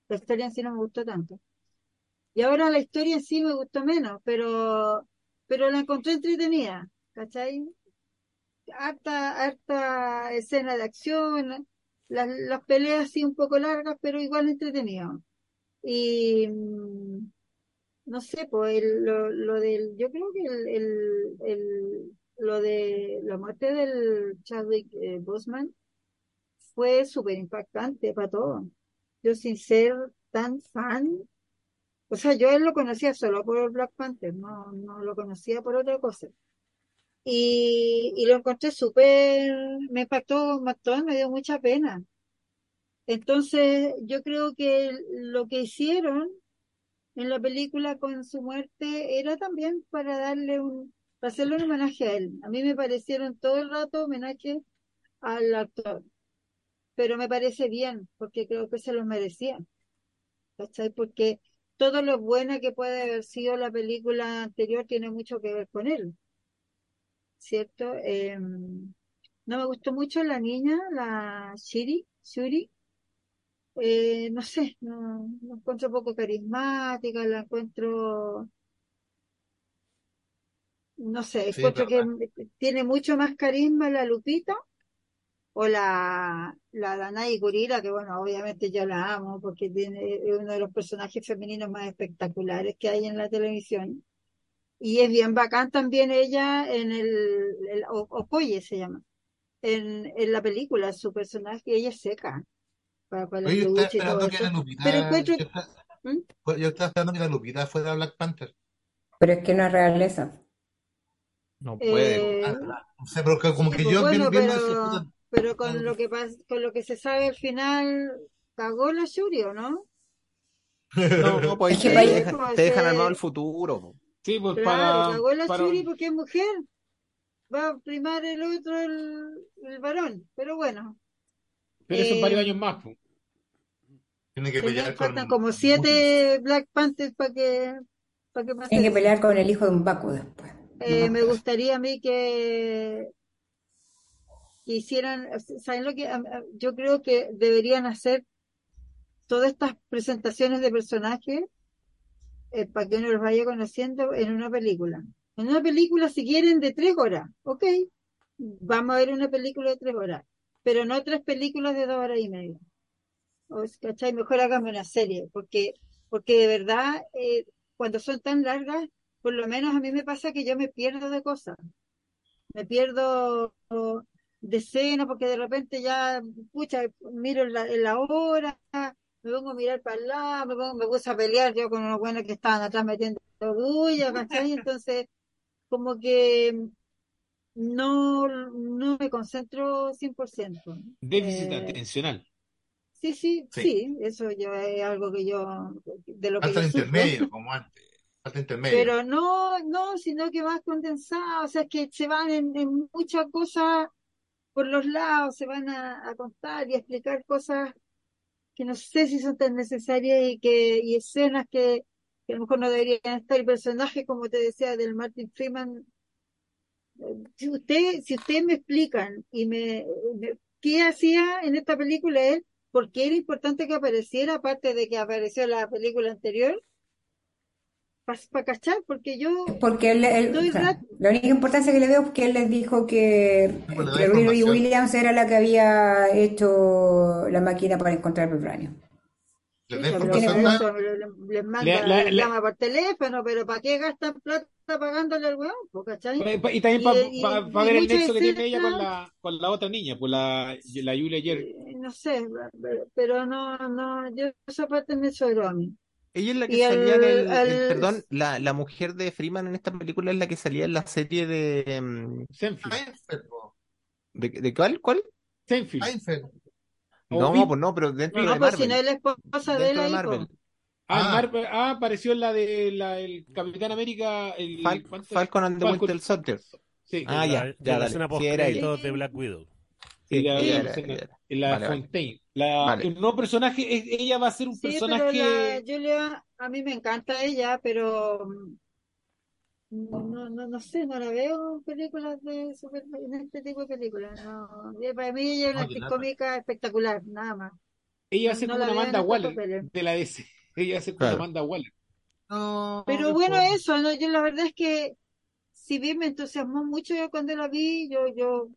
la 0.08 0.16
historia 0.16 0.46
en 0.46 0.52
sí 0.52 0.62
no 0.62 0.72
me 0.72 0.78
gustó 0.78 1.04
tanto. 1.04 1.38
Y 2.34 2.42
ahora 2.42 2.70
la 2.70 2.78
historia 2.80 3.16
en 3.16 3.22
sí 3.24 3.42
me 3.42 3.54
gustó 3.54 3.84
menos, 3.84 4.20
pero, 4.24 5.06
pero 5.46 5.70
la 5.70 5.80
encontré 5.80 6.12
entretenida, 6.14 6.88
¿cachai? 7.14 7.64
Harta, 8.78 9.32
harta 9.44 10.32
escena 10.32 10.76
de 10.76 10.82
acción, 10.84 11.66
las, 12.08 12.28
las 12.28 12.64
peleas 12.64 13.10
sí 13.10 13.24
un 13.24 13.34
poco 13.34 13.58
largas, 13.58 13.96
pero 14.00 14.20
igual 14.20 14.48
entretenido. 14.48 15.22
Y 15.82 16.48
no 18.06 18.20
sé, 18.20 18.46
pues 18.50 18.82
el- 18.82 19.04
lo, 19.04 19.30
lo 19.30 19.60
del, 19.60 19.96
yo 19.96 20.10
creo 20.10 20.32
que 20.32 20.40
el, 20.42 20.68
el, 20.68 21.36
el- 21.46 22.18
lo 22.38 22.60
de 22.62 23.20
la 23.24 23.36
muerte 23.38 23.72
del 23.74 24.42
Chadwick 24.44 24.88
eh, 25.02 25.18
Boseman 25.20 25.74
fue 26.74 27.04
súper 27.06 27.38
impactante 27.38 28.12
para 28.14 28.28
todos. 28.30 28.64
Yo 29.22 29.34
sin 29.34 29.56
ser 29.58 29.94
tan 30.30 30.60
fan, 30.60 31.18
o 32.08 32.16
sea, 32.16 32.34
yo 32.34 32.50
él 32.50 32.64
lo 32.64 32.72
conocía 32.74 33.14
solo 33.14 33.44
por 33.44 33.70
Black 33.72 33.92
Panther, 33.96 34.34
no, 34.34 34.72
no 34.72 35.00
lo 35.04 35.14
conocía 35.16 35.62
por 35.62 35.76
otra 35.76 35.98
cosa. 36.00 36.28
Y, 37.24 38.14
y 38.16 38.26
lo 38.26 38.36
encontré 38.36 38.70
súper, 38.72 39.52
me 39.90 40.02
impactó 40.02 40.58
un 40.58 40.64
montón, 40.64 41.04
me 41.06 41.16
dio 41.16 41.30
mucha 41.30 41.58
pena. 41.60 42.02
Entonces, 43.06 43.94
yo 44.04 44.22
creo 44.22 44.54
que 44.54 44.92
lo 45.10 45.48
que 45.48 45.60
hicieron 45.62 46.28
en 47.14 47.28
la 47.28 47.40
película 47.40 47.98
con 47.98 48.24
su 48.24 48.42
muerte 48.42 49.18
era 49.20 49.36
también 49.36 49.84
para 49.90 50.18
darle 50.18 50.60
un, 50.60 50.94
para 51.20 51.32
hacerle 51.32 51.56
un 51.56 51.62
homenaje 51.62 52.08
a 52.08 52.12
él. 52.16 52.38
A 52.42 52.48
mí 52.48 52.62
me 52.62 52.74
parecieron 52.76 53.36
todo 53.38 53.58
el 53.58 53.70
rato 53.70 54.04
homenaje 54.04 54.62
al 55.20 55.54
actor, 55.54 56.04
pero 56.94 57.16
me 57.16 57.28
parece 57.28 57.68
bien, 57.68 58.08
porque 58.18 58.46
creo 58.46 58.68
que 58.70 58.78
se 58.78 58.92
lo 58.92 59.04
merecía, 59.04 59.58
¿cachai? 60.56 60.90
Porque 60.90 61.40
todo 61.76 62.02
lo 62.02 62.18
buena 62.18 62.60
que 62.60 62.72
puede 62.72 63.02
haber 63.02 63.24
sido 63.24 63.56
la 63.56 63.70
película 63.70 64.42
anterior 64.44 64.84
tiene 64.86 65.10
mucho 65.10 65.40
que 65.40 65.54
ver 65.54 65.68
con 65.68 65.86
él, 65.86 66.14
¿cierto? 67.38 67.94
Eh, 67.96 68.38
no 68.38 69.58
me 69.58 69.64
gustó 69.66 69.92
mucho 69.92 70.22
la 70.22 70.38
niña, 70.40 70.78
la 70.92 71.54
Shiri, 71.56 72.06
Shuri, 72.22 72.70
eh, 73.80 74.30
no 74.30 74.42
sé, 74.42 74.76
no, 74.80 75.28
la 75.42 75.54
encuentro 75.54 75.90
poco 75.90 76.14
carismática, 76.14 77.24
la 77.24 77.40
encuentro, 77.40 78.48
no 80.98 81.22
sé, 81.22 81.52
Sí, 81.52 81.60
encuentro 81.60 81.86
que 81.86 82.48
tiene 82.58 82.84
mucho 82.84 83.16
más 83.16 83.34
carisma 83.36 83.90
la 83.90 84.04
Lupita 84.04 84.54
o 85.52 85.66
la, 85.66 86.56
la 86.72 86.96
Danai 86.96 87.38
Gurira, 87.38 87.82
que 87.82 87.90
bueno, 87.90 88.20
obviamente 88.20 88.70
yo 88.70 88.86
la 88.86 89.14
amo 89.14 89.40
porque 89.40 89.70
tiene, 89.70 90.14
es 90.14 90.38
uno 90.38 90.52
de 90.52 90.58
los 90.60 90.72
personajes 90.72 91.26
femeninos 91.26 91.70
más 91.70 91.88
espectaculares 91.88 92.76
que 92.78 92.88
hay 92.88 93.06
en 93.06 93.16
la 93.16 93.28
televisión. 93.28 94.04
Y 94.78 95.00
es 95.00 95.10
bien 95.10 95.34
bacán 95.34 95.70
también 95.70 96.10
ella 96.10 96.72
en 96.72 96.92
el, 96.92 97.08
el 97.70 97.84
Okoye 97.90 98.62
se 98.62 98.78
llama, 98.78 99.02
en, 99.62 100.12
en 100.16 100.32
la 100.32 100.42
película, 100.42 100.92
su 100.92 101.12
personaje, 101.12 101.62
ella 101.66 101.90
es 101.90 102.00
seca 102.00 102.44
para, 103.10 103.28
para 103.28 103.42
la 103.42 103.48
Oye, 103.48 103.58
yo 103.64 103.68
estaba 103.68 103.82
lucha 103.84 103.96
y 103.96 104.00
todo 104.00 104.20
esperando 104.20 104.28
que 104.30 104.34
eso. 104.36 104.44
la 104.44 104.50
Lupita, 104.50 104.84
Pero 104.84 104.98
encuentro, 104.98 105.36
yo 105.36 105.44
estaba, 105.44 105.68
¿Mm? 106.04 106.18
yo 106.58 106.68
estaba 106.68 106.86
esperando 106.88 107.12
que 107.12 107.18
la 107.18 107.28
Lupita 107.28 107.66
fuera 107.66 107.94
Black 107.94 108.16
Panther. 108.16 108.54
Pero 109.18 109.32
es 109.34 109.44
que 109.44 109.54
no 109.54 109.66
es 109.66 109.72
realeza. 109.72 110.32
No 111.60 111.78
puede. 111.78 112.40
Eh, 112.40 112.44
Ah, 112.46 112.86
No 112.98 113.06
sé, 113.06 113.22
pero 113.22 113.38
que 113.38 113.54
como 113.54 113.70
sí, 113.70 113.76
que 113.78 113.82
pues 113.84 113.94
yo 113.94 114.00
bueno, 114.02 114.30
bien 114.30 114.48
pero, 115.30 115.56
con 115.56 115.76
la- 115.76 115.82
lo 115.82 115.96
que 115.96 116.08
pas- 116.10 116.42
con 116.48 116.62
lo 116.62 116.72
que 116.72 116.82
se 116.82 116.96
sabe 116.96 117.28
al 117.28 117.34
final, 117.36 118.18
cagó 118.54 118.92
la 118.92 119.04
Shuri, 119.04 119.42
¿o 119.42 119.52
no? 119.54 119.86
No, 120.96 121.56
pues 121.58 121.76
Es 121.76 121.82
que 121.82 121.90
te 121.90 122.06
dejan, 122.06 122.36
pues, 122.36 122.54
te 122.56 122.62
dejan 122.62 122.84
eh, 122.84 122.88
armado 122.88 123.08
el 123.08 123.16
futuro. 123.16 123.80
po. 123.80 123.96
Sí, 124.24 124.38
pues 124.40 124.54
Claro, 124.56 124.68
para, 124.68 125.12
cagó 125.12 125.32
la 125.34 125.46
para- 125.46 125.64
Shuri 125.64 125.82
porque 125.84 126.06
es 126.06 126.12
mujer. 126.12 126.46
Va 127.54 127.68
a 127.70 127.78
primar 127.78 128.24
el 128.24 128.42
otro, 128.42 128.78
el, 128.80 129.34
el 129.62 129.78
varón. 129.80 130.28
Pero 130.34 130.56
bueno, 130.56 130.96
pero 131.90 132.04
son 132.08 132.18
eh, 132.18 132.22
varios 132.22 132.40
años 132.40 132.56
más, 132.56 132.82
pues. 132.82 132.96
tiene 134.34 134.52
que 134.52 134.62
pelear 134.62 134.94
con 134.94 135.06
faltan 135.06 135.28
como 135.28 135.52
siete 135.52 136.38
Black 136.42 136.68
Panthers 136.72 137.14
para 137.14 137.32
que, 137.34 137.74
para 138.32 138.46
que 138.46 138.54
pase 138.54 138.68
Tienen 138.68 138.84
que 138.84 138.88
eso. 138.88 138.94
pelear 138.94 139.20
con 139.20 139.36
el 139.36 139.50
hijo 139.50 139.64
de 139.66 139.70
un 139.72 139.84
Baku 139.84 140.10
después. 140.10 140.52
Eh, 140.80 141.06
No 141.06 141.12
me 141.12 141.22
gustaría 141.22 141.76
a 141.76 141.78
mí 141.78 142.00
que, 142.00 143.08
que 144.64 144.72
hicieran, 144.74 145.28
¿saben 145.62 145.84
lo 145.84 145.94
que? 145.94 146.08
Yo 146.54 146.74
creo 146.74 147.02
que 147.02 147.30
deberían 147.34 147.86
hacer 147.86 148.24
todas 149.26 149.50
estas 149.50 149.74
presentaciones 149.88 150.60
de 150.60 150.70
personajes 150.70 151.44
eh, 152.52 152.66
para 152.66 152.88
que 152.88 152.96
uno 152.96 153.08
los 153.10 153.20
vaya 153.20 153.44
conociendo 153.44 154.14
en 154.14 154.32
una 154.34 154.50
película. 154.50 155.02
En 155.36 155.48
una 155.48 155.62
película, 155.62 156.08
si 156.08 156.24
quieren, 156.24 156.60
de 156.60 156.72
tres 156.72 156.94
horas, 156.96 157.28
ok, 157.44 157.64
vamos 158.38 158.94
a 158.94 158.98
ver 158.98 159.12
una 159.12 159.28
película 159.30 159.70
de 159.70 159.76
tres 159.76 159.94
horas, 159.94 160.24
pero 160.62 160.84
no 160.84 161.02
tres 161.02 161.20
películas 161.22 161.74
de 161.74 161.86
dos 161.86 161.96
horas 161.96 162.18
y 162.18 162.28
media. 162.28 162.58
O, 163.48 163.64
¿cachai? 163.80 164.12
Mejor 164.12 164.40
hágame 164.40 164.70
una 164.70 164.84
serie, 164.84 165.28
porque, 165.32 165.74
porque 166.08 166.38
de 166.38 166.46
verdad, 166.46 167.02
eh, 167.14 167.44
cuando 167.76 167.98
son 167.98 168.20
tan 168.20 168.42
largas, 168.42 168.86
por 169.22 169.34
lo 169.34 169.46
menos 169.48 169.74
a 169.74 169.80
mí 169.80 169.92
me 169.92 170.04
pasa 170.04 170.32
que 170.32 170.44
yo 170.44 170.56
me 170.56 170.68
pierdo 170.68 171.10
de 171.10 171.22
cosas. 171.22 171.56
Me 172.54 172.64
pierdo 172.66 173.54
de 174.40 174.56
escena 174.56 175.06
porque 175.06 175.26
de 175.26 175.36
repente 175.36 175.82
ya, 175.82 176.22
pucha, 176.52 176.82
miro 177.12 177.42
en 177.42 177.52
la, 177.52 177.66
en 177.66 177.82
la 177.82 177.98
hora, 177.98 178.58
me 179.22 179.32
pongo 179.32 179.50
a 179.50 179.54
mirar 179.54 179.82
para 179.82 179.96
el 179.96 180.06
lado, 180.08 180.46
me, 180.46 180.54
pongo, 180.54 180.74
me 180.74 180.86
puse 180.86 181.10
a 181.10 181.16
pelear 181.16 181.54
yo 181.54 181.68
con 181.68 181.82
unos 181.82 181.98
buenos 181.98 182.22
que 182.22 182.32
estaban 182.32 182.62
atrás 182.62 182.84
metiendo 182.84 183.20
bulla, 183.40 184.12
¿cachai? 184.12 184.52
Entonces, 184.52 185.06
como 185.68 185.98
que 185.98 186.68
no, 187.60 188.26
no 188.28 188.96
me 188.98 189.10
concentro 189.10 189.92
100%. 189.94 190.76
Déficit 191.02 191.52
Eh, 191.52 191.56
atencional. 191.56 192.24
Sí, 192.92 193.14
sí, 193.14 193.48
Sí. 193.50 193.62
sí, 193.62 193.96
eso 194.00 194.30
yo 194.30 194.52
es 194.54 194.82
algo 194.82 195.10
que 195.10 195.24
yo, 195.24 195.72
de 196.06 196.30
lo 196.30 196.42
que 196.42 196.48
el 196.48 196.54
sufro. 196.54 196.80
intermedio, 196.80 197.30
como 197.30 197.52
antes. 197.52 197.84
Falta 198.22 198.38
el 198.38 198.42
intermedio. 198.44 198.76
Pero 198.78 199.02
no, 199.02 199.58
no, 199.60 199.96
sino 199.98 200.30
que 200.30 200.42
más 200.42 200.60
condensado, 200.62 201.44
o 201.44 201.48
sea, 201.48 201.66
que 201.66 201.88
se 201.92 202.06
van 202.06 202.30
en, 202.30 202.56
en 202.56 202.88
muchas 202.92 203.26
cosas 203.30 203.88
por 204.52 204.66
los 204.66 204.86
lados, 204.86 205.36
se 205.36 205.46
van 205.46 205.68
a, 205.68 206.08
a 206.10 206.14
contar 206.16 206.68
y 206.70 206.74
a 206.74 206.78
explicar 206.78 207.24
cosas 207.26 207.72
que 208.54 208.64
no 208.64 208.74
sé 208.76 209.06
si 209.08 209.18
son 209.20 209.36
tan 209.38 209.54
necesarias 209.56 210.20
y 210.30 210.38
que, 210.40 210.80
y 210.84 210.96
escenas 210.96 211.46
que, 211.50 211.84
que 212.26 212.34
a 212.34 212.36
lo 212.36 212.42
mejor 212.42 212.58
no 212.60 212.70
deberían 212.70 213.18
estar, 213.20 213.40
y 213.40 213.44
personajes, 213.44 214.06
como 214.06 214.28
te 214.28 214.38
decía, 214.38 214.76
del 214.76 214.94
Martin 214.94 215.30
Freeman, 215.34 215.86
si 217.36 217.48
usted, 217.48 218.02
si 218.02 218.14
ustedes 218.14 218.44
me 218.44 218.54
explican 218.54 219.24
y 219.30 219.46
me, 219.46 219.86
me- 220.18 220.38
qué 220.60 220.82
hacía 220.82 221.40
en 221.42 221.56
esta 221.56 221.76
película 221.76 222.20
él, 222.22 222.44
por 222.70 222.90
qué 222.92 223.06
era 223.06 223.14
importante 223.16 223.66
que 223.66 223.74
apareciera, 223.74 224.34
aparte 224.34 224.74
de 224.74 224.88
que 224.88 224.98
apareció 224.98 225.44
en 225.44 225.50
la 225.50 225.68
película 225.68 226.10
anterior, 226.10 226.62
para 228.30 228.44
cachar, 228.44 228.76
porque 228.86 229.18
yo 229.18 229.30
Porque 229.60 229.92
él, 229.92 230.04
él- 230.04 230.36
el 230.36 230.48
o 230.48 230.52
sea, 230.52 230.78
la 230.98 231.10
única 231.10 231.28
importancia 231.28 231.72
que 231.72 231.80
le 231.80 231.86
veo 231.86 232.02
es 232.02 232.10
que 232.10 232.24
él 232.26 232.34
les 232.34 232.50
dijo 232.50 232.86
que, 232.86 233.50
da 233.68 234.06
que. 234.12 234.44
Williams 234.44 234.94
era 234.94 235.12
la 235.12 235.26
que 235.26 235.36
había 235.36 236.08
hecho 236.12 237.28
la 237.30 237.40
máquina 237.40 237.78
para 237.78 237.92
encontrar 237.92 238.30
vibranium. 238.30 238.74
Les 239.70 239.82
da 239.82 239.88
información 239.88 240.38
eso, 240.40 240.72
manda, 241.44 241.64
Le- 241.64 241.86
le- 241.86 242.04
les 242.04 242.12
le- 242.14 242.22
llama 242.22 242.40
por 242.40 242.54
teléfono, 242.56 243.22
pero 243.24 243.46
¿para 243.46 243.60
qué 243.60 243.78
gastan 243.78 244.20
plata 244.20 244.46
pagándole 244.66 245.26
al 245.28 245.36
weón? 245.36 245.52
¿cachai? 245.84 246.18
Pa- 246.18 246.42
pa- 246.42 246.52
Y 246.52 246.60
también 246.60 246.82
para 246.82 247.00
y- 247.00 247.18
y 247.18 247.52
ver 247.66 247.76
el 247.76 247.88
nexo 247.88 248.12
que 248.14 248.20
tiene 248.20 248.44
ella 248.46 248.60
con 248.62 248.72
la, 248.78 249.14
con 249.20 249.38
la 249.38 249.50
otra 249.50 249.68
niña, 249.68 249.96
pues 249.98 250.10
la, 250.10 250.56
la 250.82 250.92
Julia 250.92 251.20
Jerry. 251.22 251.50
Eh, 251.66 251.74
No 251.76 251.90
sé, 251.90 252.26
pero- 252.60 252.86
pero 252.94 253.26
no, 253.26 253.56
no, 253.68 254.14
yo 254.14 254.30
esa 254.46 254.66
parte 254.66 254.96
me 254.96 255.10
sobró 255.12 255.48
a 255.48 255.52
mí. 255.52 255.74
Ella 256.12 256.32
es 256.32 256.36
la 256.38 256.48
que 256.48 256.54
Y 256.56 256.60
salía 256.60 256.94
en 256.96 257.04
al- 257.04 257.08
el, 257.10 257.30
al- 257.30 257.48
el- 257.48 257.68
perdón, 257.68 258.04
la, 258.10 258.38
la 258.40 258.52
mujer 258.52 258.94
de 258.94 259.12
Freeman 259.12 259.46
en 259.46 259.54
esta 259.54 259.70
película 259.70 260.10
es 260.10 260.16
la 260.18 260.26
que 260.26 260.36
salía 260.36 260.64
en 260.64 260.72
la 260.72 260.84
serie 260.86 261.26
de 261.26 262.24
Seinfeld. 262.32 263.28
Po. 263.28 263.56
¿de, 264.14 264.28
de 264.28 264.54
cuál? 264.54 264.80
¿Cuál? 264.80 265.02
Seinfeld. 265.48 265.84
Seinfeld. 265.84 266.26
No, 267.10 267.32
Vi- 267.32 267.44
pues 267.46 267.58
no, 267.60 267.74
pero 267.74 267.92
dentro 267.92 268.22
No, 268.22 268.32
de 268.34 268.38
pues 268.38 268.54
si 268.54 268.60
Marvel. 268.62 268.68
no 268.68 268.74
es 268.76 268.84
la 268.84 268.90
esposa 268.92 269.58
de 269.58 269.70
él 269.70 269.80
ahí, 269.80 269.90
po. 269.90 269.96
Marvel. 269.96 270.28
Ah, 270.92 271.00
Ah. 271.02 271.12
Marvel- 271.14 271.46
ah, 271.50 271.70
apareció 271.70 272.12
en 272.12 272.20
la 272.20 272.32
de 272.32 272.72
la, 272.72 272.98
el 272.98 273.24
Capitán 273.32 273.72
América. 273.72 274.30
El, 274.30 274.60
Fal- 274.62 274.86
¿cuánto? 274.88 275.08
Falcon 275.14 275.44
and 275.44 275.58
the 275.58 275.64
Falcon. 275.66 275.80
Winter 275.88 276.00
Soldier. 276.00 276.40
Sí, 276.84 277.04
Ah, 277.06 277.26
ya, 277.26 277.32
la, 277.44 277.44
de 277.46 277.56
ya, 277.60 277.78
la 277.78 277.86
escena 277.86 278.04
Sí, 278.06 278.08
post 278.08 278.82
de 278.82 278.90
Black 278.90 279.14
Widow. 279.14 279.46
Sí, 280.08 280.22
la, 280.22 280.40
ella 280.40 280.54
la 280.54 280.60
era- 280.60 280.70
escena- 280.70 280.94
ella 280.94 281.02
era. 281.04 281.18
la 281.28 281.50
Vale, 281.50 281.66
vale. 281.68 281.80
Fontaine. 281.80 282.20
La, 282.34 282.56
Vale. 282.64 282.86
El 282.88 282.94
nuevo 282.94 283.16
personaje, 283.16 283.62
ella 284.02 284.18
va 284.18 284.26
a 284.28 284.30
ser 284.32 284.48
un 284.48 284.54
Sí, 284.54 284.60
pero 284.62 284.86
personaje. 284.86 285.18
la 285.18 285.60
Julia, 285.74 286.24
a 286.38 286.48
mí 286.48 286.62
me 286.62 286.72
encanta 286.72 287.22
ella, 287.24 287.60
pero 287.62 288.26
no, 289.70 290.02
no, 290.04 290.28
no, 290.30 290.46
no 290.48 290.60
sé, 290.60 290.86
no 290.86 290.98
la 290.98 291.10
veo 291.10 291.56
en 291.56 291.62
películas 291.64 292.20
de 292.22 292.54
super, 292.56 292.84
en 292.92 293.14
este 293.14 293.42
tipo 293.42 293.60
de 293.60 293.68
películas. 293.76 294.18
No. 294.24 294.74
Para 294.94 295.12
mí 295.12 295.22
ella 295.32 295.48
es 295.50 295.52
una 295.52 295.60
No, 295.60 295.62
actriz 295.62 295.84
cómica 295.86 296.36
espectacular, 296.36 297.02
nada 297.06 297.36
más. 297.36 297.52
Ella 298.10 298.32
No 298.32 298.38
como 298.40 298.58
la 298.58 298.68
una 298.68 298.72
Amanda 298.72 299.02
Waller 299.02 299.34
papeles. 299.34 299.66
de 299.72 299.82
la 299.82 299.92
DC. 299.92 300.26
Ella 300.56 300.78
a 300.78 300.80
ser 300.80 300.96
como 300.96 301.10
Claro. 301.10 301.14
Amanda 301.14 301.42
Waller. 301.42 301.72
No, 302.28 302.84
Pero 302.84 303.08
no 303.08 303.14
bueno, 303.14 303.36
eso, 303.40 303.78
¿no? 303.78 303.92
Yo 303.94 304.08
la 304.08 304.22
verdad 304.22 304.46
es 304.46 304.54
que 304.54 304.96
si 305.52 305.78
bien 305.78 305.98
me 305.98 306.06
entusiasmó 306.08 306.64
mucho 306.64 306.94
yo 306.94 307.10
cuando 307.10 307.36
la 307.36 307.48
vi, 307.48 307.88
yo, 307.90 308.08
yo, 308.16 308.48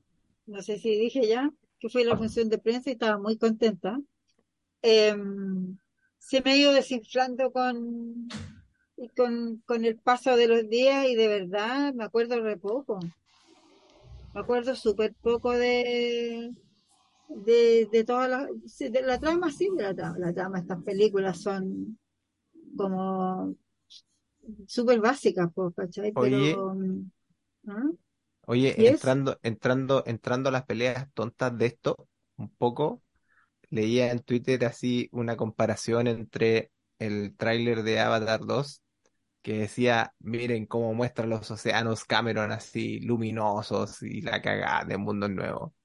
no 0.47 0.61
sé 0.61 0.79
si 0.79 0.91
dije 0.97 1.27
ya, 1.27 1.51
que 1.79 1.89
fue 1.89 2.05
la 2.05 2.17
función 2.17 2.49
de 2.49 2.59
prensa 2.59 2.89
y 2.89 2.93
estaba 2.93 3.17
muy 3.19 3.37
contenta. 3.37 3.99
Em, 4.81 5.77
se 6.19 6.41
me 6.41 6.51
ha 6.53 6.57
ido 6.57 6.73
desinflando 6.73 7.51
con, 7.51 8.27
y 8.97 9.09
con, 9.09 9.61
con 9.65 9.85
el 9.85 9.97
paso 9.97 10.35
de 10.35 10.47
los 10.47 10.69
días 10.69 11.07
y 11.07 11.15
de 11.15 11.27
verdad 11.27 11.93
me 11.93 12.03
acuerdo 12.03 12.41
re 12.41 12.57
poco. 12.57 12.99
Me 14.33 14.41
acuerdo 14.41 14.75
súper 14.75 15.13
poco 15.21 15.51
de, 15.51 16.51
de, 17.27 17.87
de 17.91 18.03
toda 18.03 18.27
la, 18.27 18.47
sí, 18.65 18.89
de 18.89 19.01
la 19.01 19.19
trama, 19.19 19.51
sí, 19.51 19.69
de 19.75 19.83
la 19.83 19.93
trama. 19.93 20.17
La 20.19 20.33
trama 20.33 20.59
estas 20.59 20.83
películas 20.83 21.41
son 21.41 21.99
como 22.75 23.55
súper 24.67 24.99
básicas, 24.99 25.49
¿cachai? 25.75 26.11
Oye. 26.15 26.51
Pero, 26.51 26.75
mm, 26.75 27.11
¿ah? 27.67 27.91
Oye, 28.45 28.89
entrando, 28.89 29.39
entrando, 29.41 30.03
entrando 30.05 30.49
a 30.49 30.51
las 30.51 30.65
peleas 30.65 31.07
tontas 31.13 31.57
de 31.57 31.67
esto, 31.67 32.09
un 32.35 32.49
poco, 32.49 33.01
leía 33.69 34.11
en 34.11 34.19
Twitter 34.19 34.65
así 34.65 35.07
una 35.13 35.37
comparación 35.37 36.07
entre 36.07 36.71
el 36.99 37.35
tráiler 37.37 37.83
de 37.83 37.99
Avatar 37.99 38.45
2, 38.45 38.82
que 39.43 39.59
decía, 39.59 40.15
miren 40.19 40.65
cómo 40.65 40.93
muestran 40.93 41.29
los 41.29 41.51
océanos 41.51 42.05
Cameron 42.05 42.51
así 42.51 43.01
luminosos 43.01 44.01
y 44.01 44.21
la 44.21 44.41
cagada 44.41 44.85
de 44.85 44.97
Mundo 44.97 45.27
Nuevo, 45.27 45.75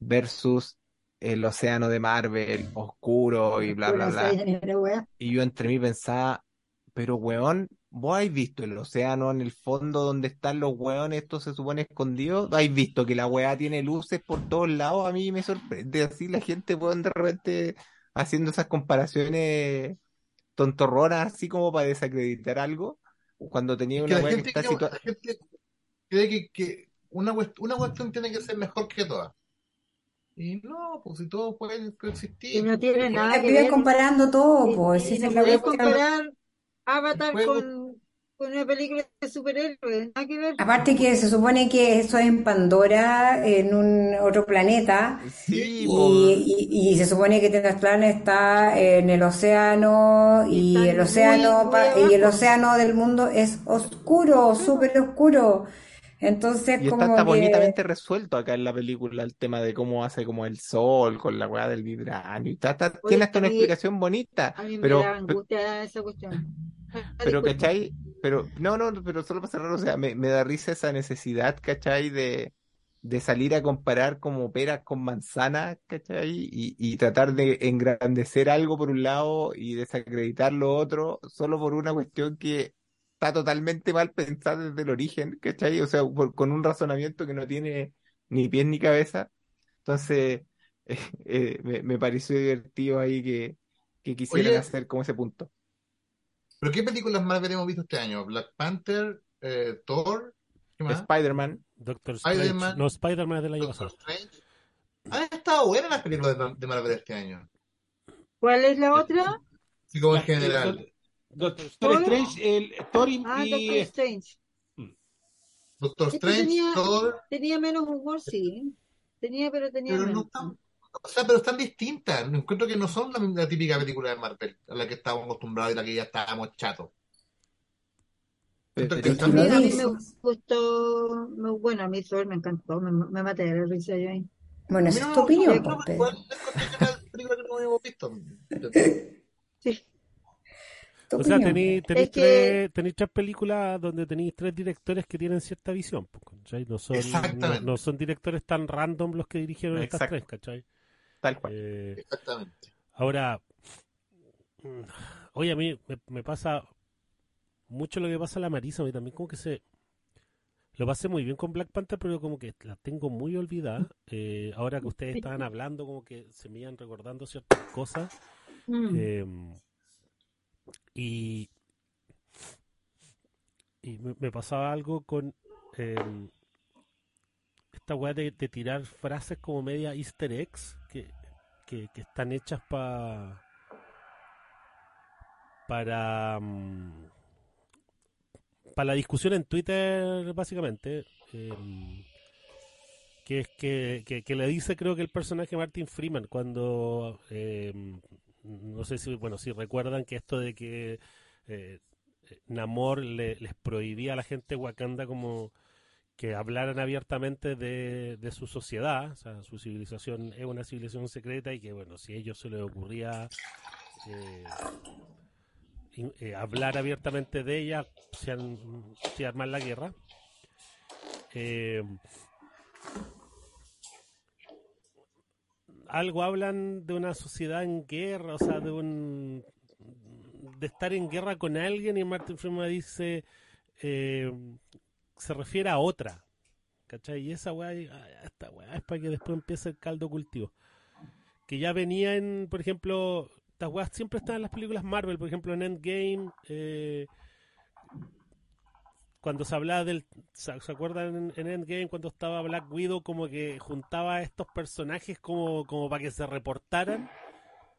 versus 0.00 0.76
el 1.20 1.44
océano 1.44 1.88
de 1.88 2.00
Marvel 2.00 2.68
oscuro 2.74 3.62
y 3.62 3.72
bla, 3.72 3.92
bla, 3.92 4.08
bla. 4.08 5.06
Y 5.16 5.32
yo 5.32 5.42
entre 5.42 5.68
mí 5.68 5.78
pensaba, 5.78 6.44
pero 6.92 7.14
weón, 7.14 7.68
¿vos 7.88 8.16
habéis 8.16 8.32
visto 8.32 8.64
el 8.64 8.76
océano 8.76 9.30
en 9.30 9.40
el 9.40 9.52
fondo 9.52 10.02
donde 10.02 10.28
están 10.28 10.58
los 10.58 10.74
weones, 10.76 11.22
estos 11.22 11.44
se 11.44 11.54
supone 11.54 11.82
escondidos? 11.82 12.52
¿Habéis 12.52 12.74
visto 12.74 13.06
que 13.06 13.14
la 13.14 13.28
weá 13.28 13.56
tiene 13.56 13.82
luces 13.84 14.20
por 14.22 14.48
todos 14.48 14.68
lados? 14.68 15.08
A 15.08 15.12
mí 15.12 15.30
me 15.30 15.44
sorprende 15.44 16.02
así 16.02 16.26
la 16.26 16.40
gente, 16.40 16.74
weón, 16.74 17.02
de 17.02 17.10
repente 17.10 17.76
haciendo 18.12 18.50
esas 18.50 18.66
comparaciones 18.66 19.98
tontorronas 20.56 21.32
así 21.32 21.48
como 21.48 21.72
para 21.72 21.86
desacreditar 21.86 22.58
algo, 22.58 22.98
cuando 23.38 23.76
tenía 23.76 24.04
una 24.04 24.18
la 24.18 24.24
weá 24.24 24.34
que 24.34 24.42
está 24.42 24.62
situada. 24.62 24.94
la 24.94 24.98
gente 25.00 25.38
cree 26.08 26.28
que, 26.28 26.48
que 26.50 26.88
una, 27.10 27.32
una 27.60 27.76
cuestión 27.76 28.12
tiene 28.12 28.32
que 28.32 28.40
ser 28.40 28.56
mejor 28.58 28.88
que 28.88 29.04
todas. 29.04 29.32
Y 30.36 30.56
no, 30.62 31.00
pues 31.04 31.18
si 31.18 31.28
todos 31.28 31.56
pueden 31.58 31.88
Y 31.88 31.92
coexistir. 31.96 32.62
no 32.62 32.78
tiene 32.78 33.10
nada 33.10 33.40
que 33.42 33.52
ver. 33.52 33.68
comparando 33.68 34.30
todo, 34.30 34.68
Y, 34.70 34.76
pues, 34.76 35.10
y 35.10 35.18
la 35.18 35.30
podés 35.30 35.60
cuestión. 35.60 35.62
comparar 35.62 36.32
Avatar 36.86 37.38
con, 37.40 37.83
con 38.36 38.52
una 38.52 38.66
película 38.66 39.06
de 39.20 39.28
superhéroes, 39.28 40.10
nada 40.14 40.26
que 40.26 40.38
ver. 40.38 40.54
Aparte 40.58 40.96
que 40.96 41.16
se 41.16 41.28
supone 41.28 41.68
que 41.68 41.98
eso 42.00 42.18
es 42.18 42.26
en 42.26 42.44
Pandora, 42.44 43.46
en 43.46 43.74
un 43.74 44.14
otro 44.20 44.46
planeta, 44.46 45.20
Sí, 45.46 45.84
y, 45.86 46.68
y- 46.70 46.90
y 46.92 46.98
se 46.98 47.06
supone 47.06 47.40
que 47.40 47.50
Tenochtitlan 47.50 48.02
está 48.04 48.78
en 48.78 49.10
el 49.10 49.22
océano, 49.22 50.46
y 50.48 50.86
el 50.88 51.00
océano, 51.00 51.70
muy 51.70 52.10
y 52.10 52.14
el 52.14 52.24
océano 52.24 52.76
del 52.76 52.94
mundo 52.94 53.28
es 53.28 53.58
oscuro, 53.64 54.54
súper 54.54 54.98
oscuro. 55.00 55.66
Entonces, 56.26 56.80
Y 56.80 56.84
está, 56.84 56.90
como 56.90 57.02
está 57.04 57.22
que... 57.24 57.28
bonitamente 57.30 57.82
resuelto 57.82 58.36
acá 58.36 58.54
en 58.54 58.64
la 58.64 58.72
película 58.72 59.22
el 59.22 59.36
tema 59.36 59.60
de 59.60 59.74
cómo 59.74 60.04
hace 60.04 60.24
como 60.24 60.46
el 60.46 60.58
sol 60.58 61.18
con 61.18 61.38
la 61.38 61.46
weá 61.46 61.68
del 61.68 61.82
vibranio. 61.82 62.50
Y 62.50 62.54
está, 62.54 62.70
está- 62.72 62.86
Oye, 63.02 63.08
tiene 63.08 63.24
hasta 63.24 63.38
a 63.38 63.40
una 63.40 63.48
mí- 63.48 63.54
explicación 63.56 64.00
bonita. 64.00 64.54
A 64.56 64.62
mí 64.62 64.76
me 64.76 64.82
Pero, 64.82 65.00
da 65.00 65.16
angustia 65.16 65.82
esa 65.82 66.02
cuestión. 66.02 66.46
Ah, 66.92 67.14
pero, 67.18 67.42
disculpa. 67.42 67.52
¿cachai? 67.52 67.92
Pero, 68.22 68.48
no, 68.58 68.76
no, 68.78 69.02
pero 69.02 69.22
solo 69.22 69.40
para 69.40 69.50
cerrar, 69.50 69.72
o 69.72 69.78
sea, 69.78 69.96
me, 69.96 70.14
me 70.14 70.28
da 70.28 70.44
risa 70.44 70.72
esa 70.72 70.92
necesidad, 70.92 71.58
¿cachai? 71.60 72.08
De, 72.10 72.52
de 73.02 73.20
salir 73.20 73.54
a 73.54 73.62
comparar 73.62 74.18
como 74.18 74.50
peras 74.52 74.80
con 74.82 75.02
manzanas, 75.04 75.76
¿cachai? 75.86 76.30
Y, 76.30 76.74
y 76.78 76.96
tratar 76.96 77.34
de 77.34 77.58
engrandecer 77.62 78.48
algo 78.48 78.78
por 78.78 78.90
un 78.90 79.02
lado 79.02 79.52
y 79.54 79.74
desacreditar 79.74 80.52
lo 80.52 80.74
otro, 80.74 81.20
solo 81.28 81.58
por 81.58 81.74
una 81.74 81.92
cuestión 81.92 82.36
que 82.38 82.74
está 83.14 83.32
totalmente 83.32 83.92
mal 83.92 84.12
pensada 84.12 84.70
desde 84.70 84.82
el 84.82 84.90
origen, 84.90 85.38
¿cachai? 85.40 85.80
O 85.80 85.86
sea, 85.86 86.04
por- 86.04 86.34
con 86.34 86.52
un 86.52 86.62
razonamiento 86.64 87.26
que 87.26 87.34
no 87.34 87.46
tiene 87.46 87.92
ni 88.28 88.48
pies 88.48 88.66
ni 88.66 88.78
cabeza. 88.78 89.30
Entonces, 89.78 90.42
eh, 90.86 90.98
eh, 91.24 91.60
me, 91.62 91.82
me 91.82 91.98
pareció 91.98 92.36
divertido 92.38 92.98
ahí 93.00 93.22
que, 93.22 93.56
que 94.02 94.16
quisieran 94.16 94.50
Oye. 94.52 94.58
hacer 94.58 94.86
como 94.86 95.02
ese 95.02 95.14
punto. 95.14 95.50
¿Pero 96.60 96.72
qué 96.72 96.82
películas 96.82 97.22
Marvel 97.22 97.52
hemos 97.52 97.66
visto 97.66 97.82
este 97.82 97.98
año? 97.98 98.24
Black 98.24 98.48
Panther, 98.56 99.20
eh, 99.40 99.80
Thor. 99.86 100.34
Spider-Man, 100.78 101.64
Doctor 101.76 102.16
Strange. 102.16 102.40
Spider-Man. 102.42 102.78
No, 102.78 102.86
Spider-Man 102.86 103.36
es 103.38 103.42
del 103.44 103.54
año 103.54 103.66
Doctor 103.66 103.88
pasado. 103.88 104.12
Strange. 104.14 104.42
Han 105.10 105.22
estado 105.30 105.66
buenas 105.68 105.90
las 105.90 106.02
películas 106.02 106.38
de, 106.38 106.54
de 106.56 106.66
Marvel 106.66 106.92
este 106.92 107.14
año. 107.14 107.48
¿Cuál 108.38 108.64
es 108.64 108.78
la 108.78 108.94
otra? 108.94 109.40
Así 109.86 110.00
como 110.00 110.16
en 110.16 110.22
general. 110.22 110.93
Doctor. 111.36 111.66
Strange, 111.66 112.56
el 112.56 112.74
Thor 112.92 113.08
y, 113.08 113.22
Ah, 113.26 113.44
y- 113.46 113.50
Doctor 113.50 113.76
Strange. 113.88 114.36
Doctor 115.78 116.06
Este 116.08 116.16
Strange, 116.18 116.42
tenía- 116.44 116.72
Thor, 116.74 117.20
Tenía 117.28 117.58
menos 117.58 117.82
humor, 117.88 118.20
sí. 118.20 118.74
Tenía, 119.20 119.50
pero 119.50 119.70
tenía 119.70 119.92
pero 119.92 120.02
no 120.02 120.08
menos. 120.08 120.24
están, 120.26 120.58
o 121.02 121.08
sea, 121.08 121.24
pero 121.26 121.38
están 121.38 121.56
distintas. 121.56 122.22
Encuentro 122.32 122.66
que 122.66 122.76
no 122.76 122.86
son 122.88 123.12
la, 123.12 123.18
la 123.42 123.48
típica 123.48 123.78
película 123.78 124.10
de 124.10 124.16
Marvel 124.16 124.56
a 124.68 124.74
la 124.74 124.86
que 124.88 124.94
estábamos 124.94 125.24
acostumbrados 125.26 125.72
y 125.72 125.76
la 125.76 125.84
que 125.84 125.94
ya 125.94 126.02
estábamos 126.04 126.56
chatos. 126.56 126.90
Que 128.74 128.86
Pero- 128.86 128.96
están- 129.12 129.38
A 129.38 129.60
mí, 129.60 129.70
me 129.72 129.84
gustó, 130.22 131.28
me- 131.36 131.50
bueno, 131.50 131.82
a 131.84 131.88
mí 131.88 132.02
Thor 132.02 132.26
me 132.26 132.34
encantó, 132.36 132.80
me, 132.80 132.90
me 132.90 133.22
maté 133.22 133.44
de 133.44 133.54
la 133.60 133.66
risa 133.66 133.96
yo 133.96 134.08
ahí. 134.10 134.24
Bueno, 134.68 134.88
esa 134.88 135.00
no 135.00 135.08
es 135.08 135.14
tu 135.14 135.20
opinión, 135.20 135.58
gustó, 135.58 135.76
pues, 135.76 135.84
pero 135.86 135.86
Pedro. 135.86 135.94
igual 135.94 136.16
encontré 136.16 136.78
que 136.78 136.84
era 136.84 136.90
la 136.90 137.10
película 137.10 137.36
que 137.36 137.42
no 137.48 137.56
habíamos 137.56 137.82
visto. 137.82 138.12
Sí. 139.60 139.84
O 141.12 141.22
sea, 141.22 141.36
opinión. 141.36 141.42
tenéis 141.54 141.80
Es 141.82 141.86
tenéis 141.86 142.10
que- 142.10 142.70
tres, 142.72 142.94
tres 142.94 143.08
películas 143.10 143.80
donde 143.80 144.06
tenéis 144.06 144.34
tres 144.34 144.54
directores 144.54 145.06
que 145.06 145.18
tienen 145.18 145.40
cierta 145.40 145.72
visión. 145.72 146.08
¿cachai? 146.42 146.64
No 146.68 146.78
son, 146.78 146.94
no, 146.96 147.00
Exactamente. 147.00 147.64
no 147.64 147.76
son 147.76 147.96
directores 147.98 148.44
tan 148.44 148.66
random 148.68 149.12
los 149.14 149.26
que 149.26 149.38
dirigieron 149.38 149.82
estas 149.82 150.08
tres, 150.08 150.24
¿cachai? 150.24 150.64
tal 151.20 151.40
cual. 151.40 151.52
Eh, 151.56 151.94
Exactamente. 151.98 152.72
ahora, 152.94 153.40
mm, 154.62 154.80
oye, 155.34 155.52
a 155.52 155.56
mí 155.56 155.78
me, 155.88 155.98
me 156.08 156.22
pasa 156.22 156.62
mucho 157.68 157.98
lo 158.00 158.08
que 158.08 158.18
pasa 158.18 158.38
a 158.38 158.42
la 158.42 158.50
Marisa, 158.50 158.82
a 158.82 158.86
mí 158.86 158.92
también 158.92 159.14
como 159.14 159.28
que 159.28 159.36
se... 159.36 159.62
Lo 160.76 160.86
pasé 160.86 161.06
muy 161.08 161.22
bien 161.24 161.36
con 161.36 161.52
Black 161.52 161.70
Panther, 161.70 161.98
pero 162.00 162.20
como 162.20 162.36
que 162.36 162.52
la 162.62 162.74
tengo 162.76 163.08
muy 163.08 163.36
olvidada. 163.36 163.86
Eh, 164.08 164.52
ahora 164.56 164.80
que 164.80 164.88
ustedes 164.88 165.16
estaban 165.16 165.40
hablando, 165.42 165.86
como 165.86 166.04
que 166.04 166.26
se 166.32 166.48
me 166.48 166.58
iban 166.58 166.76
recordando 166.76 167.26
ciertas 167.26 167.60
cosas. 167.72 168.12
Mm. 168.66 168.88
Eh, 168.96 169.24
y 170.94 171.50
y 173.84 173.98
me, 173.98 174.30
pasaba 174.32 174.72
algo 174.72 175.02
con 175.02 175.34
eh, 175.76 175.94
esta 177.72 177.94
weá 177.94 178.14
de, 178.14 178.30
tirar 178.32 178.84
frases 178.86 179.38
como 179.38 179.62
media 179.62 179.94
easter 179.94 180.32
eggs 180.32 180.76
que, 180.88 181.10
que, 181.66 181.88
están 181.94 182.32
hechas 182.32 182.62
pa, 182.68 183.42
para 185.68 186.40
mm, 186.40 187.10
para 188.74 188.86
la 188.86 188.94
discusión 188.94 189.34
en 189.34 189.44
Twitter 189.44 190.32
básicamente 190.32 191.04
eh, 191.34 192.04
que 193.26 193.40
es 193.40 193.48
que, 193.48 194.02
que, 194.06 194.22
que 194.22 194.34
le 194.34 194.46
dice 194.46 194.76
creo 194.76 194.96
que 194.96 195.02
el 195.02 195.08
personaje 195.08 195.58
Martin 195.58 195.86
Freeman 195.86 196.26
cuando 196.26 197.20
eh, 197.28 197.72
no 198.44 198.84
sé 198.84 198.98
si 198.98 199.14
bueno 199.14 199.38
si 199.38 199.52
recuerdan 199.52 200.04
que 200.04 200.16
esto 200.16 200.38
de 200.38 200.54
que 200.54 201.00
eh, 201.48 201.80
Namor 202.46 203.00
le- 203.04 203.36
les 203.36 203.54
prohibía 203.54 204.12
a 204.14 204.16
la 204.16 204.22
gente 204.22 204.56
Wakanda 204.56 205.06
como 205.06 205.52
que 206.16 206.34
hablaran 206.34 206.78
abiertamente 206.78 207.56
de, 207.56 208.16
su 208.30 208.46
sociedad, 208.46 209.10
o 209.10 209.16
sea, 209.16 209.42
su 209.42 209.58
civilización 209.58 210.32
es 210.34 210.44
una 210.44 210.62
civilización 210.64 211.08
secreta 211.08 211.52
y 211.52 211.60
que 211.60 211.72
bueno, 211.72 211.98
si 211.98 212.12
a 212.12 212.16
ellos 212.16 212.38
se 212.38 212.50
les 212.50 212.60
ocurría 212.60 213.28
eh, 214.08 214.44
eh, 216.20 216.34
hablar 216.34 216.76
abiertamente 216.78 217.42
de 217.42 217.58
ella, 217.58 217.86
se, 218.12 218.30
han- 218.32 218.94
se 219.16 219.26
la 219.50 219.58
guerra. 219.58 219.92
eh, 221.34 221.82
algo 225.94 226.24
hablan 226.24 226.86
de 226.86 226.94
una 226.94 227.14
sociedad 227.14 227.62
en 227.62 227.86
guerra, 227.86 228.34
o 228.34 228.38
sea, 228.38 228.58
de 228.58 228.72
un 228.72 229.44
de 230.58 230.66
estar 230.66 230.92
en 230.92 231.08
guerra 231.08 231.36
con 231.36 231.56
alguien 231.56 231.96
y 231.96 232.04
Martin 232.04 232.36
Freeman 232.36 232.68
dice 232.68 233.24
eh, 233.80 234.32
se 235.16 235.34
refiere 235.34 235.70
a 235.70 235.78
otra, 235.78 236.24
¿cachai? 236.88 237.20
Y 237.20 237.32
esa 237.32 237.52
weá, 237.52 237.72
esta 238.24 238.50
weá 238.50 238.74
es 238.74 238.82
para 238.82 239.00
que 239.00 239.08
después 239.08 239.38
empiece 239.38 239.68
el 239.68 239.78
caldo 239.78 240.08
cultivo. 240.08 240.52
Que 241.46 241.58
ya 241.58 241.72
venía 241.72 242.16
en, 242.16 242.48
por 242.50 242.60
ejemplo, 242.60 243.30
estas 243.50 243.68
weas 243.68 243.90
siempre 243.92 244.18
están 244.18 244.36
en 244.36 244.42
las 244.42 244.50
películas 244.50 244.82
Marvel, 244.82 245.18
por 245.18 245.28
ejemplo 245.28 245.54
en 245.54 245.62
Endgame, 245.62 246.30
eh, 246.48 247.06
cuando 249.24 249.46
se 249.46 249.54
hablaba 249.54 249.84
del. 249.84 250.04
¿Se 250.34 250.52
acuerdan 250.52 251.16
en, 251.16 251.32
en 251.34 251.46
Endgame 251.48 251.88
cuando 251.88 252.08
estaba 252.08 252.42
Black 252.42 252.70
Widow 252.70 253.02
como 253.02 253.26
que 253.26 253.58
juntaba 253.58 254.16
a 254.16 254.22
estos 254.22 254.46
personajes 254.54 255.18
como, 255.18 255.64
como 255.64 255.88
para 255.88 256.02
que 256.02 256.10
se 256.10 256.26
reportaran? 256.26 257.08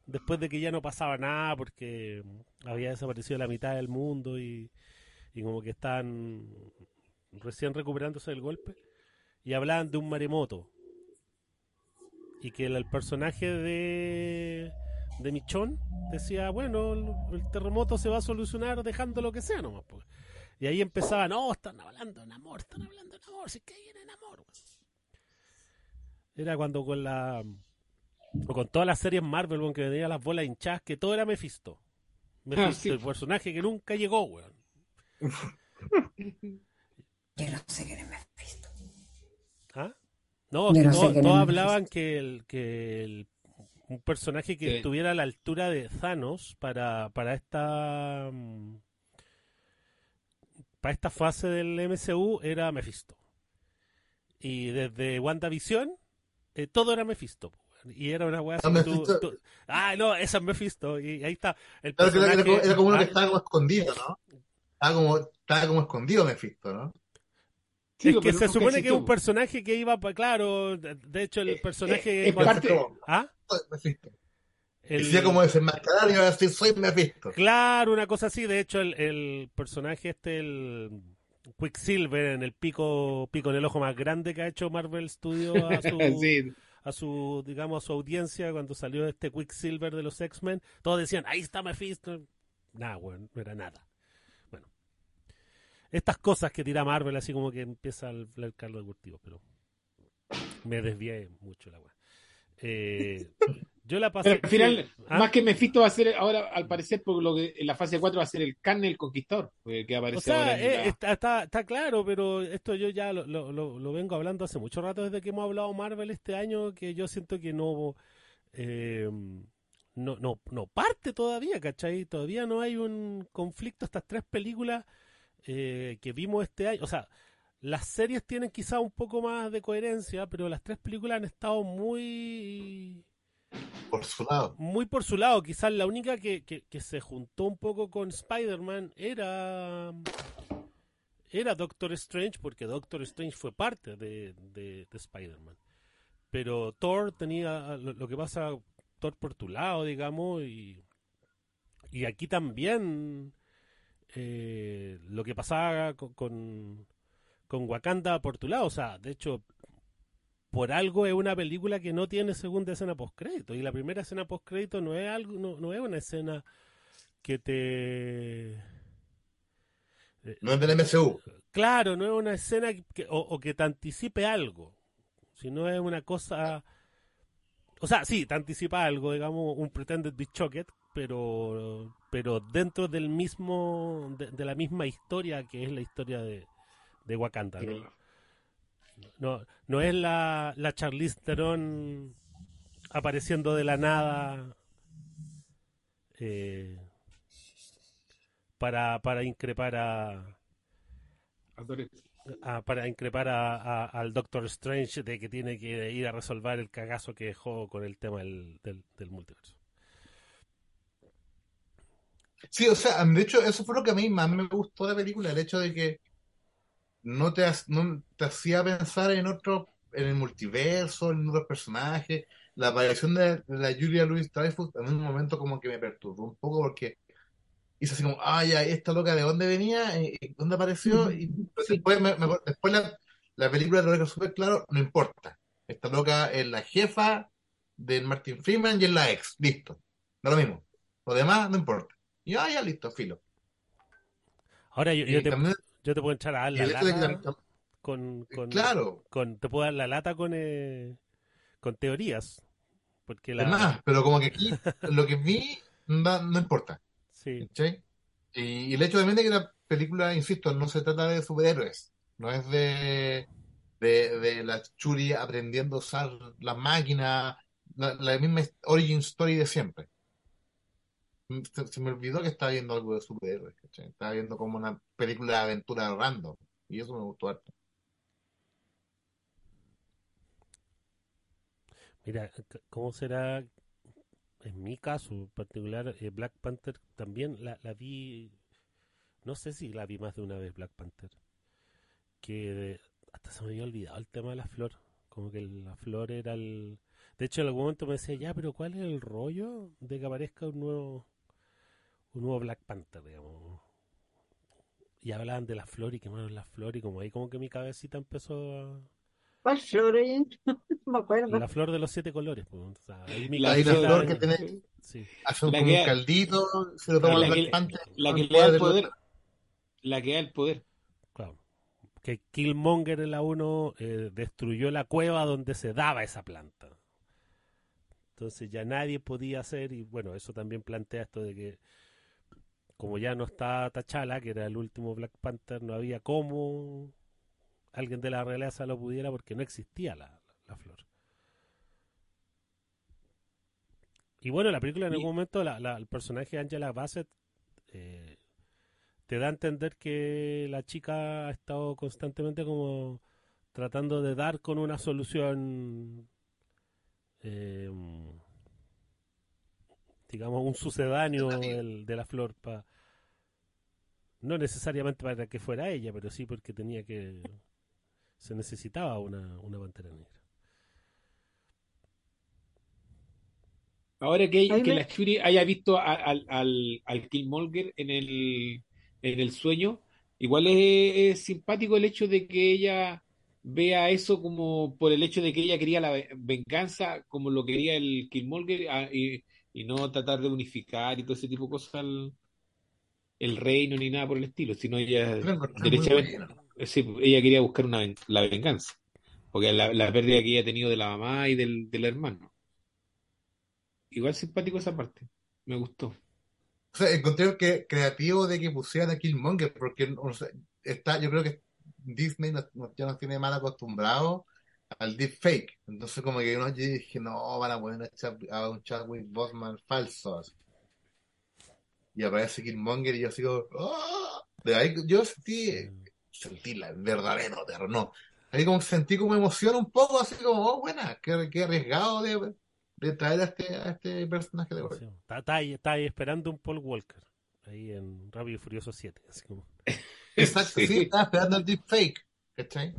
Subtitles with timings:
[0.08, 2.24] Después de que ya no pasaba nada porque
[2.66, 4.72] había desaparecido la mitad del mundo y,
[5.36, 6.48] y como que estaban
[7.34, 8.76] recién recuperándose del golpe.
[9.44, 10.72] Y hablaban de un maremoto.
[12.42, 14.72] Y que el, personaje de,
[15.20, 15.80] de Michón
[16.12, 16.94] decía, bueno,
[17.32, 19.84] el terremoto se va a solucionar dejando lo que sea nomás.
[19.88, 20.04] pues.
[20.60, 23.74] Y ahí empezaban, no, están hablando en amor, están hablando en amor, si es que
[23.74, 24.40] hay en amor.
[24.40, 24.52] weón".
[26.36, 27.44] Era cuando con la...
[28.48, 31.26] O con todas las series Marvel, weón, que venía las bolas hinchadas, que todo era
[31.26, 31.80] Mephisto.
[32.44, 32.90] Mephisto, Ah, sí.
[32.90, 34.54] el personaje que nunca llegó, weón.
[37.38, 38.70] Yo no sé quién es Mephisto.
[39.74, 39.94] ¿Ah?
[40.52, 43.28] No, que no todos todos hablaban que, el, que el-
[43.88, 44.76] un personaje que Sí.
[44.78, 48.78] estuviera a la altura de Thanos para, para esta mm,
[50.86, 53.18] para esta fase del MCU era Mephisto.
[54.38, 55.96] Y desde WandaVision
[56.54, 57.52] eh, todo era Mephisto.
[57.86, 61.00] Y era una weá así Ah, que tú- tú- Ah, no, esa es Mephisto.
[61.00, 63.96] Y ahí está el Claro era, como, personaje- era como uno que estaba como escondido,
[63.96, 64.20] ¿no?
[64.74, 66.94] Estaba como, estaba como escondido Mephisto, ¿no?
[67.98, 71.42] Sí, es que se supone que es un personaje que iba, pa- claro, de hecho
[71.42, 72.26] el Eh, personaje...
[72.26, 73.28] eh, es parte- ¿Ah?
[73.72, 74.12] Mephisto.
[74.88, 77.32] El- Decía como desenmascarar y iba a decir, soy Mephisto.
[77.32, 78.46] Claro, una cosa así.
[78.46, 81.02] De hecho, el, el personaje este, el
[81.60, 85.58] Quicksilver, en el pico, pico en el ojo más grande que ha hecho Marvel Studios
[85.64, 86.52] a su, Sí.
[86.84, 91.24] a su, digamos, a su audiencia cuando salió este Quicksilver de los X-Men, todos decían,
[91.28, 92.22] ahí está Mephisto.
[92.74, 93.88] Nada, weón, no era nada.
[94.52, 94.68] Bueno,
[95.92, 99.42] estas cosas que tira Marvel, así como que empieza el, el caldo de cultivo, pero
[100.64, 101.94] me desvié mucho la weá.
[102.62, 103.32] Eh,
[103.88, 104.30] yo la pasé.
[104.30, 105.20] Pero al final, ¿Ah?
[105.20, 108.00] más que Mephisto va a ser ahora, al parecer, por lo que en la fase
[108.00, 110.78] 4 va a ser el Carne el Conquistador, eh, que aparece O sea, ahora eh,
[110.78, 114.46] la- está, está, está claro, pero esto yo ya lo, lo, lo- lo vengo hablando
[114.46, 117.96] hace mucho rato desde que hemos hablado Marvel este año, que yo siento que no,
[118.54, 119.10] eh,
[119.96, 122.06] no, no, no parte todavía, ¿cachai?
[122.06, 124.84] Todavía no hay un conflicto, estas tres películas
[125.48, 127.08] eh, que vimos este año, o sea,
[127.62, 131.64] las series tienen quizá un poco más de coherencia, pero las tres películas han estado
[131.64, 133.04] muy
[133.90, 134.56] Por su lado.
[134.58, 135.42] muy por su lado.
[135.42, 139.94] Quizás la única que, que, se juntó un poco con Spider-Man era
[141.30, 145.58] era Doctor Strange, porque Doctor Strange fue parte de, de, de Spider-Man.
[146.30, 148.52] Pero Thor tenía lo, lo que pasa,
[149.00, 150.84] Thor por tu lado, digamos, y,
[151.92, 153.34] y aquí también
[154.16, 156.88] eh, lo que pasaba con, con,
[157.48, 158.66] con Wakanda por tu lado.
[158.66, 159.44] O sea, de hecho,
[160.56, 164.24] por algo es una película que no tiene segunda escena postcrédito y la primera escena
[164.24, 166.46] postcrédito no es algo no, no es una escena
[167.22, 168.54] que te
[170.24, 171.20] eh, No es del MCU.
[171.52, 174.74] claro no es una escena que, o, o que te anticipe algo
[175.34, 176.64] sino es una cosa
[177.82, 183.10] o sea sí te anticipa algo digamos un pretended be chocket pero pero dentro del
[183.10, 186.48] mismo de, de la misma historia que es la historia de,
[187.04, 188.05] de Wakanda ¿no?
[189.20, 192.16] No, no es la, la Charlize Theron
[192.92, 194.56] apareciendo de la nada
[196.20, 196.78] eh,
[198.58, 200.38] para, para increpar a,
[202.52, 206.60] a- para increpar a, a- al Doctor Strange de que tiene que ir a resolver
[206.60, 209.56] el cagazo que dejó con el tema del, del, del multiverso.
[212.50, 214.92] Sí, o sea, de hecho, eso fue lo que a mí más me gustó de
[214.94, 216.00] la película, el hecho de que
[217.06, 222.26] no te, no te hacía pensar en otro, en el multiverso, en otros personajes.
[222.56, 226.26] La aparición de, de la Julia Louis Dreyfus en un momento como que me perturbó
[226.26, 227.00] un poco porque
[227.80, 231.30] hizo así como, ay, ay, esta loca de dónde venía, Eh, eh, dónde apareció, y
[231.68, 232.98] después, me- me- después la,
[233.38, 235.40] la película lo deja súper claro, no importa.
[235.68, 237.30] Esta loca es la jefa
[237.78, 239.82] de Martin Freeman y es la ex, listo.
[240.24, 240.66] Da lo mismo.
[241.06, 241.96] Lo demás no importa.
[242.26, 243.22] Y ah, ya listo, filo.
[244.72, 245.56] Ahora yo, te, también-
[245.86, 247.22] yo te puedo echar a dar la lata
[247.82, 250.98] con, con, claro, con- te puedo dar la lata con, eh,
[251.62, 252.42] con teorías.
[253.06, 254.54] Porque la, además, pero como que aquí
[254.88, 255.58] lo que vi
[255.88, 256.82] no, no importa.
[257.12, 257.48] sí.
[258.34, 261.94] Y, y el hecho también de que la película, insisto, no se trata de superhéroes,
[262.18, 263.28] no es de
[263.80, 266.10] de, de la Churi aprendiendo a usar
[266.40, 269.90] la, la misma origin story de siempre.
[271.28, 273.88] Se, se me olvidó que estaba viendo algo de superhéroes, ¿cachai?
[273.88, 276.36] Estaba viendo como una película de aventura random,
[276.70, 277.52] y eso me gustó harto.
[282.04, 282.32] Mira,
[282.70, 283.44] ¿cómo será?
[284.42, 288.32] En mi caso en particular, eh, Black Panther también la, la vi,
[289.24, 291.10] no sé si la vi más de una vez Black Panther,
[292.22, 292.80] que
[293.12, 294.74] hasta se me había olvidado el tema de la flor,
[295.10, 296.78] como que la flor era el...
[297.18, 300.06] De hecho, en algún momento me decía, ya, pero ¿cuál es el rollo de que
[300.06, 301.08] aparezca un nuevo,
[302.16, 303.62] un nuevo Black Panther, digamos?
[305.02, 307.50] Y hablaban de la flor y quemaron la flor y como ahí como que mi
[307.50, 308.82] cabecita empezó a...
[309.44, 309.96] ¿Cuál flor?
[310.46, 311.38] No me acuerdo.
[311.40, 314.62] La flor de los siete colores, pues, o sea, ahí mi La flor que tiene,
[314.82, 315.06] Sí.
[315.26, 317.80] hace un, La como que- un caldito, se lo toma la el que- Black Panther,
[317.98, 318.90] La que le da el poder.
[319.84, 320.66] La que da el poder.
[321.14, 321.38] Claro.
[322.02, 326.70] Que Killmonger en la 1 eh, destruyó la cueva donde se daba esa planta.
[328.12, 331.60] Entonces ya nadie podía hacer, y bueno, eso también plantea esto de que
[332.78, 336.92] como ya no está T'Challa, que era el último Black Panther, no había cómo
[337.74, 340.78] alguien de la realeza lo pudiera porque no existía la, la flor.
[344.20, 347.08] Y bueno, la película en Y- algún momento, la- el personaje de Angela Bassett
[347.74, 348.18] eh,
[349.08, 353.02] te da a entender que la chica ha estado constantemente como
[353.54, 356.10] tratando de dar con una solución,
[357.22, 357.70] eh,
[360.18, 362.66] digamos, un sucedáneo del- de la flor, pa-
[364.22, 367.22] no necesariamente para que fuera ella, pero sí porque tenía que,
[368.18, 370.10] se necesitaba una, una pantera negra.
[374.00, 377.90] Ahora que, A que me- la Shuri haya visto a- al, al, al Killmonger en
[377.90, 378.62] el,
[379.02, 379.82] en el sueño,
[380.20, 383.02] igual es, es simpático el hecho de que ella
[383.44, 387.46] vea eso como por el hecho de que ella quería la ve- venganza, como lo
[387.46, 389.24] quería el Killmonger, ah, y,
[389.56, 391.72] y no tratar de unificar y todo ese tipo de cosas
[393.20, 395.16] el reino ni nada por el estilo, sino ella
[395.64, 396.18] derechamente,
[396.66, 398.74] sí, ella quería buscar una, la venganza,
[399.32, 402.32] porque la, la pérdida que ella ha tenido de la mamá y del, del hermano.
[403.90, 405.08] Igual simpático esa parte.
[405.46, 405.88] Me gustó.
[405.88, 410.28] O sea, encontré que creativo de que pusieran a Killmonger, porque o sea,
[410.62, 411.42] está, yo creo que
[411.78, 414.24] Disney nos- nos- ya nos tiene mal acostumbrados
[414.80, 415.60] al deepfake.
[415.68, 419.06] Entonces, como que uno, yo dije, no, van a poner a, Chad- a un Chadwick
[419.08, 420.20] Boseman falso.
[420.20, 420.32] así.
[421.96, 424.22] Y aparece Killmonger y yo sigo, ¡ah!
[424.44, 425.54] De ahí yo sentí,
[426.12, 427.92] sentí la el verdadero terror, no.
[428.32, 432.36] Ahí como sentí como emoción un poco, así como, oh, buena, qué, qué arriesgado de,
[432.78, 434.86] de traer a este, a este personaje de vuelta.
[434.86, 437.02] Sí, Está, está ahí, está ahí esperando un Paul Walker,
[437.46, 439.02] ahí en Rápido y Furioso 7.
[439.10, 439.46] Así como,
[440.18, 440.80] Exacto, sí, Sí.
[440.82, 442.06] estaba esperando el deepfake,
[442.36, 442.76] ¿cachai?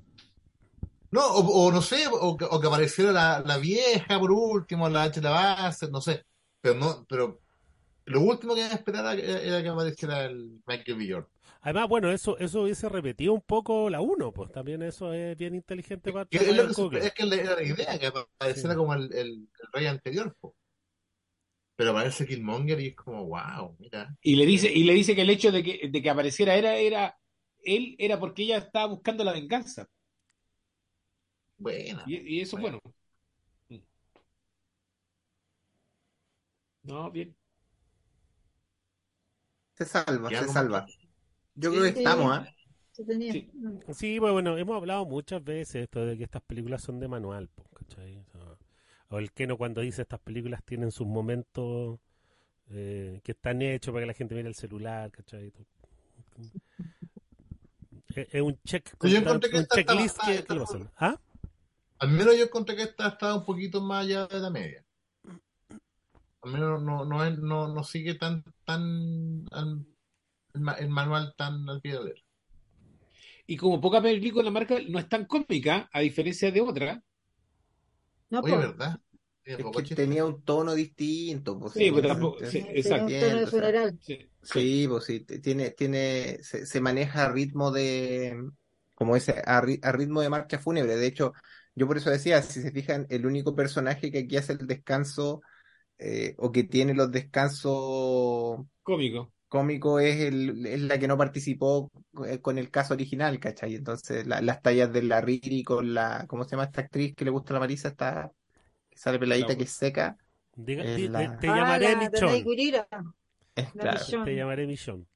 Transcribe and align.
No, 1.10 1.20
o, 1.26 1.66
o 1.68 1.72
no 1.72 1.82
sé, 1.82 2.06
o, 2.10 2.36
que- 2.36 2.44
o 2.44 2.60
que 2.60 2.66
apareciera 2.66 3.12
la, 3.12 3.40
la 3.46 3.58
vieja 3.58 4.18
por 4.18 4.30
último, 4.32 4.88
la 4.88 5.04
H 5.04 5.20
la 5.20 5.30
base, 5.30 5.90
no 5.90 6.00
sé. 6.00 6.24
Pero 6.60 6.74
no, 6.78 7.06
pero 7.08 7.40
lo 8.06 8.20
último 8.22 8.54
que 8.54 8.60
iba 8.62 8.70
a 8.70 8.74
esperar 8.74 9.18
era, 9.18 9.40
era 9.42 9.62
que 9.62 9.68
apareciera 9.68 10.24
el 10.26 10.62
Michael 10.66 10.98
B. 10.98 11.08
Jordan. 11.12 11.30
Además, 11.62 11.88
bueno, 11.88 12.12
eso 12.12 12.38
eso 12.38 12.62
hubiese 12.62 12.88
repetido 12.88 13.32
un 13.32 13.40
poco 13.40 13.90
la 13.90 14.00
1, 14.00 14.32
pues 14.32 14.52
también 14.52 14.82
eso 14.82 15.12
es 15.12 15.36
bien 15.36 15.54
inteligente 15.54 16.12
para 16.12 16.26
Que 16.26 16.38
es, 16.38 16.56
lo 16.56 16.90
que 16.90 16.98
es 16.98 17.12
que 17.14 17.22
era 17.24 17.56
la 17.56 17.62
idea, 17.62 17.98
que 17.98 18.06
apareciera 18.06 18.74
Sí. 18.74 18.78
como 18.78 18.94
el, 18.94 19.12
el, 19.12 19.28
el 19.60 19.72
rey 19.72 19.86
anterior. 19.86 20.36
Pero 21.76 21.90
aparece 21.90 22.26
Killmonger 22.26 22.80
y 22.80 22.88
es 22.88 22.96
como, 22.96 23.26
wow, 23.26 23.76
mira. 23.78 24.16
Y 24.22 24.36
le 24.36 24.46
dice, 24.46 24.72
y 24.72 24.84
le 24.84 24.94
dice 24.94 25.14
que 25.14 25.22
el 25.22 25.30
hecho 25.30 25.52
de 25.52 25.62
que, 25.62 25.88
de 25.90 26.02
que 26.02 26.10
apareciera 26.10 26.54
era, 26.54 26.74
era, 26.76 27.18
él 27.62 27.96
era 27.98 28.18
porque 28.18 28.44
ella 28.44 28.58
estaba 28.58 28.86
buscando 28.86 29.24
la 29.24 29.32
venganza. 29.32 29.88
Buena. 31.58 32.02
Y, 32.06 32.36
y 32.38 32.40
eso 32.40 32.56
es 32.56 32.62
bueno. 32.62 32.80
No, 36.84 37.10
bien. 37.10 37.36
Se 39.74 39.84
salva, 39.84 40.30
se 40.30 40.48
salva. 40.48 40.86
Yo 41.54 41.70
Sí, 41.70 41.76
creo 41.76 41.82
que 41.84 41.92
sí. 41.92 41.98
estamos, 41.98 42.32
¿ah? 42.38 42.46
Tenía. 43.06 43.32
Sí. 43.32 43.50
Mm. 43.52 43.78
Sí, 43.92 44.20
pues 44.20 44.32
bueno, 44.32 44.56
hemos 44.58 44.76
hablado 44.76 45.04
muchas 45.06 45.42
veces 45.44 45.84
esto 45.84 46.04
de 46.06 46.16
que 46.16 46.24
estas 46.24 46.42
películas 46.42 46.82
son 46.82 46.98
de 47.00 47.08
manual, 47.08 47.50
¿cachai? 47.74 48.24
O, 49.10 49.18
el 49.18 49.32
Keno 49.32 49.56
cuando 49.58 49.80
dice 49.82 50.02
estas 50.02 50.20
películas 50.20 50.62
tienen 50.64 50.90
sus 50.92 51.06
momentos 51.06 51.98
eh, 52.70 53.20
que 53.24 53.32
están 53.32 53.62
hechos 53.62 53.92
para 53.92 54.02
que 54.04 54.08
la 54.08 54.14
gente 54.14 54.34
mire 54.34 54.48
el 54.48 54.54
celular, 54.56 55.10
¿cachai? 55.12 55.52
Es, 58.14 58.28
es 58.34 58.40
un 58.42 58.58
check, 58.64 58.88
yo 59.02 59.18
encontré 59.18 59.50
que 59.50 59.58
un 59.58 59.66
checklist 59.66 60.18
que. 60.18 60.44
¿Ah? 60.96 61.18
Al 61.98 62.10
menos 62.10 62.36
yo 62.36 62.44
encontré 62.44 62.76
que 62.76 62.82
esta 62.82 63.08
estaba 63.08 63.34
un 63.36 63.44
poquito 63.44 63.80
más 63.80 64.04
allá 64.04 64.26
de 64.26 64.40
la 64.40 64.50
media. 64.50 64.84
Al 66.42 66.52
menos 66.52 66.82
no, 66.82 67.04
no, 67.04 67.24
es- 67.24 67.38
no, 67.38 67.68
no 67.68 67.82
sigue 67.84 68.14
tan, 68.14 68.44
tan 68.64 69.44
al- 69.50 69.84
el, 70.54 70.60
ma- 70.60 70.74
el 70.74 70.88
manual 70.88 71.34
tan 71.36 71.68
al 71.68 71.80
pie 71.80 71.92
de 71.92 71.98
la 71.98 72.04
letra. 72.04 72.22
Y 73.46 73.56
como 73.56 73.80
poca 73.80 74.02
película 74.02 74.44
la 74.44 74.50
marca 74.50 74.76
no 74.88 74.98
es 74.98 75.08
tan 75.08 75.24
cómica, 75.26 75.88
a 75.92 76.00
diferencia 76.00 76.50
de 76.50 76.60
otra. 76.60 77.02
No, 78.30 78.40
Oye. 78.40 78.56
¿verdad? 78.56 79.00
Es 79.44 79.56
que 79.88 79.94
tenía 79.94 80.24
un 80.24 80.42
tono 80.42 80.74
distinto, 80.74 81.56
pues, 81.58 81.72
Sí, 81.74 81.84
sí, 81.84 81.92
pero 81.94 82.08
tampoco- 82.08 82.38
sí, 82.44 82.60
Tenía 82.60 82.72
exacto. 82.72 83.04
un 83.06 83.12
tono 83.12 83.20
de 83.20 83.22
Entiendo, 83.22 83.44
o 83.44 83.50
sea, 83.50 83.60
funeral. 83.60 83.98
Sí. 84.02 84.30
Sí, 84.42 84.86
pues 84.88 85.04
sí, 85.04 85.20
tiene, 85.20 85.70
tiene, 85.70 86.38
se, 86.42 86.66
se 86.66 86.80
maneja 86.80 87.26
a 87.26 87.32
ritmo 87.32 87.70
de, 87.70 88.36
como 88.94 89.14
ese, 89.16 89.40
a, 89.44 89.60
ri- 89.62 89.78
a 89.82 89.92
ritmo 89.92 90.20
de 90.20 90.28
marcha 90.28 90.58
fúnebre. 90.58 90.96
De 90.96 91.06
hecho, 91.06 91.32
yo 91.76 91.88
por 91.88 91.98
eso 91.98 92.10
decía, 92.10 92.42
si 92.42 92.62
se 92.62 92.72
fijan, 92.72 93.06
el 93.10 93.26
único 93.26 93.56
personaje 93.56 94.12
que 94.12 94.20
aquí 94.20 94.38
hace 94.38 94.54
el 94.54 94.66
descanso, 94.68 95.42
eh, 95.98 96.34
o 96.38 96.52
que 96.52 96.64
tiene 96.64 96.94
los 96.94 97.12
descansos 97.12 98.66
Cómico. 98.82 99.32
cómicos 99.48 100.02
es, 100.02 100.20
el, 100.22 100.66
es 100.66 100.80
la 100.82 100.98
que 100.98 101.08
no 101.08 101.16
participó 101.18 101.90
eh, 102.26 102.40
con 102.40 102.58
el 102.58 102.70
caso 102.70 102.94
original, 102.94 103.38
¿cachai? 103.40 103.74
Entonces, 103.74 104.26
la- 104.26 104.40
las 104.42 104.62
tallas 104.62 104.92
de 104.92 105.02
la 105.02 105.20
Riri 105.20 105.62
con 105.64 105.94
la, 105.94 106.26
¿cómo 106.28 106.44
se 106.44 106.50
llama 106.52 106.64
esta 106.64 106.82
actriz 106.82 107.14
que 107.14 107.24
le 107.24 107.30
gusta 107.30 107.52
a 107.52 107.56
la 107.56 107.60
Marisa? 107.60 107.88
Está, 107.88 108.30
que 108.90 108.98
sale 108.98 109.18
peladita, 109.18 109.54
La- 109.54 109.56
que 109.56 109.64
es 109.64 109.72
seca. 109.72 110.16
Diga- 110.56 110.84
Es 110.84 110.96
di- 110.96 111.08
la- 111.08 111.28
te, 111.28 111.36
te 111.38 111.48
Ah, 111.48 111.56
llamaré. 111.56 111.94
Es 113.54 113.74
La 113.74 113.82
claro. 113.82 114.06
Te 114.24 114.34
llamaré 114.34 114.66
Michón. 114.66 115.06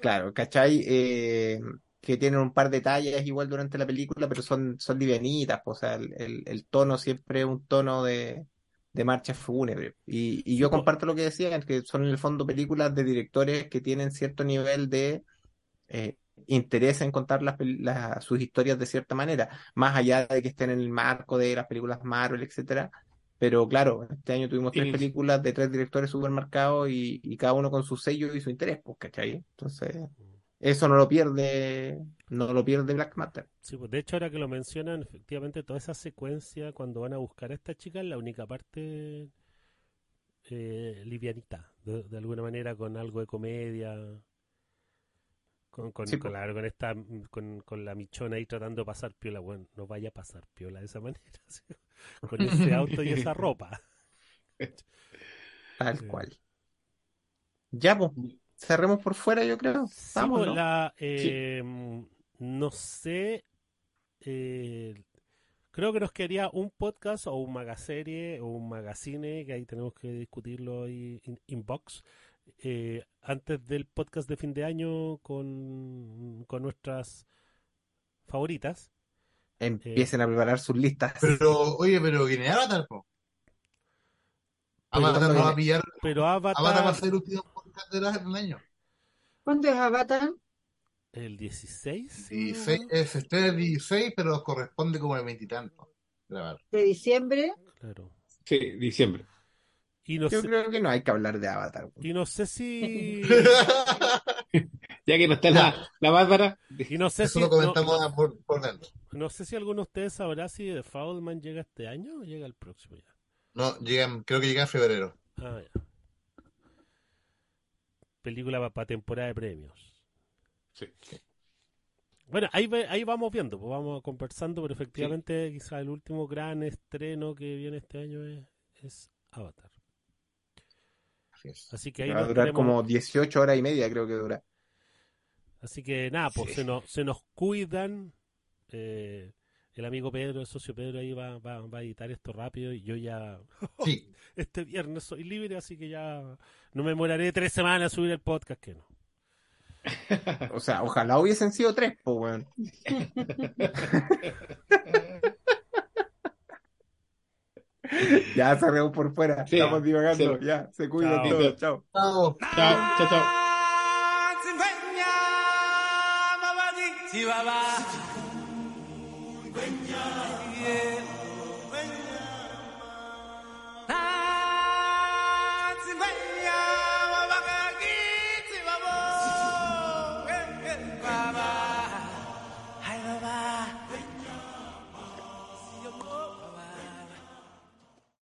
Claro, 0.00 0.32
¿cachai? 0.32 0.82
Eh, 0.86 1.60
que 2.06 2.16
tienen 2.16 2.38
un 2.40 2.52
par 2.52 2.70
de 2.70 2.80
tallas 2.80 3.26
igual 3.26 3.48
durante 3.48 3.78
la 3.78 3.86
película, 3.86 4.28
pero 4.28 4.40
son, 4.42 4.76
son 4.78 4.98
livianitas, 4.98 5.60
pues, 5.64 5.78
o 5.78 5.80
sea, 5.80 5.94
el, 5.96 6.14
el, 6.18 6.42
el 6.46 6.66
tono 6.66 6.98
siempre 6.98 7.40
es 7.40 7.46
un 7.46 7.66
tono 7.66 8.04
de, 8.04 8.46
de 8.92 9.04
marcha 9.04 9.34
fúnebre. 9.34 9.96
Y, 10.06 10.42
y 10.46 10.56
yo 10.56 10.70
comparto 10.70 11.04
lo 11.06 11.14
que 11.16 11.22
decían, 11.22 11.62
que 11.62 11.82
son 11.82 12.04
en 12.04 12.10
el 12.10 12.18
fondo 12.18 12.46
películas 12.46 12.94
de 12.94 13.02
directores 13.04 13.68
que 13.68 13.80
tienen 13.80 14.12
cierto 14.12 14.44
nivel 14.44 14.88
de 14.88 15.24
eh, 15.88 16.16
interés 16.46 17.00
en 17.00 17.10
contar 17.12 17.42
las, 17.42 17.56
las- 17.60 18.24
sus 18.24 18.40
historias 18.40 18.78
de 18.78 18.86
cierta 18.86 19.14
manera, 19.14 19.48
más 19.74 19.96
allá 19.96 20.26
de 20.26 20.42
que 20.42 20.48
estén 20.48 20.70
en 20.70 20.80
el 20.80 20.90
marco 20.90 21.38
de 21.38 21.54
las 21.56 21.66
películas 21.66 22.00
Marvel, 22.04 22.42
etcétera. 22.42 22.90
Pero 23.38 23.68
claro, 23.68 24.06
este 24.10 24.32
año 24.32 24.48
tuvimos 24.48 24.72
tres 24.72 24.88
Y- 24.88 24.92
películas 24.92 25.42
de 25.42 25.52
tres 25.52 25.70
directores 25.70 26.10
súper 26.10 26.30
marcados 26.30 26.88
y, 26.90 27.20
y 27.22 27.36
cada 27.36 27.52
uno 27.54 27.70
con 27.70 27.82
su 27.84 27.96
sello 27.96 28.34
y 28.34 28.40
su 28.40 28.50
interés, 28.50 28.80
pues, 28.84 28.96
¿cachai? 28.98 29.32
Entonces, 29.32 29.96
eso 30.60 30.88
no 30.88 30.96
lo 30.96 31.08
pierde, 31.08 32.04
no 32.28 32.52
lo 32.52 32.64
pierde 32.64 32.94
Black 32.94 33.16
Matter. 33.16 33.48
Sí, 33.60 33.76
pues 33.76 33.90
de 33.90 33.98
hecho, 33.98 34.16
ahora 34.16 34.30
que 34.30 34.38
lo 34.38 34.48
mencionan, 34.48 35.02
efectivamente, 35.02 35.62
toda 35.62 35.78
esa 35.78 35.92
secuencia 35.94 36.72
cuando 36.72 37.00
van 37.02 37.12
a 37.12 37.18
buscar 37.18 37.50
a 37.50 37.54
esta 37.54 37.74
chica 37.74 38.00
es 38.00 38.06
la 38.06 38.16
única 38.18 38.46
parte 38.46 39.28
eh, 40.50 41.02
livianita, 41.04 41.72
de, 41.84 42.02
de 42.04 42.16
alguna 42.18 42.42
manera, 42.42 42.74
con 42.76 42.96
algo 42.96 43.20
de 43.20 43.26
comedia. 43.26 43.94
Con, 45.70 45.92
con, 45.92 46.08
Sí, 46.10 46.16
con 46.16 46.32
pues. 46.32 46.32
la, 46.32 46.52
con 46.52 46.64
esta 46.64 46.94
con, 47.30 47.60
con 47.60 47.84
la 47.84 47.94
michona 47.94 48.36
ahí 48.36 48.46
tratando 48.46 48.80
de 48.82 48.86
pasar 48.86 49.14
piola. 49.14 49.40
Bueno, 49.40 49.66
no 49.76 49.86
vaya 49.86 50.08
a 50.08 50.12
pasar 50.12 50.44
piola 50.54 50.80
de 50.80 50.86
esa 50.86 51.00
manera. 51.00 51.20
Con 52.24 52.42
ese 52.44 52.74
auto 52.74 53.02
y 53.02 53.12
esa 53.12 53.34
ropa. 53.34 53.82
Tal 55.78 56.02
Sí. 56.02 56.06
cual. 56.06 56.38
Ya, 57.70 57.96
pues, 57.98 58.10
cerremos 58.56 59.00
por 59.00 59.14
fuera, 59.14 59.44
yo 59.44 59.56
creo. 59.58 59.86
Sí, 59.88 60.12
Vamos, 60.14 60.38
pues, 60.38 60.48
¿no? 60.48 60.54
la, 60.54 60.94
eh, 60.98 61.62
no 62.38 62.70
sé. 62.70 63.44
eh, 64.20 64.94
creo 65.70 65.92
que 65.92 66.00
nos 66.00 66.10
quedaría 66.12 66.48
un 66.52 66.70
podcast 66.70 67.26
o 67.26 67.34
un 67.34 67.52
magaserie 67.52 68.40
o 68.40 68.46
un 68.46 68.68
magazine, 68.68 69.44
que 69.44 69.52
ahí 69.52 69.66
tenemos 69.66 69.92
que 69.94 70.10
discutirlo 70.10 70.84
ahí 70.84 71.20
in- 71.24 71.40
inbox, 71.46 72.02
eh, 72.62 73.04
antes 73.22 73.64
del 73.66 73.84
podcast 73.86 74.28
de 74.28 74.36
fin 74.36 74.54
de 74.54 74.64
año 74.64 75.18
con, 75.18 76.44
con 76.46 76.62
nuestras 76.62 77.26
favoritas. 78.26 78.90
Empiecen 79.58 80.20
a 80.20 80.26
preparar 80.26 80.58
sus 80.58 80.76
listas. 80.76 81.14
Pero, 81.20 81.76
oye, 81.76 82.00
pero 82.00 82.24
viene 82.24 82.48
Avatar, 82.48 82.86
po. 82.88 83.06
Pero- 84.90 85.06
Avatar 85.06 85.32
no 85.34 85.40
va 85.44 85.50
a 85.50 85.54
pillar. 85.54 85.82
Pero 86.02 86.26
Avatar 86.26 86.64
va 86.64 86.68
a 86.70 86.72
Avatar, 86.78 86.94
ser 86.94 87.14
último 87.14 87.42
la- 88.00 88.12
del 88.18 88.36
año. 88.36 88.60
¿Cuándo 89.42 89.68
es 89.68 89.74
Avatar? 89.74 90.30
el 91.12 91.36
16. 91.38 92.28
16, 92.28 92.80
es 92.90 93.16
este 93.16 93.46
el 93.48 93.56
16, 93.56 94.12
pero 94.14 94.42
corresponde 94.44 94.98
como 94.98 95.16
el 95.16 95.24
veintitanto. 95.24 95.90
Grabar. 96.28 96.58
¿De 96.70 96.82
diciembre? 96.82 97.54
Claro. 97.80 98.12
Sí, 98.44 98.58
diciembre. 98.72 99.24
Y 100.04 100.18
no 100.18 100.28
Yo 100.28 100.40
sé, 100.42 100.46
creo 100.48 100.70
que 100.70 100.80
no 100.80 100.90
hay 100.90 101.02
que 101.02 101.10
hablar 101.10 101.40
de 101.40 101.48
Avatar. 101.48 101.90
y 102.02 102.12
no 102.12 102.26
sé 102.26 102.46
si. 102.46 103.22
Ya 105.08 105.16
que 105.18 105.28
no 105.28 105.34
está 105.34 105.50
la, 105.50 105.88
la 106.00 106.10
Bárbara, 106.10 106.58
Y 106.78 106.98
no 106.98 107.10
sé 107.10 107.24
Eso 107.24 107.34
si. 107.34 107.40
lo 107.40 107.48
comentamos 107.48 108.00
no- 108.00 108.12
por, 108.14 108.42
por 108.44 108.60
dentro. 108.60 108.88
No 109.12 109.30
sé 109.30 109.44
si 109.44 109.54
alguno 109.54 109.76
de 109.76 109.82
ustedes 109.82 110.14
sabrá 110.14 110.48
si 110.48 110.66
The 110.66 110.82
Fableman 110.82 111.40
llega 111.40 111.60
este 111.60 111.86
año 111.86 112.16
o 112.20 112.22
llega 112.24 112.44
el 112.44 112.54
próximo 112.54 112.96
ya. 112.96 113.14
No, 113.54 113.78
llegan, 113.78 114.24
creo 114.24 114.40
que 114.40 114.48
llega 114.48 114.62
en 114.62 114.68
febrero. 114.68 115.16
Ah, 115.36 115.60
ya. 115.62 115.80
Película 118.26 118.70
para 118.70 118.86
temporada 118.86 119.28
de 119.28 119.34
premios. 119.36 119.94
Sí. 120.72 120.86
Bueno, 122.26 122.48
ahí, 122.52 122.68
ahí 122.88 123.04
vamos 123.04 123.30
viendo, 123.30 123.56
pues 123.56 123.70
vamos 123.70 124.02
conversando, 124.02 124.62
pero 124.62 124.74
efectivamente 124.74 125.52
quizá 125.52 125.78
el 125.78 125.88
último 125.88 126.26
gran 126.26 126.64
estreno 126.64 127.36
que 127.36 127.54
viene 127.54 127.76
este 127.76 127.98
año 127.98 128.24
es, 128.26 128.44
es 128.82 129.10
Avatar. 129.30 129.70
Así 131.30 131.50
es. 131.50 131.72
Así 131.72 131.92
que 131.92 132.02
ahí 132.02 132.10
Va 132.10 132.18
a 132.18 132.24
durar 132.26 132.46
tenemos- 132.46 132.56
como 132.56 132.82
18 132.82 133.40
horas 133.40 133.56
y 133.56 133.62
media, 133.62 133.88
creo 133.88 134.08
que 134.08 134.14
dura. 134.14 134.42
Así 135.60 135.84
que 135.84 136.10
nada, 136.10 136.30
pues 136.34 136.48
Sí. 136.48 136.54
se, 136.56 136.64
nos, 136.64 136.84
se 136.90 137.04
nos 137.04 137.22
cuidan. 137.32 138.12
Eh, 138.70 139.30
el 139.80 139.84
amigo 139.86 140.10
Pedro, 140.10 140.40
el 140.40 140.46
socio 140.46 140.74
Pedro 140.74 140.98
ahí 140.98 141.12
va, 141.12 141.38
va, 141.38 141.60
va 141.66 141.78
a 141.78 141.82
editar 141.82 142.10
esto 142.10 142.32
rápido 142.32 142.72
y 142.72 142.82
yo 142.82 142.96
ya 142.96 143.38
Sí, 143.84 144.10
este 144.36 144.64
viernes 144.64 145.04
soy 145.04 145.24
libre, 145.24 145.56
así 145.56 145.76
que 145.76 145.88
ya 145.88 146.22
no 146.72 146.82
me 146.82 146.90
demoraré 146.90 147.32
tres 147.32 147.52
semanas 147.52 147.92
a 147.92 147.94
subir 147.94 148.10
el 148.10 148.20
podcast, 148.20 148.60
que 148.60 148.74
no. 148.74 148.86
O 150.54 150.60
sea, 150.60 150.82
ojalá 150.82 151.18
hubiesen 151.18 151.52
sido 151.52 151.74
tres, 151.74 151.96
pues, 152.02 152.16
weón. 152.16 152.46
Ya 158.34 158.56
cerremos 158.56 158.92
por 158.92 159.14
fuera. 159.14 159.46
Sí, 159.46 159.56
Estamos 159.56 159.82
divagando. 159.82 160.38
sí. 160.38 160.44
Ya, 160.44 160.68
se 160.72 160.88
cuidan 160.88 161.22
Chao. 161.22 161.30
todos. 161.30 161.56
Chao. 161.56 161.84
chao. 161.92 162.36
Chao, 162.56 162.96
chao, 162.98 163.08
chao. 163.08 163.24